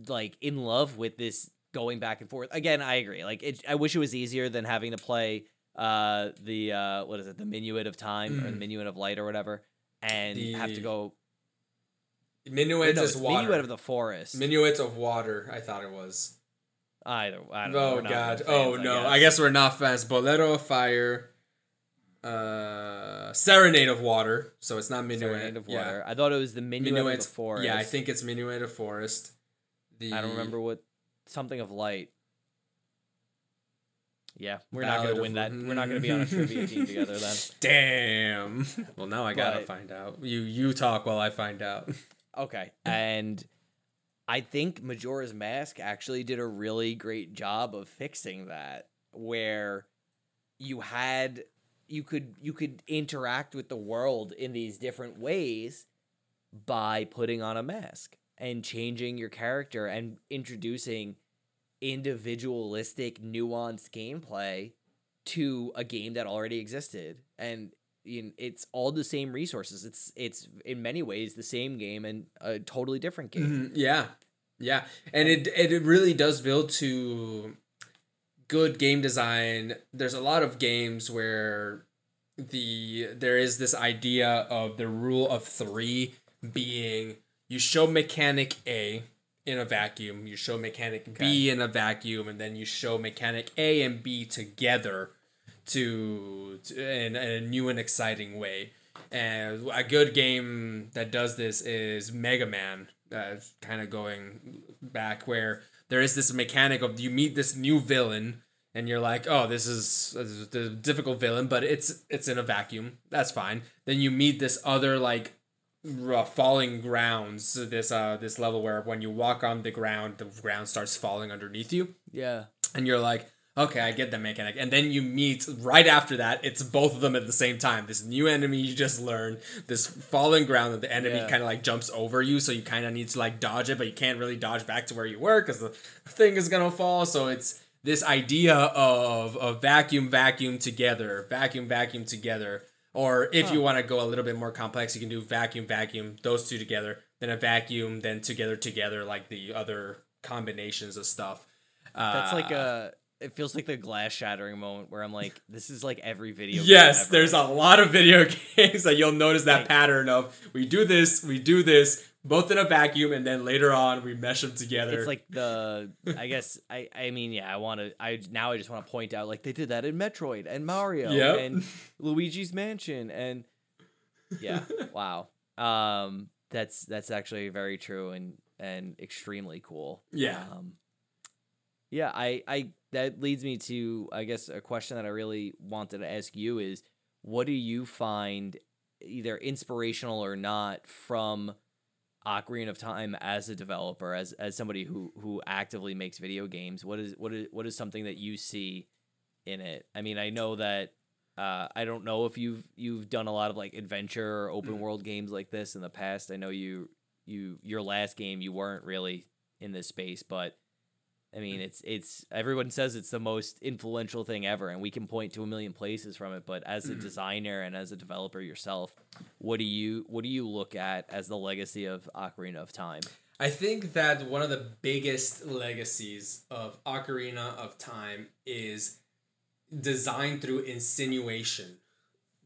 like 0.08 0.36
in 0.40 0.58
love 0.58 0.96
with 0.96 1.16
this 1.16 1.50
going 1.74 1.98
back 1.98 2.20
and 2.20 2.30
forth. 2.30 2.50
Again, 2.52 2.80
I 2.80 2.94
agree. 2.96 3.24
Like 3.24 3.42
it, 3.42 3.62
I 3.68 3.74
wish 3.74 3.96
it 3.96 3.98
was 3.98 4.14
easier 4.14 4.48
than 4.48 4.64
having 4.64 4.92
to 4.92 4.98
play 4.98 5.44
uh 5.76 6.30
the 6.42 6.72
uh 6.72 7.04
what 7.04 7.20
is 7.20 7.26
it 7.26 7.36
the 7.38 7.44
minuet 7.44 7.86
of 7.86 7.96
time 7.96 8.38
or 8.40 8.50
the 8.50 8.56
Mhm. 8.56 8.58
minuet 8.58 8.86
of 8.86 8.96
light 8.96 9.18
or 9.18 9.24
whatever 9.26 9.62
and 10.02 10.38
have 10.56 10.72
to 10.74 10.80
go 10.80 11.12
Minuets 12.48 12.96
no, 12.96 13.02
is 13.02 13.16
water. 13.16 13.42
minuet 13.42 13.60
of 13.60 13.68
the 13.68 13.76
forest 13.78 14.36
Minuets 14.38 14.78
of 14.78 14.96
water. 14.96 15.50
I 15.52 15.60
thought 15.60 15.82
it 15.82 15.90
was. 15.90 16.38
either 17.04 17.40
I 17.52 17.64
don't 17.64 17.72
know, 17.72 17.98
Oh 17.98 18.02
god. 18.02 18.38
fans, 18.38 18.42
oh 18.48 18.76
no. 18.76 19.06
I 19.06 19.18
guess 19.18 19.38
we're 19.38 19.50
not 19.50 19.78
fans. 19.78 20.04
Bolero 20.04 20.52
of 20.54 20.62
Fire. 20.62 21.30
Uh 22.24 23.32
Serenade 23.32 23.88
of 23.88 24.00
Water. 24.00 24.54
So 24.60 24.78
it's 24.78 24.90
not 24.90 25.04
Minuet. 25.04 25.20
Serenade 25.20 25.56
of 25.56 25.68
Yeah. 25.68 25.78
Water. 25.78 26.04
I 26.06 26.14
thought 26.14 26.32
it 26.32 26.36
was 26.36 26.54
the 26.54 26.60
Minuet 26.62 26.92
Minuet. 26.94 27.18
of 27.20 27.24
the 27.26 27.30
Forest. 27.30 27.64
Yeah, 27.64 27.76
I 27.76 27.84
think 27.84 28.08
it's 28.08 28.22
Minuet 28.22 28.62
of 28.62 28.72
Forest. 28.72 29.32
The 29.98 30.12
I 30.12 30.20
don't 30.20 30.30
remember 30.32 30.60
what 30.60 30.82
something 31.26 31.60
of 31.60 31.70
light. 31.70 32.10
Yeah, 34.38 34.58
we're 34.72 34.82
not 34.84 35.02
gonna 35.06 35.20
win 35.20 35.34
that. 35.34 35.50
We're 35.52 35.74
not 35.74 35.88
gonna 35.88 36.00
be 36.00 36.10
on 36.10 36.20
a 36.20 36.26
trivia 36.26 36.66
team 36.66 36.86
together 36.86 37.16
then. 37.18 37.36
Damn. 37.60 38.66
Well, 38.96 39.06
now 39.06 39.24
I 39.24 39.34
gotta 39.34 39.58
But- 39.58 39.66
find 39.66 39.90
out. 39.90 40.18
You 40.22 40.40
you 40.40 40.72
talk 40.72 41.06
while 41.06 41.18
I 41.18 41.30
find 41.30 41.62
out. 41.62 41.88
Okay, 42.38 42.70
and 42.84 43.42
I 44.28 44.42
think 44.42 44.82
Majora's 44.82 45.32
Mask 45.32 45.80
actually 45.80 46.22
did 46.22 46.38
a 46.38 46.44
really 46.46 46.94
great 46.94 47.32
job 47.32 47.74
of 47.74 47.88
fixing 47.88 48.48
that, 48.48 48.88
where 49.12 49.86
you 50.58 50.80
had 50.82 51.44
you 51.88 52.02
could 52.02 52.36
you 52.42 52.52
could 52.52 52.82
interact 52.86 53.54
with 53.54 53.70
the 53.70 53.76
world 53.76 54.32
in 54.32 54.52
these 54.52 54.76
different 54.76 55.18
ways 55.18 55.86
by 56.66 57.04
putting 57.06 57.40
on 57.40 57.56
a 57.56 57.62
mask 57.62 58.16
and 58.36 58.62
changing 58.62 59.16
your 59.16 59.30
character 59.30 59.86
and 59.86 60.18
introducing 60.28 61.16
individualistic 61.80 63.22
nuanced 63.22 63.90
gameplay 63.90 64.72
to 65.26 65.72
a 65.74 65.84
game 65.84 66.14
that 66.14 66.26
already 66.26 66.58
existed. 66.58 67.18
And 67.38 67.72
you 68.04 68.22
know, 68.22 68.30
it's 68.38 68.66
all 68.72 68.92
the 68.92 69.04
same 69.04 69.32
resources. 69.32 69.84
It's 69.84 70.12
it's 70.16 70.48
in 70.64 70.82
many 70.82 71.02
ways 71.02 71.34
the 71.34 71.42
same 71.42 71.76
game 71.78 72.04
and 72.04 72.26
a 72.40 72.58
totally 72.58 72.98
different 72.98 73.30
game. 73.32 73.70
Mhm, 73.70 73.72
Yeah, 73.74 74.06
yeah, 74.58 74.84
and 75.12 75.28
it 75.28 75.48
it 75.48 75.82
really 75.82 76.14
does 76.14 76.40
build 76.40 76.70
to 76.80 77.56
good 78.48 78.78
game 78.78 79.00
design. 79.00 79.74
There's 79.92 80.14
a 80.14 80.20
lot 80.20 80.42
of 80.42 80.58
games 80.58 81.10
where 81.10 81.84
the 82.38 83.08
there 83.14 83.38
is 83.38 83.58
this 83.58 83.74
idea 83.74 84.28
of 84.50 84.76
the 84.76 84.86
rule 84.88 85.28
of 85.28 85.44
three 85.44 86.14
being 86.52 87.16
you 87.48 87.58
show 87.58 87.86
mechanic 87.86 88.56
A 88.66 89.02
in 89.46 89.58
a 89.58 89.64
vacuum, 89.64 90.26
you 90.26 90.36
show 90.36 90.58
mechanic 90.58 91.16
B 91.18 91.48
in 91.48 91.60
a 91.60 91.68
vacuum, 91.68 92.28
and 92.28 92.40
then 92.40 92.56
you 92.56 92.64
show 92.64 92.98
mechanic 92.98 93.52
A 93.56 93.82
and 93.82 94.02
B 94.02 94.24
together 94.24 95.10
to, 95.66 96.58
to 96.64 96.74
in, 96.74 97.16
in 97.16 97.30
a 97.30 97.40
new 97.40 97.68
and 97.68 97.78
exciting 97.78 98.38
way. 98.38 98.72
And 99.12 99.68
a 99.72 99.84
good 99.84 100.14
game 100.14 100.90
that 100.94 101.12
does 101.12 101.36
this 101.36 101.60
is 101.60 102.12
Mega 102.12 102.46
Man. 102.46 102.88
Uh, 103.14 103.36
kind 103.60 103.80
of 103.80 103.88
going 103.88 104.62
back 104.82 105.28
where 105.28 105.62
there 105.88 106.00
is 106.00 106.16
this 106.16 106.32
mechanic 106.32 106.82
of 106.82 106.98
you 106.98 107.08
meet 107.08 107.36
this 107.36 107.54
new 107.54 107.78
villain 107.78 108.42
and 108.74 108.88
you're 108.88 109.00
like, 109.00 109.26
oh, 109.26 109.46
this 109.46 109.66
is, 109.66 110.10
the 110.50 110.68
difficult 110.68 111.18
villain, 111.18 111.46
but 111.46 111.64
it's 111.64 112.04
it's 112.10 112.28
in 112.28 112.36
a 112.36 112.42
vacuum. 112.42 112.98
That's 113.08 113.30
fine. 113.30 113.62
Then 113.84 114.00
you 114.00 114.10
meet 114.10 114.38
this 114.38 114.58
other 114.64 114.98
like 114.98 115.32
uh, 116.12 116.24
falling 116.24 116.80
grounds. 116.80 117.54
This 117.54 117.90
uh 117.92 118.16
this 118.20 118.38
level 118.38 118.62
where 118.62 118.82
when 118.82 119.00
you 119.02 119.10
walk 119.10 119.42
on 119.44 119.62
the 119.62 119.70
ground, 119.70 120.18
the 120.18 120.24
ground 120.26 120.68
starts 120.68 120.96
falling 120.96 121.30
underneath 121.32 121.72
you, 121.72 121.94
Yeah. 122.12 122.44
and 122.74 122.86
you're 122.86 122.98
like, 122.98 123.26
okay, 123.58 123.80
I 123.80 123.92
get 123.92 124.10
the 124.10 124.18
mechanic. 124.18 124.56
And 124.58 124.70
then 124.70 124.90
you 124.92 125.00
meet 125.00 125.46
right 125.60 125.86
after 125.86 126.18
that. 126.18 126.44
It's 126.44 126.62
both 126.62 126.94
of 126.94 127.00
them 127.00 127.16
at 127.16 127.26
the 127.26 127.32
same 127.32 127.56
time. 127.58 127.86
This 127.86 128.04
new 128.04 128.26
enemy 128.26 128.58
you 128.58 128.74
just 128.74 129.00
learn, 129.00 129.38
this 129.66 129.86
falling 129.86 130.44
ground 130.44 130.74
that 130.74 130.82
the 130.82 130.92
enemy 130.92 131.16
Yeah. 131.16 131.28
kind 131.30 131.42
of 131.42 131.46
like 131.48 131.62
jumps 131.62 131.90
over 131.94 132.20
you, 132.20 132.38
so 132.40 132.52
you 132.52 132.60
kind 132.62 132.84
of 132.84 132.92
need 132.92 133.08
to 133.10 133.18
like 133.18 133.40
dodge 133.40 133.70
it, 133.70 133.78
but 133.78 133.86
you 133.86 133.94
can't 133.94 134.18
really 134.18 134.36
dodge 134.36 134.66
back 134.66 134.86
to 134.88 134.94
where 134.94 135.06
you 135.06 135.18
were 135.18 135.40
because 135.40 135.60
the 135.60 135.70
thing 136.06 136.36
is 136.36 136.48
gonna 136.50 136.70
fall. 136.70 137.06
So 137.06 137.28
it's 137.28 137.60
this 137.82 138.02
idea 138.02 138.54
of 138.54 139.36
a 139.40 139.54
vacuum, 139.54 140.10
vacuum 140.10 140.58
together, 140.58 141.24
vacuum, 141.30 141.66
vacuum 141.68 142.04
together. 142.04 142.64
Or 142.96 143.28
if 143.32 143.52
you 143.52 143.60
want 143.60 143.76
to 143.76 143.82
go 143.82 144.00
a 144.00 144.06
little 144.06 144.24
bit 144.24 144.36
more 144.36 144.50
complex, 144.50 144.94
you 144.94 145.00
can 145.00 145.10
do 145.10 145.20
vacuum, 145.20 145.66
vacuum, 145.66 146.16
those 146.22 146.48
two 146.48 146.56
together, 146.58 147.00
then 147.20 147.28
a 147.28 147.36
vacuum, 147.36 148.00
then 148.00 148.22
together, 148.22 148.56
together, 148.56 149.04
like 149.04 149.28
the 149.28 149.52
other 149.52 149.98
combinations 150.22 150.96
of 150.96 151.04
stuff. 151.04 151.46
That's 151.94 152.32
like 152.32 152.50
Uh, 152.50 152.54
a. 152.54 152.90
It 153.20 153.34
feels 153.34 153.54
like 153.54 153.66
the 153.66 153.76
glass 153.76 154.12
shattering 154.12 154.58
moment 154.58 154.90
where 154.90 155.02
I'm 155.02 155.12
like, 155.12 155.40
this 155.48 155.70
is 155.70 155.82
like 155.82 155.98
every 156.00 156.32
video. 156.32 156.56
game 156.62 156.70
Yes, 156.70 157.08
there's 157.08 157.32
a 157.32 157.42
lot 157.42 157.80
of 157.80 157.90
video 157.90 158.26
games 158.56 158.82
that 158.84 158.96
you'll 158.96 159.12
notice 159.12 159.44
that 159.44 159.68
pattern 159.68 160.08
of 160.08 160.38
we 160.52 160.66
do 160.66 160.84
this, 160.84 161.24
we 161.24 161.38
do 161.38 161.62
this, 161.62 162.06
both 162.24 162.50
in 162.50 162.58
a 162.58 162.64
vacuum, 162.64 163.12
and 163.12 163.26
then 163.26 163.44
later 163.44 163.72
on 163.72 164.04
we 164.04 164.14
mesh 164.14 164.42
them 164.42 164.54
together. 164.54 164.98
It's 164.98 165.06
like 165.06 165.24
the. 165.30 165.92
I 166.16 166.26
guess 166.26 166.58
I. 166.68 166.88
I 166.94 167.10
mean, 167.10 167.32
yeah. 167.32 167.52
I 167.52 167.56
want 167.56 167.80
to. 167.80 167.92
I 168.00 168.20
now 168.30 168.52
I 168.52 168.58
just 168.58 168.68
want 168.68 168.84
to 168.84 168.90
point 168.90 169.14
out 169.14 169.28
like 169.28 169.42
they 169.42 169.52
did 169.52 169.70
that 169.70 169.84
in 169.84 169.96
Metroid 169.96 170.46
and 170.48 170.66
Mario 170.66 171.10
Yep. 171.10 171.38
and 171.38 171.64
Luigi's 171.98 172.52
Mansion 172.52 173.10
and. 173.10 173.44
Yeah. 174.40 174.60
wow. 174.92 175.28
Um. 175.56 176.28
That's 176.50 176.84
that's 176.84 177.10
actually 177.10 177.48
very 177.48 177.76
true 177.76 178.10
and 178.12 178.34
and 178.58 178.98
extremely 179.00 179.60
cool. 179.60 180.02
Yeah. 180.12 180.42
Um, 180.52 180.72
yeah, 181.90 182.10
I, 182.12 182.42
I 182.48 182.68
that 182.96 183.20
leads 183.20 183.44
me 183.44 183.58
to 183.58 184.08
I 184.10 184.24
guess 184.24 184.48
a 184.48 184.60
question 184.60 184.96
that 184.96 185.04
I 185.04 185.10
really 185.10 185.54
wanted 185.60 185.98
to 185.98 186.10
ask 186.10 186.34
you 186.34 186.58
is 186.58 186.82
what 187.22 187.46
do 187.46 187.52
you 187.52 187.84
find 187.84 188.56
either 189.02 189.36
inspirational 189.36 190.24
or 190.24 190.36
not 190.36 190.86
from 190.86 191.54
Ocarina 192.26 192.70
of 192.70 192.78
Time 192.78 193.14
as 193.20 193.48
a 193.48 193.54
developer, 193.54 194.14
as 194.14 194.32
as 194.32 194.56
somebody 194.56 194.84
who 194.84 195.12
who 195.20 195.42
actively 195.46 195.94
makes 195.94 196.18
video 196.18 196.46
games? 196.46 196.84
What 196.84 196.98
is 196.98 197.14
what 197.18 197.32
is 197.32 197.48
what 197.52 197.66
is 197.66 197.76
something 197.76 198.04
that 198.04 198.16
you 198.16 198.36
see 198.36 198.88
in 199.44 199.60
it? 199.60 199.86
I 199.94 200.02
mean, 200.02 200.18
I 200.18 200.30
know 200.30 200.56
that 200.56 200.92
uh, 201.38 201.68
I 201.76 201.84
don't 201.84 202.04
know 202.04 202.24
if 202.24 202.38
you've 202.38 202.66
you've 202.76 203.10
done 203.10 203.26
a 203.26 203.32
lot 203.32 203.50
of 203.50 203.56
like 203.56 203.74
adventure 203.74 204.44
or 204.44 204.50
open 204.50 204.74
Mm. 204.74 204.78
world 204.78 205.04
games 205.04 205.30
like 205.30 205.50
this 205.50 205.74
in 205.74 205.82
the 205.82 205.90
past. 205.90 206.32
I 206.32 206.36
know 206.36 206.48
you 206.48 206.88
you 207.26 207.58
your 207.62 207.82
last 207.82 208.16
game 208.16 208.40
you 208.40 208.52
weren't 208.52 208.84
really 208.84 209.26
in 209.60 209.72
this 209.72 209.86
space, 209.86 210.22
but 210.22 210.56
I 211.34 211.40
mean 211.40 211.60
it's 211.60 211.82
it's 211.84 212.24
everyone 212.30 212.70
says 212.70 212.94
it's 212.94 213.10
the 213.10 213.20
most 213.20 213.58
influential 213.60 214.24
thing 214.24 214.46
ever, 214.46 214.68
and 214.68 214.80
we 214.80 214.90
can 214.90 215.06
point 215.06 215.32
to 215.34 215.42
a 215.42 215.46
million 215.46 215.72
places 215.72 216.16
from 216.16 216.32
it. 216.34 216.44
But 216.46 216.62
as 216.64 216.86
a 216.86 216.92
mm-hmm. 216.92 217.00
designer 217.00 217.62
and 217.62 217.76
as 217.76 217.92
a 217.92 217.96
developer 217.96 218.40
yourself, 218.40 218.94
what 219.38 219.58
do 219.58 219.64
you 219.64 220.04
what 220.08 220.22
do 220.22 220.28
you 220.28 220.48
look 220.48 220.74
at 220.74 221.06
as 221.10 221.28
the 221.28 221.36
legacy 221.36 221.84
of 221.86 222.08
Ocarina 222.14 222.56
of 222.56 222.72
Time? 222.72 223.02
I 223.38 223.50
think 223.50 223.92
that 223.92 224.26
one 224.26 224.40
of 224.40 224.48
the 224.48 224.72
biggest 224.80 225.46
legacies 225.46 226.44
of 226.50 226.82
Ocarina 226.84 227.54
of 227.56 227.76
Time 227.76 228.28
is 228.46 228.98
design 229.78 230.40
through 230.40 230.60
insinuation 230.60 231.78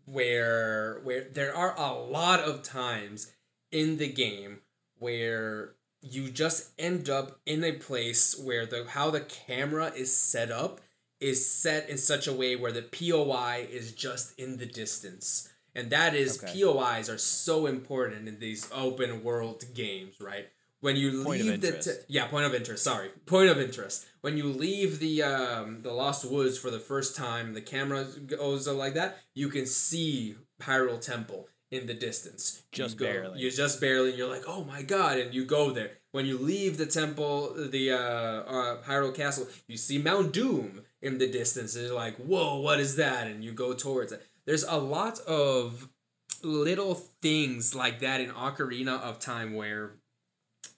where 0.07 1.01
where 1.05 1.23
there 1.23 1.55
are 1.55 1.77
a 1.79 1.93
lot 1.93 2.41
of 2.41 2.63
times 2.63 3.33
in 3.71 3.99
the 3.99 4.09
game 4.09 4.61
where 4.99 5.75
you 6.03 6.31
just 6.31 6.71
end 6.79 7.09
up 7.11 7.39
in 7.47 7.63
a 7.65 7.73
place 7.73 8.39
where 8.39 8.67
the 8.67 8.87
how 8.89 9.11
the 9.11 9.21
camera 9.21 9.93
is 9.95 10.15
set 10.17 10.51
up 10.51 10.81
is 11.21 11.51
set 11.51 11.89
in 11.91 11.99
such 11.99 12.27
a 12.27 12.33
way 12.33 12.57
where 12.57 12.73
the 12.73 12.83
POI 12.83 13.67
is 13.71 13.93
just 13.93 14.39
in 14.39 14.57
the 14.57 14.67
distance. 14.67 15.49
And 15.75 15.91
that 15.91 16.15
is 16.15 16.43
Okay. 16.43 16.63
POIs 16.63 17.09
are 17.11 17.19
so 17.19 17.67
important 17.67 18.27
in 18.27 18.39
these 18.41 18.69
open 18.73 19.23
world 19.23 19.65
games, 19.75 20.15
right? 20.21 20.49
When 20.81 20.97
you 20.97 21.23
Point 21.23 21.43
leave 21.43 21.61
the 21.61 21.77
interest. 21.77 22.05
yeah 22.09 22.27
point 22.29 22.47
of 22.47 22.55
interest. 22.55 22.83
Sorry, 22.83 23.11
point 23.27 23.51
of 23.51 23.61
interest. 23.61 24.07
When 24.23 24.39
you 24.39 24.45
leave 24.47 24.99
the 24.99 25.23
um, 25.23 25.83
the 25.83 25.93
Lost 25.93 26.25
Woods 26.25 26.57
for 26.59 26.71
the 26.71 26.81
first 26.81 27.15
time, 27.15 27.53
the 27.53 27.61
camera 27.61 28.05
goes 28.27 28.67
like 28.67 28.95
that. 28.95 29.19
You 29.35 29.51
can 29.51 29.67
see 29.67 30.37
Hyrule 30.63 30.99
Temple 31.01 31.49
in 31.71 31.87
the 31.87 31.95
distance. 31.95 32.63
Just 32.73 32.95
you 32.95 33.07
go, 33.07 33.13
barely. 33.13 33.41
You 33.41 33.51
just 33.51 33.81
barely, 33.81 34.11
and 34.11 34.19
you're 34.19 34.29
like, 34.29 34.45
oh 34.47 34.65
my 34.65 34.83
god, 34.83 35.19
and 35.19 35.33
you 35.33 35.45
go 35.45 35.71
there. 35.71 35.93
When 36.13 36.27
you 36.27 36.39
leave 36.39 36.77
the 36.77 36.87
temple, 36.87 37.55
the 37.57 37.93
uh, 37.93 37.97
uh, 37.97 38.83
Hyrule 38.83 39.15
Castle, 39.15 39.47
you 39.69 39.77
see 39.77 39.99
Mount 39.99 40.33
Doom 40.33 40.83
in 41.01 41.19
the 41.19 41.29
distance. 41.29 41.77
And 41.77 41.87
you're 41.87 41.95
like, 41.95 42.17
whoa, 42.17 42.59
what 42.61 42.81
is 42.81 42.97
that? 42.97 43.27
And 43.27 43.45
you 43.45 43.53
go 43.53 43.75
towards 43.75 44.13
it. 44.13 44.27
There's 44.45 44.65
a 44.65 44.77
lot 44.77 45.21
of 45.21 45.89
little 46.43 46.95
things 46.95 47.75
like 47.75 48.01
that 48.01 48.21
in 48.21 48.31
Ocarina 48.31 49.01
of 49.01 49.21
Time 49.21 49.55
where 49.55 49.93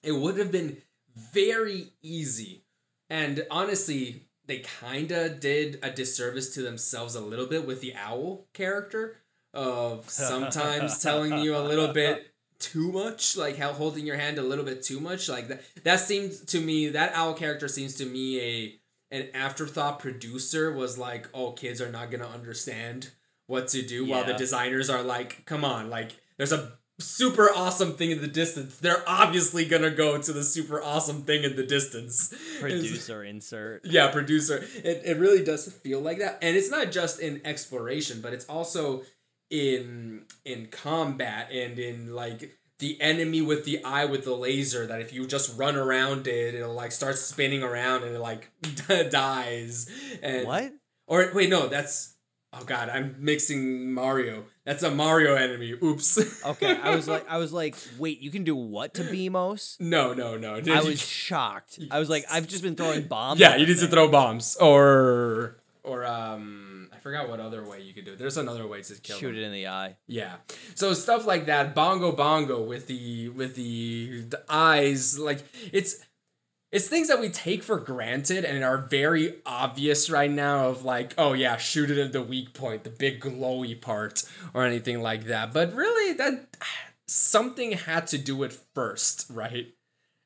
it 0.03 0.11
would 0.11 0.37
have 0.37 0.51
been 0.51 0.77
very 1.15 1.93
easy. 2.01 2.63
And 3.09 3.45
honestly, 3.49 4.23
they 4.45 4.59
kind 4.59 5.11
of 5.11 5.39
did 5.39 5.79
a 5.81 5.89
disservice 5.89 6.53
to 6.53 6.61
themselves 6.61 7.15
a 7.15 7.21
little 7.21 7.45
bit 7.45 7.65
with 7.65 7.81
the 7.81 7.95
owl 7.95 8.45
character 8.53 9.17
of 9.53 10.09
sometimes 10.09 11.01
telling 11.01 11.39
you 11.39 11.55
a 11.55 11.59
little 11.59 11.93
bit 11.93 12.33
too 12.59 12.91
much 12.91 13.35
like 13.35 13.57
how 13.57 13.73
holding 13.73 14.05
your 14.05 14.15
hand 14.15 14.37
a 14.37 14.41
little 14.41 14.63
bit 14.63 14.81
too 14.81 14.99
much 14.99 15.27
like 15.27 15.49
that 15.49 15.61
that 15.83 15.99
seems 15.99 16.39
to 16.45 16.61
me 16.61 16.87
that 16.87 17.11
owl 17.13 17.33
character 17.33 17.67
seems 17.67 17.95
to 17.95 18.05
me 18.05 18.39
a 18.39 18.79
an 19.15 19.27
afterthought 19.33 19.99
producer 19.99 20.71
was 20.71 20.97
like 20.97 21.27
oh 21.33 21.51
kids 21.51 21.81
are 21.81 21.91
not 21.91 22.09
gonna 22.09 22.27
understand 22.27 23.11
what 23.47 23.67
to 23.67 23.81
do 23.81 24.05
while 24.05 24.23
the 24.23 24.33
designers 24.33 24.89
are 24.89 25.03
like 25.03 25.45
come 25.45 25.65
on 25.65 25.89
like 25.89 26.11
there's 26.37 26.53
a 26.53 26.71
super 26.99 27.49
awesome 27.49 27.93
thing 27.93 28.11
in 28.11 28.21
the 28.21 28.27
distance. 28.27 28.77
They're 28.77 29.03
obviously 29.07 29.65
gonna 29.65 29.91
go 29.91 30.17
to 30.17 30.33
the 30.33 30.43
super 30.43 30.81
awesome 30.81 31.23
thing 31.23 31.43
in 31.43 31.55
the 31.55 31.65
distance. 31.65 32.33
Producer 32.59 33.23
insert. 33.23 33.85
yeah 33.85 34.11
producer. 34.11 34.63
It, 34.83 35.01
it 35.03 35.17
really 35.17 35.43
does 35.43 35.71
feel 35.71 35.99
like 35.99 36.19
that. 36.19 36.39
And 36.41 36.55
it's 36.55 36.69
not 36.69 36.91
just 36.91 37.19
in 37.19 37.41
exploration 37.45 38.21
but 38.21 38.33
it's 38.33 38.45
also 38.45 39.03
in 39.53 40.23
in 40.45 40.65
combat 40.65 41.51
and 41.51 41.77
in 41.77 42.13
like 42.15 42.57
the 42.79 42.99
enemy 42.99 43.39
with 43.39 43.65
the 43.65 43.83
eye 43.85 44.03
with 44.03 44.23
the 44.25 44.33
laser 44.35 44.87
that 44.87 44.99
if 44.99 45.13
you 45.13 45.27
just 45.27 45.55
run 45.59 45.75
around 45.75 46.25
it 46.27 46.55
it'll 46.55 46.73
like 46.73 46.91
start 46.91 47.19
spinning 47.19 47.61
around 47.61 48.03
and 48.03 48.15
it 48.15 48.19
like 48.19 48.49
dies 49.11 49.87
and 50.23 50.47
What? 50.47 50.73
or 51.07 51.29
wait 51.35 51.49
no 51.51 51.67
that's 51.67 52.15
oh 52.51 52.63
god 52.65 52.89
i'm 52.89 53.15
mixing 53.19 53.93
mario 53.93 54.45
that's 54.65 54.81
a 54.81 54.89
mario 54.89 55.35
enemy 55.35 55.73
oops 55.83 56.17
Okay, 56.45 56.75
I 56.75 56.95
was 56.95 57.07
like, 57.07 57.25
I 57.29 57.37
was 57.37 57.53
like, 57.53 57.75
wait, 57.99 58.19
you 58.21 58.31
can 58.31 58.43
do 58.43 58.55
what 58.55 58.95
to 58.95 59.03
Beamos? 59.03 59.79
no 59.79 60.13
no 60.13 60.35
no 60.35 60.55
I 60.73 60.81
was 60.81 60.99
shocked. 60.99 61.79
I 61.91 61.99
was 61.99 62.09
like, 62.09 62.25
I've 62.31 62.47
just 62.47 62.63
been 62.63 62.75
throwing 62.75 63.03
bombs. 63.15 63.39
Yeah, 63.39 63.55
you 63.55 63.65
need 63.67 63.77
to 63.77 63.87
throw 63.87 64.07
bombs 64.09 64.57
or 64.59 65.57
or 65.83 66.05
um 66.05 66.72
forgot 67.03 67.29
what 67.29 67.39
other 67.39 67.63
way 67.67 67.81
you 67.81 67.93
could 67.93 68.05
do 68.05 68.13
it. 68.13 68.17
There's 68.19 68.37
another 68.37 68.65
way 68.65 68.81
to 68.81 68.95
kill 68.95 69.17
shoot 69.17 69.33
them. 69.33 69.43
it 69.43 69.45
in 69.45 69.51
the 69.51 69.67
eye. 69.67 69.97
Yeah. 70.07 70.37
So 70.73 70.93
stuff 70.93 71.25
like 71.27 71.45
that, 71.45 71.75
bongo 71.75 72.11
bongo 72.11 72.63
with 72.63 72.87
the 72.87 73.29
with 73.29 73.55
the 73.55 74.21
the 74.29 74.41
eyes, 74.49 75.19
like 75.19 75.43
it's 75.71 75.97
it's 76.71 76.87
things 76.87 77.07
that 77.09 77.19
we 77.21 77.29
take 77.29 77.61
for 77.61 77.77
granted 77.79 78.43
and 78.45 78.63
are 78.63 78.79
very 78.79 79.35
obvious 79.45 80.09
right 80.09 80.31
now 80.31 80.69
of 80.69 80.83
like, 80.83 81.13
oh 81.19 81.33
yeah, 81.33 81.57
shoot 81.57 81.91
it 81.91 81.99
at 81.99 82.13
the 82.13 82.23
weak 82.23 82.53
point, 82.55 82.83
the 82.83 82.89
big 82.89 83.21
glowy 83.21 83.79
part, 83.79 84.23
or 84.55 84.65
anything 84.65 84.99
like 85.01 85.25
that. 85.25 85.53
But 85.53 85.73
really 85.75 86.13
that 86.13 86.47
something 87.07 87.73
had 87.73 88.07
to 88.07 88.17
do 88.17 88.41
it 88.43 88.57
first, 88.73 89.27
right? 89.29 89.67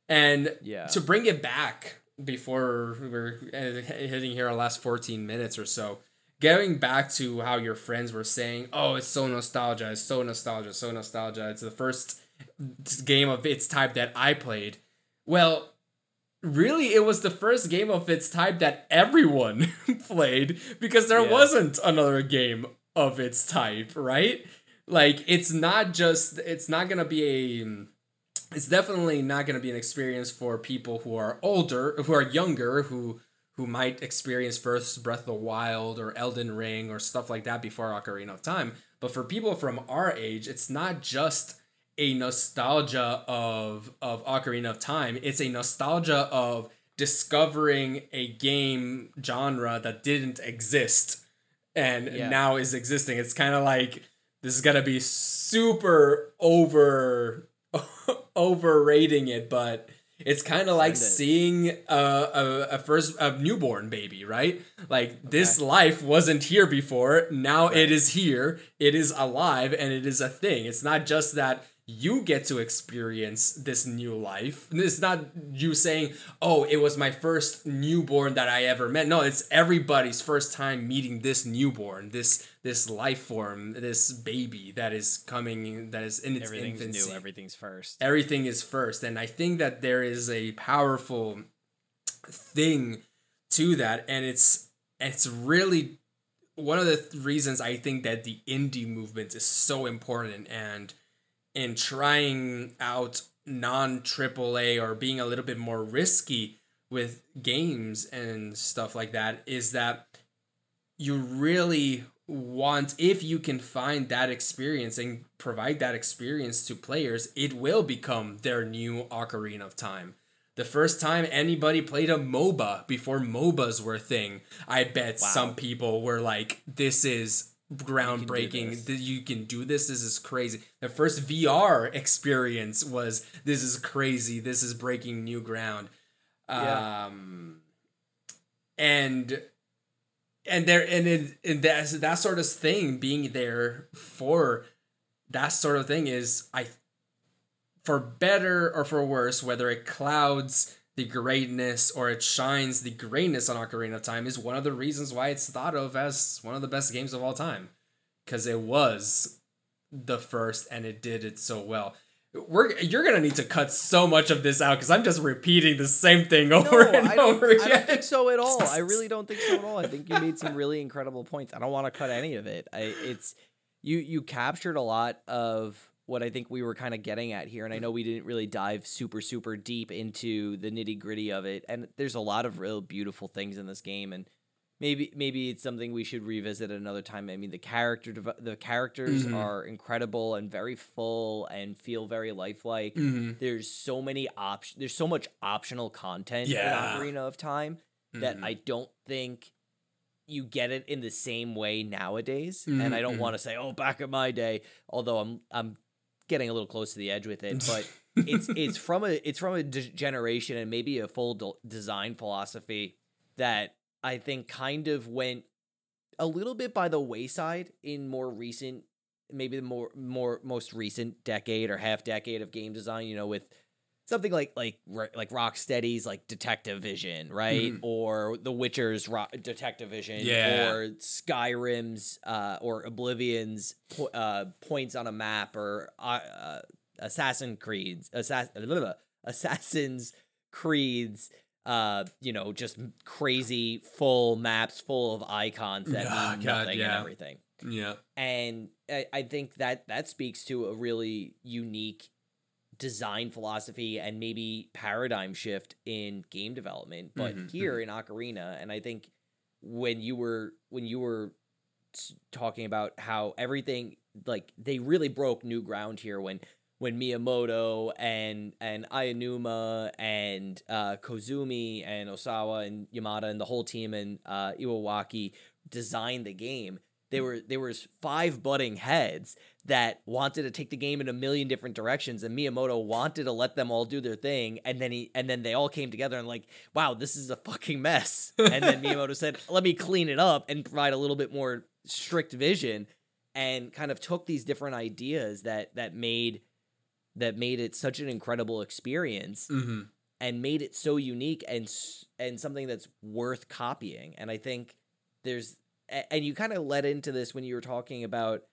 And 0.07 0.55
Yeah. 0.61 0.85
to 0.87 1.01
bring 1.01 1.25
it 1.25 1.41
back 1.41 1.95
before 2.23 2.95
we're 3.01 3.39
uh, 3.53 3.81
hitting 3.91 4.31
here 4.31 4.47
our 4.47 4.55
last 4.55 4.81
14 4.81 5.27
minutes 5.27 5.59
or 5.59 5.65
so 5.65 5.99
going 6.39 6.77
back 6.77 7.11
to 7.11 7.41
how 7.41 7.57
your 7.57 7.75
friends 7.75 8.13
were 8.13 8.23
saying 8.23 8.67
oh 8.73 8.95
it's 8.95 9.07
so 9.07 9.27
nostalgia 9.27 9.91
it's 9.91 10.01
so 10.01 10.21
nostalgia 10.23 10.73
so 10.73 10.91
nostalgia 10.91 11.49
it's 11.49 11.61
the 11.61 11.71
first 11.71 12.21
game 13.05 13.29
of 13.29 13.45
its 13.45 13.67
type 13.67 13.93
that 13.93 14.11
i 14.15 14.33
played 14.33 14.77
well 15.25 15.73
really 16.43 16.93
it 16.93 17.03
was 17.03 17.21
the 17.21 17.31
first 17.31 17.69
game 17.69 17.89
of 17.89 18.09
its 18.09 18.29
type 18.29 18.59
that 18.59 18.85
everyone 18.91 19.67
played 20.07 20.59
because 20.79 21.07
there 21.09 21.21
Yeah. 21.25 21.31
wasn't 21.31 21.79
another 21.83 22.21
game 22.21 22.65
of 22.95 23.19
its 23.19 23.45
type 23.45 23.91
right 23.95 24.45
like 24.87 25.23
it's 25.27 25.51
not 25.51 25.93
just 25.93 26.37
it's 26.39 26.69
not 26.69 26.89
gonna 26.89 27.05
be 27.05 27.23
a 27.63 27.67
it's 28.55 28.67
definitely 28.67 29.21
not 29.21 29.45
going 29.45 29.55
to 29.55 29.61
be 29.61 29.69
an 29.69 29.75
experience 29.75 30.31
for 30.31 30.57
people 30.57 30.99
who 30.99 31.17
are 31.17 31.37
older, 31.41 32.01
who 32.03 32.13
are 32.13 32.21
younger, 32.21 32.83
who 32.83 33.19
who 33.57 33.67
might 33.67 34.01
experience 34.03 34.57
first 34.57 35.03
Breath 35.03 35.21
of 35.21 35.25
the 35.25 35.33
Wild 35.33 35.99
or 35.99 36.15
Elden 36.17 36.55
Ring 36.55 36.89
or 36.89 36.99
stuff 36.99 37.29
like 37.29 37.43
that 37.43 37.61
before 37.61 37.87
Ocarina 37.99 38.33
of 38.35 38.41
Time. 38.41 38.73
But 38.99 39.11
for 39.11 39.23
people 39.23 39.55
from 39.55 39.81
our 39.89 40.11
age, 40.13 40.47
it's 40.47 40.69
not 40.69 41.01
just 41.01 41.59
a 41.97 42.13
nostalgia 42.13 43.23
of 43.27 43.91
of 44.01 44.23
Ocarina 44.25 44.69
of 44.69 44.79
Time. 44.79 45.17
It's 45.23 45.41
a 45.41 45.49
nostalgia 45.49 46.29
of 46.31 46.69
discovering 46.97 48.03
a 48.13 48.27
game 48.27 49.09
genre 49.23 49.79
that 49.83 50.03
didn't 50.03 50.39
exist 50.39 51.21
and 51.75 52.07
Yeah. 52.07 52.29
now 52.29 52.55
is 52.57 52.73
existing. 52.73 53.17
It's 53.17 53.33
kind 53.33 53.53
of 53.55 53.63
like 53.63 54.03
this 54.43 54.55
is 54.55 54.61
gonna 54.61 54.81
be 54.83 54.99
super 54.99 56.33
over 56.39 57.49
overrating 58.35 59.27
it, 59.27 59.49
but 59.49 59.89
it's 60.19 60.41
kind 60.41 60.69
of 60.69 60.77
like 60.77 60.93
it. 60.93 60.97
seeing 60.97 61.69
a, 61.87 61.95
a, 61.95 62.67
a 62.71 62.77
first 62.79 63.15
a 63.19 63.37
newborn 63.37 63.89
baby, 63.89 64.25
right? 64.25 64.61
Like 64.89 65.21
this 65.29 65.61
life 65.61 66.01
wasn't 66.01 66.45
here 66.45 66.65
before. 66.65 67.27
Now 67.31 67.67
it 67.67 67.91
is 67.91 68.09
here. 68.09 68.59
It 68.79 68.95
is 68.95 69.13
alive, 69.15 69.73
and 69.73 69.93
it 69.93 70.05
is 70.05 70.21
a 70.21 70.29
thing. 70.29 70.65
It's 70.65 70.83
not 70.83 71.05
just 71.05 71.35
that 71.35 71.65
you 71.89 72.21
get 72.21 72.43
to 72.45 72.57
experience 72.59 73.53
this 73.53 73.85
new 73.85 74.13
life. 74.13 74.67
It's 74.71 74.99
not 74.99 75.25
you 75.53 75.73
saying, 75.73 76.13
"Oh, 76.41 76.65
it 76.65 76.77
was 76.77 76.97
my 76.97 77.11
first 77.11 77.65
newborn 77.65 78.33
that 78.33 78.49
I 78.49 78.65
ever 78.65 78.89
met." 78.89 79.07
No, 79.07 79.21
it's 79.21 79.47
everybody's 79.51 80.21
first 80.21 80.51
time 80.53 80.87
meeting 80.87 81.21
this 81.21 81.45
newborn, 81.45 82.09
this 82.09 82.45
this 82.61 82.89
life 82.89 83.19
form, 83.21 83.73
this 83.73 84.11
baby 84.11 84.73
that 84.75 84.91
is 84.91 85.17
coming, 85.19 85.91
that 85.91 86.03
is 86.03 86.19
in 86.19 86.35
its 86.35 86.47
Everything's 86.47 86.81
infancy 86.81 87.09
new. 87.09 87.15
Everything's 87.15 87.55
first. 87.55 87.97
everything 88.01 88.45
is 88.45 88.61
first 88.61 89.03
and 89.03 89.17
i 89.17 89.25
think 89.25 89.57
that 89.59 89.81
there 89.81 90.03
is 90.03 90.29
a 90.29 90.51
powerful 90.53 91.39
thing 92.27 93.01
to 93.51 93.75
that 93.77 94.03
and 94.09 94.25
it's 94.25 94.69
it's 94.99 95.25
really 95.27 95.99
one 96.55 96.79
of 96.79 96.85
the 96.85 96.97
th- 96.97 97.23
reasons 97.23 97.61
i 97.61 97.77
think 97.77 98.03
that 98.03 98.23
the 98.25 98.41
indie 98.47 98.87
movement 98.87 99.33
is 99.33 99.45
so 99.45 99.85
important 99.85 100.47
and 100.49 100.93
in 101.57 101.73
trying 101.75 102.75
out 102.79 103.21
non 103.45 104.01
AAA 104.01 104.81
or 104.81 104.93
being 104.93 105.19
a 105.19 105.25
little 105.25 105.43
bit 105.43 105.57
more 105.57 105.83
risky 105.83 106.59
with 106.91 107.21
games 107.41 108.05
and 108.05 108.57
stuff 108.57 108.93
like 108.95 109.11
that 109.11 109.41
is 109.45 109.71
that 109.71 110.05
you 110.97 111.15
really 111.17 112.03
want 112.27 112.93
if 112.97 113.23
you 113.23 113.39
can 113.39 113.59
find 113.59 114.09
that 114.09 114.29
experience 114.29 114.97
and 114.97 115.23
provide 115.37 115.79
that 115.79 115.95
experience 115.95 116.65
to 116.67 116.75
players 116.75 117.29
it 117.35 117.53
will 117.53 117.83
become 117.83 118.37
their 118.41 118.65
new 118.65 119.03
ocarina 119.05 119.61
of 119.61 119.75
time 119.75 120.15
the 120.55 120.65
first 120.65 120.99
time 120.99 121.25
anybody 121.31 121.81
played 121.81 122.09
a 122.09 122.17
moba 122.17 122.85
before 122.87 123.19
mobas 123.19 123.81
were 123.81 123.95
a 123.95 123.99
thing 123.99 124.41
i 124.67 124.83
bet 124.83 125.19
Wow. 125.21 125.27
some 125.27 125.55
people 125.55 126.01
were 126.01 126.19
like 126.19 126.61
this 126.67 127.05
is 127.05 127.51
groundbreaking. 127.73 128.85
that 128.85 128.97
you 128.97 129.21
can 129.21 129.43
do 129.45 129.65
this. 129.65 129.87
This 129.87 130.01
is 130.01 130.19
crazy. 130.19 130.61
The 130.79 130.89
first 130.89 131.27
vr 131.27 131.93
experience 131.93 132.83
was 132.83 133.25
this 133.43 133.63
is 133.63 133.77
crazy. 133.77 134.39
This 134.39 134.63
is 134.63 134.73
breaking 134.73 135.23
new 135.23 135.41
ground. 135.41 135.89
Yeah. 136.49 137.05
um 137.07 137.61
and 138.77 139.41
and 140.45 140.65
there 140.65 140.87
and 140.89 141.07
it 141.07 141.37
and 141.43 141.61
that 141.63 141.89
that 142.01 142.15
sort 142.15 142.39
of 142.39 142.47
thing 142.47 142.97
being 142.99 143.33
there 143.33 143.87
for 143.93 144.65
that 145.29 145.49
sort 145.49 145.77
of 145.77 145.87
thing 145.87 146.07
is 146.07 146.47
i 146.53 146.67
for 147.83 147.99
better 147.99 148.73
or 148.73 148.85
for 148.85 149.03
worse 149.05 149.43
whether 149.43 149.69
it 149.69 149.85
clouds 149.85 150.76
the 150.97 151.05
greatness 151.05 151.91
or 151.91 152.09
it 152.09 152.21
shines 152.21 152.81
the 152.81 152.91
greatness 152.91 153.47
on 153.49 153.55
ocarina 153.55 153.95
of 153.95 154.01
time 154.01 154.27
is 154.27 154.37
one 154.37 154.55
of 154.55 154.63
the 154.63 154.73
reasons 154.73 155.13
why 155.13 155.29
it's 155.29 155.49
thought 155.49 155.75
of 155.75 155.95
as 155.95 156.39
one 156.41 156.55
of 156.55 156.61
the 156.61 156.67
best 156.67 156.91
games 156.91 157.13
of 157.13 157.23
all 157.23 157.33
time 157.33 157.69
because 158.25 158.45
it 158.45 158.59
was 158.59 159.39
the 159.91 160.17
first 160.17 160.67
and 160.69 160.83
it 160.85 161.01
did 161.01 161.23
it 161.23 161.39
so 161.39 161.61
well 161.61 161.93
we're 162.47 162.77
you're 162.79 163.03
gonna 163.05 163.21
need 163.21 163.35
to 163.35 163.43
cut 163.43 163.71
so 163.71 164.05
much 164.05 164.29
of 164.29 164.43
this 164.43 164.61
out 164.61 164.75
because 164.75 164.91
i'm 164.91 165.03
just 165.03 165.21
repeating 165.21 165.77
the 165.77 165.87
same 165.87 166.27
thing 166.27 166.51
over 166.51 166.83
No, 166.91 166.99
and 166.99 167.07
I 167.07 167.15
don't, 167.15 167.35
over 167.35 167.49
I 167.49 167.67
don't 167.67 167.87
think 167.87 168.03
so 168.03 168.29
at 168.29 168.39
all. 168.39 168.61
I 168.61 168.79
really 168.79 169.07
don't 169.13 169.27
think 169.27 169.39
so 169.39 169.55
at 169.55 169.63
all. 169.63 169.77
I 169.77 169.87
think 169.87 170.09
you 170.09 170.19
made 170.19 170.37
some 170.37 170.53
really 170.53 170.81
incredible 170.81 171.23
points. 171.23 171.53
I 171.53 171.59
don't 171.59 171.71
want 171.71 171.85
to 171.85 171.91
cut 171.91 172.09
any 172.09 172.35
of 172.35 172.45
it. 172.45 172.67
I, 172.73 172.93
it's 173.03 173.33
you 173.81 173.97
you 173.97 174.21
captured 174.21 174.75
a 174.75 174.81
lot 174.81 175.19
of 175.27 175.89
what 176.07 176.23
I 176.23 176.29
think 176.31 176.49
we 176.49 176.63
were 176.63 176.73
kind 176.73 176.93
of 176.95 177.03
getting 177.03 177.31
at 177.33 177.47
here, 177.47 177.63
and 177.65 177.73
I 177.73 177.79
know 177.79 177.91
we 177.91 178.03
didn't 178.03 178.25
really 178.25 178.47
dive 178.47 178.87
super 178.87 179.21
super 179.21 179.55
deep 179.55 179.91
into 179.91 180.57
the 180.57 180.71
nitty 180.71 180.97
gritty 180.97 181.31
of 181.31 181.45
it. 181.45 181.63
And 181.69 181.87
there's 181.97 182.15
a 182.15 182.19
lot 182.19 182.45
of 182.45 182.59
real 182.59 182.81
beautiful 182.81 183.27
things 183.27 183.57
in 183.57 183.65
this 183.67 183.81
game, 183.81 184.11
and 184.13 184.27
maybe 184.79 185.11
maybe 185.15 185.49
it's 185.49 185.61
something 185.63 185.91
we 185.91 186.03
should 186.03 186.23
revisit 186.23 186.71
at 186.71 186.77
another 186.77 187.01
time. 187.01 187.29
I 187.29 187.35
mean, 187.37 187.51
the 187.51 187.57
character 187.57 188.13
the 188.39 188.55
characters 188.55 189.25
Mhm. 189.25 189.35
are 189.35 189.63
incredible 189.63 190.35
and 190.35 190.49
very 190.49 190.75
full 190.75 191.45
and 191.47 191.77
feel 191.77 192.07
very 192.07 192.31
lifelike 192.31 192.95
Mhm. 192.95 193.39
there's 193.39 193.69
so 193.69 194.01
many 194.01 194.27
options 194.37 194.79
there's 194.79 194.95
so 194.95 195.07
much 195.07 195.27
optional 195.41 195.89
content 195.89 196.49
Yeah. 196.49 196.95
in 196.95 197.01
Ocarina 197.01 197.27
of 197.27 197.37
Time 197.37 197.79
that 198.13 198.37
Mhm. 198.37 198.43
I 198.45 198.53
don't 198.53 198.89
think 199.05 199.51
you 200.29 200.43
get 200.43 200.71
it 200.71 200.83
in 200.87 200.99
the 201.01 201.09
same 201.09 201.55
way 201.55 201.83
nowadays. 201.83 202.65
And 202.67 202.93
I 202.93 202.99
don't 203.01 203.15
Mhm, 203.15 203.19
want 203.19 203.33
to 203.35 203.39
say, 203.39 203.55
oh, 203.55 203.71
back 203.71 204.01
in 204.01 204.09
my 204.09 204.31
day, 204.31 204.61
although 204.89 205.19
I'm 205.19 205.41
I'm 205.51 205.77
getting 206.27 206.49
a 206.49 206.53
little 206.53 206.67
close 206.67 206.93
to 206.93 206.99
the 206.99 207.11
edge 207.11 207.27
with 207.27 207.43
it, 207.43 207.63
but 207.67 207.89
it's 208.27 208.49
it's 208.49 208.77
from 208.77 209.03
a 209.03 209.27
it's 209.27 209.39
from 209.39 209.55
a 209.55 209.63
d- 209.63 209.91
generation 209.93 210.57
and 210.57 210.69
maybe 210.69 210.99
a 210.99 211.07
full 211.07 211.33
d- 211.33 211.53
design 211.67 212.15
philosophy 212.15 212.97
that 213.37 213.75
I 214.03 214.17
think 214.17 214.47
kind 214.47 214.87
of 214.87 215.07
went 215.07 215.43
a 216.19 216.25
little 216.25 216.55
bit 216.55 216.73
by 216.73 216.87
the 216.87 216.99
wayside 216.99 217.71
in 217.83 218.07
more 218.07 218.29
recent 218.29 218.83
maybe 219.31 219.57
the 219.57 219.63
more 219.63 219.89
more 219.95 220.39
most 220.43 220.73
recent 220.73 221.23
decade 221.23 221.69
or 221.69 221.77
half 221.77 222.03
decade 222.03 222.41
of 222.41 222.51
game 222.51 222.73
design 222.73 223.07
you 223.07 223.15
know 223.15 223.27
with 223.27 223.43
something 224.07 224.31
like 224.31 224.53
like 224.55 224.79
like 224.87 225.29
Rocksteady's 225.29 226.05
like 226.05 226.27
Detective 226.27 226.81
Vision 226.81 227.31
right 227.31 227.73
Mhm. 227.73 227.79
or 227.83 228.37
The 228.41 228.51
Witcher's 228.51 229.07
Ro- 229.07 229.27
Detective 229.41 229.89
Vision 229.89 230.21
Yeah. 230.23 230.69
or 230.71 230.89
Skyrim's 230.91 232.19
uh 232.25 232.57
or 232.61 232.83
Oblivion's 232.83 233.75
po- 233.95 234.07
uh 234.13 234.45
points 234.67 234.95
on 234.95 235.07
a 235.07 235.11
map 235.11 235.55
or 235.55 235.89
uh, 235.99 236.19
uh 236.41 236.59
Assassin 236.99 237.57
Creed's 237.57 238.09
Assass- 238.09 238.49
Assassin's 239.23 240.13
Creed's 240.51 241.29
uh 241.65 242.05
you 242.21 242.31
know 242.33 242.53
just 242.53 242.77
crazy 243.03 243.79
full 243.97 244.35
maps 244.37 244.79
full 244.79 245.15
of 245.15 245.23
icons 245.23 245.91
that 245.91 246.07
Ah, 246.09 246.31
mean 246.37 246.45
God, 246.45 246.65
nothing 246.65 246.81
and 246.81 246.91
everything 246.91 247.37
yeah 247.67 247.93
and 248.15 248.69
I, 248.89 249.05
I 249.11 249.21
think 249.23 249.55
that 249.55 249.87
that 249.87 250.07
speaks 250.07 250.45
to 250.45 250.67
a 250.67 250.73
really 250.73 251.33
unique 251.43 252.07
design 252.77 253.29
philosophy 253.31 253.99
and 253.99 254.19
maybe 254.19 254.69
paradigm 254.73 255.33
shift 255.33 255.75
in 255.85 256.23
game 256.29 256.53
development 256.53 257.11
but 257.15 257.35
Mhm, 257.35 257.51
here 257.51 257.79
in 257.79 257.89
ocarina 257.89 258.61
and 258.61 258.71
i 258.71 258.79
think 258.79 259.09
when 259.61 260.01
you 260.01 260.15
were 260.15 260.53
when 260.69 260.85
you 260.85 260.99
were 260.99 261.31
talking 262.31 262.65
about 262.65 262.93
how 262.99 263.33
everything 263.37 263.95
like 264.25 264.51
they 264.57 264.79
really 264.79 265.07
broke 265.07 265.43
new 265.43 265.61
ground 265.61 265.99
here 265.99 266.19
when 266.21 266.39
when 266.79 266.99
Miyamoto 266.99 267.91
and 267.97 268.53
and 268.61 268.87
Aonuma 268.89 269.89
and 269.97 270.61
uh, 270.69 270.97
Koizumi 270.97 271.83
and 271.85 272.07
Osawa 272.09 272.67
and 272.67 272.87
Yamada 272.91 273.23
and 273.23 273.41
the 273.41 273.45
whole 273.45 273.63
team 273.63 273.93
and 273.95 274.19
uh, 274.25 274.51
Iwawaki 274.59 275.31
designed 275.67 276.25
the 276.27 276.33
game, 276.33 276.79
there 277.09 277.23
were 277.23 277.39
there 277.39 277.59
was 277.59 277.87
five 278.01 278.43
butting 278.43 278.75
heads 278.75 279.35
that 279.67 280.01
wanted 280.05 280.43
to 280.43 280.51
take 280.51 280.69
the 280.69 280.77
game 280.77 281.01
in 281.01 281.07
a 281.07 281.13
million 281.13 281.47
different 281.47 281.75
directions, 281.75 282.23
and 282.23 282.37
Miyamoto 282.37 282.83
wanted 282.83 283.25
to 283.25 283.31
let 283.31 283.55
them 283.55 283.69
all 283.69 283.85
do 283.85 284.01
their 284.01 284.15
thing, 284.15 284.59
and 284.65 284.81
then 284.81 284.91
he 284.91 285.11
and 285.13 285.29
then 285.29 285.43
they 285.43 285.53
all 285.53 285.69
came 285.69 285.91
together 285.91 286.17
and 286.17 286.27
like, 286.27 286.43
wow, 286.73 286.93
this 286.93 287.15
is 287.15 287.29
a 287.29 287.35
fucking 287.35 287.81
mess, 287.81 288.33
and 288.37 288.63
then 288.63 288.81
Miyamoto 288.81 289.15
said, 289.15 289.37
let 289.49 289.63
me 289.63 289.73
clean 289.73 290.09
it 290.09 290.19
up 290.19 290.49
and 290.49 290.65
provide 290.65 290.93
a 290.93 290.97
little 290.97 291.15
bit 291.15 291.33
more 291.33 291.65
strict 291.85 292.33
vision, 292.33 292.87
and 293.35 293.71
kind 293.71 293.91
of 293.91 293.99
took 293.99 294.25
these 294.25 294.43
different 294.43 294.75
ideas 294.75 295.43
that 295.43 295.75
that 295.75 295.93
made 295.93 296.41
that 297.15 297.37
made 297.37 297.59
it 297.59 297.75
such 297.75 297.99
an 297.99 298.07
incredible 298.07 298.61
experience 298.61 299.47
mm-hmm. 299.51 299.81
and 300.21 300.41
made 300.41 300.61
it 300.61 300.75
so 300.75 300.97
unique 300.97 301.43
and 301.47 301.69
and 302.19 302.39
something 302.39 302.67
that's 302.67 302.87
worth 303.01 303.47
copying 303.49 304.15
and 304.17 304.31
i 304.31 304.37
think 304.37 304.75
there's 305.23 305.57
and 305.89 306.23
you 306.23 306.33
kind 306.33 306.53
of 306.53 306.63
led 306.63 306.85
into 306.85 307.11
this 307.11 307.33
when 307.33 307.43
you 307.43 307.55
were 307.55 307.61
talking 307.61 308.03
about 308.03 308.43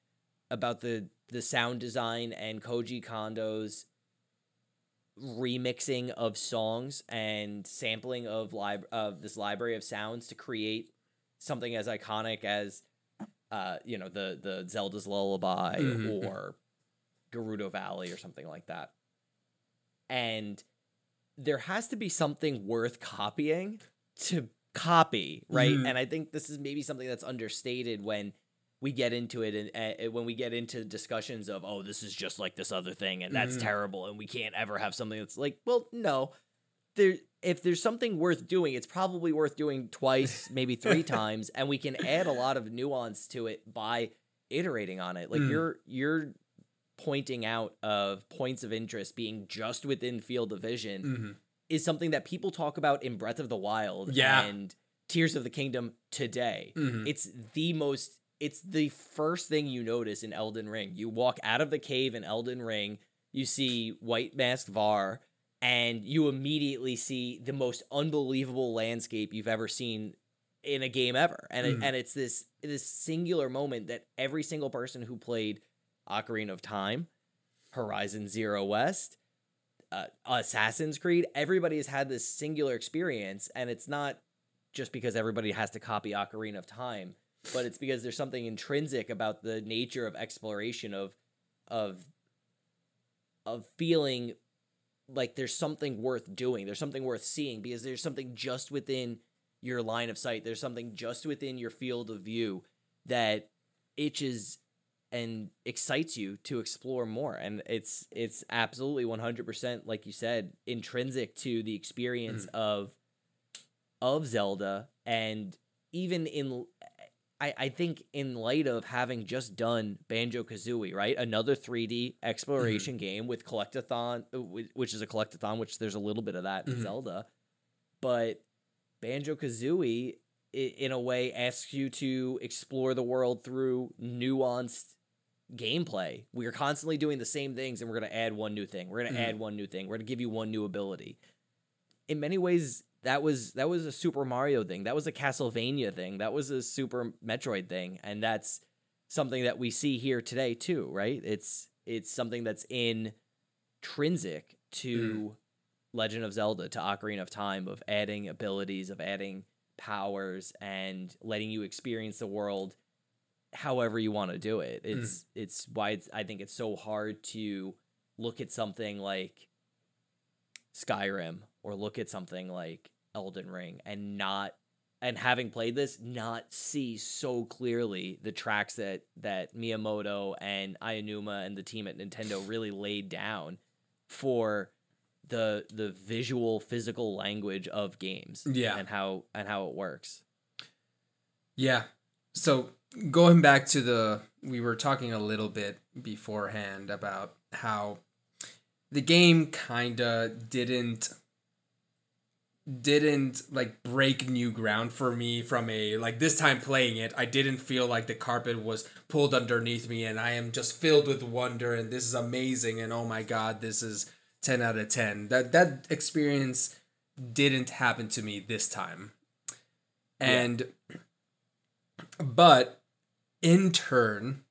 about 0.50 0.80
the 0.80 1.08
the 1.30 1.42
sound 1.42 1.80
design 1.80 2.32
and 2.32 2.62
koji 2.62 3.02
kondo's 3.04 3.86
remixing 5.18 6.10
of 6.10 6.36
songs 6.36 7.02
and 7.08 7.66
sampling 7.66 8.26
of 8.26 8.52
lib- 8.52 8.86
of 8.90 9.22
this 9.22 9.36
library 9.36 9.76
of 9.76 9.84
sounds 9.84 10.26
to 10.26 10.34
create 10.34 10.90
something 11.38 11.76
as 11.76 11.86
iconic 11.86 12.42
as 12.44 12.82
uh 13.52 13.76
you 13.84 13.96
know 13.96 14.08
the 14.08 14.38
the 14.42 14.64
zelda's 14.68 15.06
lullaby 15.06 15.76
Mhm. 15.78 16.24
or 16.24 16.56
gerudo 17.32 17.70
valley 17.70 18.10
or 18.10 18.16
something 18.16 18.46
like 18.48 18.66
that 18.66 18.92
and 20.08 20.62
there 21.38 21.58
has 21.58 21.88
to 21.88 21.96
be 21.96 22.08
something 22.08 22.66
worth 22.66 23.00
copying 23.00 23.80
to 24.16 24.48
copy, 24.72 25.42
right? 25.48 25.72
Mhm. 25.76 25.88
And 25.88 25.98
I 25.98 26.04
think 26.04 26.30
this 26.30 26.48
is 26.50 26.58
maybe 26.58 26.82
something 26.82 27.08
that's 27.08 27.24
understated 27.24 28.04
when 28.04 28.32
we 28.84 28.92
get 28.92 29.12
into 29.12 29.42
it 29.42 29.54
and 29.74 29.94
uh, 30.06 30.10
when 30.10 30.24
we 30.26 30.34
get 30.34 30.52
into 30.52 30.84
discussions 30.84 31.48
of 31.48 31.64
oh 31.64 31.82
this 31.82 32.02
is 32.02 32.14
just 32.14 32.38
like 32.38 32.54
this 32.54 32.70
other 32.70 32.94
thing 32.94 33.22
and 33.24 33.34
that's 33.34 33.56
Mhm. 33.56 33.60
terrible 33.62 34.06
and 34.06 34.18
we 34.18 34.26
can't 34.26 34.54
ever 34.54 34.76
have 34.78 34.94
something 34.94 35.18
that's 35.18 35.38
like 35.38 35.58
well 35.64 35.88
no 35.92 36.32
there 36.96 37.14
if 37.42 37.62
there's 37.62 37.82
something 37.82 38.18
worth 38.18 38.46
doing 38.46 38.74
it's 38.74 38.86
probably 38.86 39.32
worth 39.32 39.56
doing 39.56 39.88
twice 39.88 40.48
maybe 40.58 40.76
three 40.76 41.02
times 41.02 41.48
and 41.56 41.68
we 41.68 41.78
can 41.78 41.96
add 42.06 42.26
a 42.26 42.32
lot 42.32 42.56
of 42.56 42.70
nuance 42.70 43.26
to 43.28 43.46
it 43.46 43.60
by 43.72 44.10
iterating 44.50 45.00
on 45.00 45.16
it 45.16 45.30
like 45.30 45.40
Mm. 45.42 45.48
you're 45.50 45.76
you're 45.86 46.34
pointing 46.96 47.44
out 47.44 47.74
of 47.82 48.28
points 48.28 48.62
of 48.62 48.72
interest 48.72 49.16
being 49.16 49.46
just 49.48 49.84
within 49.84 50.20
field 50.20 50.52
of 50.52 50.60
vision 50.60 51.02
hmm 51.02 51.30
is 51.70 51.82
something 51.82 52.10
that 52.10 52.26
people 52.26 52.50
talk 52.50 52.76
about 52.76 53.02
in 53.02 53.16
Breath 53.16 53.40
of 53.40 53.48
the 53.48 53.56
Wild 53.56 54.14
Yeah. 54.14 54.42
and 54.44 54.74
Tears 55.08 55.34
of 55.34 55.44
the 55.44 55.50
Kingdom 55.50 55.94
today. 56.12 56.72
hmm 56.76 57.06
It's 57.06 57.26
the 57.54 57.72
most 57.72 58.18
it's 58.40 58.60
the 58.60 58.88
first 58.88 59.48
thing 59.48 59.66
you 59.66 59.82
notice 59.82 60.22
in 60.22 60.32
Elden 60.32 60.68
Ring. 60.68 60.92
You 60.94 61.08
walk 61.08 61.38
out 61.42 61.60
of 61.60 61.70
the 61.70 61.78
cave 61.78 62.14
in 62.14 62.24
Elden 62.24 62.60
Ring, 62.62 62.98
you 63.32 63.46
see 63.46 63.90
white 64.00 64.36
masked 64.36 64.72
Varré, 64.72 65.18
and 65.62 66.04
you 66.04 66.28
immediately 66.28 66.96
see 66.96 67.38
the 67.38 67.52
most 67.52 67.82
unbelievable 67.90 68.74
landscape 68.74 69.32
you've 69.32 69.48
ever 69.48 69.68
seen 69.68 70.14
in 70.62 70.82
a 70.82 70.88
game 70.88 71.16
ever. 71.16 71.46
And 71.50 71.66
it, 71.66 71.78
Mhm. 71.78 71.82
and 71.82 71.96
it's 71.96 72.14
this 72.14 72.44
this 72.62 72.86
singular 72.86 73.48
moment 73.50 73.88
that 73.88 74.06
every 74.16 74.42
single 74.42 74.70
person 74.70 75.02
who 75.02 75.16
played 75.18 75.60
Ocarina 76.08 76.52
of 76.52 76.62
Time, 76.62 77.08
Horizon 77.72 78.28
Zero 78.28 78.64
West, 78.64 79.18
uh, 79.92 80.06
Assassin's 80.24 80.98
Creed, 80.98 81.26
everybody 81.34 81.76
has 81.76 81.86
had 81.88 82.08
this 82.08 82.26
singular 82.26 82.74
experience, 82.74 83.48
and 83.54 83.68
it's 83.68 83.86
not 83.88 84.18
just 84.72 84.92
because 84.92 85.14
everybody 85.14 85.52
has 85.52 85.70
to 85.70 85.80
copy 85.80 86.12
Ocarina 86.12 86.58
of 86.58 86.66
Time, 86.66 87.16
but 87.52 87.64
it's 87.64 87.78
because 87.78 88.02
there's 88.02 88.16
something 88.16 88.46
intrinsic 88.46 89.10
about 89.10 89.42
the 89.42 89.60
nature 89.60 90.06
of 90.06 90.14
exploration 90.14 90.94
of 90.94 91.14
of 91.68 92.00
of 93.46 93.66
feeling 93.78 94.34
like 95.08 95.36
there's 95.36 95.56
something 95.56 96.00
worth 96.02 96.34
doing, 96.34 96.66
there's 96.66 96.78
something 96.78 97.04
worth 97.04 97.24
seeing 97.24 97.60
because 97.60 97.82
there's 97.82 98.02
something 98.02 98.34
just 98.34 98.70
within 98.70 99.18
your 99.62 99.82
line 99.82 100.10
of 100.10 100.18
sight, 100.18 100.44
there's 100.44 100.60
something 100.60 100.94
just 100.94 101.26
within 101.26 101.58
your 101.58 101.70
field 101.70 102.10
of 102.10 102.20
view 102.20 102.62
that 103.06 103.48
itches 103.96 104.58
and 105.12 105.50
excites 105.64 106.16
you 106.16 106.36
to 106.44 106.58
explore 106.58 107.06
more. 107.06 107.34
And 107.34 107.62
it's 107.66 108.06
it's 108.10 108.44
absolutely 108.50 109.04
100% 109.04 109.82
like 109.84 110.06
you 110.06 110.12
said 110.12 110.52
intrinsic 110.66 111.36
to 111.36 111.62
the 111.62 111.74
experience 111.74 112.46
mm-hmm. 112.46 112.56
of 112.56 112.92
of 114.02 114.26
Zelda. 114.26 114.88
And 115.06 115.56
even 115.92 116.26
in 116.26 116.66
I, 117.40 117.54
I 117.58 117.68
think 117.68 118.02
in 118.12 118.34
light 118.36 118.66
of 118.66 118.84
having 118.84 119.26
just 119.26 119.56
done 119.56 119.98
Banjo 120.08 120.44
Kazooie, 120.44 120.94
right? 120.94 121.16
Another 121.16 121.54
3D 121.56 122.14
exploration 122.22 122.96
game 122.96 123.26
with 123.26 123.44
collectathon, 123.44 124.24
uh, 124.32 124.38
which 124.74 124.94
is 124.94 125.02
a 125.02 125.06
collectathon, 125.06 125.58
which 125.58 125.78
there's 125.78 125.96
a 125.96 125.98
little 126.00 126.22
bit 126.22 126.36
of 126.36 126.44
that 126.44 126.68
in 126.68 126.74
Mhm. 126.76 126.82
Zelda. 126.82 127.26
But 128.00 128.40
Banjo 129.02 129.34
Kazooie, 129.34 130.18
in 130.52 130.92
a 130.92 131.00
way, 131.00 131.32
asks 131.32 131.72
you 131.72 131.90
to 131.90 132.38
explore 132.40 132.94
the 132.94 133.02
world 133.02 133.42
through 133.42 133.92
nuanced 134.00 134.94
gameplay. 135.54 136.24
We 136.32 136.46
are 136.46 136.52
constantly 136.52 136.96
doing 136.96 137.18
the 137.18 137.24
same 137.24 137.54
things, 137.54 137.80
and 137.82 137.90
we're 137.90 137.98
going 137.98 138.10
to 138.10 138.16
add 138.16 138.32
one 138.32 138.54
new 138.54 138.66
thing. 138.66 138.88
We're 138.88 139.02
going 139.02 139.12
to 139.14 139.18
Mhm. 139.18 139.22
add 139.28 139.38
one 139.38 139.56
new 139.56 139.66
thing. 139.66 139.86
We're 139.88 139.96
going 139.96 140.06
to 140.06 140.10
give 140.10 140.20
you 140.20 140.30
one 140.30 140.50
new 140.50 140.64
ability. 140.64 141.18
In 142.08 142.20
many 142.20 142.38
ways, 142.38 142.84
that 143.04 143.22
was 143.22 143.52
that 143.52 143.68
was 143.68 143.86
a 143.86 143.92
Super 143.92 144.24
Mario 144.24 144.64
thing. 144.64 144.84
That 144.84 144.94
was 144.94 145.06
a 145.06 145.12
Castlevania 145.12 145.94
thing. 145.94 146.18
That 146.18 146.32
was 146.32 146.50
a 146.50 146.62
Super 146.62 147.12
Metroid 147.24 147.68
thing, 147.68 148.00
and 148.02 148.22
that's 148.22 148.60
something 149.08 149.44
that 149.44 149.58
we 149.58 149.70
see 149.70 149.98
here 149.98 150.20
today 150.20 150.54
too, 150.54 150.88
right? 150.90 151.20
It's 151.24 151.68
it's 151.86 152.10
something 152.10 152.44
that's 152.44 152.66
intrinsic 152.70 154.56
to 154.72 154.98
mm-hmm. 154.98 155.28
Legend 155.92 156.24
of 156.24 156.32
Zelda, 156.32 156.68
to 156.70 156.78
Ocarina 156.78 157.22
of 157.22 157.30
Time, 157.30 157.68
of 157.68 157.82
adding 157.86 158.28
abilities, 158.28 158.90
of 158.90 159.00
adding 159.00 159.44
powers, 159.78 160.52
and 160.60 161.14
letting 161.22 161.50
you 161.50 161.62
experience 161.62 162.18
the 162.18 162.26
world 162.26 162.74
however 163.52 163.98
you 163.98 164.10
want 164.10 164.32
to 164.32 164.38
do 164.38 164.60
it. 164.60 164.82
Mm-hmm. 164.84 165.00
It's 165.00 165.24
it's 165.34 165.68
why 165.72 165.90
it's, 165.90 166.08
I 166.12 166.24
think 166.24 166.40
it's 166.40 166.54
so 166.54 166.74
hard 166.76 167.22
to 167.24 167.74
look 168.18 168.40
at 168.40 168.50
something 168.50 168.98
like 168.98 169.48
Skyrim 170.74 171.38
or 171.62 171.74
look 171.74 171.98
at 171.98 172.10
something 172.10 172.48
like 172.48 172.90
Elden 173.14 173.50
Ring 173.50 173.80
and 173.84 174.16
not 174.16 174.54
and 175.02 175.18
having 175.18 175.50
played 175.50 175.74
this 175.74 175.98
not 176.00 176.44
see 176.50 176.96
so 176.96 177.44
clearly 177.44 178.18
the 178.22 178.32
tracks 178.32 178.74
that 178.76 179.02
that 179.18 179.54
Miyamoto 179.56 180.34
and 180.40 180.76
Aonuma 180.80 181.44
and 181.46 181.56
the 181.56 181.62
team 181.62 181.86
at 181.86 181.98
Nintendo 181.98 182.46
really 182.48 182.70
laid 182.70 183.08
down 183.08 183.58
for 184.08 184.70
the 185.28 185.64
the 185.72 185.90
visual 185.90 186.60
physical 186.60 187.16
language 187.16 187.68
of 187.68 187.98
games 187.98 188.46
Yeah. 188.50 188.76
and 188.76 188.88
how 188.88 189.24
and 189.34 189.48
how 189.48 189.68
it 189.68 189.74
works 189.74 190.22
Yeah. 191.56 191.84
So 192.34 192.70
going 193.10 193.40
back 193.40 193.66
to 193.66 193.80
the, 193.80 194.20
we 194.42 194.60
were 194.60 194.74
talking 194.76 195.12
a 195.12 195.18
little 195.20 195.48
bit 195.48 195.78
beforehand 196.00 196.90
about 196.90 197.34
how 197.52 197.98
the 198.90 199.00
game 199.00 199.46
kind 199.46 200.00
of 200.00 200.50
didn't 200.50 201.10
didn't 202.80 203.42
like 203.52 203.82
break 203.82 204.28
new 204.28 204.50
ground 204.50 204.90
for 204.90 205.14
me 205.14 205.42
from 205.42 205.68
a 205.68 205.98
like 205.98 206.18
this 206.18 206.38
time 206.38 206.58
playing 206.58 206.96
it 206.96 207.12
i 207.14 207.26
didn't 207.26 207.58
feel 207.58 207.86
like 207.86 208.06
the 208.06 208.14
carpet 208.14 208.62
was 208.62 208.88
pulled 209.06 209.34
underneath 209.34 209.86
me 209.86 210.02
and 210.02 210.18
i 210.18 210.30
am 210.30 210.50
just 210.50 210.80
filled 210.80 211.06
with 211.06 211.22
wonder 211.22 211.74
and 211.74 211.90
this 211.90 212.04
is 212.04 212.14
amazing 212.14 212.80
and 212.80 212.90
oh 212.90 213.04
my 213.04 213.22
god 213.22 213.60
this 213.60 213.82
is 213.82 214.10
10 214.40 214.62
out 214.62 214.78
of 214.78 214.88
10 214.88 215.28
that 215.28 215.52
that 215.52 215.86
experience 215.90 216.80
didn't 217.32 217.70
happen 217.70 218.08
to 218.08 218.22
me 218.22 218.40
this 218.40 218.68
time. 218.68 219.12
And 220.20 220.66
but 222.18 222.80
in 223.42 223.72
turn, 223.72 224.42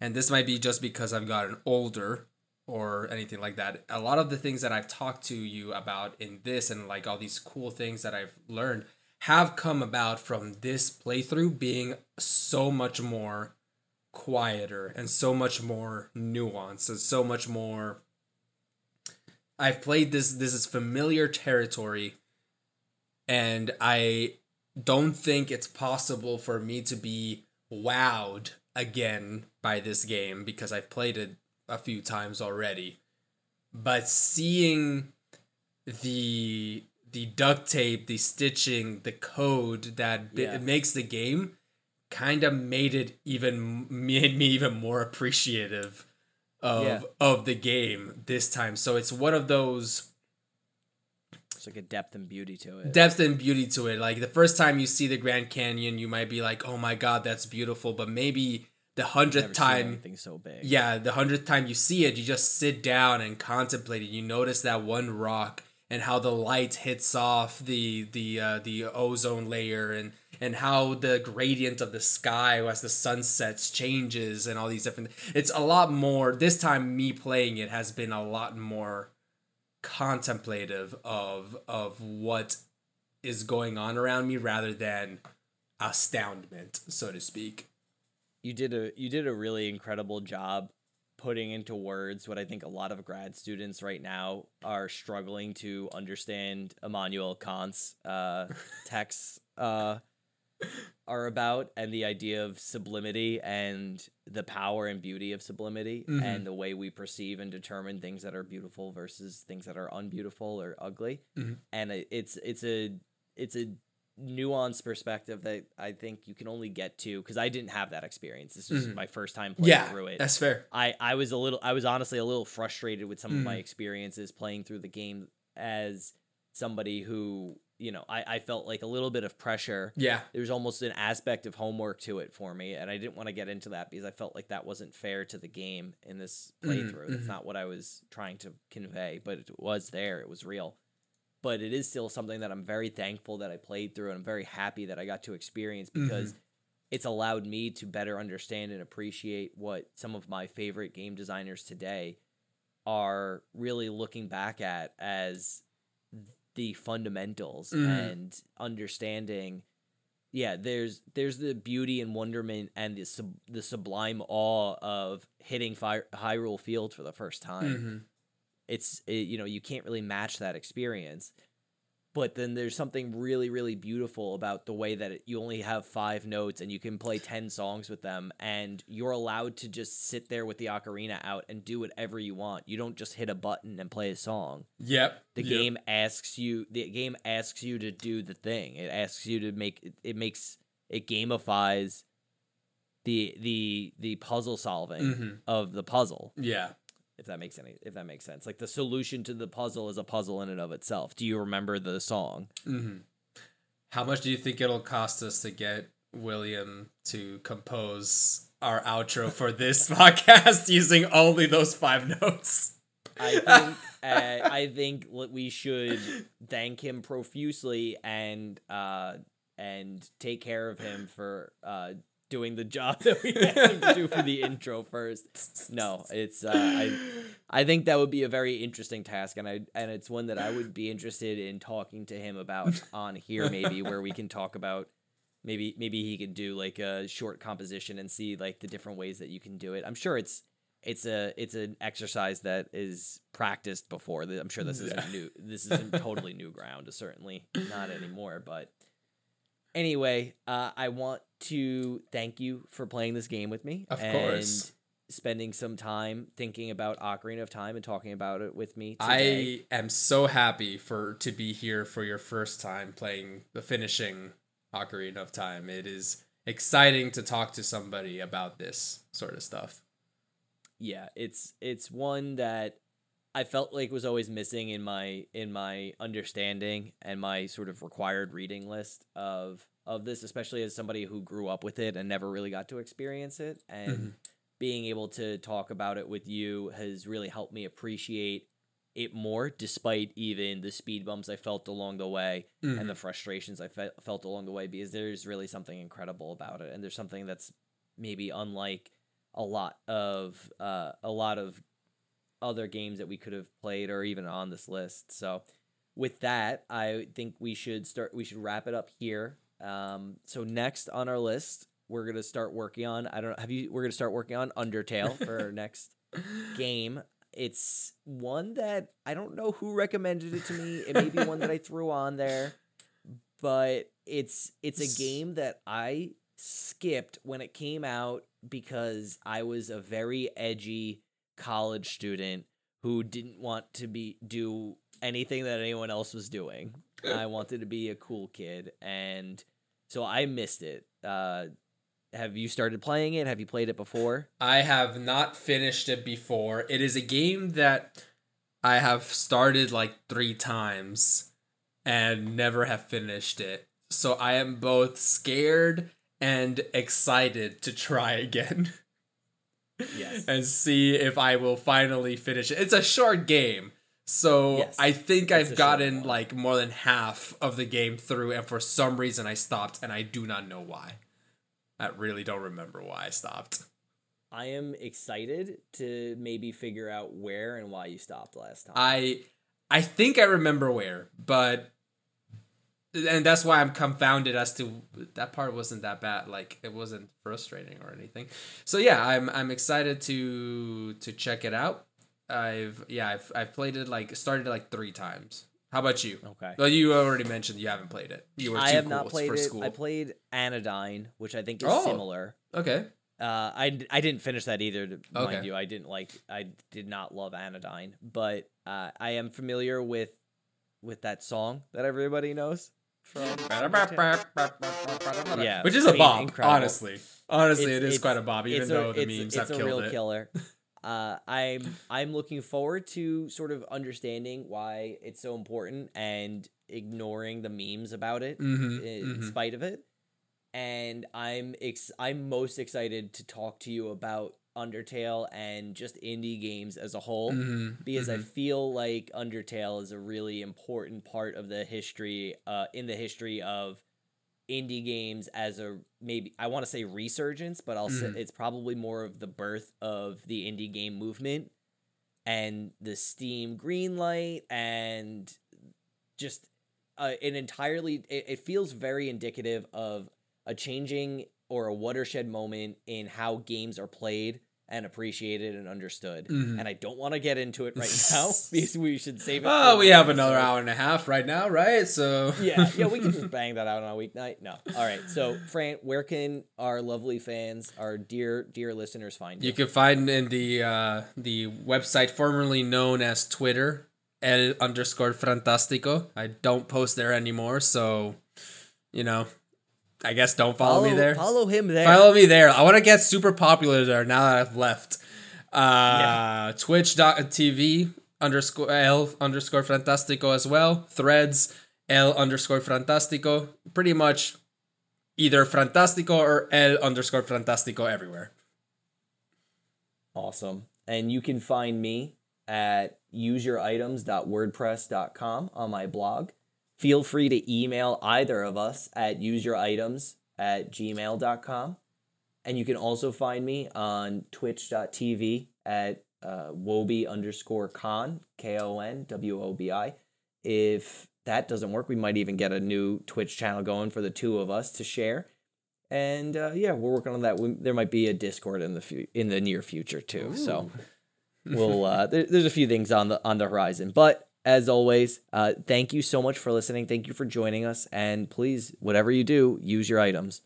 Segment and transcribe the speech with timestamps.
[0.00, 2.26] and this might be just because I've gotten older
[2.66, 6.14] or anything like that, a lot of the things that I've talked to you about
[6.18, 8.86] in this and like all these cool things that I've learned
[9.22, 13.54] have come about from this playthrough being so much more
[14.12, 18.02] quieter and so much more nuanced and so much more
[19.58, 22.14] I've played this this is familiar territory
[23.26, 24.34] and I
[24.82, 30.90] don't think it's possible for me to be wowed again by this game because I've
[30.90, 31.36] played it
[31.68, 33.00] a few times already.
[33.72, 35.12] But seeing
[35.86, 40.58] the the duct tape, the stitching, the code that Yeah.
[40.58, 41.56] makes the game
[42.10, 46.06] kind of made it even made me even more appreciative
[46.60, 47.02] of Yeah.
[47.20, 48.76] of the game this time.
[48.76, 50.10] So it's one of those
[51.54, 52.92] There's like a depth and beauty to it.
[52.92, 53.98] depth and beauty to it.
[53.98, 56.94] Like the first time you see the Grand Canyon, you might be like, "Oh my
[56.94, 58.66] god, that's beautiful," but maybe
[58.96, 60.62] the hundredth time, anything so big.
[60.62, 64.08] yeah, the hundredth time you see it, you just sit down and contemplate it.
[64.08, 68.84] You notice that one rock and how the light hits off the the uh, the
[68.84, 74.46] ozone layer and and how the gradient of the sky as the sun sets changes
[74.46, 75.10] and all these different.
[75.34, 76.34] It's a lot more.
[76.34, 79.10] This time, me playing it has been a lot more
[79.82, 82.56] contemplative of of what
[83.22, 85.18] is going on around me rather than
[85.80, 87.68] astoundment, so to speak.
[88.44, 90.70] You did a you did a really incredible job
[91.18, 95.54] putting into words what I think a lot of grad students right now are struggling
[95.54, 98.46] to understand Immanuel Kant's uh,
[98.84, 99.98] texts uh,
[101.06, 106.22] are about, and the idea of sublimity and the power and beauty of sublimity, Mhm.
[106.22, 109.88] and the way we perceive and determine things that are beautiful versus things that are
[109.92, 111.20] unbeautiful or ugly.
[111.38, 111.58] Mhm.
[111.72, 112.98] And it's it's a
[113.36, 113.66] it's a
[114.20, 118.04] nuanced perspective that I think you can only get to because I didn't have that
[118.04, 118.54] experience.
[118.54, 118.94] This was Mhm.
[118.94, 120.18] my first time playing yeah, through it.
[120.18, 120.66] that's fair.
[120.72, 123.56] I I was a little I was honestly a little frustrated with some of my
[123.56, 123.60] Mhm.
[123.60, 126.12] experiences playing through the game as
[126.52, 129.92] somebody who you know I I felt like a little bit of pressure.
[129.96, 133.26] Yeah, There's almost an aspect of homework to it for me, and I didn't want
[133.26, 136.18] to get into that because I felt like that wasn't fair to the game in
[136.18, 137.08] this Mhm, playthrough.
[137.10, 137.28] That's mhm.
[137.28, 140.20] not what I was trying to convey, but it was there.
[140.20, 140.76] It was real.
[141.44, 144.24] But it is still something that I'm very thankful that I played through, and I'm
[144.24, 146.34] very happy that I got to experience because
[146.90, 151.62] it's allowed me to better understand and appreciate what some of my favorite game designers
[151.62, 152.18] today
[152.86, 155.62] are really looking back at as
[156.54, 158.10] the fundamentals Mhm.
[158.12, 159.62] and understanding
[160.32, 165.74] yeah there's there's the beauty and wonderment and the sub, the sublime awe of hitting
[165.74, 168.04] Fire, Hyrule Field for the first time Mhm.
[168.68, 171.32] It's it, you know you can't really match that experience
[172.14, 175.84] but then there's something really really beautiful about the way that it, you only have
[175.84, 180.06] five notes and you can play 10 songs with them and you're allowed to just
[180.06, 183.28] sit there with the ocarina out and do whatever you want you don't just hit
[183.28, 185.22] a button and play a song Yep.
[185.34, 185.50] the yep.
[185.50, 189.52] game asks you the game asks you to do the thing it asks you to
[189.52, 190.56] make it, it makes
[190.88, 192.04] it gamifies
[193.04, 195.38] the the the puzzle solving Mhm.
[195.46, 196.70] of the puzzle Yeah.
[197.18, 198.46] If that makes any if that makes sense.
[198.46, 201.14] Like the solution to the puzzle is a puzzle in and of itself.
[201.14, 202.48] Do you remember the song?
[202.64, 202.98] Hmm
[203.92, 209.30] How much do you think it'll cost us to get William to compose our outro
[209.30, 212.76] for this podcast using only those five notes?
[213.20, 216.00] i think uh, i think we should
[216.48, 219.14] thank him profusely and uh
[219.56, 221.92] and take care of him for uh
[222.34, 226.52] doing the job that we him to do for the intro first no it's uh
[226.54, 226.84] i
[227.54, 230.38] I think that would be a very interesting task, and I and it's one that
[230.38, 234.28] I would be interested in talking to him about on here, maybe where we can
[234.28, 234.88] talk about
[235.44, 239.18] maybe maybe he could do like a short composition and see like the different ways
[239.18, 239.84] that you can do it.
[239.86, 240.42] I'm sure it's
[240.82, 244.22] it's a it's an exercise that is practiced before.
[244.22, 245.30] I'm sure this isn't new.
[245.38, 246.92] This isn't totally new ground.
[246.92, 248.42] Certainly not anymore.
[248.44, 248.72] But
[249.74, 253.86] anyway, uh, I want to thank you for playing this game with me.
[253.90, 254.72] Of and course.
[255.10, 259.66] spending some time thinking about Ocarina of Time and talking about it with me today.
[259.70, 264.32] I am so happy for to be here for your first time playing the finishing
[264.74, 265.68] Ocarina of Time.
[265.68, 269.80] It is exciting to talk to somebody about this sort of stuff.
[270.78, 272.78] yeah, it's it's one that
[273.34, 277.82] I felt like was always missing in my in my understanding and my sort of
[277.82, 282.08] required reading list of of this, especially as somebody who grew up with it and
[282.08, 283.62] never really got to experience it.
[283.68, 284.14] And Mhm.
[284.60, 288.48] being able to talk about it with you has really helped me appreciate
[288.94, 292.46] it more, despite even the speed bumps I felt along the way.
[292.62, 292.78] Mhm.
[292.80, 296.60] and the frustrations I fe- felt along the way because there's really something incredible about
[296.62, 297.52] it, and there's something that's
[297.98, 298.90] maybe unlike
[299.34, 301.62] a lot of uh, a lot of
[302.44, 305.10] other games that we could have played or even on this list.
[305.10, 305.42] So,
[305.96, 308.14] with that, I think we should start.
[308.14, 309.38] We should wrap it up here.
[309.62, 313.06] Um, so next on our list, we're gonna start working on.
[313.06, 313.36] I don't know.
[313.38, 313.72] Have you?
[313.72, 315.92] We're gonna start working on Undertale for our next
[316.56, 317.02] game.
[317.32, 320.78] It's one that I don't know who recommended it to me.
[320.78, 322.54] It may be one that I threw on there,
[323.40, 329.70] but it's it's a game that I skipped when it came out because I was
[329.70, 331.03] a very edgy
[331.36, 332.44] college student
[332.82, 336.74] who didn't want to be do anything that anyone else was doing.
[337.06, 339.42] I wanted to be a cool kid and
[339.88, 340.86] so I missed it.
[341.02, 341.46] Uh
[342.12, 343.26] have you started playing it?
[343.26, 344.28] Have you played it before?
[344.40, 346.64] I have not finished it before.
[346.70, 348.04] It is a game that
[348.62, 351.32] I have started like three times
[351.84, 353.68] and never have finished it.
[353.90, 355.90] So I am both scared
[356.20, 358.72] and excited to try again
[359.96, 360.24] Yes.
[360.28, 362.58] and see if I will finally finish it.
[362.58, 363.72] It's a short game.
[364.06, 368.32] So Yes, I think it's I've gotten like more than half of the game through,
[368.32, 370.96] and for some reason I stopped, and I do not know why.
[371.80, 373.64] I really don't remember why I stopped.
[374.30, 378.74] I am excited to maybe figure out where and why you stopped last time.
[378.76, 379.22] I
[379.70, 381.70] I think I remember where, but
[382.94, 384.82] and that's why I'm confounded as to
[385.14, 386.28] that part wasn't that bad.
[386.28, 388.26] Like it wasn't frustrating or anything.
[388.64, 391.86] So yeah, I'm I'm excited to to check it out.
[392.28, 395.46] I've yeah I've I've played it like started like three times.
[395.72, 396.18] How about you?
[396.24, 396.54] Okay.
[396.56, 398.26] Well, you already mentioned you haven't played it.
[398.36, 399.38] You were too I have cool not played for it.
[399.38, 399.64] school.
[399.64, 401.84] I played Anodyne, which I think is Oh.
[401.84, 402.36] similar.
[402.54, 402.86] okay.
[403.20, 404.86] Uh, I, I didn't finish that either.
[404.88, 405.34] To Okay.
[405.34, 406.10] Mind you, I didn't like.
[406.28, 410.10] I did not love Anodyne, but uh, I am familiar with
[410.82, 412.70] with that song that everybody knows
[413.04, 413.22] from.
[415.38, 416.54] Yeah, Which is I a bob, incredible.
[416.56, 416.98] honestly.
[417.28, 419.54] Honestly, It's- it is quite a bob, even though a, the memes it's have a
[419.64, 419.90] real killed it.
[419.90, 420.30] killer.
[420.84, 427.40] Uh, I'm I'm looking forward to sort of understanding why it's so important and ignoring
[427.40, 429.28] the memes about it Mhm, in mhm.
[429.28, 429.80] spite of it.
[430.52, 436.40] And I'm ex- I'm most excited to talk to you about Undertale and just indie
[436.40, 438.24] games as a whole Mhm, because I mhm.
[438.34, 443.42] feel like Undertale is a really important part of the history uh in the history
[443.42, 443.82] of
[444.50, 448.14] indie games as a maybe I want to say resurgence, but I'll say Mhm.
[448.14, 451.50] it's probably more of the birth of the indie game movement
[452.26, 455.32] and the Steam Greenlight and
[456.18, 456.48] just
[456.98, 460.08] uh, an entirely it, it feels very indicative of
[460.46, 466.26] a changing or a watershed moment in how games are played and appreciated and understood.
[466.26, 466.58] Mhm.
[466.58, 469.48] And I don't want to get into it right now because we should save it.
[469.50, 471.86] Oh, we have another hour and a half right now, right?
[471.86, 474.40] So yeah, yeah, we can just bang that out on a weeknight.
[474.40, 475.02] No, all right.
[475.08, 479.48] So, Fran, where can our lovely fans, our dear, dear listeners, find you?
[479.48, 483.90] You can find in the uh, the website formerly known as Twitter,
[484.22, 486.06] el underscore frantastico.
[486.16, 488.16] I don't post there anymore, so
[488.94, 489.26] you know,
[490.04, 491.14] I guess don't follow, me there.
[491.14, 491.86] Follow him there.
[491.86, 492.50] Follow me there.
[492.50, 494.98] I want to get super popular there now that I've left.
[495.52, 500.86] Uh, Twitch.tv underscore L underscore Frantastico as well.
[500.90, 501.54] Threads
[501.88, 503.48] L underscore Frantastico.
[503.72, 504.36] Pretty much
[505.16, 508.32] either Frantastico or L underscore Frantastico everywhere.
[510.14, 510.66] Awesome.
[510.86, 512.16] And you can find me
[512.46, 516.28] at useyouritems.wordpress.com on my blog.
[516.84, 521.78] Feel free to email either of us at useyouritems at gmail.com.
[522.44, 528.80] And you can also find me on twitch.tv at uh, wobi underscore con, K O
[528.80, 529.94] N W O B I.
[530.44, 534.10] If that doesn't work, we might even get a new Twitch channel going for the
[534.10, 535.28] two of us to share.
[535.90, 537.38] And uh, yeah, we're working on that.
[537.38, 540.36] We, there might be a Discord in the fu- in the near future too.
[540.36, 540.70] So
[541.46, 543.90] we'll uh, there, there's a few things on the on the horizon.
[543.90, 546.86] But as always, uh, thank you so much for listening.
[546.86, 547.86] Thank you for joining us.
[547.92, 550.42] And please, whatever you do, use your items.